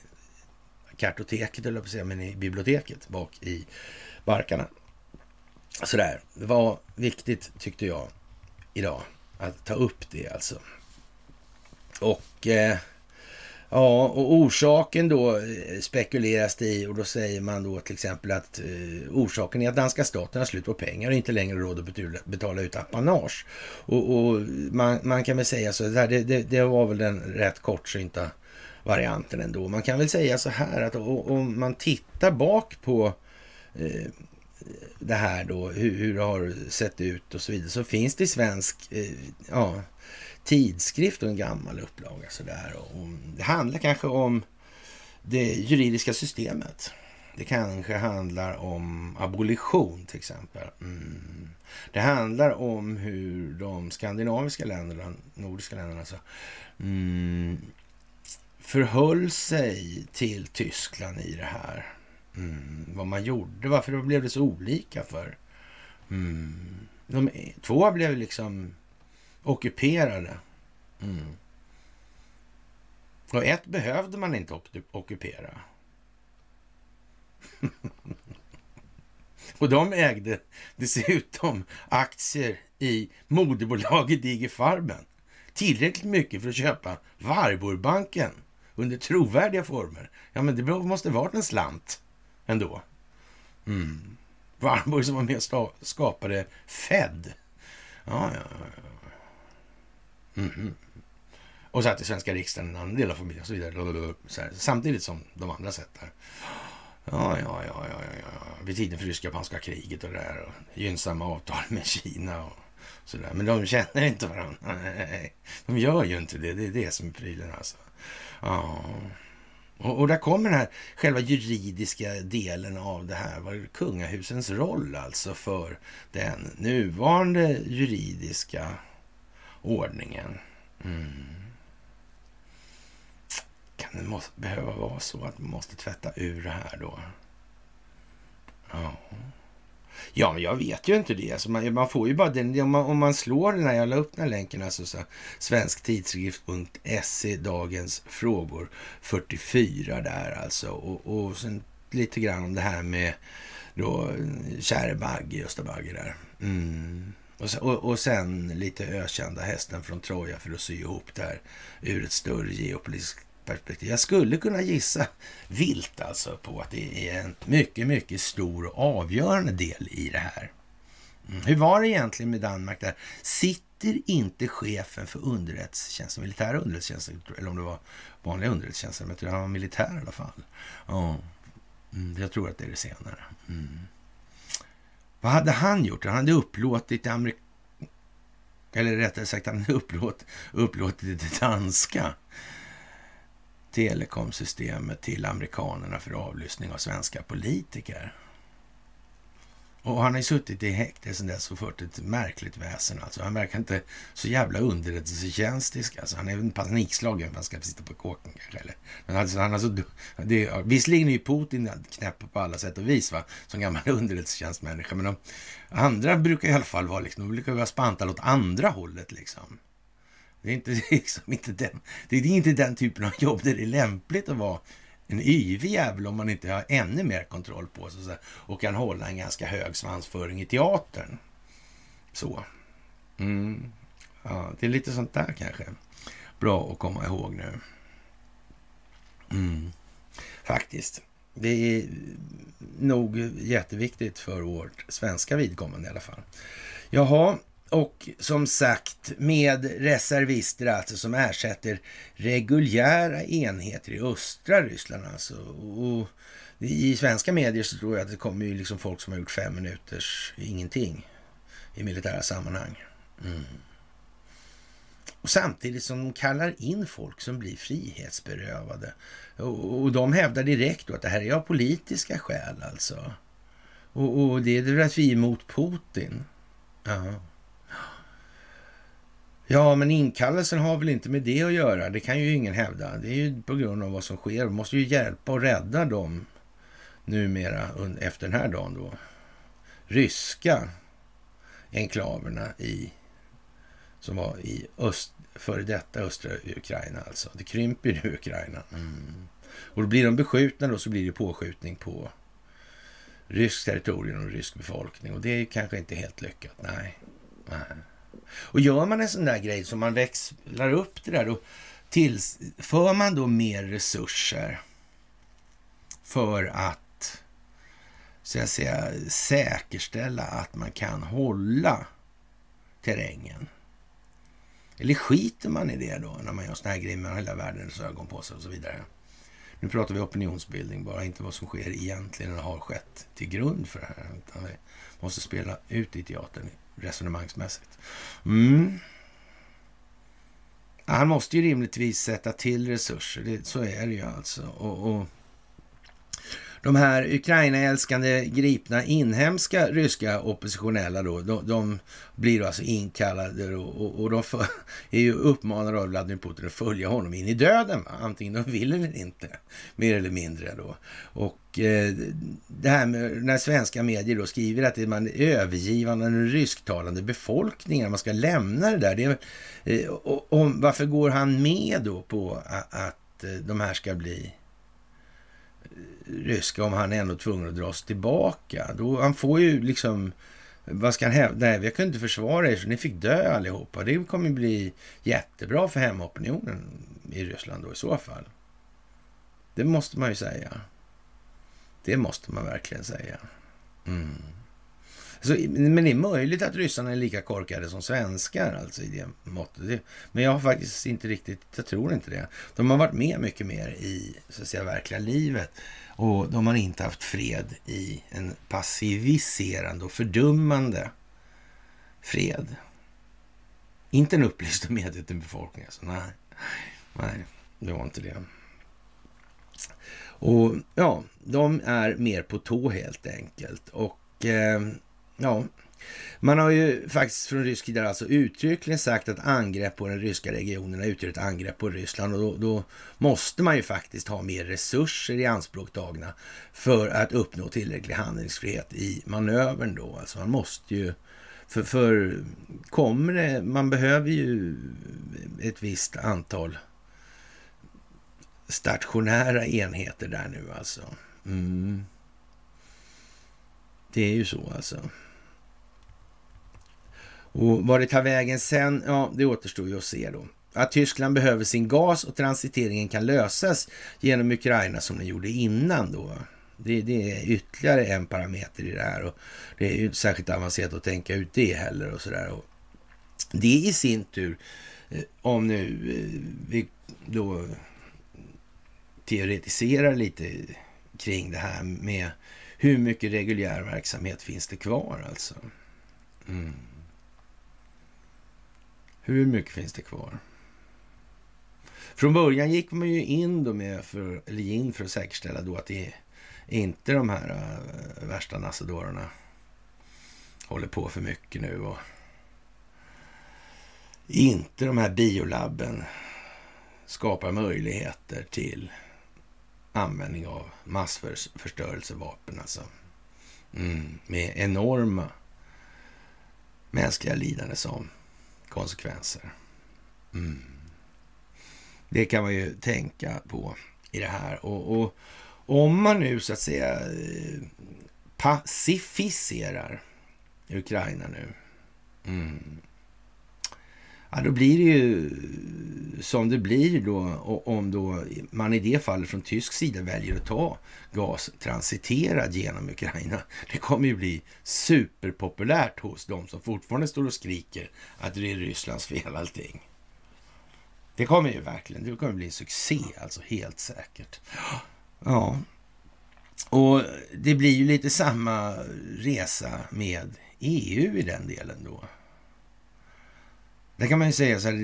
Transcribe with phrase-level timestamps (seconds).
[0.96, 3.66] kartoteket, eller på säga, men i biblioteket bak i
[4.24, 4.66] barkarna.
[5.82, 8.08] Sådär, det var viktigt tyckte jag
[8.74, 9.02] idag
[9.38, 10.58] att ta upp det alltså.
[12.02, 12.76] Och eh,
[13.70, 18.30] ja, och orsaken då eh, spekuleras det i och då säger man då till exempel
[18.30, 21.78] att eh, orsaken är att danska staten har slut på pengar och inte längre råd
[21.78, 23.46] att betala ut apanage.
[23.84, 24.40] Och, och
[24.70, 28.30] man, man, kan väl säga så, det, det, det var väl den rätt kortsynta
[28.82, 29.68] varianten ändå.
[29.68, 33.12] Man kan väl säga så här att om man tittar bak på
[33.74, 34.10] eh,
[34.98, 38.24] det här då, hur, hur, det har sett ut och så vidare, så finns det
[38.24, 39.10] i svensk eh,
[39.50, 39.82] ja,
[40.44, 42.30] tidskrift och en gammal upplaga.
[42.30, 42.76] Så där.
[42.76, 44.42] Och det handlar kanske om
[45.22, 46.90] det juridiska systemet.
[47.36, 50.68] Det kanske handlar om abolition till exempel.
[50.80, 51.50] Mm.
[51.92, 56.16] Det handlar om hur de skandinaviska länderna, nordiska länderna, alltså,
[56.80, 57.58] mm,
[58.60, 61.86] förhöll sig till Tyskland i det här.
[62.36, 65.36] Mm, vad man gjorde, varför det blev det så olika för?
[66.10, 66.54] Mm.
[67.06, 67.30] De,
[67.60, 68.74] två blev liksom
[69.42, 70.38] ockuperade.
[71.00, 71.36] Mm.
[73.32, 75.58] Och ett behövde man inte ockupera.
[79.58, 80.40] Och de ägde
[80.76, 85.04] dessutom aktier i moderbolaget IG Farben.
[85.52, 88.30] Tillräckligt mycket för att köpa Warburgbanken
[88.74, 90.10] under trovärdiga former.
[90.32, 92.02] Ja, men det måste varit en slant
[92.46, 92.82] ändå.
[93.66, 94.16] Mm.
[94.58, 97.32] Warburg som var med och skapade Fed.
[98.04, 98.91] Ja, ja, ja.
[100.36, 100.74] Mm.
[101.70, 104.14] Och satt i svenska riksdagen, en annan del av familjen och så vidare.
[104.26, 106.10] Så här, samtidigt som de andra satt där.
[107.04, 110.42] Ja, ja, ja, ja, ja, vid tiden för ryska-japanska kriget och det där.
[110.46, 112.52] Och gynnsamma avtal med Kina och
[113.04, 113.30] sådär.
[113.34, 114.56] Men de känner inte varandra.
[114.60, 115.34] Nej,
[115.66, 116.52] de gör ju inte det.
[116.52, 117.76] Det är det som är prylen alltså.
[118.40, 118.84] Ja.
[119.78, 123.40] Och, och där kommer den här själva juridiska delen av det här.
[123.40, 125.78] Var kungahusens roll alltså för
[126.12, 128.74] den nuvarande juridiska
[129.62, 130.38] ordningen.
[130.84, 131.24] Mm.
[133.76, 136.98] Kan det måste, behöva vara så att man måste tvätta ur det här då?
[138.70, 138.92] Ja.
[140.12, 141.32] Ja, men jag vet ju inte det.
[141.32, 143.88] Alltså man, man får ju bara den, om, man, om man slår den här, jag
[143.88, 144.98] la upp den här länken, alltså så,
[145.38, 150.70] svensktidskrift.se, dagens frågor 44 där alltså.
[150.70, 153.14] Och, och sen lite grann om det här med
[153.74, 156.14] då eh, käre Bagge, Gösta Bagge där.
[156.40, 157.12] Mm.
[157.42, 161.22] Och, sen, och, och sen lite ökända hästen från Troja för att sy ihop det
[161.22, 161.40] här
[161.80, 163.88] ur ett större geopolitiskt perspektiv.
[163.88, 165.06] Jag skulle kunna gissa
[165.48, 170.18] vilt alltså på att det är en mycket, mycket stor och avgörande del i det
[170.18, 170.52] här.
[171.28, 171.42] Mm.
[171.42, 172.94] Hur var det egentligen med Danmark där?
[173.22, 177.78] Sitter inte chefen för underrättelsetjänsten, militära underrättelsetjänsten, eller om det var
[178.22, 180.42] vanliga underrättelsetjänsten, men jag tror han var militär i alla fall.
[180.86, 181.16] Ja,
[181.92, 183.18] mm, jag tror att det är det senare.
[183.48, 183.78] Mm.
[185.22, 186.04] Vad hade han gjort?
[186.04, 187.36] Han hade upplåtit Amerik
[188.72, 189.72] eller rättare sagt, han hade
[190.52, 192.14] upplåtit det danska
[193.70, 198.14] telekomsystemet till amerikanerna för avlyssning av svenska politiker.
[199.82, 202.98] Och han har ju suttit i häkte sedan dess och fört ett märkligt väsen.
[203.02, 203.22] Alltså.
[203.22, 203.82] Han verkar inte
[204.14, 205.98] så jävla underrättelsetjänstisk.
[205.98, 206.16] Alltså.
[206.16, 208.58] Han är väl panikslagen för han ska sitta på kåken kanske.
[208.58, 208.76] Eller.
[209.06, 209.68] Men alltså, han alltså,
[210.16, 213.24] det, visserligen är ju Putin knäpp på alla sätt och vis va?
[213.46, 214.94] som gammal underrättelsetjänstmänniska.
[214.94, 215.16] Men de
[215.68, 219.12] andra brukar i alla fall vara, liksom, de brukar vara spantade åt andra hållet.
[219.12, 219.58] Liksom.
[220.42, 223.62] Det är, inte, liksom inte den, det är inte den typen av jobb där det
[223.62, 224.58] är lämpligt att vara
[225.06, 229.08] en yvig jävel om man inte har ännu mer kontroll på sig och kan hålla
[229.08, 231.18] en ganska hög svansföring i teatern.
[232.12, 232.44] Så.
[233.18, 233.72] Mm.
[234.22, 235.64] Ja, det är lite sånt där kanske.
[236.40, 237.60] Bra att komma ihåg nu.
[239.30, 239.72] Mm.
[240.44, 241.02] Faktiskt.
[241.34, 241.86] Det är
[242.78, 246.20] nog jätteviktigt för vårt svenska vidkommande i alla fall.
[246.90, 247.38] Jaha,
[247.72, 251.80] och som sagt med reservister alltså som ersätter
[252.14, 255.34] reguljära enheter i östra Ryssland alltså.
[255.34, 256.08] Och
[256.58, 259.30] i svenska medier så tror jag att det kommer ju liksom folk som har gjort
[259.30, 261.08] fem minuters ingenting
[261.74, 262.84] i militära sammanhang.
[263.24, 263.44] Mm.
[265.20, 268.94] Och samtidigt som de kallar in folk som blir frihetsberövade.
[269.36, 273.12] Och, och de hävdar direkt att det här är av politiska skäl alltså.
[273.92, 276.24] Och, och det är för att vi är emot Putin.
[276.84, 277.14] Ja.
[279.46, 281.90] Ja, men inkallelsen har väl inte med det att göra.
[281.90, 282.96] Det kan ju ingen hävda.
[282.96, 284.44] Det är ju på grund av vad som sker.
[284.44, 286.26] Vi måste ju hjälpa och rädda dem
[287.04, 287.68] numera
[288.00, 288.94] efter den här dagen då.
[289.86, 290.68] Ryska
[291.72, 292.92] enklaverna i
[294.00, 297.30] som var i öst, före detta östra Ukraina alltså.
[297.32, 298.62] Det krymper nu Ukraina.
[298.72, 299.28] Mm.
[299.52, 302.10] Och då blir de beskjutna då så blir det påskjutning på
[303.26, 305.14] ryskt territorium och rysk befolkning.
[305.14, 306.54] Och det är kanske inte helt lyckat.
[306.62, 306.98] Nej.
[307.48, 307.76] Nej.
[308.26, 311.40] Och gör man en sån där grej som man växlar upp det där, då
[311.90, 314.60] tillför man då mer resurser
[316.02, 316.78] för att
[318.22, 321.86] så att säga, säkerställa att man kan hålla
[322.82, 323.48] terrängen.
[324.78, 327.80] Eller skiter man i det då när man gör såna här grejer med hela världens
[327.80, 328.80] ögon på sig och så vidare.
[329.60, 333.68] Nu pratar vi opinionsbildning bara, inte vad som sker egentligen och har skett till grund
[333.68, 334.06] för det här.
[334.16, 334.50] Utan vi
[335.00, 336.50] måste spela ut i teatern
[336.82, 337.78] resonemangsmässigt.
[338.26, 338.78] Mm.
[340.86, 344.42] Han måste ju rimligtvis sätta till resurser, det, så är det ju alltså.
[344.46, 345.06] Och, och
[346.62, 351.78] de här Ukraina-älskande gripna inhemska ryska oppositionella då, de, de
[352.14, 354.46] blir då alltså inkallade och, och, och de för,
[354.90, 357.90] är ju uppmanade av Vladimir Putin att följa honom in i döden, va?
[358.00, 359.28] antingen de vill eller inte,
[359.76, 360.76] mer eller mindre då.
[361.12, 361.94] Och Eh,
[362.46, 367.02] det här med när svenska medier då skriver att det är man övergivande den rysktalande
[367.02, 368.94] befolkningen, man ska lämna det där.
[368.94, 369.18] Det är,
[369.64, 374.32] eh, och, och, varför går han med då på att, att de här ska bli
[376.06, 378.70] ryska om han är ändå tvungen att dra sig tillbaka.
[378.78, 380.12] Då, han får ju liksom...
[380.64, 381.46] Vad ska han hävda?
[381.46, 383.84] Nej, vi kunde inte försvara er så ni fick dö allihopa.
[383.84, 384.72] Det kommer bli
[385.02, 386.62] jättebra för hemmaopinionen
[387.12, 388.24] i Ryssland då i så fall.
[389.54, 390.60] Det måste man ju säga.
[391.84, 393.16] Det måste man verkligen säga.
[393.86, 394.22] Mm.
[395.20, 399.30] Så, men det är möjligt att ryssarna är lika korkade som svenskar alltså i det
[399.30, 399.82] måttet.
[400.12, 402.28] Men jag har faktiskt inte riktigt, jag tror inte det.
[402.56, 405.50] De har varit med mycket mer i så att säga verkliga livet
[405.88, 410.90] och de har inte haft fred i en passiviserande och fördummande
[412.00, 412.56] fred.
[413.90, 415.64] Inte en upplyst och medveten befolkning.
[415.64, 415.86] Alltså.
[415.86, 416.10] Nej,
[416.92, 417.24] nej,
[417.58, 418.22] det var inte det.
[420.22, 423.68] Och ja, de är mer på tå helt enkelt.
[423.68, 424.60] Och eh,
[425.22, 425.44] Ja,
[426.20, 430.32] man har ju faktiskt från rysk sida alltså uttryckligen sagt att angrepp på den ryska
[430.32, 432.64] regionerna utgör ett angrepp på Ryssland och då, då,
[432.98, 436.14] måste man ju faktiskt ha mer resurser i anspråk tagna
[436.52, 439.96] för att uppnå tillräcklig handlingsfrihet i manövern då.
[440.00, 440.92] Alltså man måste ju,
[441.48, 442.16] för, för
[442.70, 444.56] kommer det, man behöver ju
[445.42, 446.58] ett visst antal
[448.52, 450.80] stationära enheter där nu alltså.
[451.26, 451.84] Mm.
[453.92, 454.90] Det är ju så alltså.
[457.32, 460.26] Och vad det tar vägen sen, ja det återstår ju att se då.
[460.52, 463.68] Att Tyskland behöver sin gas och transiteringen kan lösas
[464.00, 466.12] genom Ukraina som den gjorde innan då.
[466.56, 469.18] Det, det, är ytterligare en parameter i det här och
[469.58, 472.32] det är ju inte särskilt avancerat att tänka ut det heller och sådär.
[473.32, 474.38] Det i sin tur,
[474.90, 476.68] eh, om nu eh, vi
[477.06, 477.46] då
[479.12, 480.32] teoretiserar lite
[480.98, 482.10] kring det här med
[482.58, 485.34] hur mycket reguljär verksamhet finns det kvar alltså?
[486.28, 486.52] Mm.
[489.02, 490.18] Hur mycket finns det kvar?
[491.94, 495.56] Från början gick man ju in, då med för, eller in för att säkerställa då
[495.56, 495.94] att det
[496.48, 497.30] inte de här
[498.00, 499.10] äh, värsta nassadorerna
[500.46, 501.60] håller på för mycket nu.
[501.60, 501.78] Och
[504.06, 505.84] inte de här biolabben
[506.86, 508.70] skapar möjligheter till
[509.72, 512.40] användning av massförstörelsevapen.
[512.40, 512.62] Alltså.
[513.54, 515.08] Mm, med enorma
[516.70, 517.90] mänskliga lidande som
[518.48, 519.32] konsekvenser.
[520.14, 520.42] Mm.
[521.88, 523.56] Det kan man ju tänka på
[523.90, 524.44] i det här.
[524.46, 524.96] Och, och
[525.46, 527.40] om man nu så att säga eh,
[528.16, 529.82] pacificerar
[530.48, 531.34] Ukraina nu.
[532.04, 532.60] Mm.
[534.14, 535.10] Ja, då blir det ju
[536.00, 536.98] som det blir då
[537.44, 540.58] om då man i det fallet från tysk sida väljer att ta
[540.92, 543.22] gas transiterad genom Ukraina.
[543.52, 548.36] Det kommer ju bli superpopulärt hos de som fortfarande står och skriker att det är
[548.36, 549.62] Rysslands fel allting.
[550.96, 554.20] Det kommer ju verkligen, det kommer bli en succé alltså, helt säkert.
[555.04, 555.38] Ja,
[556.50, 556.82] och
[557.18, 558.54] det blir ju lite samma
[558.98, 561.84] resa med EU i den delen då.
[563.82, 564.56] Där kan man ju säga så här,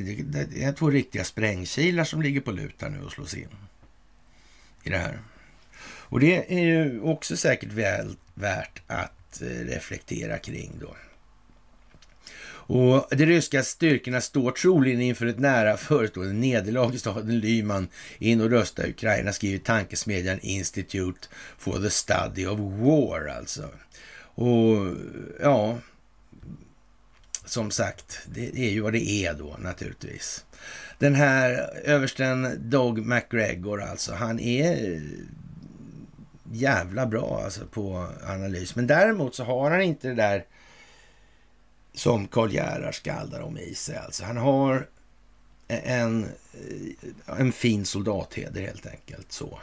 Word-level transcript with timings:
det 0.50 0.64
är 0.64 0.72
två 0.72 0.90
riktiga 0.90 1.24
sprängkilar 1.24 2.04
som 2.04 2.22
ligger 2.22 2.40
på 2.40 2.50
lut 2.50 2.74
här 2.82 2.88
nu 2.88 3.02
och 3.02 3.12
slås 3.12 3.34
in 3.34 3.48
i 4.82 4.90
det 4.90 4.98
här. 4.98 5.18
Och 5.80 6.20
det 6.20 6.54
är 6.54 6.60
ju 6.60 7.00
också 7.00 7.36
säkert 7.36 7.72
väl 7.72 8.16
värt 8.34 8.82
att 8.86 9.42
eh, 9.42 9.46
reflektera 9.46 10.38
kring 10.38 10.72
då. 10.80 10.96
Och 12.50 13.06
De 13.10 13.26
ryska 13.26 13.62
styrkorna 13.62 14.20
står 14.20 14.50
troligen 14.50 15.00
inför 15.00 15.26
ett 15.26 15.38
nära 15.38 15.76
förestående 15.76 16.32
nederlag 16.32 16.94
i 16.94 16.98
staden 16.98 17.40
Lyman 17.40 17.88
i 18.18 18.36
nordöstra 18.36 18.86
Ukraina, 18.86 19.32
skriver 19.32 19.58
tankesmedjan 19.58 20.38
Institute 20.42 21.28
for 21.58 21.80
the 21.80 21.90
Study 21.90 22.46
of 22.46 22.58
War 22.58 23.26
alltså. 23.26 23.68
Och 24.34 24.96
ja, 25.40 25.78
som 27.48 27.70
sagt, 27.70 28.20
det 28.26 28.58
är 28.58 28.70
ju 28.70 28.80
vad 28.80 28.92
det 28.92 29.10
är 29.10 29.34
då 29.34 29.56
naturligtvis. 29.58 30.44
Den 30.98 31.14
här 31.14 31.70
översten 31.84 32.70
Dog 32.70 33.06
McGregor 33.06 33.82
alltså, 33.82 34.14
han 34.14 34.40
är 34.40 34.94
eh, 34.94 35.02
jävla 36.52 37.06
bra 37.06 37.40
alltså 37.44 37.66
på 37.66 38.08
analys. 38.26 38.76
Men 38.76 38.86
däremot 38.86 39.34
så 39.34 39.44
har 39.44 39.70
han 39.70 39.82
inte 39.82 40.08
det 40.08 40.14
där 40.14 40.44
som 41.94 42.28
Karl 42.28 42.50
Gerhard 42.50 42.94
skaldar 42.94 43.40
om 43.40 43.58
i 43.58 43.74
sig. 43.74 43.96
Alltså, 43.96 44.24
han 44.24 44.36
har 44.36 44.88
en, 45.68 46.24
eh, 46.24 47.38
en 47.38 47.52
fin 47.52 47.84
soldatheder 47.84 48.60
helt 48.60 48.86
enkelt. 48.86 49.32
så. 49.32 49.58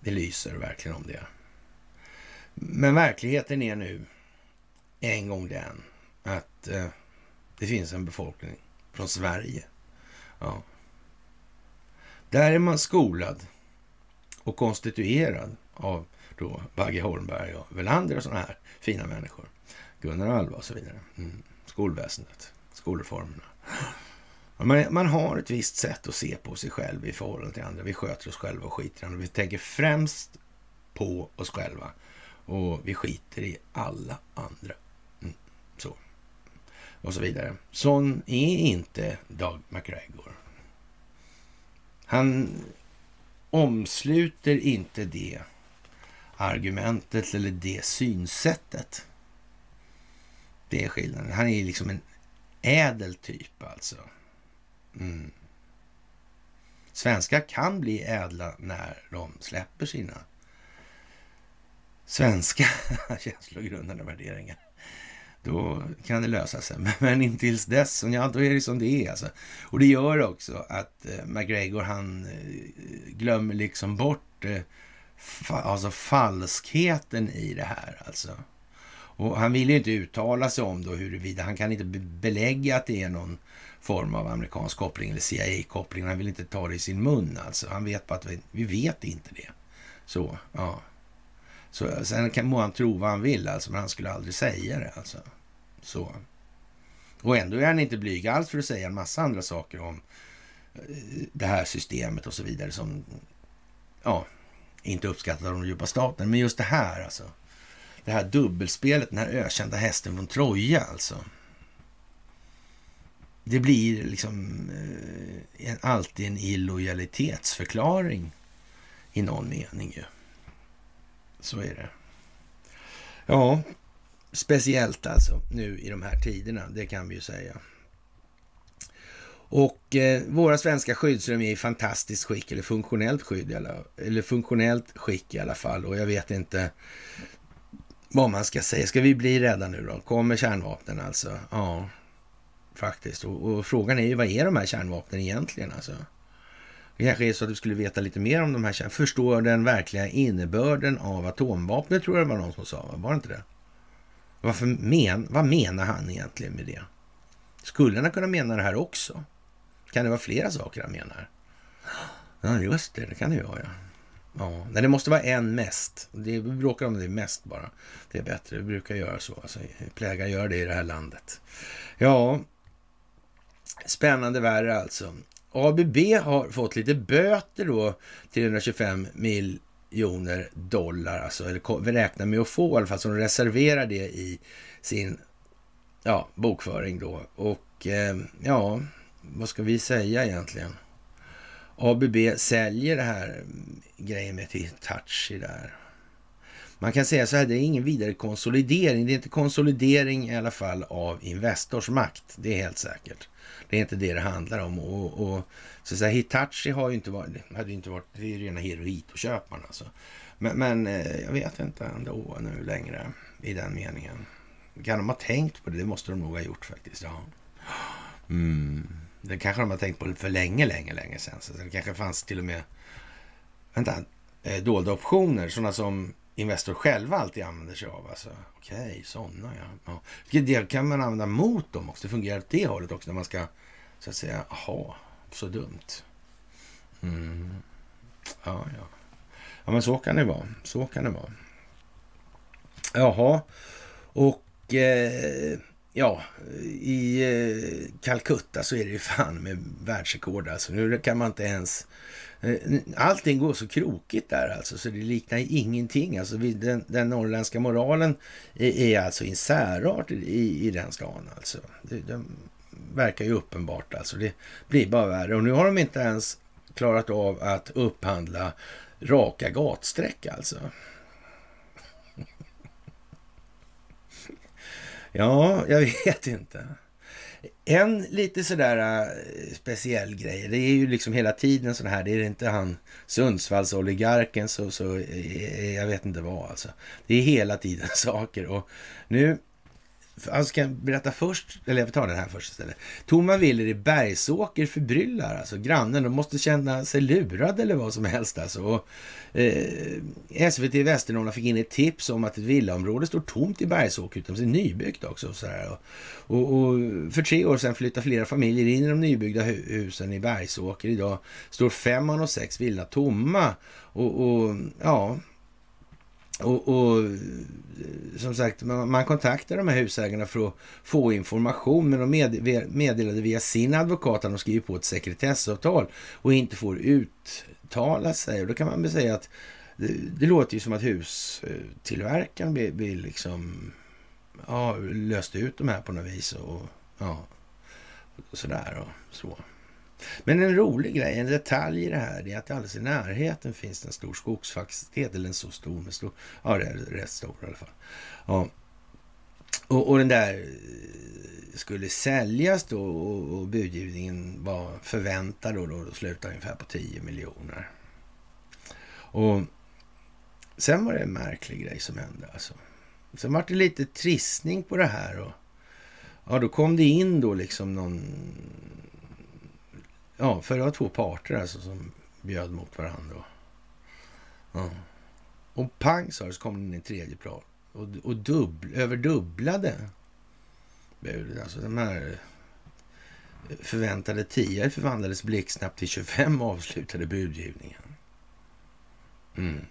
Det 0.00 0.10
lyser 0.10 0.54
verkligen 0.54 0.96
om 0.96 1.04
det. 1.06 1.20
Men 2.54 2.94
verkligheten 2.94 3.62
är 3.62 3.76
nu 3.76 4.00
en 5.00 5.28
gång 5.28 5.48
den 5.48 5.82
att 6.24 6.68
eh, 6.68 6.86
det 7.58 7.66
finns 7.66 7.92
en 7.92 8.04
befolkning 8.04 8.56
från 8.92 9.08
Sverige. 9.08 9.64
Ja. 10.38 10.62
Där 12.30 12.52
är 12.52 12.58
man 12.58 12.78
skolad 12.78 13.46
och 14.42 14.56
konstituerad 14.56 15.56
av 15.74 16.06
då 16.38 16.62
Bagge 16.74 17.02
Holmberg 17.02 17.54
och 17.54 17.66
Welander 17.68 18.16
och 18.16 18.22
sådana 18.22 18.40
här 18.40 18.58
fina 18.80 19.06
människor. 19.06 19.48
Gunnar 20.00 20.28
Alva 20.28 20.56
och 20.56 20.64
så 20.64 20.74
vidare. 20.74 21.00
Mm. 21.16 21.42
Skolväsendet, 21.66 22.52
skolreformerna. 22.72 23.42
Man, 24.56 24.84
man, 24.90 25.06
har 25.06 25.36
ett 25.36 25.50
visst 25.50 25.76
sätt 25.76 26.08
att 26.08 26.14
se 26.14 26.36
på 26.42 26.54
sig 26.54 26.70
själv 26.70 27.06
i 27.06 27.12
förhållande 27.12 27.54
till 27.54 27.62
andra. 27.62 27.82
Vi 27.82 27.94
sköter 27.94 28.28
oss 28.28 28.36
själva 28.36 28.66
och 28.66 28.72
skiter 28.72 29.02
i 29.02 29.06
andra. 29.06 29.18
Vi 29.18 29.28
tänker 29.28 29.58
främst 29.58 30.38
på 30.94 31.30
oss 31.36 31.50
själva 31.50 31.90
och 32.46 32.80
vi 32.84 32.94
skiter 32.94 33.42
i 33.42 33.58
alla 33.72 34.18
andra. 34.34 34.74
Och 37.04 37.14
så 37.14 37.20
vidare. 37.20 37.56
Sån 37.70 38.22
är 38.26 38.56
inte 38.56 39.18
Doug 39.28 39.60
McGregor. 39.68 40.32
Han 42.04 42.60
omsluter 43.50 44.56
inte 44.56 45.04
det 45.04 45.40
argumentet 46.36 47.34
eller 47.34 47.50
det 47.50 47.84
synsättet. 47.84 49.06
Det 50.68 50.84
är 50.84 50.88
skillnaden. 50.88 51.32
Han 51.32 51.48
är 51.48 51.64
liksom 51.64 51.90
en 51.90 52.00
ädel 52.62 53.14
typ 53.14 53.62
alltså. 53.62 53.96
Mm. 55.00 55.30
Svenskar 56.92 57.48
kan 57.48 57.80
bli 57.80 58.02
ädla 58.02 58.54
när 58.58 59.02
de 59.10 59.32
släpper 59.40 59.86
sina 59.86 60.18
svenska 62.06 62.64
känslogrundande 63.20 64.04
värderingar. 64.04 64.58
Då 65.44 65.82
kan 66.06 66.22
det 66.22 66.28
lösa 66.28 66.60
sig. 66.60 66.76
Men 66.98 67.22
intills 67.22 67.66
dess, 67.66 68.04
ja, 68.08 68.28
då 68.28 68.44
är 68.44 68.54
det 68.54 68.60
som 68.60 68.78
det 68.78 69.06
är. 69.06 69.10
Alltså. 69.10 69.26
Och 69.62 69.78
det 69.78 69.86
gör 69.86 70.22
också 70.22 70.64
att 70.68 71.06
eh, 71.06 71.26
McGregor, 71.26 71.82
han 71.82 72.24
eh, 72.24 73.14
glömmer 73.16 73.54
liksom 73.54 73.96
bort 73.96 74.44
eh, 74.44 74.60
fa 75.16 75.60
alltså 75.60 75.90
falskheten 75.90 77.30
i 77.30 77.54
det 77.54 77.64
här. 77.64 78.02
Alltså. 78.06 78.30
Och 79.16 79.38
han 79.38 79.52
vill 79.52 79.70
ju 79.70 79.76
inte 79.76 79.90
uttala 79.90 80.50
sig 80.50 80.64
om 80.64 80.84
då 80.84 80.90
huruvida, 80.94 81.42
han 81.42 81.56
kan 81.56 81.72
inte 81.72 81.84
belägga 81.84 82.76
att 82.76 82.86
det 82.86 83.02
är 83.02 83.08
någon 83.08 83.38
form 83.80 84.14
av 84.14 84.26
amerikansk 84.26 84.76
koppling 84.76 85.10
eller 85.10 85.20
CIA-koppling. 85.20 86.06
Han 86.06 86.18
vill 86.18 86.28
inte 86.28 86.44
ta 86.44 86.68
det 86.68 86.74
i 86.74 86.78
sin 86.78 87.02
mun 87.02 87.38
alltså. 87.46 87.68
Han 87.70 87.84
vet 87.84 88.06
bara 88.06 88.14
att 88.14 88.26
vi, 88.26 88.38
vi 88.50 88.64
vet 88.64 89.04
inte 89.04 89.30
det. 89.34 89.48
Så, 90.06 90.38
ja. 90.52 90.80
Så, 91.74 92.04
sen 92.04 92.30
kan 92.30 92.46
må 92.46 92.60
han 92.60 92.72
tro 92.72 92.98
vad 92.98 93.10
han 93.10 93.22
vill 93.22 93.48
alltså, 93.48 93.70
men 93.70 93.80
han 93.80 93.88
skulle 93.88 94.10
aldrig 94.10 94.34
säga 94.34 94.78
det 94.78 94.92
alltså. 94.96 95.18
Så. 95.82 96.14
Och 97.20 97.36
ändå 97.36 97.56
är 97.56 97.66
han 97.66 97.78
inte 97.78 97.96
blyg 97.96 98.26
alls 98.26 98.50
för 98.50 98.58
att 98.58 98.64
säga 98.64 98.86
en 98.86 98.94
massa 98.94 99.22
andra 99.22 99.42
saker 99.42 99.80
om 99.80 100.00
eh, 100.74 100.80
det 101.32 101.46
här 101.46 101.64
systemet 101.64 102.26
och 102.26 102.34
så 102.34 102.42
vidare 102.42 102.70
som 102.70 103.04
ja, 104.02 104.26
inte 104.82 105.08
uppskattas 105.08 105.46
av 105.46 105.52
de 105.52 105.66
djupa 105.66 105.86
staterna. 105.86 106.30
Men 106.30 106.40
just 106.40 106.58
det 106.58 106.64
här 106.64 107.04
alltså 107.04 107.30
det 108.04 108.12
här 108.12 108.24
dubbelspelet, 108.24 109.10
den 109.10 109.18
här 109.18 109.28
ökända 109.28 109.76
hästen 109.76 110.16
från 110.16 110.26
Troja 110.26 110.80
alltså. 110.80 111.24
Det 113.44 113.60
blir 113.60 114.04
liksom 114.04 114.70
eh, 115.58 115.74
alltid 115.80 116.26
en 116.26 116.38
illojalitetsförklaring 116.38 118.32
i 119.12 119.22
någon 119.22 119.48
mening 119.48 119.92
ju. 119.96 120.02
Så 121.44 121.58
är 121.58 121.74
det. 121.74 121.88
Ja, 123.26 123.62
speciellt 124.32 125.06
alltså 125.06 125.40
nu 125.50 125.78
i 125.78 125.90
de 125.90 126.02
här 126.02 126.20
tiderna, 126.20 126.62
det 126.68 126.86
kan 126.86 127.08
vi 127.08 127.14
ju 127.14 127.20
säga. 127.20 127.56
Och 129.48 129.96
eh, 129.96 130.22
våra 130.28 130.58
svenska 130.58 130.94
skyddsrum 130.94 131.40
är 131.40 131.52
i 131.52 131.56
fantastiskt 131.56 132.24
skick, 132.24 132.52
eller 132.52 132.62
funktionellt 132.62 133.22
skydd, 133.22 133.52
eller, 133.52 133.84
eller 133.96 134.22
funktionellt 134.22 134.98
skick 134.98 135.34
i 135.34 135.38
alla 135.38 135.54
fall. 135.54 135.84
Och 135.84 135.96
jag 135.96 136.06
vet 136.06 136.30
inte 136.30 136.70
vad 138.08 138.30
man 138.30 138.44
ska 138.44 138.60
säga. 138.60 138.86
Ska 138.86 139.00
vi 139.00 139.14
bli 139.14 139.40
rädda 139.40 139.68
nu 139.68 139.86
då? 139.86 140.00
Kommer 140.00 140.36
kärnvapnen 140.36 141.00
alltså? 141.00 141.38
Ja, 141.50 141.88
faktiskt. 142.74 143.24
Och, 143.24 143.52
och, 143.52 143.66
frågan 143.66 143.98
är 143.98 144.06
ju 144.06 144.14
vad 144.14 144.26
är 144.26 144.44
de 144.44 144.56
här 144.56 144.66
kärnvapnen 144.66 145.20
egentligen 145.20 145.72
alltså? 145.72 145.92
Det 146.96 147.04
kanske 147.04 147.24
är 147.24 147.32
så 147.32 147.44
att 147.44 147.50
du 147.50 147.54
skulle 147.54 147.74
veta 147.74 148.00
lite 148.00 148.20
mer 148.20 148.42
om 148.42 148.52
de 148.52 148.64
här. 148.64 148.88
Förstå 148.88 149.40
den 149.40 149.64
verkliga 149.64 150.08
innebörden 150.08 150.98
av 150.98 151.26
atomvapnet 151.26 152.02
tror 152.02 152.18
jag 152.18 152.26
det 152.26 152.34
var 152.34 152.40
någon 152.40 152.52
som 152.52 152.66
sa. 152.66 152.94
Var 152.96 153.10
det 153.10 153.14
inte 153.14 153.28
det? 153.28 153.42
Varför 154.40 154.66
men, 154.66 155.26
vad 155.30 155.44
menar 155.44 155.84
han 155.84 156.10
egentligen 156.10 156.52
med 156.52 156.66
det? 156.66 156.82
Skulle 157.62 158.00
han 158.00 158.10
kunna 158.10 158.26
mena 158.26 158.56
det 158.56 158.62
här 158.62 158.74
också? 158.74 159.24
Kan 159.90 160.04
det 160.04 160.10
vara 160.10 160.20
flera 160.20 160.50
saker 160.50 160.82
han 160.82 160.92
menar? 160.92 161.28
Ja, 162.40 162.60
just 162.60 162.94
det, 162.94 163.06
det 163.06 163.14
kan 163.14 163.30
det 163.30 163.36
ju 163.36 163.42
vara. 163.42 163.60
Ja. 163.62 163.70
Ja, 164.38 164.66
nej, 164.70 164.82
det 164.82 164.88
måste 164.88 165.10
vara 165.10 165.20
en 165.20 165.54
mest. 165.54 166.08
Det 166.12 166.40
bråkar 166.40 166.86
om 166.86 166.94
det 166.94 167.08
mest 167.08 167.44
bara. 167.44 167.70
Det 168.12 168.18
är 168.18 168.22
bättre. 168.22 168.56
Vi 168.56 168.62
brukar 168.62 168.94
göra 168.94 169.20
så. 169.20 169.34
Alltså, 169.42 169.58
plägar 169.94 170.26
gör 170.26 170.48
det 170.48 170.56
i 170.56 170.64
det 170.64 170.74
här 170.74 170.82
landet. 170.82 171.40
Ja, 171.98 172.40
spännande 173.86 174.40
värre 174.40 174.80
alltså. 174.80 175.14
ABB 175.54 175.96
har 176.22 176.48
fått 176.50 176.76
lite 176.76 176.94
böter 176.94 177.64
då, 177.64 177.94
325 178.32 179.06
miljoner 179.14 180.48
dollar, 180.54 181.18
alltså, 181.18 181.44
eller 181.44 181.92
räknar 181.92 182.26
med 182.26 182.40
att 182.40 182.48
få 182.48 182.74
i 182.74 182.76
alla 182.76 182.86
fall, 182.86 182.98
så 182.98 183.08
de 183.08 183.16
reserverar 183.16 183.86
det 183.86 183.94
i 183.94 184.38
sin 184.82 185.18
ja, 186.02 186.28
bokföring 186.34 186.98
då. 186.98 187.22
Och 187.34 187.86
eh, 187.86 188.16
ja, 188.42 188.80
vad 189.22 189.48
ska 189.48 189.62
vi 189.62 189.78
säga 189.78 190.24
egentligen? 190.24 190.70
ABB 191.76 192.16
säljer 192.36 192.96
det 192.96 193.02
här 193.02 193.28
mm, 193.28 193.80
grejen 193.96 194.36
med 194.36 194.48
till 194.48 194.70
Touchy 194.80 195.38
där. 195.38 195.74
Man 196.84 196.92
kan 196.92 197.04
säga 197.04 197.26
så 197.26 197.36
här, 197.36 197.46
det 197.46 197.54
är 197.54 197.60
ingen 197.60 197.84
vidare 197.84 198.14
konsolidering. 198.14 199.06
Det 199.06 199.12
är 199.12 199.14
inte 199.14 199.28
konsolidering 199.28 200.30
i 200.30 200.36
alla 200.36 200.50
fall 200.50 200.82
av 200.82 201.18
Investors 201.22 201.88
makt. 201.88 202.24
Det 202.36 202.54
är 202.54 202.62
helt 202.62 202.78
säkert. 202.78 203.28
Det 203.68 203.76
är 203.76 203.80
inte 203.80 203.96
det 203.96 204.14
det 204.14 204.20
handlar 204.20 204.58
om. 204.58 204.78
Och, 204.78 205.20
och 205.20 205.48
så 205.82 205.94
att 205.94 205.98
säga, 205.98 206.10
Hitachi 206.10 206.70
har 206.70 206.88
ju 206.88 206.94
inte 206.94 207.10
varit, 207.10 207.32
hade 207.56 207.68
ju 207.68 207.74
inte 207.74 207.90
varit, 207.90 208.06
det 208.12 208.22
är 208.22 208.26
ju 208.26 208.38
rena 208.38 208.60
Hirohito-köparen 208.60 209.62
alltså. 209.66 209.84
Men, 210.38 210.58
men 210.58 210.86
eh, 210.86 211.20
jag 211.20 211.32
vet 211.32 211.60
inte 211.60 211.84
ändå 211.84 212.38
nu 212.40 212.64
längre 212.64 213.06
i 213.42 213.54
den 213.54 213.74
meningen. 213.74 214.26
Kan 214.84 214.98
de 214.98 215.08
ha 215.08 215.16
tänkt 215.16 215.64
på 215.64 215.70
det? 215.70 215.78
Det 215.78 215.84
måste 215.84 216.12
de 216.12 216.20
nog 216.20 216.30
ha 216.30 216.40
gjort 216.40 216.64
faktiskt. 216.64 217.02
Ja. 217.02 217.20
Mm. 218.28 218.88
Det 219.20 219.38
kanske 219.38 219.62
de 219.62 219.70
har 219.70 219.78
tänkt 219.78 219.98
på 219.98 220.14
för 220.14 220.28
länge, 220.28 220.66
länge, 220.66 220.94
länge 220.94 221.18
sedan. 221.18 221.38
Så 221.40 221.52
det 221.52 221.70
kanske 221.70 221.94
fanns 221.94 222.22
till 222.22 222.38
och 222.38 222.44
med 222.44 222.62
vänta, 223.74 223.94
eh, 224.42 224.62
dolda 224.62 224.92
optioner, 224.92 225.48
sådana 225.48 225.72
som 225.72 226.14
Investor 226.34 226.74
själva 226.74 227.16
alltid 227.16 227.42
använder 227.42 227.74
sig 227.74 227.88
av. 227.88 228.06
Alltså, 228.10 228.28
Okej, 228.56 228.90
okay, 228.90 229.02
sådana 229.04 229.52
ja. 229.56 230.00
ja. 230.30 230.40
Det 230.40 230.68
kan 230.68 230.88
man 230.88 231.00
använda 231.00 231.26
mot 231.26 231.72
dem 231.72 231.90
också. 231.90 232.02
Det 232.02 232.10
fungerar 232.10 232.38
åt 232.38 232.48
det 232.48 232.66
hållet 232.66 232.92
också 232.92 233.10
när 233.10 233.14
man 233.14 233.24
ska 233.24 233.46
så 233.98 234.10
att 234.10 234.16
säga, 234.16 234.44
aha, 234.48 234.96
så 235.30 235.46
dumt. 235.46 236.02
Mm. 237.00 237.54
Ja, 238.24 238.66
ja. 238.78 238.88
Ja, 239.64 239.72
men 239.72 239.82
så 239.82 239.98
kan 239.98 240.16
det 240.16 240.24
vara. 240.24 240.48
Så 240.62 240.86
kan 240.86 241.04
det 241.04 241.10
vara. 241.10 241.32
Jaha, 242.94 243.40
och 244.12 244.74
eh, 244.74 245.58
ja, 245.92 246.22
i 246.80 247.22
eh, 247.22 248.00
Calcutta 248.00 248.62
så 248.62 248.76
är 248.76 248.84
det 248.84 248.90
ju 248.90 248.98
fan 248.98 249.42
med 249.42 249.64
världsrekord 249.84 250.48
alltså. 250.48 250.72
Nu 250.72 250.98
kan 250.98 251.18
man 251.18 251.26
inte 251.26 251.42
ens... 251.42 251.86
Eh, 252.44 252.80
allting 252.96 253.38
går 253.38 253.52
så 253.52 253.68
krokigt 253.68 254.30
där 254.30 254.48
alltså, 254.56 254.78
så 254.78 254.90
det 254.90 255.02
liknar 255.02 255.38
ingenting. 255.48 256.18
Alltså, 256.18 256.36
den, 256.36 256.84
den 256.86 257.08
norrländska 257.08 257.60
moralen 257.60 258.16
är, 258.54 258.70
är 258.70 259.00
alltså 259.00 259.24
en 259.24 259.36
särart 259.36 260.10
i, 260.10 260.66
i 260.66 260.70
den 260.70 260.92
stan 260.92 261.30
alltså. 261.36 261.58
Det, 261.82 262.00
det 262.00 262.22
verkar 262.94 263.24
ju 263.24 263.32
uppenbart 263.32 263.94
alltså. 263.94 264.16
Det 264.16 264.32
blir 264.68 264.86
bara 264.86 265.06
värre. 265.06 265.36
Och 265.36 265.44
nu 265.44 265.52
har 265.52 265.64
de 265.66 265.78
inte 265.78 265.98
ens 265.98 266.38
klarat 266.74 267.10
av 267.10 267.42
att 267.42 267.70
upphandla 267.70 268.52
raka 269.00 269.50
gatsträck 269.50 270.26
alltså. 270.26 270.56
Ja, 275.16 275.64
jag 275.68 275.80
vet 275.80 276.26
inte. 276.26 276.66
En 277.66 278.02
lite 278.10 278.44
sådär 278.44 278.76
äh, 278.76 279.54
speciell 279.54 280.14
grej, 280.14 280.48
det 280.48 280.56
är 280.56 280.74
ju 280.74 280.86
liksom 280.86 281.12
hela 281.12 281.32
tiden 281.32 281.74
sån 281.74 281.86
här, 281.86 282.04
det 282.04 282.10
är 282.10 282.22
inte 282.22 282.48
han 282.48 282.76
Sundsvallsoligarken 283.06 284.48
så, 284.48 284.70
så 284.70 284.96
eh, 284.96 285.58
eh, 285.58 285.74
jag 285.74 285.86
vet 285.86 286.06
inte 286.06 286.20
vad 286.20 286.50
alltså. 286.50 286.68
Det 287.06 287.14
är 287.14 287.22
hela 287.22 287.56
tiden 287.56 287.88
saker 287.94 288.46
och 288.46 288.68
nu 289.08 289.38
Alltså 290.16 290.44
ska 290.44 290.60
jag 290.60 290.70
berätta 290.70 291.12
först, 291.12 291.58
eller 291.66 291.80
jag 291.80 291.92
tar 291.92 292.06
den 292.06 292.16
här 292.16 292.28
först 292.28 292.50
istället. 292.50 292.76
Thomas 293.06 293.40
Willer 293.40 293.66
i 293.66 293.74
Bergsåker 293.74 294.66
förbryllar 294.66 295.36
alltså 295.38 295.56
grannen. 295.56 296.02
De 296.02 296.12
måste 296.12 296.38
känna 296.38 296.84
sig 296.84 297.00
lurade 297.00 297.62
eller 297.62 297.74
vad 297.74 297.94
som 297.94 298.04
helst 298.04 298.38
alltså. 298.38 298.62
Och, 298.62 298.88
eh, 299.38 300.50
SVT 300.50 300.74
Västernorrland 300.74 301.34
fick 301.34 301.44
in 301.44 301.56
ett 301.56 301.70
tips 301.70 302.10
om 302.10 302.24
att 302.24 302.38
ett 302.38 302.44
villaområde 302.44 303.06
står 303.06 303.20
tomt 303.20 303.62
i 303.62 303.66
Bergsåker 303.66 304.20
utan 304.20 304.34
nybyggt 304.36 305.04
också. 305.04 305.28
Och, 305.28 305.36
sådär. 305.36 305.78
Och, 306.26 306.36
och, 306.36 306.52
och, 306.52 306.78
för 307.12 307.22
tre 307.22 307.44
år 307.44 307.56
sedan 307.56 307.74
flyttade 307.74 308.04
flera 308.04 308.24
familjer 308.24 308.66
in 308.66 308.84
i 308.84 308.88
de 308.88 309.00
nybyggda 309.00 309.42
husen 309.42 310.12
i 310.12 310.20
Bergsåker. 310.20 310.88
Idag 310.88 311.18
står 311.50 311.70
fem 311.70 312.10
och 312.10 312.30
sex 312.30 312.60
villorna 312.60 312.84
tomma. 312.84 313.54
Och, 313.92 314.20
och 314.20 314.56
ja, 314.82 315.18
och, 316.40 316.68
och, 316.68 317.04
eh, 317.04 317.10
som 318.16 318.34
sagt, 318.34 318.62
man, 318.62 318.90
man 318.90 319.04
kontaktade 319.04 319.60
de 319.60 319.68
här 319.68 319.76
husägarna 319.76 320.26
för 320.26 320.46
att 320.46 320.54
få 320.82 321.12
information, 321.12 321.90
men 321.90 322.00
de 322.00 322.10
med, 322.10 322.74
meddelade 322.74 323.20
via 323.20 323.40
sin 323.40 323.74
advokat 323.74 324.24
att 324.24 324.30
de 324.30 324.38
skriver 324.38 324.60
på 324.60 324.76
ett 324.76 324.84
sekretessavtal 324.84 325.86
och 326.12 326.34
inte 326.34 326.56
får 326.56 326.78
uttala 326.78 328.14
sig. 328.14 328.40
Och 328.40 328.46
då 328.46 328.54
kan 328.54 328.66
man 328.66 328.82
väl 328.82 328.90
säga 328.90 329.14
att 329.14 329.28
det, 329.76 329.92
det 330.18 330.26
låter 330.26 330.54
ju 330.54 330.60
som 330.60 330.72
att 330.72 330.82
hustillverkaren 330.82 332.54
vill, 332.54 332.72
vill 332.72 333.00
liksom 333.00 333.72
ja, 334.46 334.76
löst 334.76 335.36
ut 335.36 335.58
de 335.58 335.68
här 335.68 335.80
på 335.80 335.92
något 335.92 336.06
vis 336.06 336.32
och 336.32 336.62
ja, 336.98 337.26
och 338.30 338.38
sådär 338.38 338.78
och 338.80 339.14
så. 339.14 339.38
Men 340.24 340.42
en 340.42 340.56
rolig 340.56 340.94
grej, 340.94 341.18
en 341.18 341.26
detalj 341.26 341.84
i 341.84 341.88
det 341.88 341.96
här, 341.96 342.28
är 342.28 342.38
att 342.38 342.50
alldeles 342.50 342.76
i 342.76 342.80
närheten 342.80 343.54
finns 343.54 343.84
en 343.84 343.92
stor 343.92 344.14
skogsfastighet, 344.14 345.14
eller 345.14 345.28
en 345.28 345.34
så 345.34 345.50
stor, 345.50 345.80
men 345.80 345.92
stor, 345.92 346.10
ja, 346.42 346.58
det 346.58 346.64
är 346.64 346.74
rätt 346.74 347.10
stor 347.10 347.34
i 347.42 347.46
alla 347.46 347.56
fall. 347.56 347.70
Ja. 348.26 348.48
Och, 349.66 349.88
och 349.88 349.98
den 349.98 350.08
där 350.08 350.34
eh, 350.34 351.56
skulle 351.58 351.88
säljas 351.88 352.64
då 352.64 352.84
och, 352.84 353.38
och 353.38 353.46
budgivningen 353.48 354.44
var 354.44 354.78
förväntad 354.82 355.56
och 355.56 355.68
då, 355.68 355.84
då 355.84 355.92
slutade 355.92 356.34
ungefär 356.34 356.54
på 356.54 356.64
10 356.64 357.02
miljoner. 357.02 357.70
Och 359.14 359.42
sen 360.56 360.84
var 360.84 360.92
det 360.92 360.98
en 360.98 361.12
märklig 361.12 361.62
grej 361.62 361.80
som 361.80 361.98
hände 361.98 362.28
alltså. 362.32 362.54
Sen 363.16 363.32
var 363.32 363.44
det 363.48 363.54
lite 363.54 363.86
trissning 363.86 364.62
på 364.62 364.76
det 364.76 364.86
här 364.86 365.20
och 365.20 365.32
ja, 366.24 366.38
då 366.38 366.48
kom 366.48 366.76
det 366.76 366.84
in 366.84 367.20
då 367.20 367.34
liksom 367.34 367.74
någon 367.74 368.02
Ja, 370.16 370.42
för 370.42 370.56
det 370.56 370.64
var 370.64 370.70
två 370.70 370.88
parter 370.88 371.34
alltså 371.34 371.60
som 371.60 371.92
bjöd 372.22 372.50
mot 372.50 372.78
varandra. 372.78 373.24
Ja. 374.52 374.70
Och 375.54 375.78
pang 375.78 376.12
sa 376.12 376.24
det, 376.24 376.32
så 376.32 376.40
kom 376.40 376.54
det 376.54 376.60
in 376.60 376.74
en 376.74 376.80
tredje 376.80 377.16
plan. 377.16 377.42
Och, 377.72 377.88
och 378.02 378.16
dubbl, 378.16 378.74
överdubblade 378.74 379.74
budet. 381.00 381.42
Alltså 381.42 381.60
de 381.60 381.78
här 381.78 382.18
förväntade 383.60 384.24
10 384.24 384.70
förvandlades 384.70 385.22
blixtsnabbt 385.22 385.78
till 385.78 385.88
25 385.88 386.42
avslutade 386.42 387.06
budgivningen. 387.06 387.82
Mm. 389.36 389.66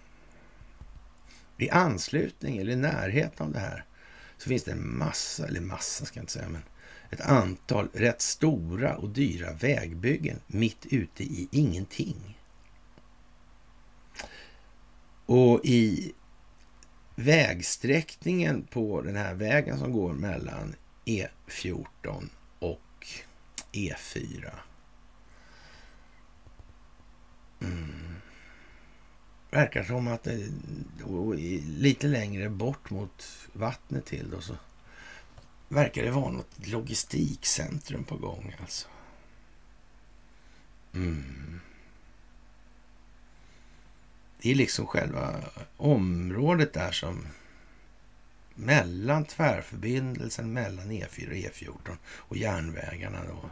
I 1.58 1.70
anslutning 1.70 2.58
eller 2.58 2.72
i 2.72 2.76
närheten 2.76 3.46
av 3.46 3.52
det 3.52 3.58
här 3.58 3.84
så 4.36 4.48
finns 4.48 4.64
det 4.64 4.72
en 4.72 4.98
massa, 4.98 5.46
eller 5.46 5.60
massa 5.60 6.04
ska 6.04 6.18
jag 6.18 6.22
inte 6.22 6.32
säga, 6.32 6.48
men 6.48 6.62
ett 7.14 7.20
antal 7.20 7.88
rätt 7.92 8.22
stora 8.22 8.96
och 8.96 9.08
dyra 9.08 9.52
vägbyggen 9.52 10.40
mitt 10.46 10.86
ute 10.86 11.22
i 11.22 11.48
ingenting. 11.50 12.38
Och 15.26 15.60
i 15.64 16.12
vägsträckningen 17.14 18.62
på 18.62 19.02
den 19.02 19.16
här 19.16 19.34
vägen 19.34 19.78
som 19.78 19.92
går 19.92 20.12
mellan 20.12 20.74
E14 21.04 22.28
och 22.58 23.06
E4. 23.72 24.50
Mm. 27.60 28.14
Verkar 29.50 29.84
som 29.84 30.08
att 30.08 30.22
det 30.22 30.48
lite 31.78 32.06
längre 32.06 32.50
bort 32.50 32.90
mot 32.90 33.48
vattnet 33.52 34.04
till 34.04 34.30
då 34.30 34.40
så 34.40 34.54
verkar 35.74 36.02
det 36.02 36.10
vara 36.10 36.30
något 36.30 36.66
logistikcentrum 36.66 38.04
på 38.04 38.16
gång 38.16 38.56
alltså. 38.60 38.88
Mm. 40.94 41.60
Det 44.38 44.50
är 44.50 44.54
liksom 44.54 44.86
själva 44.86 45.44
området 45.76 46.72
där 46.72 46.92
som 46.92 47.26
mellan 48.54 49.24
tvärförbindelsen 49.24 50.52
mellan 50.52 50.90
E4 50.90 51.28
och 51.28 51.34
E14 51.34 51.96
och 52.06 52.36
järnvägarna 52.36 53.24
då. 53.24 53.50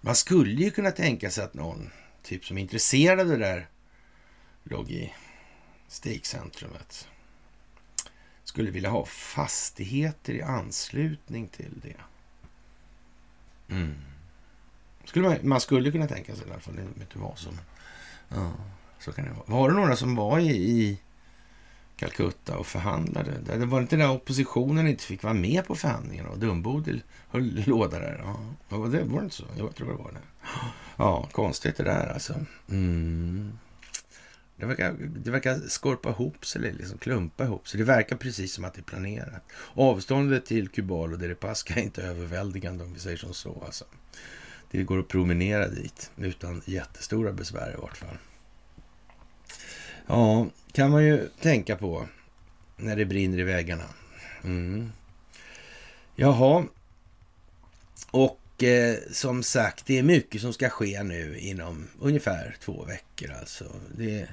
Man 0.00 0.16
skulle 0.16 0.62
ju 0.62 0.70
kunna 0.70 0.90
tänka 0.90 1.30
sig 1.30 1.44
att 1.44 1.54
någon 1.54 1.90
typ 2.22 2.44
som 2.44 2.58
är 2.58 2.62
intresserad 2.62 3.20
av 3.20 3.26
det 3.26 3.36
där 3.36 3.68
logistikcentrumet 4.64 7.08
skulle 8.50 8.70
vilja 8.70 8.90
ha 8.90 9.04
fastigheter 9.04 10.32
i 10.32 10.42
anslutning 10.42 11.48
till 11.48 11.80
det. 11.82 11.96
Mm. 13.74 13.94
Skulle 15.04 15.28
man, 15.28 15.38
man, 15.42 15.60
skulle 15.60 15.92
kunna 15.92 16.06
tänka 16.06 16.36
sig 16.36 16.46
i 16.46 16.50
alla 16.50 16.60
fall. 16.60 16.76
Det 16.76 16.82
vet 16.82 16.96
inte 17.00 17.18
vad 17.18 17.38
som... 17.38 17.58
Ja, 18.28 18.52
så 18.98 19.12
kan 19.12 19.24
det 19.24 19.30
vara. 19.30 19.60
Var 19.60 19.68
det 19.68 19.74
några 19.74 19.96
som 19.96 20.16
var 20.16 20.38
i, 20.38 20.50
i 20.50 20.98
Calcutta 21.96 22.58
och 22.58 22.66
förhandlade? 22.66 23.32
Det 23.58 23.66
var 23.66 23.80
inte 23.80 23.96
där 23.96 24.10
oppositionen 24.10 24.88
inte 24.88 25.04
fick 25.04 25.22
vara 25.22 25.34
med 25.34 25.66
på 25.66 25.74
förhandlingarna 25.74 26.36
Dumbodil 26.36 27.02
höll 27.28 27.64
låda 27.66 27.98
där. 27.98 28.20
Ja, 28.24 28.76
var 28.76 28.88
det, 28.88 29.04
var 29.04 29.18
det 29.18 29.24
inte 29.24 29.36
så? 29.36 29.44
Jag 29.58 29.74
tror 29.74 29.90
det 29.90 30.02
var 30.02 30.12
det. 30.12 30.48
Ja, 30.96 31.28
konstigt 31.32 31.76
det 31.76 31.84
där 31.84 32.12
alltså. 32.12 32.34
Mm. 32.68 33.58
Det 34.60 34.66
verkar, 34.66 34.92
det 34.92 35.30
verkar 35.30 35.58
skorpa 35.68 36.08
ihop 36.08 36.46
sig, 36.46 36.58
eller 36.58 36.72
liksom 36.72 36.98
klumpa 36.98 37.44
ihop 37.44 37.68
sig. 37.68 37.78
Det 37.78 37.84
verkar 37.84 38.16
precis 38.16 38.52
som 38.52 38.64
att 38.64 38.74
det 38.74 38.80
är 38.80 38.84
planerat. 38.84 39.42
Avståndet 39.74 40.46
till 40.46 40.68
Kubal 40.68 41.12
och 41.12 41.18
Deripaska 41.18 41.74
är 41.74 41.82
inte 41.82 42.02
överväldigande 42.02 42.84
om 42.84 42.92
vi 42.92 43.00
säger 43.00 43.16
som 43.16 43.34
så. 43.34 43.62
Alltså. 43.66 43.84
Det 44.70 44.82
går 44.82 44.98
att 44.98 45.08
promenera 45.08 45.68
dit 45.68 46.10
utan 46.16 46.62
jättestora 46.64 47.32
besvär 47.32 47.74
i 47.78 47.80
vart 47.80 47.96
fall. 47.96 48.18
Ja, 50.06 50.46
kan 50.72 50.90
man 50.90 51.04
ju 51.04 51.28
tänka 51.40 51.76
på 51.76 52.08
när 52.76 52.96
det 52.96 53.04
brinner 53.04 53.38
i 53.38 53.42
väggarna. 53.42 53.84
Mm. 54.44 54.92
Jaha. 56.14 56.64
Och 58.10 58.39
eh, 58.62 58.96
som 59.12 59.42
sagt, 59.42 59.86
det 59.86 59.98
är 59.98 60.02
mycket 60.02 60.40
som 60.40 60.52
ska 60.52 60.68
ske 60.68 61.02
nu 61.02 61.38
inom 61.38 61.88
ungefär 62.00 62.56
två 62.60 62.84
veckor. 62.84 63.32
Alltså. 63.32 63.64
Det, 63.96 64.28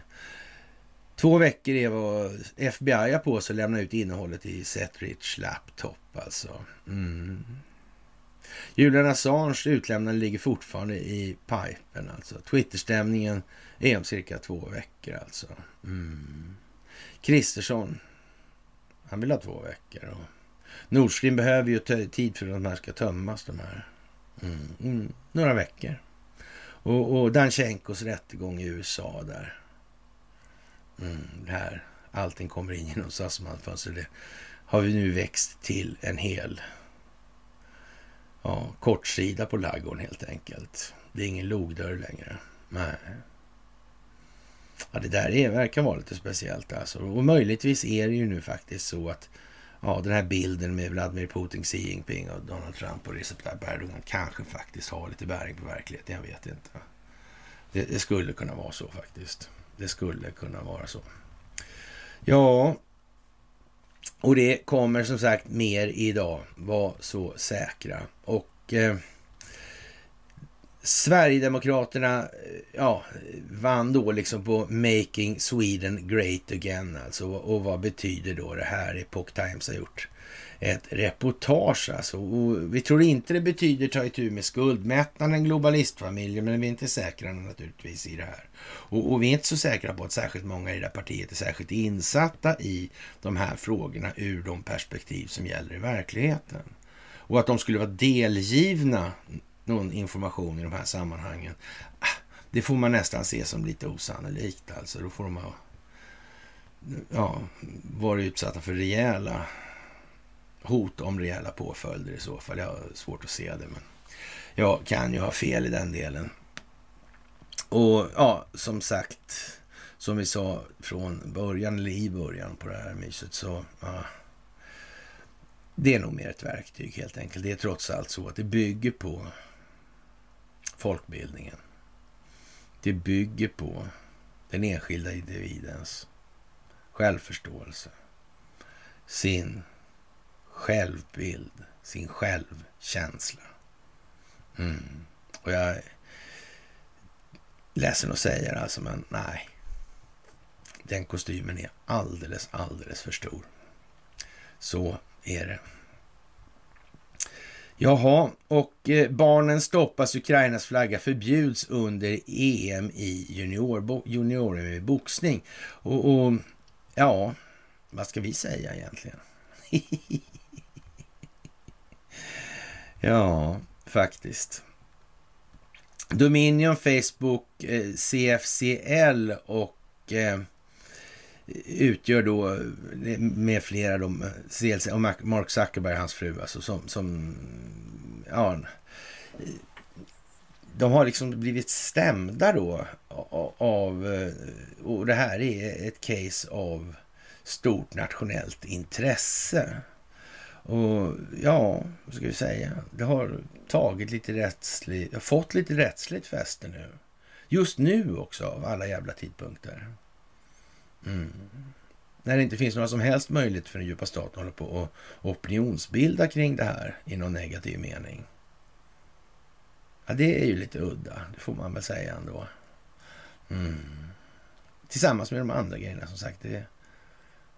Två 1.18 1.38
veckor 1.38 1.76
är 1.76 1.90
vad 1.90 2.44
FBI 2.58 2.92
har 3.12 3.20
på 3.20 3.42
sig 3.42 3.54
att 3.54 3.58
lämna 3.58 3.82
ut 3.82 3.94
innehållet 3.94 4.46
i 4.46 4.64
Setrich 4.64 5.38
laptop 5.38 5.98
alltså. 6.14 6.66
Mm. 6.88 7.46
Julian 8.76 9.06
Assange 9.06 9.64
utlämnande 9.66 10.20
ligger 10.20 10.40
fortfarande 10.40 10.96
i 10.96 11.38
pipen 11.46 12.10
alltså. 12.16 12.36
Twitterstämningen 12.42 13.44
är 13.80 13.98
om 13.98 14.04
cirka 14.04 14.38
två 14.38 14.70
veckor 14.70 15.16
alltså. 15.16 15.48
Mm. 15.84 16.56
Kristersson, 17.22 18.00
han 19.10 19.20
vill 19.20 19.32
ha 19.32 19.38
två 19.38 19.62
veckor. 19.62 20.10
Och 20.10 20.26
Nord 20.90 21.18
Stream 21.18 21.36
behöver 21.36 21.70
ju 21.70 21.80
tid 22.08 22.38
för 22.38 22.46
att 22.46 22.54
de 22.54 22.66
här 22.66 22.76
ska 22.76 22.94
tömmas 22.94 23.44
de 23.44 23.60
här. 23.60 23.88
Mm. 24.42 24.68
Mm. 24.84 25.14
Några 25.32 25.54
veckor. 25.54 25.96
Och, 26.64 27.22
och 27.22 27.32
Danchenkos 27.32 28.02
rättegång 28.02 28.60
i 28.60 28.66
USA 28.66 29.24
där. 29.28 29.60
Mm, 31.02 31.28
det 31.46 31.52
här, 31.52 31.84
allting 32.12 32.48
kommer 32.48 32.74
in 32.74 32.88
genom 32.88 33.12
SAS-fönster. 33.12 33.92
Det 33.92 34.08
har 34.66 34.82
vi 34.82 34.94
nu 34.94 35.12
växt 35.12 35.62
till 35.62 35.98
en 36.02 36.18
hel 36.18 36.62
ja, 38.42 38.76
kortsida 38.80 39.46
på 39.46 39.58
laggården 39.58 40.00
helt 40.00 40.24
enkelt. 40.24 40.94
Det 41.12 41.24
är 41.24 41.28
ingen 41.28 41.48
logdörr 41.48 41.96
längre. 41.96 42.38
Nej. 42.70 42.96
Ja, 44.92 45.00
det 45.00 45.08
där 45.08 45.30
är, 45.30 45.50
verkar 45.50 45.82
vara 45.82 45.98
lite 45.98 46.16
speciellt 46.16 46.74
alltså. 46.74 47.00
Och 47.00 47.26
möjligtvis 47.26 47.86
är 47.86 48.08
det 48.08 48.16
ju 48.16 48.26
nu 48.26 48.42
faktiskt 48.42 48.88
så 48.88 49.10
att 49.10 49.30
ja, 49.82 50.02
den 50.04 50.14
här 50.14 50.24
bilden 50.24 50.76
med 50.76 50.92
Vladimir 50.92 51.28
Putin, 51.28 51.64
Xi 51.64 51.78
Jinping 51.78 52.30
och 52.30 52.42
Donald 52.42 52.76
Trump 52.76 53.08
och 53.08 53.14
Recep 53.14 53.44
Tayyip 53.44 53.64
Erdogan 53.64 54.02
kanske 54.06 54.44
faktiskt 54.44 54.90
har 54.90 55.10
lite 55.10 55.26
bäring 55.26 55.56
på 55.56 55.66
verkligheten. 55.66 56.16
Jag 56.16 56.22
vet 56.22 56.46
inte. 56.46 56.70
Det, 57.72 57.84
det, 57.84 58.00
skulle 58.00 58.34
kunna 58.34 58.56
vara 58.56 58.72
så 58.72 58.88
faktiskt. 58.88 59.50
Det 59.78 59.88
skulle 59.88 60.32
kunna 60.32 60.62
vara 60.62 60.88
så. 60.88 61.00
Ja, 62.26 62.76
och 64.22 64.36
det 64.36 64.66
kommer 64.66 65.04
som 65.04 65.20
sagt 65.20 65.50
mer 65.50 65.88
idag. 65.88 66.40
Var 66.56 66.94
så 67.00 67.34
säkra. 67.38 68.02
Och 68.24 68.74
eh, 68.74 68.98
Sverigedemokraterna 70.88 72.22
eh, 72.22 72.28
ja, 72.72 73.04
vann 73.52 73.94
då 73.94 74.12
liksom 74.12 74.44
på 74.44 74.68
Making 74.70 75.40
Sweden 75.40 76.08
Great 76.08 76.52
Again. 76.52 76.98
Alltså, 77.06 77.28
och 77.28 77.64
vad 77.64 77.80
betyder 77.80 78.34
då 78.34 78.56
det 78.56 78.64
här? 78.64 78.96
Epoch 78.96 79.34
Times 79.34 79.68
har 79.68 79.76
gjort 79.76 80.08
ett 80.60 80.84
reportage. 80.90 81.90
Alltså. 81.96 82.18
Och 82.18 82.76
vi 82.76 82.82
tror 82.82 83.02
inte 83.02 83.34
det 83.34 83.42
betyder 83.42 83.88
ta 83.88 84.06
itu 84.06 84.32
med 84.32 84.46
skuldmättnaden, 84.46 85.44
globalistfamiljen, 85.44 86.46
men 86.46 86.62
vi 86.62 86.68
är 86.68 86.72
inte 86.72 86.88
säkra 86.88 87.34
naturligtvis 87.34 88.08
i 88.08 88.16
det 88.16 88.24
här. 88.24 88.44
Och, 88.70 89.12
och, 89.12 89.24
vi 89.24 89.28
är 89.28 89.32
inte 89.32 89.48
så 89.48 89.58
säkra 89.58 89.94
på 89.94 90.04
att 90.04 90.12
särskilt 90.12 90.46
många 90.46 90.74
i 90.74 90.80
det 90.80 90.86
här 90.86 90.94
partiet 90.94 91.32
är 91.32 91.36
särskilt 91.36 91.72
insatta 91.72 92.60
i 92.60 92.90
de 93.22 93.38
här 93.38 93.56
frågorna 93.56 94.12
ur 94.16 94.44
de 94.44 94.64
perspektiv 94.64 95.28
som 95.28 95.46
gäller 95.46 95.76
i 95.76 95.80
verkligheten. 95.80 96.64
Och 97.30 97.40
att 97.40 97.48
de 97.48 97.60
skulle 97.60 97.78
vara 97.78 97.90
delgivna 97.90 99.12
någon 99.68 99.92
information 99.92 100.60
i 100.60 100.64
de 100.64 100.72
här 100.72 100.86
sammanhangen, 100.86 101.54
ah, 102.00 102.22
det 102.52 102.62
får 102.62 102.76
man 102.76 102.92
nästan 102.92 103.26
se 103.26 103.46
som 103.46 103.66
lite 103.66 103.88
osannolikt. 103.88 104.72
Alltså, 104.78 105.00
då 105.00 105.10
får 105.10 105.24
de 105.24 105.38
ha 105.38 105.54
ja, 107.10 107.42
varit 108.00 108.26
utsatta 108.26 108.62
för 108.62 108.74
rejäla 108.74 109.46
hot 110.62 111.02
om 111.02 111.20
rejäla 111.20 111.52
påföljder 111.52 112.12
i 112.14 112.20
så 112.20 112.40
fall. 112.40 112.58
Jag 112.58 112.66
har 112.66 112.84
svårt 112.94 113.24
att 113.24 113.30
se 113.30 113.56
det, 113.56 113.68
men 113.68 113.82
jag 114.56 114.86
kan 114.86 115.14
ju 115.14 115.20
ha 115.20 115.32
fel 115.32 115.66
i 115.66 115.70
den 115.70 115.92
delen. 115.92 116.30
Och 117.70 118.08
ja, 118.16 118.46
som 118.54 118.82
sagt, 118.82 119.58
som 119.98 120.18
vi 120.18 120.26
sa 120.26 120.62
från 120.80 121.22
början, 121.34 121.80
eller 121.80 121.92
i 121.92 122.10
början 122.10 122.56
på 122.56 122.68
det 122.68 122.78
här 122.78 122.94
myset, 122.94 123.34
så 123.34 123.66
ja, 123.80 124.04
det 125.76 125.96
är 125.96 126.00
nog 126.00 126.14
mer 126.14 126.30
ett 126.30 126.44
verktyg 126.44 126.94
helt 126.94 127.18
enkelt. 127.18 127.44
Det 127.44 127.52
är 127.52 127.56
trots 127.56 127.90
allt 127.90 128.10
så 128.10 128.28
att 128.28 128.36
det 128.36 128.44
bygger 128.44 128.92
på 128.92 129.28
folkbildningen. 130.78 131.58
Det 132.82 132.94
bygger 132.94 133.48
på 133.48 133.88
den 134.50 134.64
enskilda 134.64 135.14
individens 135.14 136.08
självförståelse, 136.92 137.90
sin 139.06 139.64
självbild, 140.46 141.52
sin 141.84 142.08
självkänsla. 142.08 143.42
Mm. 144.58 145.06
Och 145.42 145.52
jag 145.52 145.70
är 145.70 145.84
ledsen 147.74 148.12
att 148.12 148.20
säga 148.20 148.54
det 148.54 148.62
alltså, 148.62 148.82
men 148.82 149.06
nej. 149.10 149.50
Den 150.84 151.06
kostymen 151.06 151.58
är 151.58 151.72
alldeles, 151.86 152.50
alldeles 152.52 153.02
för 153.02 153.12
stor. 153.12 153.46
Så 154.60 155.00
är 155.24 155.48
det. 155.48 155.60
Jaha, 157.80 158.32
och 158.48 158.90
eh, 158.90 159.12
barnen 159.12 159.62
stoppas, 159.62 160.16
Ukrainas 160.16 160.66
flagga 160.66 161.00
förbjuds 161.00 161.70
under 161.70 162.20
EM 162.28 162.92
i 162.96 163.26
junior, 163.30 164.02
junior 164.06 164.60
i 164.60 164.82
boxning. 164.82 165.44
Och, 165.60 166.06
och 166.06 166.34
ja, 166.96 167.36
vad 167.90 168.08
ska 168.08 168.22
vi 168.22 168.34
säga 168.34 168.76
egentligen? 168.76 169.20
ja, 173.00 173.60
faktiskt. 173.86 174.64
Dominion, 176.10 176.76
Facebook, 176.76 177.64
eh, 177.64 177.94
CFCL 177.94 179.32
och 179.46 180.14
eh, 180.14 180.40
utgör 181.66 182.24
då 182.24 182.54
eh, 182.54 183.20
med 183.20 183.64
flera 183.64 183.98
de, 183.98 184.26
CLC 184.50 184.88
och 184.88 185.02
Mark 185.22 185.50
Zuckerberg, 185.50 185.96
hans 185.96 186.14
fru, 186.14 186.42
alltså 186.42 186.62
som, 186.62 186.88
som 186.88 187.36
ja, 188.30 188.54
eh, 188.54 188.60
de 190.78 190.92
har 190.92 191.06
liksom 191.06 191.40
blivit 191.40 191.70
stämda 191.70 192.54
då 192.54 192.86
av, 193.58 194.14
eh, 194.14 194.34
och 194.86 195.06
det 195.06 195.14
här 195.14 195.40
är 195.42 195.88
ett 195.88 196.02
case 196.02 196.50
av 196.50 196.96
stort 197.44 197.96
nationellt 197.96 198.66
intresse. 198.66 199.78
Och 200.64 201.14
ja, 201.44 201.84
vad 202.06 202.16
ska 202.16 202.26
vi 202.26 202.34
säga? 202.34 202.72
Det 202.92 203.04
har 203.04 203.40
tagit 203.68 204.12
lite 204.12 204.34
rättsligt, 204.34 205.24
fått 205.24 205.54
lite 205.54 205.78
rättsligt 205.78 206.28
fäste 206.28 206.68
nu. 206.68 206.88
Just 207.50 207.78
nu 207.78 208.18
också, 208.18 208.46
av 208.46 208.66
alla 208.66 208.88
jävla 208.88 209.14
tidpunkter. 209.14 209.88
Mm. 211.08 211.34
När 212.24 212.38
det 212.38 212.44
inte 212.44 212.58
finns 212.58 212.76
några 212.76 212.88
som 212.88 213.00
helst 213.00 213.30
möjlighet 213.30 213.70
för 213.70 213.80
den 213.80 213.88
djupa 213.88 214.06
staten 214.06 214.30
att 214.30 214.36
hålla 214.36 214.52
på 214.52 214.66
och 214.66 215.32
opinionsbilda 215.32 216.28
kring 216.28 216.56
det 216.56 216.64
här 216.64 216.98
i 217.06 217.18
någon 217.18 217.34
negativ 217.34 217.80
mening. 217.80 218.24
Ja, 220.06 220.14
det 220.14 220.42
är 220.42 220.46
ju 220.46 220.56
lite 220.56 220.80
udda, 220.80 221.22
det 221.34 221.40
får 221.40 221.54
man 221.54 221.74
väl 221.74 221.84
säga 221.84 222.16
ändå. 222.16 222.48
Mm. 223.50 223.78
Tillsammans 224.88 225.32
med 225.32 225.42
de 225.42 225.50
andra 225.52 225.78
grejerna 225.78 226.08
som 226.08 226.18
sagt. 226.18 226.42
Det, 226.42 226.64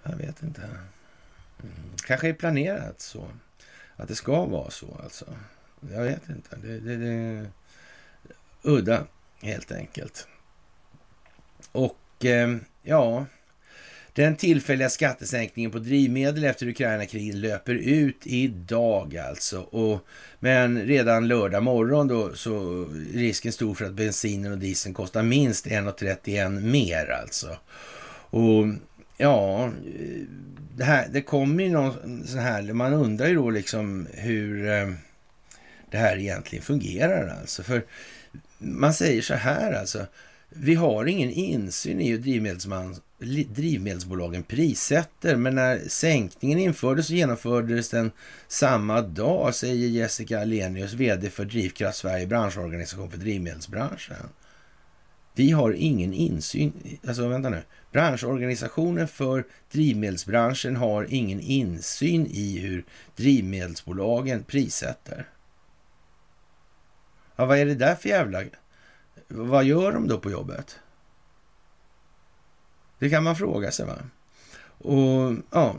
jag 0.04 0.16
vet 0.16 0.44
inte. 0.44 0.62
Mm. 0.62 1.74
Kanske 2.06 2.30
är 2.30 2.34
planerat 2.34 3.02
så. 3.02 3.32
Att 3.96 4.08
det 4.08 4.16
ska 4.16 4.46
vara 4.46 4.72
så 4.72 5.00
alltså. 5.04 5.26
Jag 5.92 6.04
vet 6.04 6.30
inte. 6.30 6.56
Det, 6.56 6.80
det, 6.80 6.96
det 6.96 7.48
udda 8.62 9.08
helt 9.42 9.72
enkelt. 9.72 10.28
Och 11.72 12.26
eh, 12.26 12.58
ja, 12.82 13.26
den 14.14 14.36
tillfälliga 14.36 14.90
skattesänkningen 14.90 15.72
på 15.72 15.80
drivmedel 15.80 16.44
efter 16.44 16.68
Ukraina-kriget 16.68 17.36
löper 17.36 17.76
ut 17.76 18.22
idag 18.23 19.18
alltså. 19.18 19.60
Och, 19.60 20.07
men 20.40 20.81
redan 20.81 21.27
lördag 21.27 21.64
morgon 21.64 22.07
då 22.07 22.34
så 22.36 22.81
är 22.81 23.18
risken 23.18 23.52
stor 23.52 23.73
för 23.73 23.86
att 23.86 23.94
bensinen 23.94 24.52
och 24.52 24.57
dieseln 24.57 24.94
kostar 24.94 25.23
minst 25.23 25.65
1,31 25.65 26.60
mer 26.61 27.11
alltså. 27.22 27.57
Och 28.31 28.68
ja, 29.18 29.69
det, 30.76 30.84
här, 30.84 31.07
det 31.11 31.22
kommer 31.22 31.64
ju 31.64 31.69
någon 31.69 32.23
sån 32.27 32.40
här, 32.40 32.73
man 32.73 32.94
undrar 32.94 33.27
ju 33.27 33.36
då 33.36 33.49
liksom 33.49 34.07
hur 34.14 34.68
eh, 34.68 34.90
det 35.91 35.98
här 35.98 36.18
egentligen 36.18 36.64
fungerar 36.64 37.38
alltså. 37.41 37.64
För 37.64 37.86
man 38.57 38.94
säger 38.94 39.22
så 39.22 39.34
här 39.34 39.73
alltså, 39.73 40.06
vi 40.49 40.76
har 40.76 41.06
ingen 41.06 41.30
insyn 41.30 42.02
i 42.02 42.10
hur 42.10 42.18
drivmedelsbolagen 43.50 44.44
prissätter, 44.44 45.36
men 45.36 45.56
när 45.56 45.80
sänkningen 45.88 46.60
infördes 46.60 47.08
så 47.08 47.14
genomfördes 47.14 47.90
den 47.90 48.12
samma 48.48 49.02
dag, 49.02 49.56
säger 49.56 49.88
Jessica 49.88 50.41
Alenius, 50.41 50.94
vd 50.94 51.30
för 51.30 51.46
Drivkraft 51.46 51.98
Sverige, 51.98 52.28
branschorganisation 52.28 53.12
för 53.12 53.18
drivmedelsbranschen. 53.18 54.30
Vi 55.36 55.52
har 55.52 55.72
ingen 55.72 56.14
insyn, 56.14 56.98
alltså 57.08 57.28
vänta 57.28 57.50
nu, 57.50 57.62
branschorganisationen 57.91 59.08
för 59.08 59.46
drivmedelsbranschen 59.72 60.76
har 60.76 61.08
ingen 61.10 61.40
insyn 61.40 62.28
i 62.28 62.60
hur 62.60 62.86
drivmedelsbolagen 63.16 64.44
prissätter. 64.44 65.30
Ja, 67.36 67.46
vad 67.46 67.58
är 67.58 67.66
det 67.66 67.76
där 67.76 67.96
för 67.96 68.10
jävla 68.10 68.44
vad 69.28 69.64
gör 69.64 69.91
de 69.91 70.08
då 70.08 70.18
på 70.18 70.32
jobbet? 70.32 70.80
Det 73.00 73.10
kan 73.10 73.24
man 73.24 73.36
fråga 73.36 73.72
sig. 73.72 73.86
va? 73.86 73.96
Och 74.78 75.36
ja, 75.52 75.76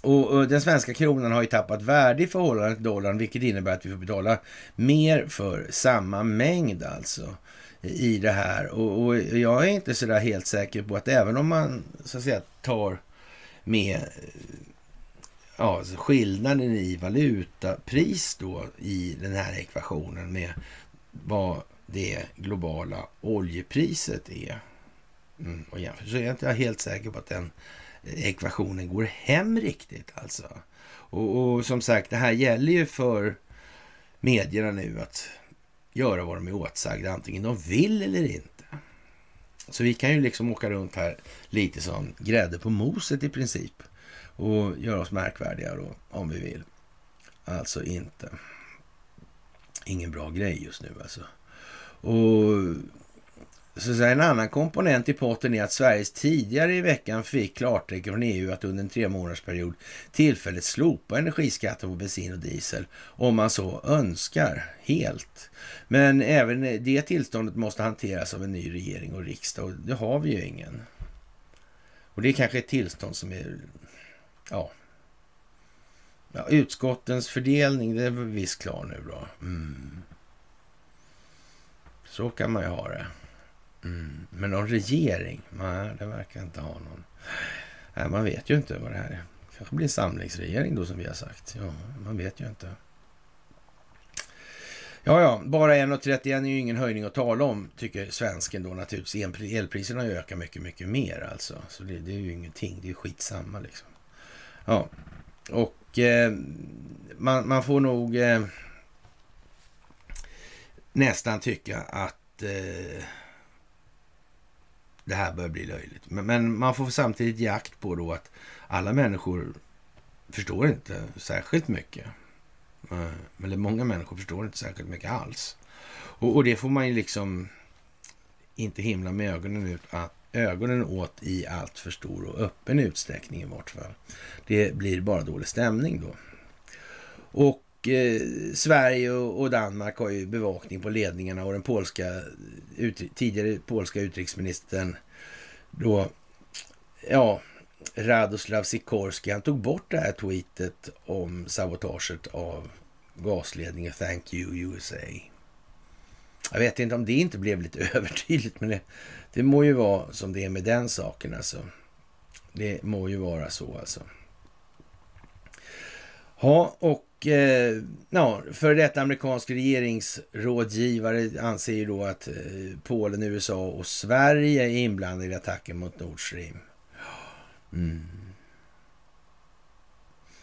Och, 0.00 0.26
och, 0.26 0.48
den 0.48 0.60
svenska 0.60 0.94
kronan 0.94 1.32
har 1.32 1.40
ju 1.42 1.48
tappat 1.48 1.82
värde 1.82 2.22
i 2.22 2.26
förhållande 2.26 2.74
till 2.74 2.84
dollarn, 2.84 3.18
vilket 3.18 3.42
innebär 3.42 3.72
att 3.72 3.86
vi 3.86 3.90
får 3.90 3.96
betala 3.96 4.38
mer 4.76 5.26
för 5.26 5.66
samma 5.70 6.22
mängd 6.22 6.82
alltså 6.82 7.36
i 7.82 8.18
det 8.18 8.32
här. 8.32 8.66
Och, 8.66 9.04
och 9.04 9.18
jag 9.18 9.64
är 9.64 9.68
inte 9.68 9.94
så 9.94 10.06
där 10.06 10.20
helt 10.20 10.46
säker 10.46 10.82
på 10.82 10.96
att 10.96 11.08
även 11.08 11.36
om 11.36 11.48
man 11.48 11.82
så 12.04 12.18
att 12.18 12.24
säga 12.24 12.40
tar 12.62 12.98
med 13.64 14.00
ja, 15.56 15.78
alltså 15.78 15.96
skillnaden 15.96 16.76
i 16.76 16.96
valutapris 16.96 18.36
då 18.40 18.64
i 18.78 19.16
den 19.20 19.32
här 19.32 19.58
ekvationen 19.58 20.32
med 20.32 20.52
vad 21.10 21.62
det 21.86 22.22
globala 22.36 23.06
oljepriset 23.20 24.28
är. 24.28 24.60
Mm, 25.40 25.64
och 25.70 25.80
jämför, 25.80 26.06
så 26.06 26.16
är 26.16 26.22
jag 26.22 26.32
inte 26.32 26.52
helt 26.52 26.80
säker 26.80 27.10
på 27.10 27.18
att 27.18 27.26
den 27.26 27.50
eh, 28.02 28.28
ekvationen 28.28 28.88
går 28.88 29.02
hem 29.02 29.60
riktigt 29.60 30.12
alltså. 30.14 30.48
Och, 30.90 31.54
och, 31.54 31.66
som 31.66 31.80
sagt, 31.80 32.10
det 32.10 32.16
här 32.16 32.32
gäller 32.32 32.72
ju 32.72 32.86
för 32.86 33.36
medierna 34.20 34.70
nu 34.70 35.00
att 35.00 35.28
göra 35.92 36.24
vad 36.24 36.36
de 36.36 36.48
är 36.48 36.54
åtsagda, 36.54 37.12
antingen 37.12 37.42
de 37.42 37.56
vill 37.56 38.02
eller 38.02 38.24
inte. 38.26 38.64
Så 39.68 39.82
vi 39.82 39.94
kan 39.94 40.12
ju 40.12 40.20
liksom 40.20 40.52
åka 40.52 40.70
runt 40.70 40.94
här 40.94 41.16
lite 41.48 41.80
som 41.80 42.14
grädde 42.18 42.58
på 42.58 42.70
moset 42.70 43.22
i 43.22 43.28
princip 43.28 43.82
och 44.36 44.78
göra 44.78 45.00
oss 45.00 45.10
märkvärdiga 45.10 45.74
då, 45.74 45.94
om 46.10 46.28
vi 46.28 46.40
vill. 46.40 46.62
Alltså 47.44 47.84
inte. 47.84 48.30
Ingen 49.84 50.10
bra 50.10 50.30
grej 50.30 50.64
just 50.64 50.82
nu 50.82 50.88
alltså. 51.02 51.20
Och 52.00 52.74
så 53.78 53.90
att 53.90 54.00
en 54.00 54.20
annan 54.20 54.48
komponent 54.48 55.08
i 55.08 55.12
potten 55.12 55.54
är 55.54 55.62
att 55.62 55.72
Sveriges 55.72 56.10
tidigare 56.10 56.74
i 56.74 56.80
veckan 56.80 57.24
fick 57.24 57.56
klartecken 57.56 58.12
från 58.12 58.22
EU 58.22 58.52
att 58.52 58.64
under 58.64 58.82
en 58.82 58.88
tre 58.88 59.08
månadersperiod 59.08 59.74
tillfälligt 60.12 60.64
slopa 60.64 61.18
energiskatten 61.18 61.90
på 61.90 61.94
bensin 61.96 62.32
och 62.32 62.38
diesel 62.38 62.86
om 62.94 63.36
man 63.36 63.50
så 63.50 63.82
önskar 63.84 64.64
helt. 64.80 65.50
Men 65.88 66.22
även 66.22 66.84
det 66.84 67.02
tillståndet 67.02 67.56
måste 67.56 67.82
hanteras 67.82 68.34
av 68.34 68.44
en 68.44 68.52
ny 68.52 68.72
regering 68.72 69.14
och 69.14 69.24
riksdag 69.24 69.64
och 69.64 69.72
det 69.72 69.94
har 69.94 70.18
vi 70.18 70.30
ju 70.30 70.44
ingen. 70.44 70.82
Och 72.14 72.22
det 72.22 72.28
är 72.28 72.32
kanske 72.32 72.58
ett 72.58 72.68
tillstånd 72.68 73.16
som 73.16 73.32
är, 73.32 73.58
ja, 74.50 74.70
ja 76.32 76.48
utskottens 76.48 77.28
fördelning, 77.28 77.96
det 77.96 78.04
är 78.04 78.10
visst 78.10 78.62
klar 78.62 78.84
nu 78.84 79.10
då. 79.10 79.46
Mm. 79.46 80.02
Så 82.04 82.30
kan 82.30 82.52
man 82.52 82.62
ju 82.62 82.68
ha 82.68 82.88
det. 82.88 83.06
Mm. 83.84 84.26
Men 84.30 84.50
någon 84.50 84.68
regering? 84.68 85.42
Nej, 85.50 85.90
det 85.98 86.06
verkar 86.06 86.42
inte 86.42 86.60
ha 86.60 86.72
någon. 86.72 87.04
Nej, 87.94 88.08
man 88.08 88.24
vet 88.24 88.50
ju 88.50 88.56
inte 88.56 88.78
vad 88.78 88.92
det 88.92 88.98
här 88.98 89.10
är. 89.10 89.24
Det 89.50 89.56
kanske 89.56 89.76
blir 89.76 89.84
en 89.84 89.90
samlingsregering 89.90 90.74
då 90.74 90.86
som 90.86 90.98
vi 90.98 91.06
har 91.06 91.14
sagt. 91.14 91.56
Ja, 91.58 91.72
man 92.04 92.16
vet 92.16 92.40
ju 92.40 92.46
inte. 92.46 92.70
Ja, 95.08 95.20
ja, 95.20 95.42
bara 95.44 95.74
1,31 95.74 96.44
är 96.44 96.48
ju 96.48 96.58
ingen 96.58 96.76
höjning 96.76 97.04
att 97.04 97.14
tala 97.14 97.44
om, 97.44 97.70
tycker 97.76 98.10
svensken 98.10 98.62
då 98.62 98.74
naturligtvis. 98.74 99.52
Elpriserna 99.52 100.00
har 100.00 100.08
ju 100.08 100.16
ökat 100.16 100.38
mycket, 100.38 100.62
mycket 100.62 100.88
mer 100.88 101.28
alltså. 101.32 101.62
Så 101.68 101.82
det, 101.82 101.98
det 101.98 102.12
är 102.12 102.18
ju 102.18 102.32
ingenting, 102.32 102.78
det 102.80 102.86
är 102.86 102.88
ju 102.88 102.94
skitsamma 102.94 103.60
liksom. 103.60 103.88
Ja, 104.64 104.88
och 105.50 105.98
eh, 105.98 106.32
man, 107.18 107.48
man, 107.48 107.62
får 107.62 107.80
nog 107.80 108.16
eh, 108.16 108.44
nästan 110.92 111.40
tycka 111.40 111.78
att 111.78 112.42
eh, 112.42 113.04
det 115.08 115.14
här 115.14 115.32
börjar 115.32 115.48
bli 115.48 115.66
löjligt. 115.66 116.10
Men, 116.10 116.26
men, 116.26 116.58
man 116.58 116.74
får 116.74 116.90
samtidigt 116.90 117.38
jakt 117.38 117.80
på 117.80 117.94
då 117.94 118.12
att 118.12 118.30
alla 118.66 118.92
människor 118.92 119.54
förstår 120.28 120.68
inte 120.68 121.04
särskilt 121.16 121.68
mycket. 121.68 122.06
Eh, 122.90 123.44
eller 123.44 123.56
många 123.56 123.84
människor 123.84 124.16
förstår 124.16 124.44
inte 124.44 124.58
särskilt 124.58 124.88
mycket 124.88 125.10
alls. 125.10 125.56
Och, 125.92 126.36
och 126.36 126.44
det 126.44 126.56
får 126.56 126.68
man 126.68 126.88
ju 126.88 126.94
liksom 126.94 127.48
inte 128.54 128.82
himla 128.82 129.12
med 129.12 129.34
ögonen, 129.34 129.66
ut, 129.66 129.82
ögonen 130.32 130.84
åt 130.84 131.22
i 131.22 131.46
allt 131.46 131.78
för 131.78 131.90
stor 131.90 132.24
och 132.24 132.40
öppen 132.40 132.78
utsträckning 132.78 133.42
i 133.42 133.46
vart 133.46 133.70
fall. 133.70 133.94
Det 134.46 134.74
blir 134.74 135.00
bara 135.00 135.22
dålig 135.22 135.48
stämning 135.48 136.00
då. 136.00 136.14
Och 137.40 137.62
Eh, 137.86 138.22
Sverige 138.54 139.10
och, 139.10 139.50
Danmark 139.50 139.96
har 139.96 140.10
ju 140.10 140.26
bevakning 140.26 140.80
på 140.80 140.88
ledningarna 140.88 141.44
och 141.44 141.52
den 141.52 141.62
polska, 141.62 142.22
ut, 142.76 143.02
tidigare 143.14 143.58
polska 143.66 144.00
utrikesministern 144.00 144.96
då, 145.70 146.08
ja, 147.08 147.40
Radoslav 147.94 148.62
Sikorski, 148.62 149.30
han 149.30 149.42
tog 149.42 149.58
bort 149.58 149.84
det 149.88 149.98
här 149.98 150.12
tweetet 150.12 150.88
om 151.06 151.44
sabotaget 151.48 152.26
av 152.26 152.68
gasledningen 153.14 153.92
Thank 153.92 154.34
you 154.34 154.56
USA. 154.56 154.96
Jag 156.52 156.58
vet 156.58 156.78
inte 156.78 156.94
om 156.94 157.04
det 157.04 157.12
inte 157.12 157.38
blev 157.38 157.62
lite 157.62 157.78
övertydligt, 157.94 158.60
men 158.60 158.70
det, 158.70 158.80
det 159.32 159.42
må 159.42 159.64
ju 159.64 159.72
vara 159.72 160.12
som 160.12 160.32
det 160.32 160.44
är 160.44 160.48
med 160.48 160.64
den 160.64 160.88
saken 160.88 161.34
alltså. 161.34 161.58
Det 162.52 162.82
må 162.82 163.08
ju 163.08 163.16
vara 163.16 163.50
så 163.50 163.78
alltså. 163.78 164.00
Ja, 166.40 166.76
och 166.78 167.26
eh, 167.26 167.82
ja, 168.10 168.42
för 168.52 168.74
detta 168.74 169.02
amerikansk 169.02 169.50
regeringsrådgivare 169.50 171.40
anser 171.40 171.72
ju 171.72 171.84
då 171.84 172.04
att 172.04 172.28
eh, 172.28 172.34
Polen, 172.82 173.22
USA 173.22 173.66
och 173.66 173.86
Sverige 173.86 174.62
är 174.62 174.68
inblandade 174.68 175.32
i 175.32 175.34
attacken 175.34 175.78
mot 175.78 176.00
Nord 176.00 176.26
Stream. 176.28 176.58
Mm. 177.72 178.08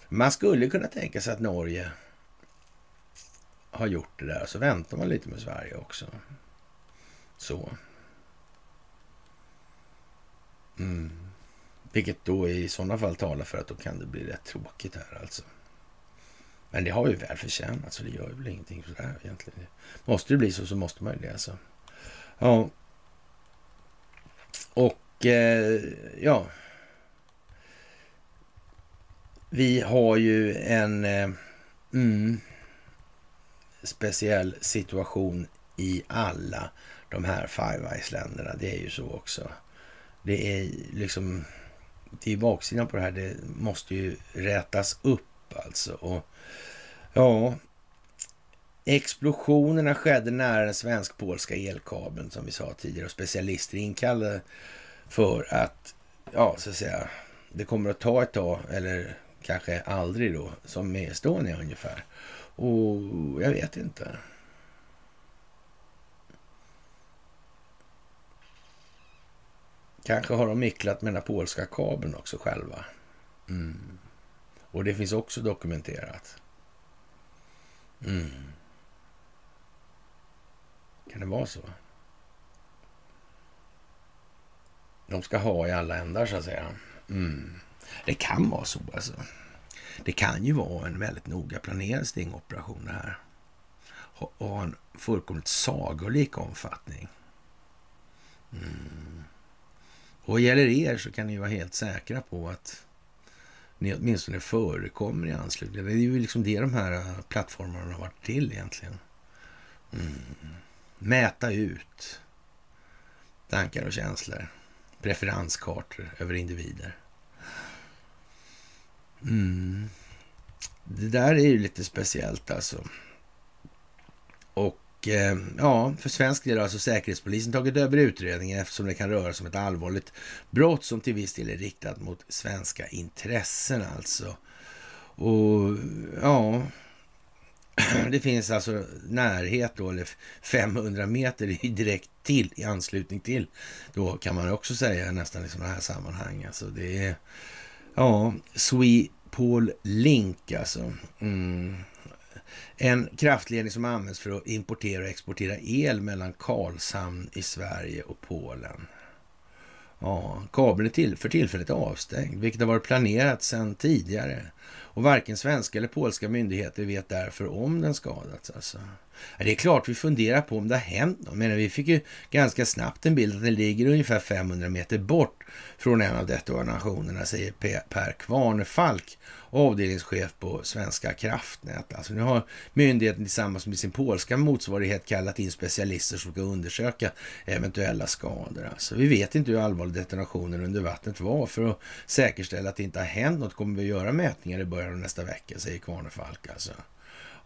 Man 0.09 0.31
skulle 0.31 0.69
kunna 0.69 0.87
tänka 0.87 1.21
sig 1.21 1.33
att 1.33 1.39
Norge 1.39 1.91
har 3.71 3.87
gjort 3.87 4.19
det 4.19 4.25
där, 4.25 4.45
så 4.45 4.59
väntar 4.59 4.97
man 4.97 5.09
lite 5.09 5.29
med 5.29 5.39
Sverige 5.39 5.75
också. 5.75 6.05
Så. 7.37 7.69
Mm. 10.79 11.11
Vilket 11.91 12.25
då 12.25 12.49
i 12.49 12.69
sådana 12.69 12.97
fall 12.97 13.15
talar 13.15 13.45
för 13.45 13.57
att 13.57 13.67
då 13.67 13.75
kan 13.75 13.99
det 13.99 14.05
bli 14.05 14.23
rätt 14.23 14.45
tråkigt 14.45 14.95
här 14.95 15.19
alltså. 15.21 15.43
Men 16.75 16.83
det 16.83 16.91
har 16.91 17.07
ju 17.07 17.15
väl 17.15 17.37
förtjänat, 17.37 17.93
så 17.93 18.03
det 18.03 18.09
gör 18.09 18.29
väl 18.29 18.47
ingenting 18.47 18.83
sådär 18.87 19.19
egentligen. 19.23 19.59
Måste 20.05 20.33
det 20.33 20.37
bli 20.37 20.51
så, 20.51 20.65
så 20.65 20.75
måste 20.75 21.03
man 21.03 21.13
ju 21.13 21.19
det 21.19 21.31
alltså. 21.31 21.57
Ja. 22.39 22.69
Och 24.73 25.25
eh, 25.25 25.81
ja. 26.21 26.47
Vi 29.49 29.81
har 29.81 30.17
ju 30.17 30.55
en 30.55 31.05
eh, 31.05 31.29
mm, 31.93 32.39
speciell 33.83 34.55
situation 34.61 35.47
i 35.77 36.03
alla 36.07 36.71
de 37.09 37.25
här 37.25 37.47
Five 37.47 37.89
Eyes-länderna. 37.89 38.55
Det 38.59 38.77
är 38.77 38.81
ju 38.81 38.89
så 38.89 39.11
också. 39.11 39.51
Det 40.23 40.59
är 40.59 40.71
liksom, 40.93 41.45
det 42.23 42.33
är 42.33 42.37
baksidan 42.37 42.87
på 42.87 42.97
det 42.97 43.03
här. 43.03 43.11
Det 43.11 43.35
måste 43.55 43.95
ju 43.95 44.17
rätas 44.33 44.99
upp 45.01 45.21
alltså. 45.65 45.93
Och 45.93 46.27
Ja, 47.17 47.55
explosionerna 48.85 49.95
skedde 49.95 50.31
nära 50.31 50.65
den 50.65 50.73
svensk-polska 50.73 51.55
elkabeln 51.55 52.31
som 52.31 52.45
vi 52.45 52.51
sa 52.51 52.73
tidigare 52.73 53.05
och 53.05 53.11
specialister 53.11 53.77
inkallade 53.77 54.41
för 55.09 55.53
att, 55.53 55.95
ja, 56.33 56.55
så 56.57 56.69
att 56.69 56.75
säga, 56.75 57.09
det 57.53 57.65
kommer 57.65 57.89
att 57.89 57.99
ta 57.99 58.23
ett 58.23 58.31
tag 58.31 58.59
eller 58.69 59.17
kanske 59.41 59.81
aldrig 59.81 60.33
då, 60.33 60.51
som 60.65 60.91
med 60.91 61.11
Estonia 61.11 61.59
ungefär. 61.59 62.05
Och 62.55 63.01
jag 63.41 63.51
vet 63.51 63.77
inte. 63.77 64.17
Kanske 70.03 70.33
har 70.33 70.47
de 70.47 70.59
micklat 70.59 71.01
med 71.01 71.13
den 71.13 71.23
polska 71.23 71.65
kabeln 71.65 72.15
också 72.15 72.37
själva. 72.37 72.85
Mm. 73.49 73.97
Och 74.75 74.83
det 74.83 74.95
finns 74.95 75.11
också 75.11 75.41
dokumenterat. 75.41 76.41
Mm. 78.05 78.31
Kan 81.11 81.19
det 81.19 81.25
vara 81.25 81.45
så? 81.45 81.59
De 85.07 85.21
ska 85.21 85.37
ha 85.37 85.67
i 85.67 85.71
alla 85.71 85.97
ändar 85.97 86.25
så 86.25 86.35
att 86.35 86.43
säga. 86.43 86.67
Mm. 87.09 87.59
Det 88.05 88.13
kan 88.13 88.49
vara 88.49 88.65
så 88.65 88.79
alltså. 88.93 89.13
Det 90.05 90.11
kan 90.11 90.45
ju 90.45 90.53
vara 90.53 90.87
en 90.87 90.99
väldigt 90.99 91.27
noga 91.27 91.59
planerad 91.59 92.07
stingoperation 92.07 92.85
det 92.85 92.91
här. 92.91 93.19
Och 93.93 94.33
ha 94.37 94.63
en 94.63 94.75
fullkomligt 94.93 95.47
sagolik 95.47 96.37
omfattning. 96.37 97.07
Mm. 98.51 99.23
Och 100.25 100.39
gäller 100.39 100.67
er 100.67 100.97
så 100.97 101.11
kan 101.11 101.27
ni 101.27 101.37
vara 101.37 101.49
helt 101.49 101.73
säkra 101.73 102.21
på 102.21 102.49
att 102.49 102.84
ni 103.77 103.95
åtminstone 103.95 104.39
förekommer 104.39 105.27
i 105.27 105.31
anslutning. 105.31 105.85
Det 105.85 105.91
är 105.91 105.95
ju 105.95 106.19
liksom 106.19 106.43
det 106.43 106.59
de 106.59 106.73
här 106.73 106.91
äh, 106.91 107.21
plattformarna 107.21 107.93
har 107.93 107.99
varit 107.99 108.23
till 108.23 108.51
egentligen. 108.51 108.99
Mm. 109.93 110.15
Mäta 110.99 111.51
ut 111.51 112.21
tankar 113.49 113.85
och 113.85 113.93
känslor. 113.93 114.47
Preferenskartor 115.01 116.09
över 116.17 116.33
individer. 116.33 116.97
Mm. 119.21 119.89
Det 120.83 121.07
där 121.07 121.35
är 121.35 121.47
ju 121.47 121.59
lite 121.59 121.83
speciellt 121.83 122.51
alltså. 122.51 122.83
Och 124.53 124.79
eh, 125.07 125.37
ja, 125.57 125.93
för 125.99 126.09
svensk 126.09 126.43
del 126.43 126.57
har 126.57 126.63
alltså 126.63 126.79
Säkerhetspolisen 126.79 127.51
tagit 127.51 127.77
över 127.77 127.97
utredningen 127.97 128.59
eftersom 128.59 128.85
det 128.85 128.93
kan 128.93 129.09
röra 129.09 129.33
sig 129.33 129.43
om 129.43 129.47
ett 129.47 129.55
allvarligt 129.55 130.13
brott 130.51 130.83
som 130.83 131.01
till 131.01 131.13
viss 131.13 131.33
del 131.33 131.49
är 131.49 131.57
riktat 131.57 132.01
mot 132.01 132.25
svenska 132.27 132.87
intressen 132.87 133.83
alltså. 133.95 134.35
Och 135.17 135.77
ja, 136.21 136.61
det 138.11 138.19
finns 138.19 138.51
alltså 138.51 138.85
närhet 139.07 139.71
då, 139.75 139.89
eller 139.89 140.09
500 140.41 141.05
meter 141.05 141.65
i 141.65 141.69
direkt 141.69 142.09
till, 142.23 142.53
i 142.55 142.63
anslutning 142.63 143.19
till, 143.19 143.47
då 143.93 144.17
kan 144.17 144.35
man 144.35 144.51
också 144.51 144.75
säga 144.75 145.11
nästan 145.11 145.45
i 145.45 145.49
sådana 145.49 145.73
här 145.73 145.79
sammanhang. 145.79 146.43
Alltså 146.43 146.65
det 146.65 146.97
är, 147.05 147.15
ja, 147.95 148.33
Swepol 148.55 149.71
Link 149.81 150.51
alltså. 150.51 150.93
Mm. 151.19 151.75
En 152.77 153.09
kraftledning 153.17 153.71
som 153.71 153.85
används 153.85 154.19
för 154.19 154.31
att 154.31 154.47
importera 154.47 155.03
och 155.03 155.09
exportera 155.09 155.57
el 155.61 156.01
mellan 156.01 156.33
Karlshamn 156.33 157.29
i 157.33 157.41
Sverige 157.41 158.01
och 158.01 158.21
Polen. 158.21 158.87
Ja, 159.99 160.43
kabeln 160.53 160.89
är 160.89 160.91
till, 160.93 161.17
för 161.17 161.29
tillfället 161.29 161.69
avstängd, 161.69 162.41
vilket 162.41 162.61
har 162.61 162.67
varit 162.67 162.83
planerat 162.83 163.43
sedan 163.43 163.75
tidigare. 163.75 164.41
Och 164.67 165.03
varken 165.03 165.37
svenska 165.37 165.77
eller 165.77 165.87
polska 165.87 166.29
myndigheter 166.29 166.85
vet 166.85 167.09
därför 167.09 167.47
om 167.47 167.81
den 167.81 167.93
skadats. 167.93 168.49
Alltså. 168.49 168.79
Det 169.37 169.51
är 169.51 169.55
klart 169.55 169.89
vi 169.89 169.95
funderar 169.95 170.41
på 170.41 170.57
om 170.57 170.67
det 170.67 170.75
har 170.75 170.81
hänt 170.81 171.19
något. 171.19 171.35
Men 171.35 171.57
vi 171.57 171.69
fick 171.69 171.87
ju 171.87 171.99
ganska 172.31 172.65
snabbt 172.65 173.05
en 173.05 173.15
bild 173.15 173.35
att 173.35 173.43
den 173.43 173.53
ligger 173.53 173.85
ungefär 173.89 174.19
500 174.19 174.69
meter 174.69 174.97
bort 174.97 175.43
från 175.77 176.01
en 176.01 176.15
av 176.15 176.25
detonationerna, 176.25 177.25
säger 177.25 177.51
Per 177.89 178.11
Kvarnefalk, 178.19 179.17
avdelningschef 179.55 180.33
på 180.39 180.63
Svenska 180.63 181.13
kraftnät. 181.13 181.93
Alltså 181.93 182.13
nu 182.13 182.21
har 182.21 182.45
myndigheten 182.73 183.23
tillsammans 183.23 183.67
med 183.67 183.79
sin 183.79 183.91
polska 183.91 184.37
motsvarighet 184.37 185.05
kallat 185.05 185.39
in 185.39 185.51
specialister 185.51 186.17
som 186.17 186.31
ska 186.31 186.41
undersöka 186.41 187.11
eventuella 187.45 188.07
skador. 188.07 188.69
Alltså, 188.71 188.95
vi 188.95 189.07
vet 189.07 189.35
inte 189.35 189.51
hur 189.51 189.59
allvarlig 189.59 189.93
detonationen 189.93 190.63
under 190.63 190.81
vattnet 190.81 191.19
var. 191.19 191.45
För 191.45 191.69
att 191.69 191.79
säkerställa 192.05 192.69
att 192.69 192.75
det 192.75 192.83
inte 192.83 192.99
har 192.99 193.05
hänt 193.05 193.39
något 193.39 193.53
kommer 193.53 193.75
vi 193.75 193.81
att 193.81 193.97
göra 193.97 194.11
mätningar 194.11 194.59
i 194.59 194.65
början 194.65 194.91
av 194.91 194.97
nästa 194.97 195.23
vecka, 195.23 195.59
säger 195.59 195.79
Kvarnefalk. 195.79 196.49
Alltså. 196.49 196.71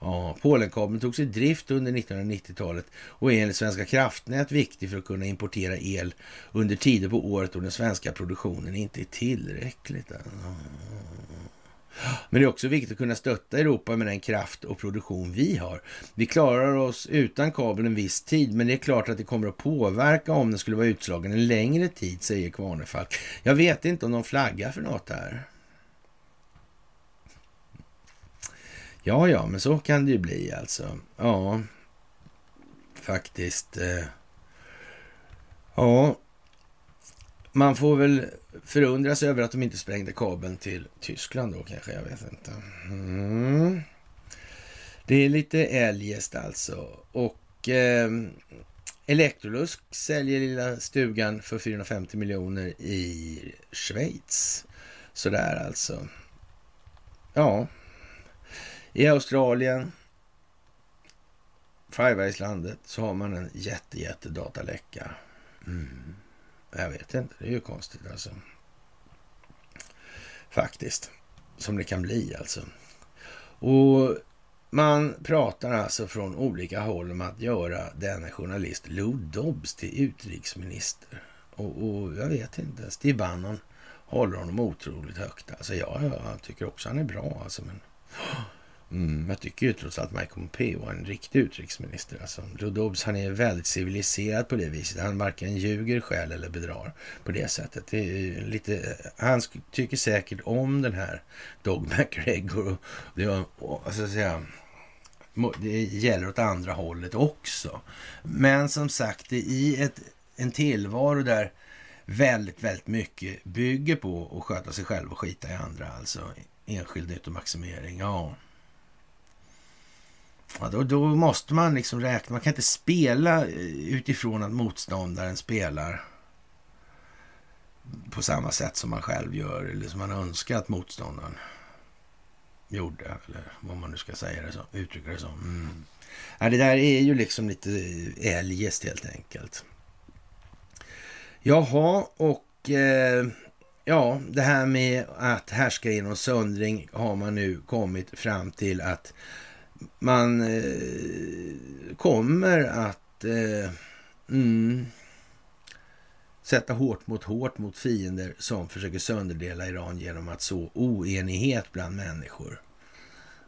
Ja, 0.01 0.37
Polenkabeln 0.41 0.99
togs 0.99 1.19
i 1.19 1.25
drift 1.25 1.71
under 1.71 1.91
1990-talet 1.91 2.85
och 2.95 3.33
är 3.33 3.41
enligt 3.41 3.55
Svenska 3.55 3.85
kraftnät 3.85 4.51
viktig 4.51 4.89
för 4.89 4.97
att 4.97 5.05
kunna 5.05 5.25
importera 5.25 5.77
el 5.77 6.13
under 6.51 6.75
tider 6.75 7.09
på 7.09 7.31
året 7.31 7.53
då 7.53 7.59
den 7.59 7.71
svenska 7.71 8.11
produktionen 8.11 8.75
inte 8.75 9.01
är 9.01 9.05
tillräckligt. 9.05 10.11
Men 12.29 12.41
det 12.41 12.45
är 12.45 12.49
också 12.49 12.67
viktigt 12.67 12.91
att 12.91 12.97
kunna 12.97 13.15
stötta 13.15 13.57
Europa 13.57 13.95
med 13.95 14.07
den 14.07 14.19
kraft 14.19 14.63
och 14.63 14.77
produktion 14.77 15.31
vi 15.31 15.57
har. 15.57 15.81
Vi 16.15 16.25
klarar 16.25 16.75
oss 16.75 17.07
utan 17.07 17.51
kabeln 17.51 17.87
en 17.87 17.95
viss 17.95 18.21
tid, 18.21 18.53
men 18.53 18.67
det 18.67 18.73
är 18.73 18.77
klart 18.77 19.09
att 19.09 19.17
det 19.17 19.23
kommer 19.23 19.47
att 19.47 19.57
påverka 19.57 20.33
om 20.33 20.49
den 20.49 20.59
skulle 20.59 20.77
vara 20.77 20.87
utslagen 20.87 21.31
en 21.31 21.47
längre 21.47 21.87
tid, 21.87 22.23
säger 22.23 22.49
Kvarnefalk. 22.49 23.15
Jag 23.43 23.55
vet 23.55 23.85
inte 23.85 24.05
om 24.05 24.11
de 24.11 24.23
flaggar 24.23 24.71
för 24.71 24.81
något 24.81 25.05
där. 25.05 25.43
Ja, 29.03 29.27
ja, 29.27 29.45
men 29.45 29.59
så 29.59 29.77
kan 29.77 30.05
det 30.05 30.11
ju 30.11 30.17
bli 30.17 30.51
alltså. 30.51 30.99
Ja, 31.17 31.61
faktiskt. 32.95 33.77
Eh, 33.77 34.05
ja, 35.75 36.15
man 37.51 37.75
får 37.75 37.95
väl 37.95 38.25
förundras 38.65 39.23
över 39.23 39.43
att 39.43 39.51
de 39.51 39.63
inte 39.63 39.77
sprängde 39.77 40.11
kabeln 40.11 40.57
till 40.57 40.87
Tyskland 40.99 41.53
då 41.53 41.63
kanske, 41.63 41.93
jag 41.93 42.01
vet 42.01 42.31
inte. 42.31 42.51
Mm. 42.85 43.81
Det 45.05 45.15
är 45.15 45.29
lite 45.29 45.65
eljest 45.65 46.35
alltså. 46.35 46.89
Och 47.11 47.69
eh, 47.69 48.09
Electrolux 49.05 49.79
säljer 49.91 50.39
lilla 50.39 50.77
stugan 50.77 51.41
för 51.41 51.59
450 51.59 52.17
miljoner 52.17 52.67
i 52.81 53.39
Schweiz. 53.71 54.65
Sådär 55.13 55.65
alltså. 55.65 56.07
Ja, 57.33 57.67
i 58.93 59.07
Australien, 59.07 59.91
Five 61.89 62.33
landet 62.39 62.79
så 62.85 63.01
har 63.01 63.13
man 63.13 63.33
en 63.33 63.49
jätte, 63.53 63.99
jätte 63.99 64.29
dataläcka. 64.29 65.11
Mm. 65.67 66.15
Jag 66.71 66.89
vet 66.89 67.13
inte, 67.13 67.35
det 67.39 67.45
är 67.45 67.51
ju 67.51 67.59
konstigt 67.59 68.01
alltså. 68.11 68.29
Faktiskt, 70.49 71.11
som 71.57 71.77
det 71.77 71.83
kan 71.83 72.01
bli 72.01 72.35
alltså. 72.35 72.61
Och 73.59 74.17
man 74.69 75.15
pratar 75.23 75.71
alltså 75.71 76.07
från 76.07 76.35
olika 76.35 76.81
håll 76.81 77.11
om 77.11 77.21
att 77.21 77.39
göra 77.39 77.93
denne 77.93 78.31
journalist 78.31 78.87
Lou 78.87 79.13
Dobbs 79.13 79.75
till 79.75 80.03
utrikesminister. 80.03 81.23
Och, 81.55 81.83
och, 81.83 82.15
jag 82.15 82.29
vet 82.29 82.59
inte, 82.59 82.91
Steve 82.91 83.17
Bannon 83.17 83.59
håller 84.05 84.37
honom 84.37 84.59
otroligt 84.59 85.17
högt. 85.17 85.51
Alltså 85.51 85.75
ja, 85.75 86.01
jag 86.01 86.41
tycker 86.41 86.67
också 86.67 86.89
han 86.89 86.99
är 86.99 87.03
bra 87.03 87.41
alltså. 87.43 87.61
Men 87.65 87.79
Mm, 88.91 89.29
jag 89.29 89.39
tycker 89.39 89.65
ju 89.65 89.73
trots 89.73 89.99
allt 89.99 90.09
att 90.09 90.15
Mike 90.15 90.33
Pompeo 90.33 90.79
var 90.79 90.91
en 90.91 91.05
riktig 91.05 91.39
utrikesminister. 91.39 92.17
Alltså, 92.21 92.41
Dobbs, 92.51 93.03
han 93.03 93.15
är 93.15 93.31
väldigt 93.31 93.65
civiliserad 93.65 94.47
på 94.47 94.55
det 94.55 94.69
viset. 94.69 95.01
Han 95.01 95.17
varken 95.17 95.57
ljuger 95.57 95.99
själv 95.99 96.31
eller 96.31 96.49
bedrar 96.49 96.93
på 97.23 97.31
det 97.31 97.51
sättet. 97.51 97.87
Det 97.87 97.97
är 97.99 98.41
lite, 98.41 98.97
han 99.17 99.41
tycker 99.71 99.97
säkert 99.97 100.39
om 100.43 100.81
den 100.81 100.93
här 100.93 101.23
Dog 101.61 101.87
McGregor. 101.97 102.77
Och 102.81 103.19
det, 103.19 103.27
och, 103.57 103.81
alltså, 103.85 104.07
säga, 104.07 104.45
det 105.61 105.83
gäller 105.83 106.29
åt 106.29 106.39
andra 106.39 106.73
hållet 106.73 107.15
också. 107.15 107.81
Men 108.23 108.69
som 108.69 108.89
sagt, 108.89 109.33
i 109.33 109.81
ett, 109.81 110.01
en 110.35 110.51
tillvaro 110.51 111.23
där 111.23 111.51
väldigt, 112.05 112.63
väldigt 112.63 112.87
mycket 112.87 113.43
bygger 113.43 113.95
på 113.95 114.37
att 114.37 114.43
sköta 114.43 114.71
sig 114.71 114.85
själv 114.85 115.11
och 115.11 115.19
skita 115.19 115.49
i 115.49 115.53
andra. 115.53 115.87
Alltså 115.87 116.19
enskild 116.65 117.09
nyttomaximering. 117.09 117.99
Ja. 117.99 118.35
Ja, 120.59 120.69
då, 120.69 120.83
då, 120.83 121.05
måste 121.05 121.53
man 121.53 121.75
liksom 121.75 122.01
räkna. 122.01 122.33
Man 122.33 122.41
kan 122.41 122.51
inte 122.51 122.61
spela 122.61 123.45
eh, 123.45 123.93
utifrån 123.93 124.43
att 124.43 124.51
motståndaren 124.51 125.37
spelar 125.37 126.05
på 128.11 128.21
samma 128.21 128.51
sätt 128.51 128.75
som 128.75 128.89
man 128.89 129.01
själv 129.01 129.35
gör 129.35 129.65
eller 129.65 129.87
som 129.87 129.99
man 129.99 130.11
önskar 130.11 130.57
att 130.57 130.69
motståndaren 130.69 131.35
gjorde. 132.67 133.05
Eller 133.05 133.43
vad 133.59 133.77
man 133.77 133.91
nu 133.91 133.97
ska 133.97 134.13
säga 134.13 134.41
det 134.41 134.51
så, 134.51 134.65
uttrycka 134.71 135.11
det 135.11 135.17
som. 135.17 135.33
Mm. 135.33 135.85
Ja, 136.39 136.49
det 136.49 136.57
där 136.57 136.75
är 136.77 136.99
ju 136.99 137.13
liksom 137.15 137.49
lite 137.49 137.69
eh, 138.17 138.37
eljest 138.37 138.83
helt 138.83 139.05
enkelt. 139.05 139.65
Jaha, 141.41 142.05
och 142.17 142.69
eh, 142.69 143.27
ja, 143.85 144.21
det 144.29 144.41
här 144.41 144.65
med 144.65 145.05
att 145.17 145.49
härska 145.49 145.91
genom 145.91 146.15
söndring 146.15 146.89
har 146.93 147.15
man 147.15 147.35
nu 147.35 147.61
kommit 147.65 148.19
fram 148.19 148.51
till 148.51 148.81
att 148.81 149.13
man 149.99 150.41
eh, 150.41 151.95
kommer 151.97 152.63
att 152.63 153.25
eh, 153.25 153.71
mm, 154.29 154.85
sätta 156.41 156.73
hårt 156.73 157.07
mot 157.07 157.23
hårt 157.23 157.57
mot 157.57 157.77
fiender 157.77 158.35
som 158.37 158.69
försöker 158.69 158.99
sönderdela 158.99 159.67
Iran 159.67 159.97
genom 159.97 160.29
att 160.29 160.41
så 160.41 160.71
oenighet 160.73 161.65
bland 161.71 161.95
människor. 161.95 162.61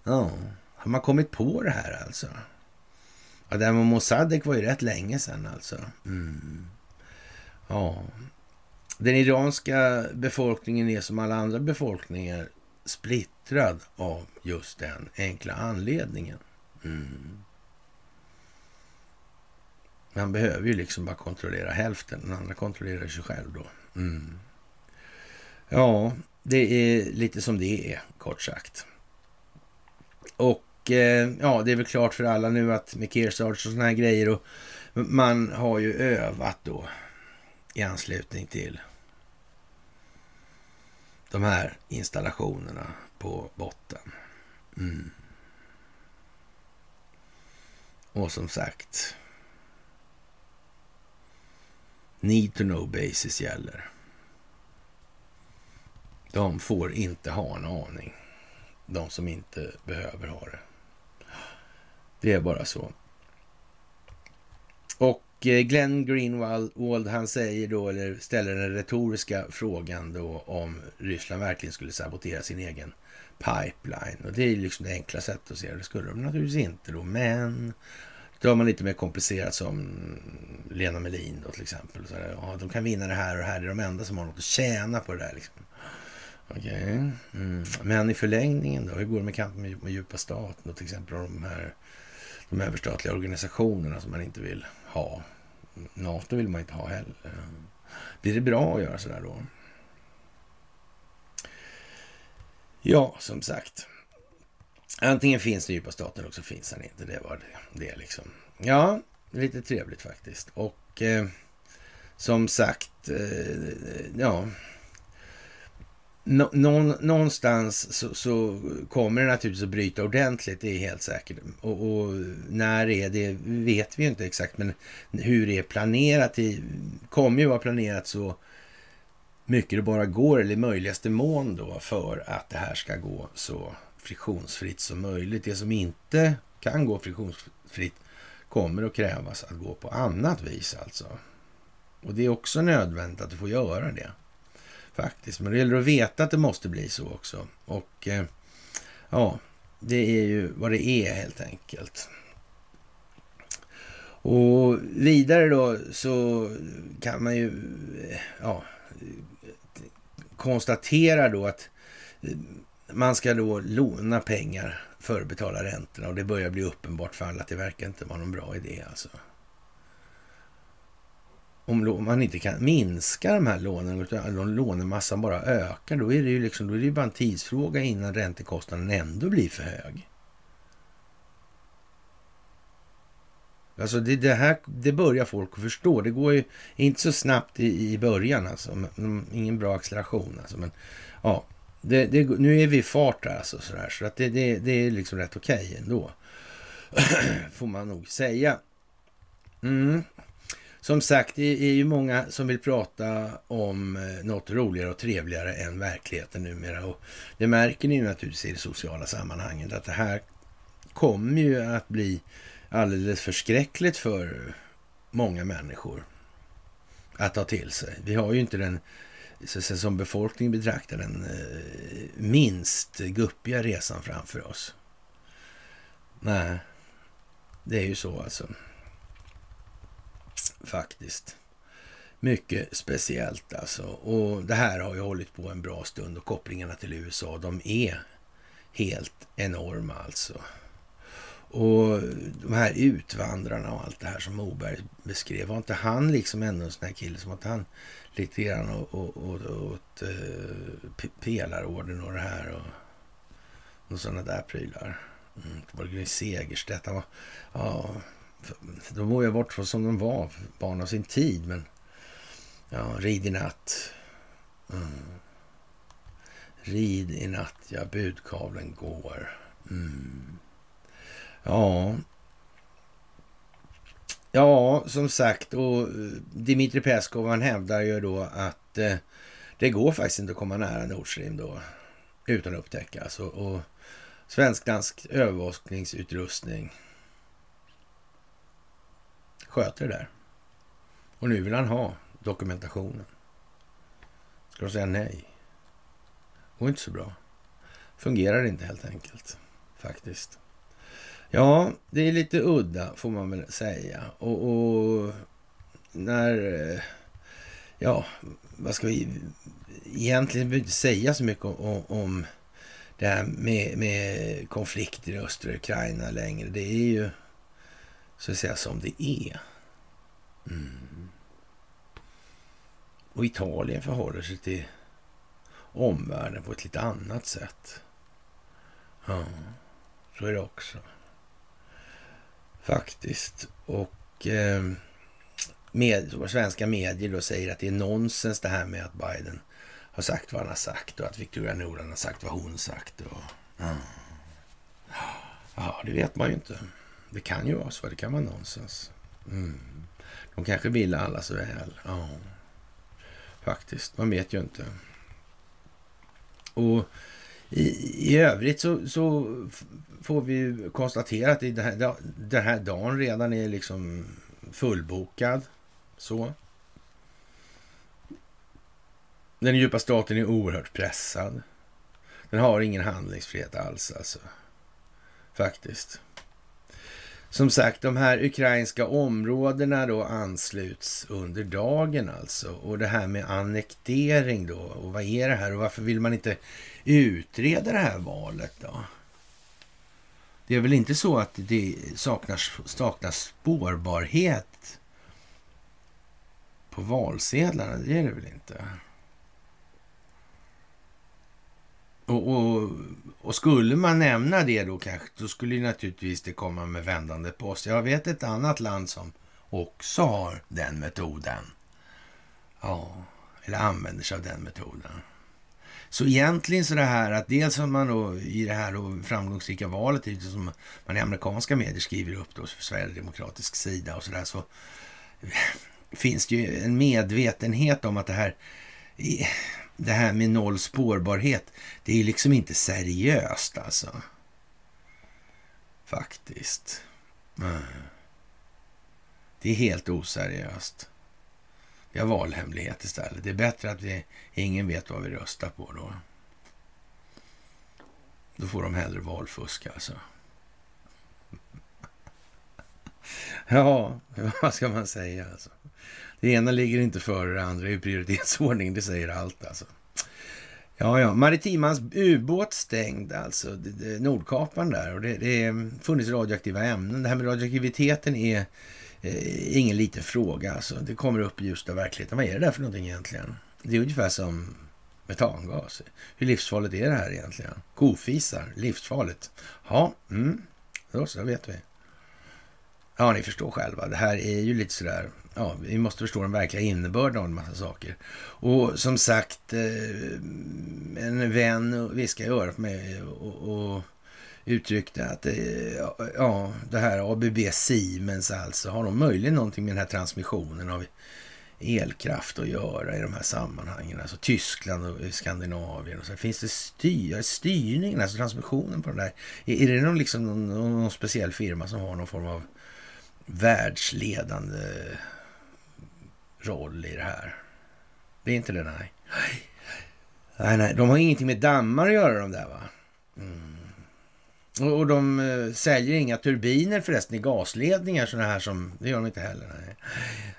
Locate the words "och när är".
121.92-123.10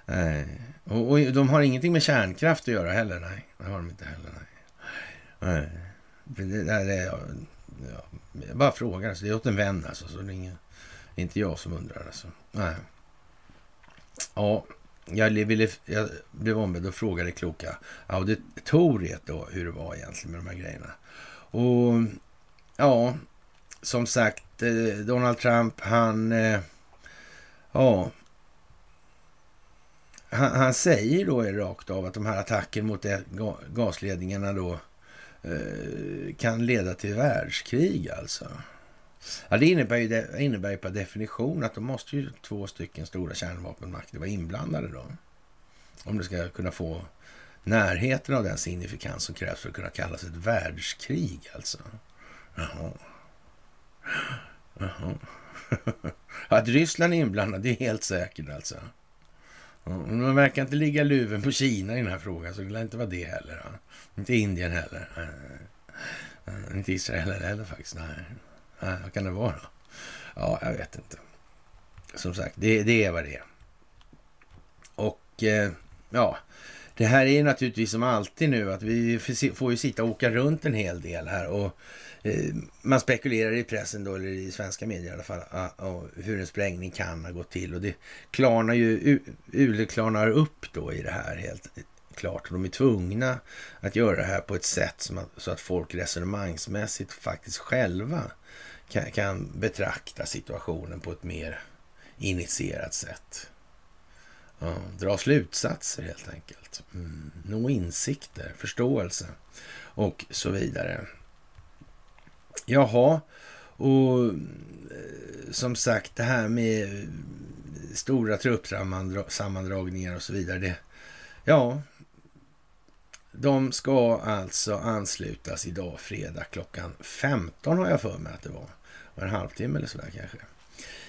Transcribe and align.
nej. 0.07 0.61
Och, 0.85 1.11
och, 1.11 1.33
de 1.33 1.49
har 1.49 1.61
ingenting 1.61 1.93
med 1.93 2.03
kärnkraft 2.03 2.63
att 2.63 2.75
göra 2.75 2.93
heller, 2.93 3.21
nej. 3.21 3.47
Det 3.59 3.65
har 3.65 3.77
de 3.77 3.91
inte 3.91 4.05
heller, 4.05 4.31
nej. 4.35 5.55
nej. 5.55 5.69
Det, 6.25 6.45
det, 6.45 6.85
det, 6.85 6.95
jag, 6.95 7.21
jag 8.49 8.57
bara 8.57 8.73
frågar, 8.73 9.09
alltså. 9.09 9.25
det 9.25 9.31
är 9.31 9.35
åt 9.35 9.47
en 9.47 9.57
vän 9.57 9.85
alltså, 9.89 10.09
så 10.09 10.21
det 10.21 10.33
är 10.33 10.35
ingen, 10.35 10.59
inte 11.15 11.41
jag 11.41 11.59
som 11.59 11.73
undrar 11.73 12.03
alltså. 12.07 12.29
Nej. 12.53 12.75
Ja, 14.35 14.65
jag, 15.05 15.31
ville, 15.31 15.69
jag 15.85 16.09
blev 16.31 16.59
ombedd 16.59 16.87
att 16.87 16.95
fråga 16.95 17.25
det 17.25 17.33
kloka 17.33 17.79
auditoriet 18.07 19.23
då 19.25 19.49
hur 19.51 19.65
det 19.65 19.71
var 19.71 19.95
egentligen 19.95 20.31
med 20.31 20.41
de 20.41 20.47
här 20.47 20.57
grejerna. 20.57 20.91
Och 21.51 21.93
ja, 22.77 23.15
som 23.83 24.07
sagt, 24.07 24.63
eh, 24.63 24.97
Donald 25.05 25.39
Trump, 25.39 25.81
han... 25.81 26.33
Eh, 26.33 26.61
ja, 27.73 28.11
han, 30.31 30.53
han, 30.53 30.75
säger 30.75 31.27
då 31.27 31.43
rakt 31.43 31.91
av 31.91 32.07
att 32.07 32.15
de 32.15 32.27
här 32.27 32.37
attackerna 32.37 32.89
mot 32.89 33.07
gasledningarna 33.75 34.53
då 34.53 34.81
eh, 35.43 36.35
kan 36.39 36.67
leda 36.67 36.95
till 36.95 37.15
världskrig 37.15 38.11
alltså. 38.11 38.49
Ja, 39.49 39.57
det 39.57 39.67
innebär 39.67 39.97
ju, 39.97 40.09
det 40.09 40.43
innebär 40.43 40.71
ju 40.71 40.77
per 40.77 40.91
definition 40.91 41.65
att 41.65 41.75
då 41.75 41.81
måste 41.81 42.17
ju 42.17 42.31
två 42.43 42.67
stycken 42.67 43.07
stora 43.07 43.35
kärnvapenmakter 43.35 44.19
vara 44.19 44.29
inblandade 44.29 44.89
då. 44.89 45.05
Om 46.05 46.19
det 46.19 46.25
ska 46.25 46.49
kunna 46.49 46.71
få 46.71 47.03
närheten 47.65 48.35
av 48.35 48.45
den 48.45 48.59
signifikans 48.59 49.25
som 49.25 49.35
krävs 49.35 49.61
för 49.61 49.69
att 49.69 49.75
kunna 49.75 49.91
kallas 49.91 50.23
ett 50.23 50.37
världskrig 50.37 51.41
alltså. 51.55 51.79
Jaha. 52.55 52.93
Jaha. 54.79 55.15
Att 56.49 56.69
Ryssland 56.69 57.15
är 57.15 57.19
inblandad, 57.19 57.63
det 57.63 57.71
är 57.71 57.75
helt 57.75 58.05
säkert 58.05 58.49
alltså. 58.49 58.75
De 59.85 60.23
man 60.23 60.35
verkar 60.35 60.63
inte 60.63 60.75
ligga 60.77 61.05
luven 61.05 61.43
på 61.43 61.51
Kina 61.51 61.95
i 61.95 61.97
den 61.97 62.11
här 62.11 62.19
frågan, 62.19 62.55
så 62.55 62.61
det 62.61 62.71
lär 62.71 62.83
inte 62.83 62.97
vara 62.97 63.09
det 63.09 63.25
heller. 63.25 63.63
Inte 64.15 64.35
Indien 64.35 64.73
heller. 64.73 65.09
Eh, 66.47 66.77
inte 66.77 66.93
Israel 66.93 67.43
heller 67.43 67.65
faktiskt. 67.65 67.95
Nej. 67.95 68.99
Vad 69.03 69.13
kan 69.13 69.25
det 69.25 69.31
vara? 69.31 69.61
Ja, 70.37 70.59
jag 70.63 70.73
vet 70.73 70.97
inte. 70.97 71.17
Som 72.15 72.35
sagt, 72.35 72.55
det, 72.59 72.83
det 72.83 73.05
är 73.05 73.13
vad 73.13 73.25
det 73.25 73.35
är. 73.35 73.43
Och 74.95 75.43
eh, 75.43 75.71
ja, 76.11 76.39
det 76.97 77.07
här 77.07 77.27
är 77.27 77.45
naturligtvis 77.45 77.91
som 77.91 78.03
alltid 78.03 78.51
nu 78.51 78.73
att 78.73 78.83
vi 78.83 79.19
får 79.55 79.71
ju 79.71 79.77
sitta 79.77 80.03
och 80.03 80.11
åka 80.11 80.31
runt 80.31 80.65
en 80.65 80.75
hel 80.75 81.01
del 81.01 81.29
här 81.29 81.49
och 81.49 81.79
Eh, 82.23 82.55
man 82.83 83.01
spekulerar 83.01 83.53
i 83.53 83.65
pressen 83.65 84.05
då, 84.05 84.15
eller 84.15 84.29
i 84.29 84.51
svenska 84.51 84.87
medier 84.87 85.11
i 85.11 85.15
alla 85.15 85.23
fall, 85.23 85.41
ah, 85.51 85.69
ah, 85.77 86.03
hur 86.17 86.41
en 86.41 86.47
sprängning 86.47 86.91
kan 86.91 87.25
ha 87.25 87.33
gått 87.33 87.51
till 87.51 87.75
och 87.75 87.81
det 87.81 87.95
klarnar 88.31 88.75
ju, 88.75 89.21
UD 89.53 89.91
klarnar 89.91 90.31
upp 90.31 90.67
då 90.73 90.93
i 90.93 91.03
det 91.03 91.11
här 91.11 91.37
helt 91.37 91.69
klart. 92.15 92.47
Och 92.47 92.53
de 92.53 92.65
är 92.65 92.69
tvungna 92.69 93.41
att 93.81 93.97
göra 93.97 94.17
det 94.17 94.23
här 94.23 94.41
på 94.41 94.55
ett 94.55 94.65
sätt 94.65 95.01
som 95.01 95.19
att, 95.19 95.29
så 95.37 95.51
att 95.51 95.61
folk 95.61 95.95
resonemangsmässigt 95.95 97.13
faktiskt 97.13 97.59
själva 97.59 98.33
kan, 98.89 99.11
kan 99.11 99.61
betrakta 99.61 100.27
situationen 100.27 101.01
på 101.01 101.13
ett 101.13 101.23
mer 101.23 101.61
initierat 102.19 102.95
sätt. 102.95 103.51
Ja, 104.59 104.75
dra 104.99 105.19
slutsatser 105.19 106.03
helt 106.03 106.29
enkelt. 106.29 106.83
Mm, 106.95 107.31
nå 107.45 107.71
insikter, 107.71 108.53
förståelse 108.59 109.27
och 109.95 110.25
så 110.31 110.51
vidare. 110.51 111.07
Jaha, 112.67 113.21
och 113.77 114.25
eh, 114.27 114.33
som 115.51 115.77
sagt 115.77 116.17
det 116.17 116.23
här 116.23 116.49
med 116.49 116.83
eh, 116.83 117.09
stora 117.95 118.37
truppsammandragningar 118.37 120.17
och 120.17 120.23
så 120.23 120.33
vidare. 120.33 120.59
Det, 120.59 120.77
ja, 121.45 121.83
de 123.33 123.73
ska 123.73 124.21
alltså 124.21 124.75
anslutas 124.77 125.67
idag 125.67 126.01
fredag 126.01 126.45
klockan 126.45 126.93
15 127.01 127.79
har 127.79 127.91
jag 127.91 128.01
för 128.01 128.19
mig 128.19 128.33
att 128.33 128.43
det 128.43 128.49
var. 128.51 128.67
var 129.15 129.25
en 129.25 129.31
halvtimme 129.31 129.79
eller 129.79 129.89
sådär 129.89 130.11
kanske. 130.17 130.39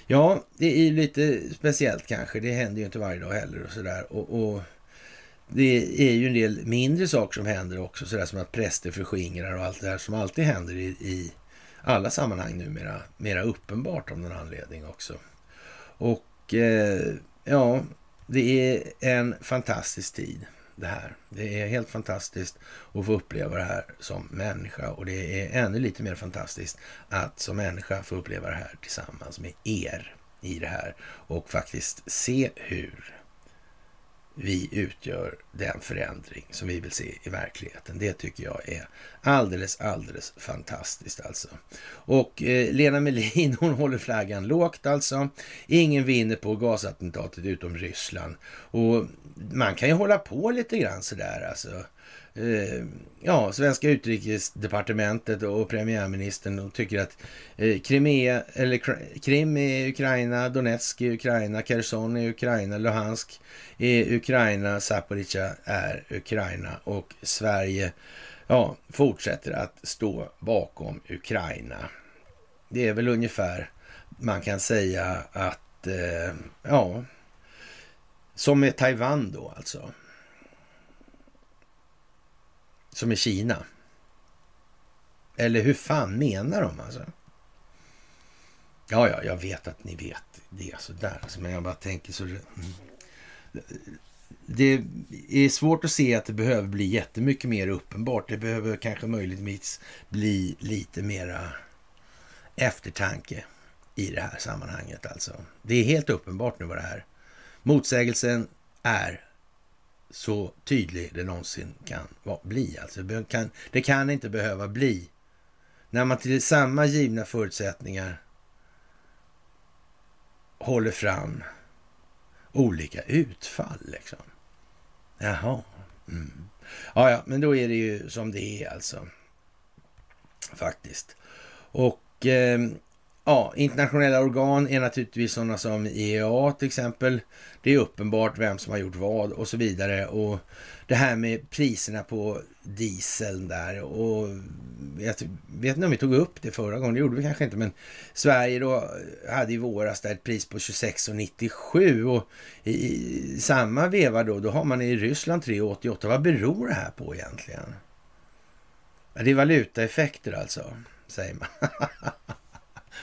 Ja, 0.07 0.43
det 0.57 0.87
är 0.87 0.91
lite 0.91 1.41
speciellt 1.53 2.07
kanske. 2.07 2.39
Det 2.39 2.51
händer 2.51 2.79
ju 2.79 2.85
inte 2.85 2.99
varje 2.99 3.19
dag 3.19 3.33
heller 3.33 3.63
och 3.63 3.71
sådär. 3.71 4.13
Och, 4.13 4.43
och, 4.43 4.61
det 5.55 6.01
är 6.09 6.13
ju 6.13 6.27
en 6.27 6.33
del 6.33 6.65
mindre 6.65 7.07
saker 7.07 7.33
som 7.33 7.45
händer 7.45 7.79
också, 7.79 8.05
sådär 8.05 8.25
som 8.25 8.39
att 8.39 8.51
präster 8.51 8.91
förskingrar 8.91 9.53
och 9.53 9.65
allt 9.65 9.81
det 9.81 9.87
här 9.87 9.97
som 9.97 10.13
alltid 10.13 10.45
händer 10.45 10.73
i, 10.73 10.85
i 10.85 11.31
alla 11.81 12.09
sammanhang 12.09 12.57
numera. 12.57 13.01
Mera 13.17 13.41
uppenbart 13.41 14.11
av 14.11 14.19
någon 14.19 14.31
anledning 14.31 14.85
också. 14.85 15.13
Och 15.97 16.53
eh, 16.53 17.13
ja, 17.43 17.83
det 18.27 18.69
är 18.69 18.83
en 18.99 19.35
fantastisk 19.41 20.15
tid 20.15 20.45
det 20.75 20.87
här. 20.87 21.15
Det 21.29 21.61
är 21.61 21.67
helt 21.67 21.89
fantastiskt 21.89 22.59
att 22.93 23.05
få 23.05 23.13
uppleva 23.13 23.57
det 23.57 23.63
här 23.63 23.85
som 23.99 24.27
människa 24.31 24.89
och 24.89 25.05
det 25.05 25.41
är 25.41 25.63
ännu 25.65 25.79
lite 25.79 26.03
mer 26.03 26.15
fantastiskt 26.15 26.77
att 27.09 27.39
som 27.39 27.57
människa 27.57 28.03
få 28.03 28.15
uppleva 28.15 28.49
det 28.49 28.55
här 28.55 28.75
tillsammans 28.81 29.39
med 29.39 29.53
er 29.63 30.15
i 30.41 30.59
det 30.59 30.67
här 30.67 30.95
och 31.27 31.49
faktiskt 31.49 32.11
se 32.11 32.49
hur 32.55 33.22
vi 34.35 34.69
utgör 34.71 35.35
den 35.51 35.79
förändring 35.81 36.45
som 36.51 36.67
vi 36.67 36.79
vill 36.79 36.91
se 36.91 37.17
i 37.23 37.29
verkligheten. 37.29 37.99
Det 37.99 38.13
tycker 38.13 38.43
jag 38.43 38.69
är 38.69 38.87
alldeles, 39.21 39.81
alldeles 39.81 40.33
fantastiskt 40.37 41.21
alltså. 41.25 41.47
Och 41.85 42.43
eh, 42.43 42.73
Lena 42.73 42.99
Melin, 42.99 43.57
hon 43.59 43.73
håller 43.73 43.97
flaggan 43.97 44.47
lågt 44.47 44.85
alltså. 44.85 45.29
Ingen 45.67 46.03
vinner 46.03 46.35
på 46.35 46.55
gasattentatet 46.55 47.45
utom 47.45 47.77
Ryssland. 47.77 48.35
Och 48.45 49.05
man 49.51 49.75
kan 49.75 49.89
ju 49.89 49.95
hålla 49.95 50.17
på 50.17 50.51
lite 50.51 50.77
grann 50.77 51.01
sådär 51.03 51.47
alltså. 51.49 51.69
Eh, 52.35 52.85
ja, 53.19 53.51
svenska 53.51 53.89
utrikesdepartementet 53.89 55.43
och 55.43 55.69
premiärministern 55.69 56.71
tycker 56.71 56.99
att 56.99 57.17
eh, 57.57 57.79
Krimea, 57.79 58.43
eller 58.53 58.77
Krim 59.19 59.57
är 59.57 59.87
Ukraina, 59.87 60.49
Donetsk 60.49 61.01
är 61.01 61.11
Ukraina, 61.11 61.61
Kherson 61.61 62.17
är 62.17 62.29
Ukraina, 62.29 62.77
Luhansk 62.77 63.41
är 63.77 64.13
Ukraina, 64.13 64.79
Zaporizjzja 64.79 65.55
är 65.63 66.03
Ukraina 66.09 66.79
och 66.83 67.13
Sverige 67.21 67.93
ja, 68.47 68.77
fortsätter 68.89 69.51
att 69.51 69.79
stå 69.83 70.31
bakom 70.39 71.01
Ukraina. 71.09 71.89
Det 72.69 72.87
är 72.87 72.93
väl 72.93 73.07
ungefär 73.07 73.69
man 74.19 74.41
kan 74.41 74.59
säga 74.59 75.17
att, 75.31 75.87
eh, 75.87 76.35
ja, 76.63 77.03
som 78.35 78.59
med 78.59 78.77
Taiwan 78.77 79.31
då 79.31 79.53
alltså. 79.57 79.91
Som 82.93 83.11
i 83.11 83.15
Kina. 83.15 83.65
Eller 85.35 85.61
hur 85.61 85.73
fan 85.73 86.17
menar 86.17 86.61
de 86.61 86.79
alltså? 86.79 87.05
Ja, 88.89 89.09
ja, 89.09 89.23
jag 89.23 89.37
vet 89.37 89.67
att 89.67 89.83
ni 89.83 89.95
vet 89.95 90.41
det 90.49 90.73
alltså, 90.73 90.93
sådär. 90.93 91.19
Alltså, 91.21 91.41
men 91.41 91.51
jag 91.51 91.63
bara 91.63 91.73
tänker 91.73 92.13
så... 92.13 92.23
Mm. 92.23 92.39
Det 94.45 94.83
är 95.29 95.49
svårt 95.49 95.85
att 95.85 95.91
se 95.91 96.15
att 96.15 96.25
det 96.25 96.33
behöver 96.33 96.67
bli 96.67 96.85
jättemycket 96.85 97.49
mer 97.49 97.67
uppenbart. 97.67 98.29
Det 98.29 98.37
behöver 98.37 98.77
kanske 98.77 99.07
möjligtvis 99.07 99.79
bli 100.09 100.55
lite 100.59 101.01
mera 101.01 101.49
eftertanke 102.55 103.45
i 103.95 104.09
det 104.09 104.21
här 104.21 104.37
sammanhanget 104.39 105.05
alltså. 105.05 105.33
Det 105.61 105.75
är 105.75 105.83
helt 105.83 106.09
uppenbart 106.09 106.59
nu 106.59 106.65
vad 106.65 106.77
det 106.77 106.81
här. 106.81 107.05
Motsägelsen 107.63 108.47
är 108.83 109.25
så 110.13 110.53
tydlig 110.63 111.11
det 111.13 111.23
någonsin 111.23 111.73
kan 111.85 112.07
bli. 112.43 112.77
Alltså, 112.81 113.03
det, 113.71 113.81
kan, 113.81 114.09
inte 114.09 114.29
behöva 114.29 114.67
bli 114.67 115.09
när 115.89 116.05
man 116.05 116.17
till 116.17 116.41
samma 116.41 116.85
givna 116.85 117.25
förutsättningar 117.25 118.21
håller 120.57 120.91
fram 120.91 121.43
olika 122.51 123.01
utfall. 123.01 123.79
Liksom. 123.81 124.19
Jaha. 125.17 125.63
Mm. 126.07 126.49
Ja, 126.95 127.11
ja, 127.11 127.23
men 127.25 127.41
då 127.41 127.55
är 127.55 127.67
det 127.67 127.75
ju 127.75 128.09
som 128.09 128.31
det 128.31 128.63
är 128.63 128.73
alltså. 128.73 129.07
Faktiskt. 130.53 131.15
Och 131.71 132.25
eh, 132.25 132.59
Ja, 133.25 133.53
internationella 133.55 134.19
organ 134.19 134.67
är 134.67 134.79
naturligtvis 134.79 135.33
sådana 135.33 135.57
som 135.57 135.85
IEA 135.85 136.51
till 136.51 136.67
exempel. 136.67 137.21
Det 137.61 137.73
är 137.73 137.77
uppenbart 137.77 138.37
vem 138.37 138.57
som 138.57 138.71
har 138.71 138.77
gjort 138.77 138.95
vad 138.95 139.31
och 139.31 139.47
så 139.47 139.57
vidare. 139.57 140.05
Och 140.05 140.39
det 140.87 140.95
här 140.95 141.15
med 141.15 141.49
priserna 141.49 142.03
på 142.03 142.41
dieseln 142.63 143.47
där 143.47 143.81
och 143.81 144.29
jag 144.99 145.15
vet 145.47 145.75
inte 145.75 145.85
om 145.85 145.91
vi 145.91 145.97
tog 145.97 146.13
upp 146.13 146.41
det 146.41 146.51
förra 146.51 146.79
gången, 146.79 146.93
det 146.93 146.99
gjorde 146.99 147.15
vi 147.15 147.23
kanske 147.23 147.43
inte, 147.43 147.57
men 147.57 147.71
Sverige 148.13 148.59
då 148.59 148.89
hade 149.29 149.53
i 149.53 149.57
våras 149.57 150.01
där 150.01 150.11
ett 150.11 150.23
pris 150.23 150.45
på 150.45 150.57
26,97 150.57 152.03
och 152.03 152.29
i 152.63 153.39
samma 153.39 153.87
veva 153.87 154.23
då, 154.23 154.39
då 154.39 154.49
har 154.49 154.63
man 154.63 154.81
i 154.81 154.95
Ryssland 154.95 155.43
3,88. 155.43 156.07
Vad 156.07 156.21
beror 156.21 156.67
det 156.67 156.73
här 156.73 156.91
på 156.91 157.15
egentligen? 157.15 157.75
Det 159.13 159.31
är 159.31 159.35
valutaeffekter 159.35 160.31
alltså, 160.31 160.73
säger 161.07 161.33
man. 161.33 161.47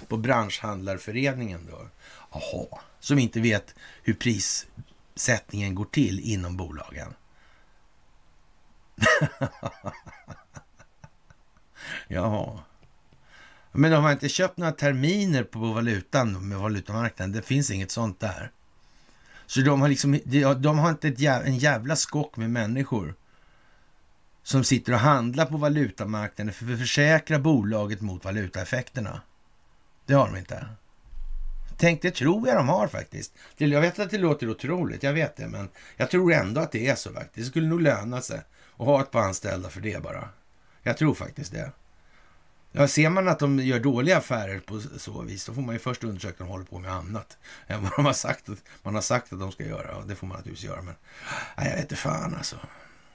på 0.09 0.17
branschhandlarföreningen 0.17 1.69
då. 1.71 1.89
Jaha, 2.33 2.81
som 3.01 3.19
inte 3.19 3.41
vet 3.41 3.75
hur 4.03 4.15
prissättningen 4.15 5.75
går 5.75 5.85
till 5.85 6.21
inom 6.21 6.57
bolagen. 6.57 7.15
Jaha. 12.09 12.59
Men 13.73 13.91
de 13.91 14.05
har 14.05 14.13
inte 14.13 14.29
köpt 14.29 14.57
några 14.57 14.73
terminer 14.73 15.45
på 15.45 15.59
valutan 15.59 16.49
med 16.49 16.59
valutamarknaden. 16.59 17.33
Det 17.33 17.43
finns 17.43 17.71
inget 17.71 17.91
sånt 17.91 18.21
där. 18.21 18.51
Så 19.47 19.61
de 19.61 19.81
har 19.81 19.89
liksom, 19.89 20.21
de 20.59 20.79
har 20.79 20.91
inte 20.91 21.09
jävla, 21.09 21.47
en 21.47 21.59
jävla 21.59 21.97
skock 21.97 22.37
med 22.37 22.51
människor 22.51 23.15
som 24.43 24.65
sitter 24.65 24.93
och 24.93 24.99
handlar 24.99 25.47
på 25.47 25.57
valutamarknaden 25.57 26.55
för 26.55 26.73
att 26.73 26.79
försäkra 26.79 27.39
bolaget 27.39 28.01
mot 28.01 28.25
valutaeffekterna. 28.25 29.23
Det 30.11 30.17
har 30.17 30.27
de 30.27 30.37
inte. 30.37 30.67
Tänk, 31.77 32.03
det 32.03 32.11
tror 32.11 32.49
jag 32.49 32.57
de 32.57 32.69
har 32.69 32.89
faktiskt. 32.89 33.33
Jag 33.57 33.81
vet 33.81 33.99
att 33.99 34.11
det 34.11 34.19
låter 34.19 34.51
otroligt, 34.51 35.03
jag 35.03 35.13
vet 35.13 35.37
det, 35.37 35.49
men 35.49 35.69
jag 35.97 36.11
tror 36.11 36.33
ändå 36.33 36.61
att 36.61 36.73
det 36.73 36.89
är 36.89 36.95
så 36.95 37.13
faktiskt. 37.13 37.35
Det 37.35 37.45
skulle 37.45 37.69
nog 37.69 37.81
löna 37.81 38.21
sig 38.21 38.39
att 38.77 38.87
ha 38.87 39.01
ett 39.01 39.11
par 39.11 39.21
anställda 39.21 39.69
för 39.69 39.81
det 39.81 40.03
bara. 40.03 40.29
Jag 40.83 40.97
tror 40.97 41.15
faktiskt 41.15 41.53
det. 41.53 41.73
Ja, 42.73 42.89
ser 42.89 43.11
man 43.11 43.29
att 43.29 43.39
de 43.39 43.59
gör 43.59 43.81
dåliga 43.81 44.19
affärer 44.19 44.61
på 44.61 44.81
så 44.99 45.23
vis, 45.23 45.47
då 45.47 45.55
får 45.55 45.63
man 45.63 45.75
ju 45.75 45.79
först 45.79 46.05
undersöka 46.05 46.45
om 46.45 46.49
de 46.49 46.53
håller 46.53 46.65
på 46.65 46.79
med 46.79 46.93
annat 46.93 47.39
än 47.67 47.83
vad 47.83 47.93
de 47.97 48.05
har 48.05 48.13
sagt 48.13 48.49
att, 48.49 48.59
man 48.83 48.95
har 48.95 49.03
sagt 49.03 49.33
att 49.33 49.41
de 49.41 49.53
ska 49.53 49.65
göra. 49.65 49.97
Och 49.97 50.07
det 50.07 50.15
får 50.15 50.27
man 50.27 50.37
naturligtvis 50.37 50.71
göra, 50.71 50.83
men 50.83 50.95
nej, 51.57 51.67
jag 51.69 51.75
vet 51.75 51.83
inte 51.83 51.97
fan 51.97 52.35
alltså. 52.35 52.57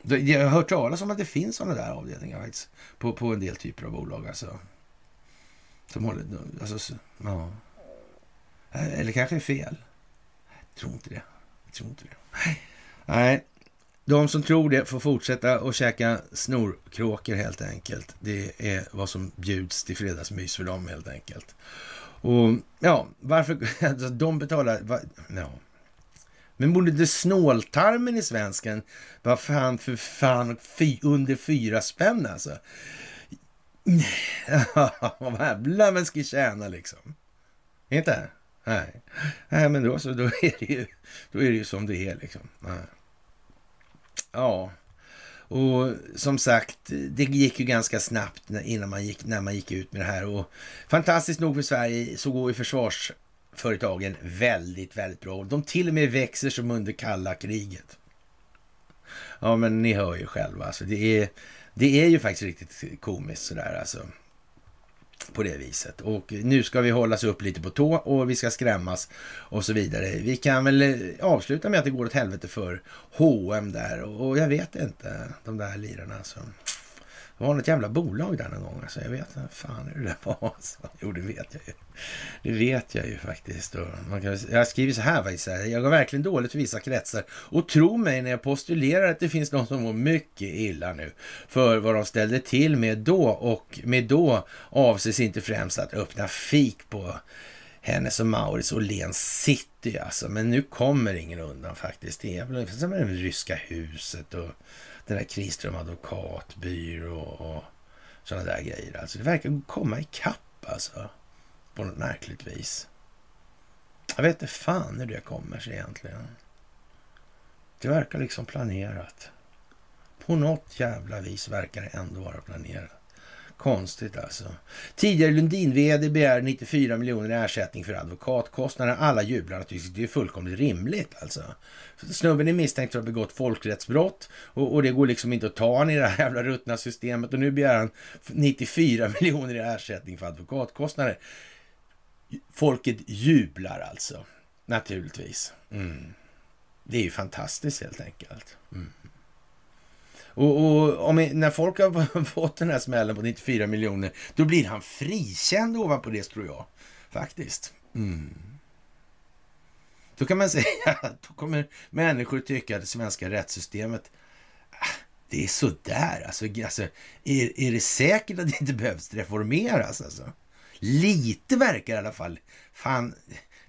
Jag 0.02 0.44
har 0.44 0.50
hört 0.50 0.70
talas 0.70 1.02
om 1.02 1.12
att 1.12 1.18
det 1.18 1.26
finns 1.26 1.56
sådana 1.56 1.76
där 1.76 1.92
avdelningar 1.92 2.40
faktiskt, 2.40 2.70
på, 2.98 3.14
på 3.14 3.34
en 3.34 3.40
del 3.40 3.56
typer 3.56 3.86
av 3.86 3.92
bolag. 3.92 4.28
Alltså. 4.28 4.60
Som 5.96 6.06
håller... 6.06 6.26
Alltså, 6.62 6.94
ja. 7.24 7.52
Eh, 8.72 9.00
eller 9.00 9.12
kanske 9.12 9.36
är 9.36 9.40
fel. 9.40 9.76
Jag 10.50 10.80
tror 10.80 10.94
inte 10.94 11.10
det. 11.10 11.22
Jag 11.66 11.74
tror 11.74 11.90
inte 11.90 12.04
det. 12.04 12.56
Nej. 13.06 13.46
De 14.06 14.28
som 14.28 14.44
tror 14.44 14.70
det 14.70 14.86
får 14.86 15.00
fortsätta 15.00 15.60
att 15.60 15.76
käka 15.76 16.22
snorkråkor 16.32 17.36
helt 17.36 17.62
enkelt. 17.62 18.16
Det 18.20 18.52
är 18.58 18.88
vad 18.92 19.10
som 19.10 19.32
bjuds 19.36 19.84
till 19.84 19.98
fredagsmys 19.98 20.56
för 20.56 20.64
dem 20.64 20.88
helt 20.88 21.08
enkelt. 21.08 21.56
Och 22.22 22.56
ja, 22.80 23.08
varför... 23.20 23.70
Alltså, 23.86 24.10
de 24.10 24.40
betalar... 24.40 24.82
Va, 24.82 25.00
ja. 25.36 25.50
Men 26.58 26.74
borde 26.74 26.92
inte 26.92 27.08
snåltarmen 27.08 28.18
i 28.18 28.22
svensken, 28.22 28.82
vara 29.24 29.38
fan 29.38 29.78
för 29.78 29.96
fan, 29.96 30.58
fy, 30.62 31.00
under 31.02 31.36
fyra 31.36 31.82
spänn 31.82 32.26
alltså. 32.26 32.58
Vad 35.20 35.40
jävlar 35.40 35.92
man 35.92 36.06
ska 36.06 36.24
tjäna 36.24 36.68
liksom. 36.68 37.16
Inte? 37.90 38.28
Nej. 38.64 39.02
Nej, 39.50 39.70
men 39.70 39.84
då 39.84 40.00
så, 40.00 40.14
då 40.14 40.24
är 40.24 40.60
det 40.60 40.70
ju, 40.70 40.86
då 41.32 41.40
är 41.40 41.50
det 41.50 41.58
ju 41.58 41.66
som 41.66 41.86
det 41.86 42.10
är 42.10 42.18
liksom. 42.22 42.42
Nej. 42.60 42.80
Ja, 44.32 44.72
och 45.48 45.94
som 46.16 46.38
sagt, 46.38 46.78
det 46.88 47.24
gick 47.24 47.60
ju 47.60 47.66
ganska 47.66 48.00
snabbt 48.00 48.44
innan 48.64 48.90
man 48.90 49.06
gick, 49.06 49.26
när 49.26 49.42
man 49.42 49.56
gick 49.56 49.72
ut 49.72 49.92
med 49.92 50.02
det 50.02 50.06
här. 50.06 50.26
Och 50.26 50.52
fantastiskt 50.88 51.40
nog 51.40 51.56
för 51.56 51.62
Sverige 51.62 52.18
så 52.18 52.32
går 52.32 52.50
ju 52.50 52.54
försvarsföretagen 52.54 54.16
väldigt, 54.22 54.98
väldigt 54.98 55.22
bra. 55.22 55.44
De 55.44 55.64
till 55.64 55.88
och 55.88 55.94
med 55.94 56.12
växer 56.12 56.50
som 56.50 56.72
under 56.72 56.92
kalla 56.92 57.36
kriget. 57.36 57.98
Ja, 59.40 59.56
men 59.56 59.82
ni 59.82 59.94
hör 59.94 60.16
ju 60.16 60.26
själva. 60.26 60.66
Alltså, 60.66 60.86
det 60.86 61.20
är 61.20 61.30
det 61.78 62.04
är 62.04 62.08
ju 62.08 62.20
faktiskt 62.20 62.42
riktigt 62.42 63.02
komiskt 63.02 63.42
sådär 63.42 63.78
alltså. 63.80 64.00
på 65.34 65.44
det 65.44 65.58
viset. 65.58 66.02
Och 66.02 66.32
nu 66.32 66.64
ska 66.64 66.82
vi 66.82 66.90
hållas 66.90 67.24
upp 67.24 67.42
lite 67.42 67.62
på 67.62 67.70
tå 67.70 67.96
och 67.96 68.30
vi 68.30 68.36
ska 68.36 68.52
skrämmas 68.52 69.10
och 69.28 69.66
så 69.66 69.74
vidare. 69.74 70.16
Vi 70.16 70.38
kan 70.38 70.64
väl 70.64 70.82
eh, 70.82 70.96
avsluta 71.22 71.70
med 71.70 71.80
att 71.80 71.86
det 71.86 71.92
går 71.92 72.06
åt 72.06 72.14
helvete 72.14 72.48
för 72.48 72.82
H&M 73.12 73.72
där 73.72 74.02
och 74.02 74.38
jag 74.38 74.48
vet 74.48 74.76
inte, 74.76 75.34
de 75.44 75.58
där 75.58 75.78
lirarna 75.78 76.18
alltså. 76.18 76.40
Det 77.38 77.44
var 77.44 77.54
något 77.54 77.68
jävla 77.68 77.90
bolag 77.90 78.38
där 78.38 78.50
någon 78.50 78.64
gång. 78.64 78.80
Alltså, 78.84 79.02
jag 79.02 79.10
vet 79.10 79.28
inte 79.38 79.56
fan 79.56 79.92
hur 79.96 80.02
det 80.02 80.08
där 80.08 80.16
var. 80.24 80.52
Alltså. 80.56 80.80
Jo, 81.00 81.12
det 81.12 81.22
vet 81.22 81.48
jag 81.52 81.62
ju. 81.68 81.74
Det 82.44 82.52
vet 82.52 82.96
jag 82.96 83.08
ju 83.08 83.18
faktiskt. 83.18 83.76
Och 83.76 83.88
man 84.10 84.22
kan, 84.22 84.38
jag 84.52 84.68
skriver 84.68 84.94
så 84.94 85.02
här 85.02 85.24
faktiskt. 85.24 85.48
Jag 85.48 85.82
går 85.82 85.90
verkligen 85.90 86.24
dåligt 86.24 86.52
för 86.52 86.60
vissa 86.60 86.80
kretsar. 86.80 87.24
Och 87.30 87.70
tro 87.70 87.98
mig 87.98 88.22
när 88.22 88.30
jag 88.30 88.42
postulerar 88.42 89.12
att 89.12 89.20
det 89.20 89.30
finns 89.30 89.52
någon 89.52 89.68
som 89.68 89.82
mår 89.82 89.94
mycket 89.94 90.48
illa 90.48 90.94
nu. 90.94 91.12
För 91.48 91.78
vad 91.78 91.96
de 91.96 92.06
ställde 92.06 92.40
till 92.40 92.76
med 92.76 92.98
då. 92.98 93.24
Och 93.28 93.80
med 93.84 94.04
då 94.04 94.48
avses 94.70 95.20
inte 95.20 95.42
främst 95.42 95.80
att 95.80 95.94
öppna 95.94 96.28
fik 96.28 96.90
på 96.90 97.16
hennes 97.82 98.20
och 98.20 98.28
Maurits 98.28 98.72
Åhléns 98.72 99.42
city 99.44 99.98
alltså. 99.98 100.30
Men 100.30 100.50
nu 100.50 100.62
kommer 100.62 101.14
ingen 101.14 101.40
undan 101.40 101.76
faktiskt. 101.76 102.22
Det 102.22 102.38
är 102.38 102.46
väl 102.46 102.70
som 102.70 102.90
det 102.90 103.04
ryska 103.04 103.56
huset 103.56 104.34
och 104.34 104.50
den 105.06 105.18
där 105.18 105.24
Kriström 105.24 105.76
advokatbyrå 105.76 107.20
och 107.20 107.64
sådana 108.24 108.46
där 108.46 108.62
grejer. 108.62 108.98
Alltså 108.98 109.18
det 109.18 109.24
verkar 109.24 109.62
komma 109.68 110.00
ikapp 110.00 110.66
alltså. 110.68 111.10
På 111.74 111.84
något 111.84 111.98
märkligt 111.98 112.48
vis. 112.48 112.88
Jag 114.16 114.24
vet 114.24 114.36
inte 114.36 114.48
fan 114.48 115.00
hur 115.00 115.06
det 115.06 115.20
kommer 115.20 115.60
sig 115.60 115.74
egentligen. 115.74 116.28
Det 117.80 117.88
verkar 117.88 118.20
liksom 118.20 118.46
planerat. 118.46 119.30
På 120.26 120.36
något 120.36 120.80
jävla 120.80 121.22
vis 121.22 121.50
verkar 121.50 121.82
det 121.82 121.88
ändå 121.88 122.22
vara 122.22 122.42
planerat. 122.42 123.05
Konstigt 123.58 124.18
alltså. 124.18 124.44
Tidigare 124.96 125.32
Lundin-VD 125.32 126.10
begär 126.10 126.42
94 126.42 126.98
miljoner 126.98 127.30
i 127.30 127.34
ersättning 127.34 127.84
för 127.84 127.94
advokatkostnader. 127.94 128.96
Alla 129.00 129.24
jublar 129.24 129.58
naturligtvis. 129.58 129.94
Det 129.94 130.04
är 130.04 130.08
fullkomligt 130.08 130.60
rimligt 130.60 131.16
alltså. 131.22 131.44
Snubben 132.12 132.48
är 132.48 132.54
misstänkt 132.54 132.92
för 132.92 133.00
att 133.00 133.06
ha 133.06 133.12
begått 133.12 133.32
folkrättsbrott 133.32 134.30
och, 134.34 134.74
och, 134.74 134.84
det 134.84 134.92
går 134.92 135.08
liksom 135.08 135.34
inte 135.34 135.46
att 135.46 135.56
ta 135.56 135.78
han 135.78 135.90
i 135.90 135.96
det 135.96 136.08
här 136.08 136.26
jävla 136.26 136.44
ruttna 136.44 136.78
systemet 136.78 137.34
och 137.34 137.40
nu 137.40 137.52
begär 137.52 137.78
han 137.78 137.90
94 138.28 139.12
miljoner 139.22 139.56
i 139.56 139.60
ersättning 139.60 140.18
för 140.18 140.26
advokatkostnader. 140.26 141.20
Folket 142.54 142.98
jublar 143.08 143.80
alltså, 143.80 144.26
naturligtvis. 144.66 145.54
Mm. 145.72 146.14
Det 146.84 146.98
är 146.98 147.04
ju 147.04 147.12
fantastiskt 147.12 147.82
helt 147.82 148.02
enkelt. 148.02 148.58
Mm. 148.72 148.92
Och, 150.36 150.66
och 150.66 151.10
om, 151.10 151.16
när 151.16 151.52
folk 151.52 151.80
har 151.80 152.24
fått 152.26 152.58
den 152.58 152.70
här 152.70 152.80
smällen 152.80 153.16
på 153.16 153.22
94 153.22 153.68
miljoner, 153.68 154.12
då 154.36 154.46
blir 154.46 154.66
han 154.66 154.82
frikänd 154.82 155.78
ovanpå 155.78 156.10
det, 156.10 156.24
tror 156.24 156.46
jag. 156.46 156.66
Faktiskt. 157.10 157.74
Mm. 157.96 158.36
Då 160.18 160.26
kan 160.26 160.38
man 160.38 160.50
säga 160.50 160.66
att 161.02 161.22
då 161.28 161.34
kommer 161.34 161.68
människor 161.90 162.40
tycka 162.40 162.76
att 162.76 162.82
det 162.82 162.88
svenska 162.88 163.30
rättssystemet, 163.30 164.12
ah, 164.72 164.86
det 165.30 165.44
är 165.44 165.48
sådär. 165.48 166.24
Alltså, 166.26 166.46
alltså, 166.64 166.84
är, 167.24 167.60
är 167.60 167.72
det 167.72 167.80
säkert 167.80 168.40
att 168.40 168.48
det 168.48 168.62
inte 168.62 168.74
behövs 168.74 169.14
reformeras? 169.14 170.02
Alltså? 170.02 170.32
Lite 170.80 171.56
verkar 171.58 171.96
i 171.96 171.98
alla 171.98 172.12
fall. 172.12 172.40
Fan, 172.74 173.16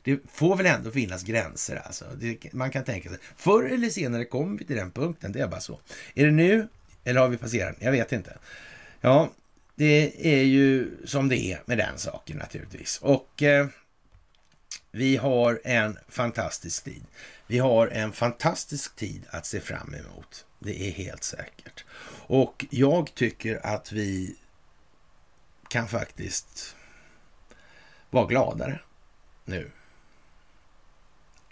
det 0.06 0.20
får 0.32 0.56
väl 0.56 0.66
ändå 0.66 0.90
finnas 0.90 1.22
gränser 1.22 1.82
alltså. 1.86 2.04
Det, 2.20 2.52
man 2.52 2.70
kan 2.70 2.84
tänka 2.84 3.08
sig. 3.08 3.18
Förr 3.36 3.64
eller 3.64 3.90
senare 3.90 4.24
kommer 4.24 4.58
vi 4.58 4.64
till 4.64 4.76
den 4.76 4.90
punkten, 4.90 5.32
det 5.32 5.40
är 5.40 5.48
bara 5.48 5.60
så. 5.60 5.80
Är 6.14 6.24
det 6.24 6.32
nu 6.32 6.68
eller 7.04 7.20
har 7.20 7.28
vi 7.28 7.36
passerat? 7.36 7.76
Jag 7.78 7.92
vet 7.92 8.12
inte. 8.12 8.38
Ja, 9.00 9.30
det 9.74 10.12
är 10.36 10.42
ju 10.42 10.96
som 11.04 11.28
det 11.28 11.36
är 11.36 11.62
med 11.64 11.78
den 11.78 11.98
saken 11.98 12.36
naturligtvis. 12.36 12.98
Och 13.02 13.42
eh, 13.42 13.66
vi 14.90 15.16
har 15.16 15.60
en 15.64 15.98
fantastisk 16.08 16.84
tid. 16.84 17.04
Vi 17.46 17.58
har 17.58 17.86
en 17.86 18.12
fantastisk 18.12 18.96
tid 18.96 19.22
att 19.30 19.46
se 19.46 19.60
fram 19.60 19.94
emot. 19.94 20.46
Det 20.58 20.88
är 20.88 20.90
helt 20.90 21.24
säkert. 21.24 21.84
Och 22.26 22.66
jag 22.70 23.14
tycker 23.14 23.66
att 23.66 23.92
vi 23.92 24.36
kan 25.68 25.88
faktiskt 25.88 26.76
vara 28.10 28.26
gladare 28.26 28.80
nu 29.44 29.70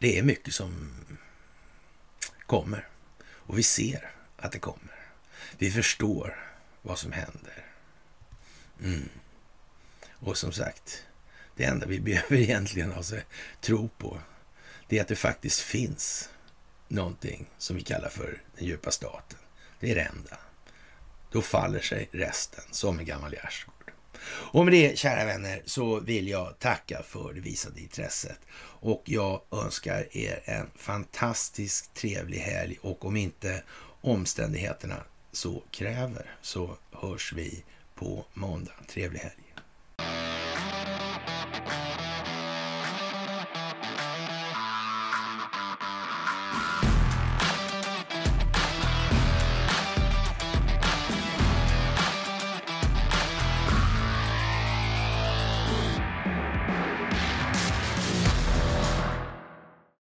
det 0.05 0.19
är 0.19 0.23
mycket 0.23 0.55
som 0.55 0.91
kommer 2.47 2.89
och 3.27 3.59
vi 3.59 3.63
ser 3.63 4.11
att 4.37 4.53
det 4.53 4.59
kommer. 4.59 5.09
Vi 5.59 5.71
förstår 5.71 6.55
vad 6.83 6.99
som 6.99 7.13
händer. 7.13 7.67
Mm. 8.83 9.09
Och 10.13 10.39
som 10.39 10.53
sagt, 10.53 11.05
det 11.57 11.65
enda 11.65 11.87
vi 11.87 12.01
behöver 12.11 12.37
egentligen 12.37 12.93
alltså 12.93 13.17
tro 13.61 13.89
på, 13.89 14.21
det 14.89 14.99
är 14.99 15.03
att 15.03 15.09
det 15.09 15.17
faktiskt 15.17 15.61
finns 15.61 16.31
någonting 16.89 17.47
som 17.59 17.77
vi 17.77 17.83
kallar 17.83 18.09
för 18.09 18.43
den 18.57 18.67
djupa 18.67 18.91
staten. 18.91 19.39
Det 19.81 19.91
är 19.91 19.95
det 19.95 20.03
enda. 20.03 20.39
Då 21.31 21.43
faller 21.43 21.81
sig 21.81 22.09
resten 22.13 22.65
som 22.71 22.99
en 22.99 23.05
gammal 23.05 23.33
gärdsgård. 23.33 23.74
Och 24.27 24.65
med 24.65 24.75
det, 24.75 24.99
kära 24.99 25.25
vänner, 25.25 25.63
så 25.65 26.01
vill 26.01 26.29
jag 26.29 26.59
tacka 26.59 27.03
för 27.03 27.33
det 27.33 27.41
visade 27.41 27.81
intresset. 27.81 28.39
Och 28.81 29.03
jag 29.05 29.41
önskar 29.51 30.17
er 30.17 30.43
en 30.45 30.71
fantastiskt 30.77 31.95
trevlig 31.95 32.39
helg 32.39 32.79
och 32.81 33.05
om 33.05 33.17
inte 33.17 33.63
omständigheterna 34.01 35.05
så 35.33 35.63
kräver 35.71 36.37
så 36.43 36.77
hörs 36.91 37.33
vi 37.33 37.65
på 37.95 38.25
måndag. 38.35 38.73
Trevlig 38.89 39.21
helg! 39.21 39.44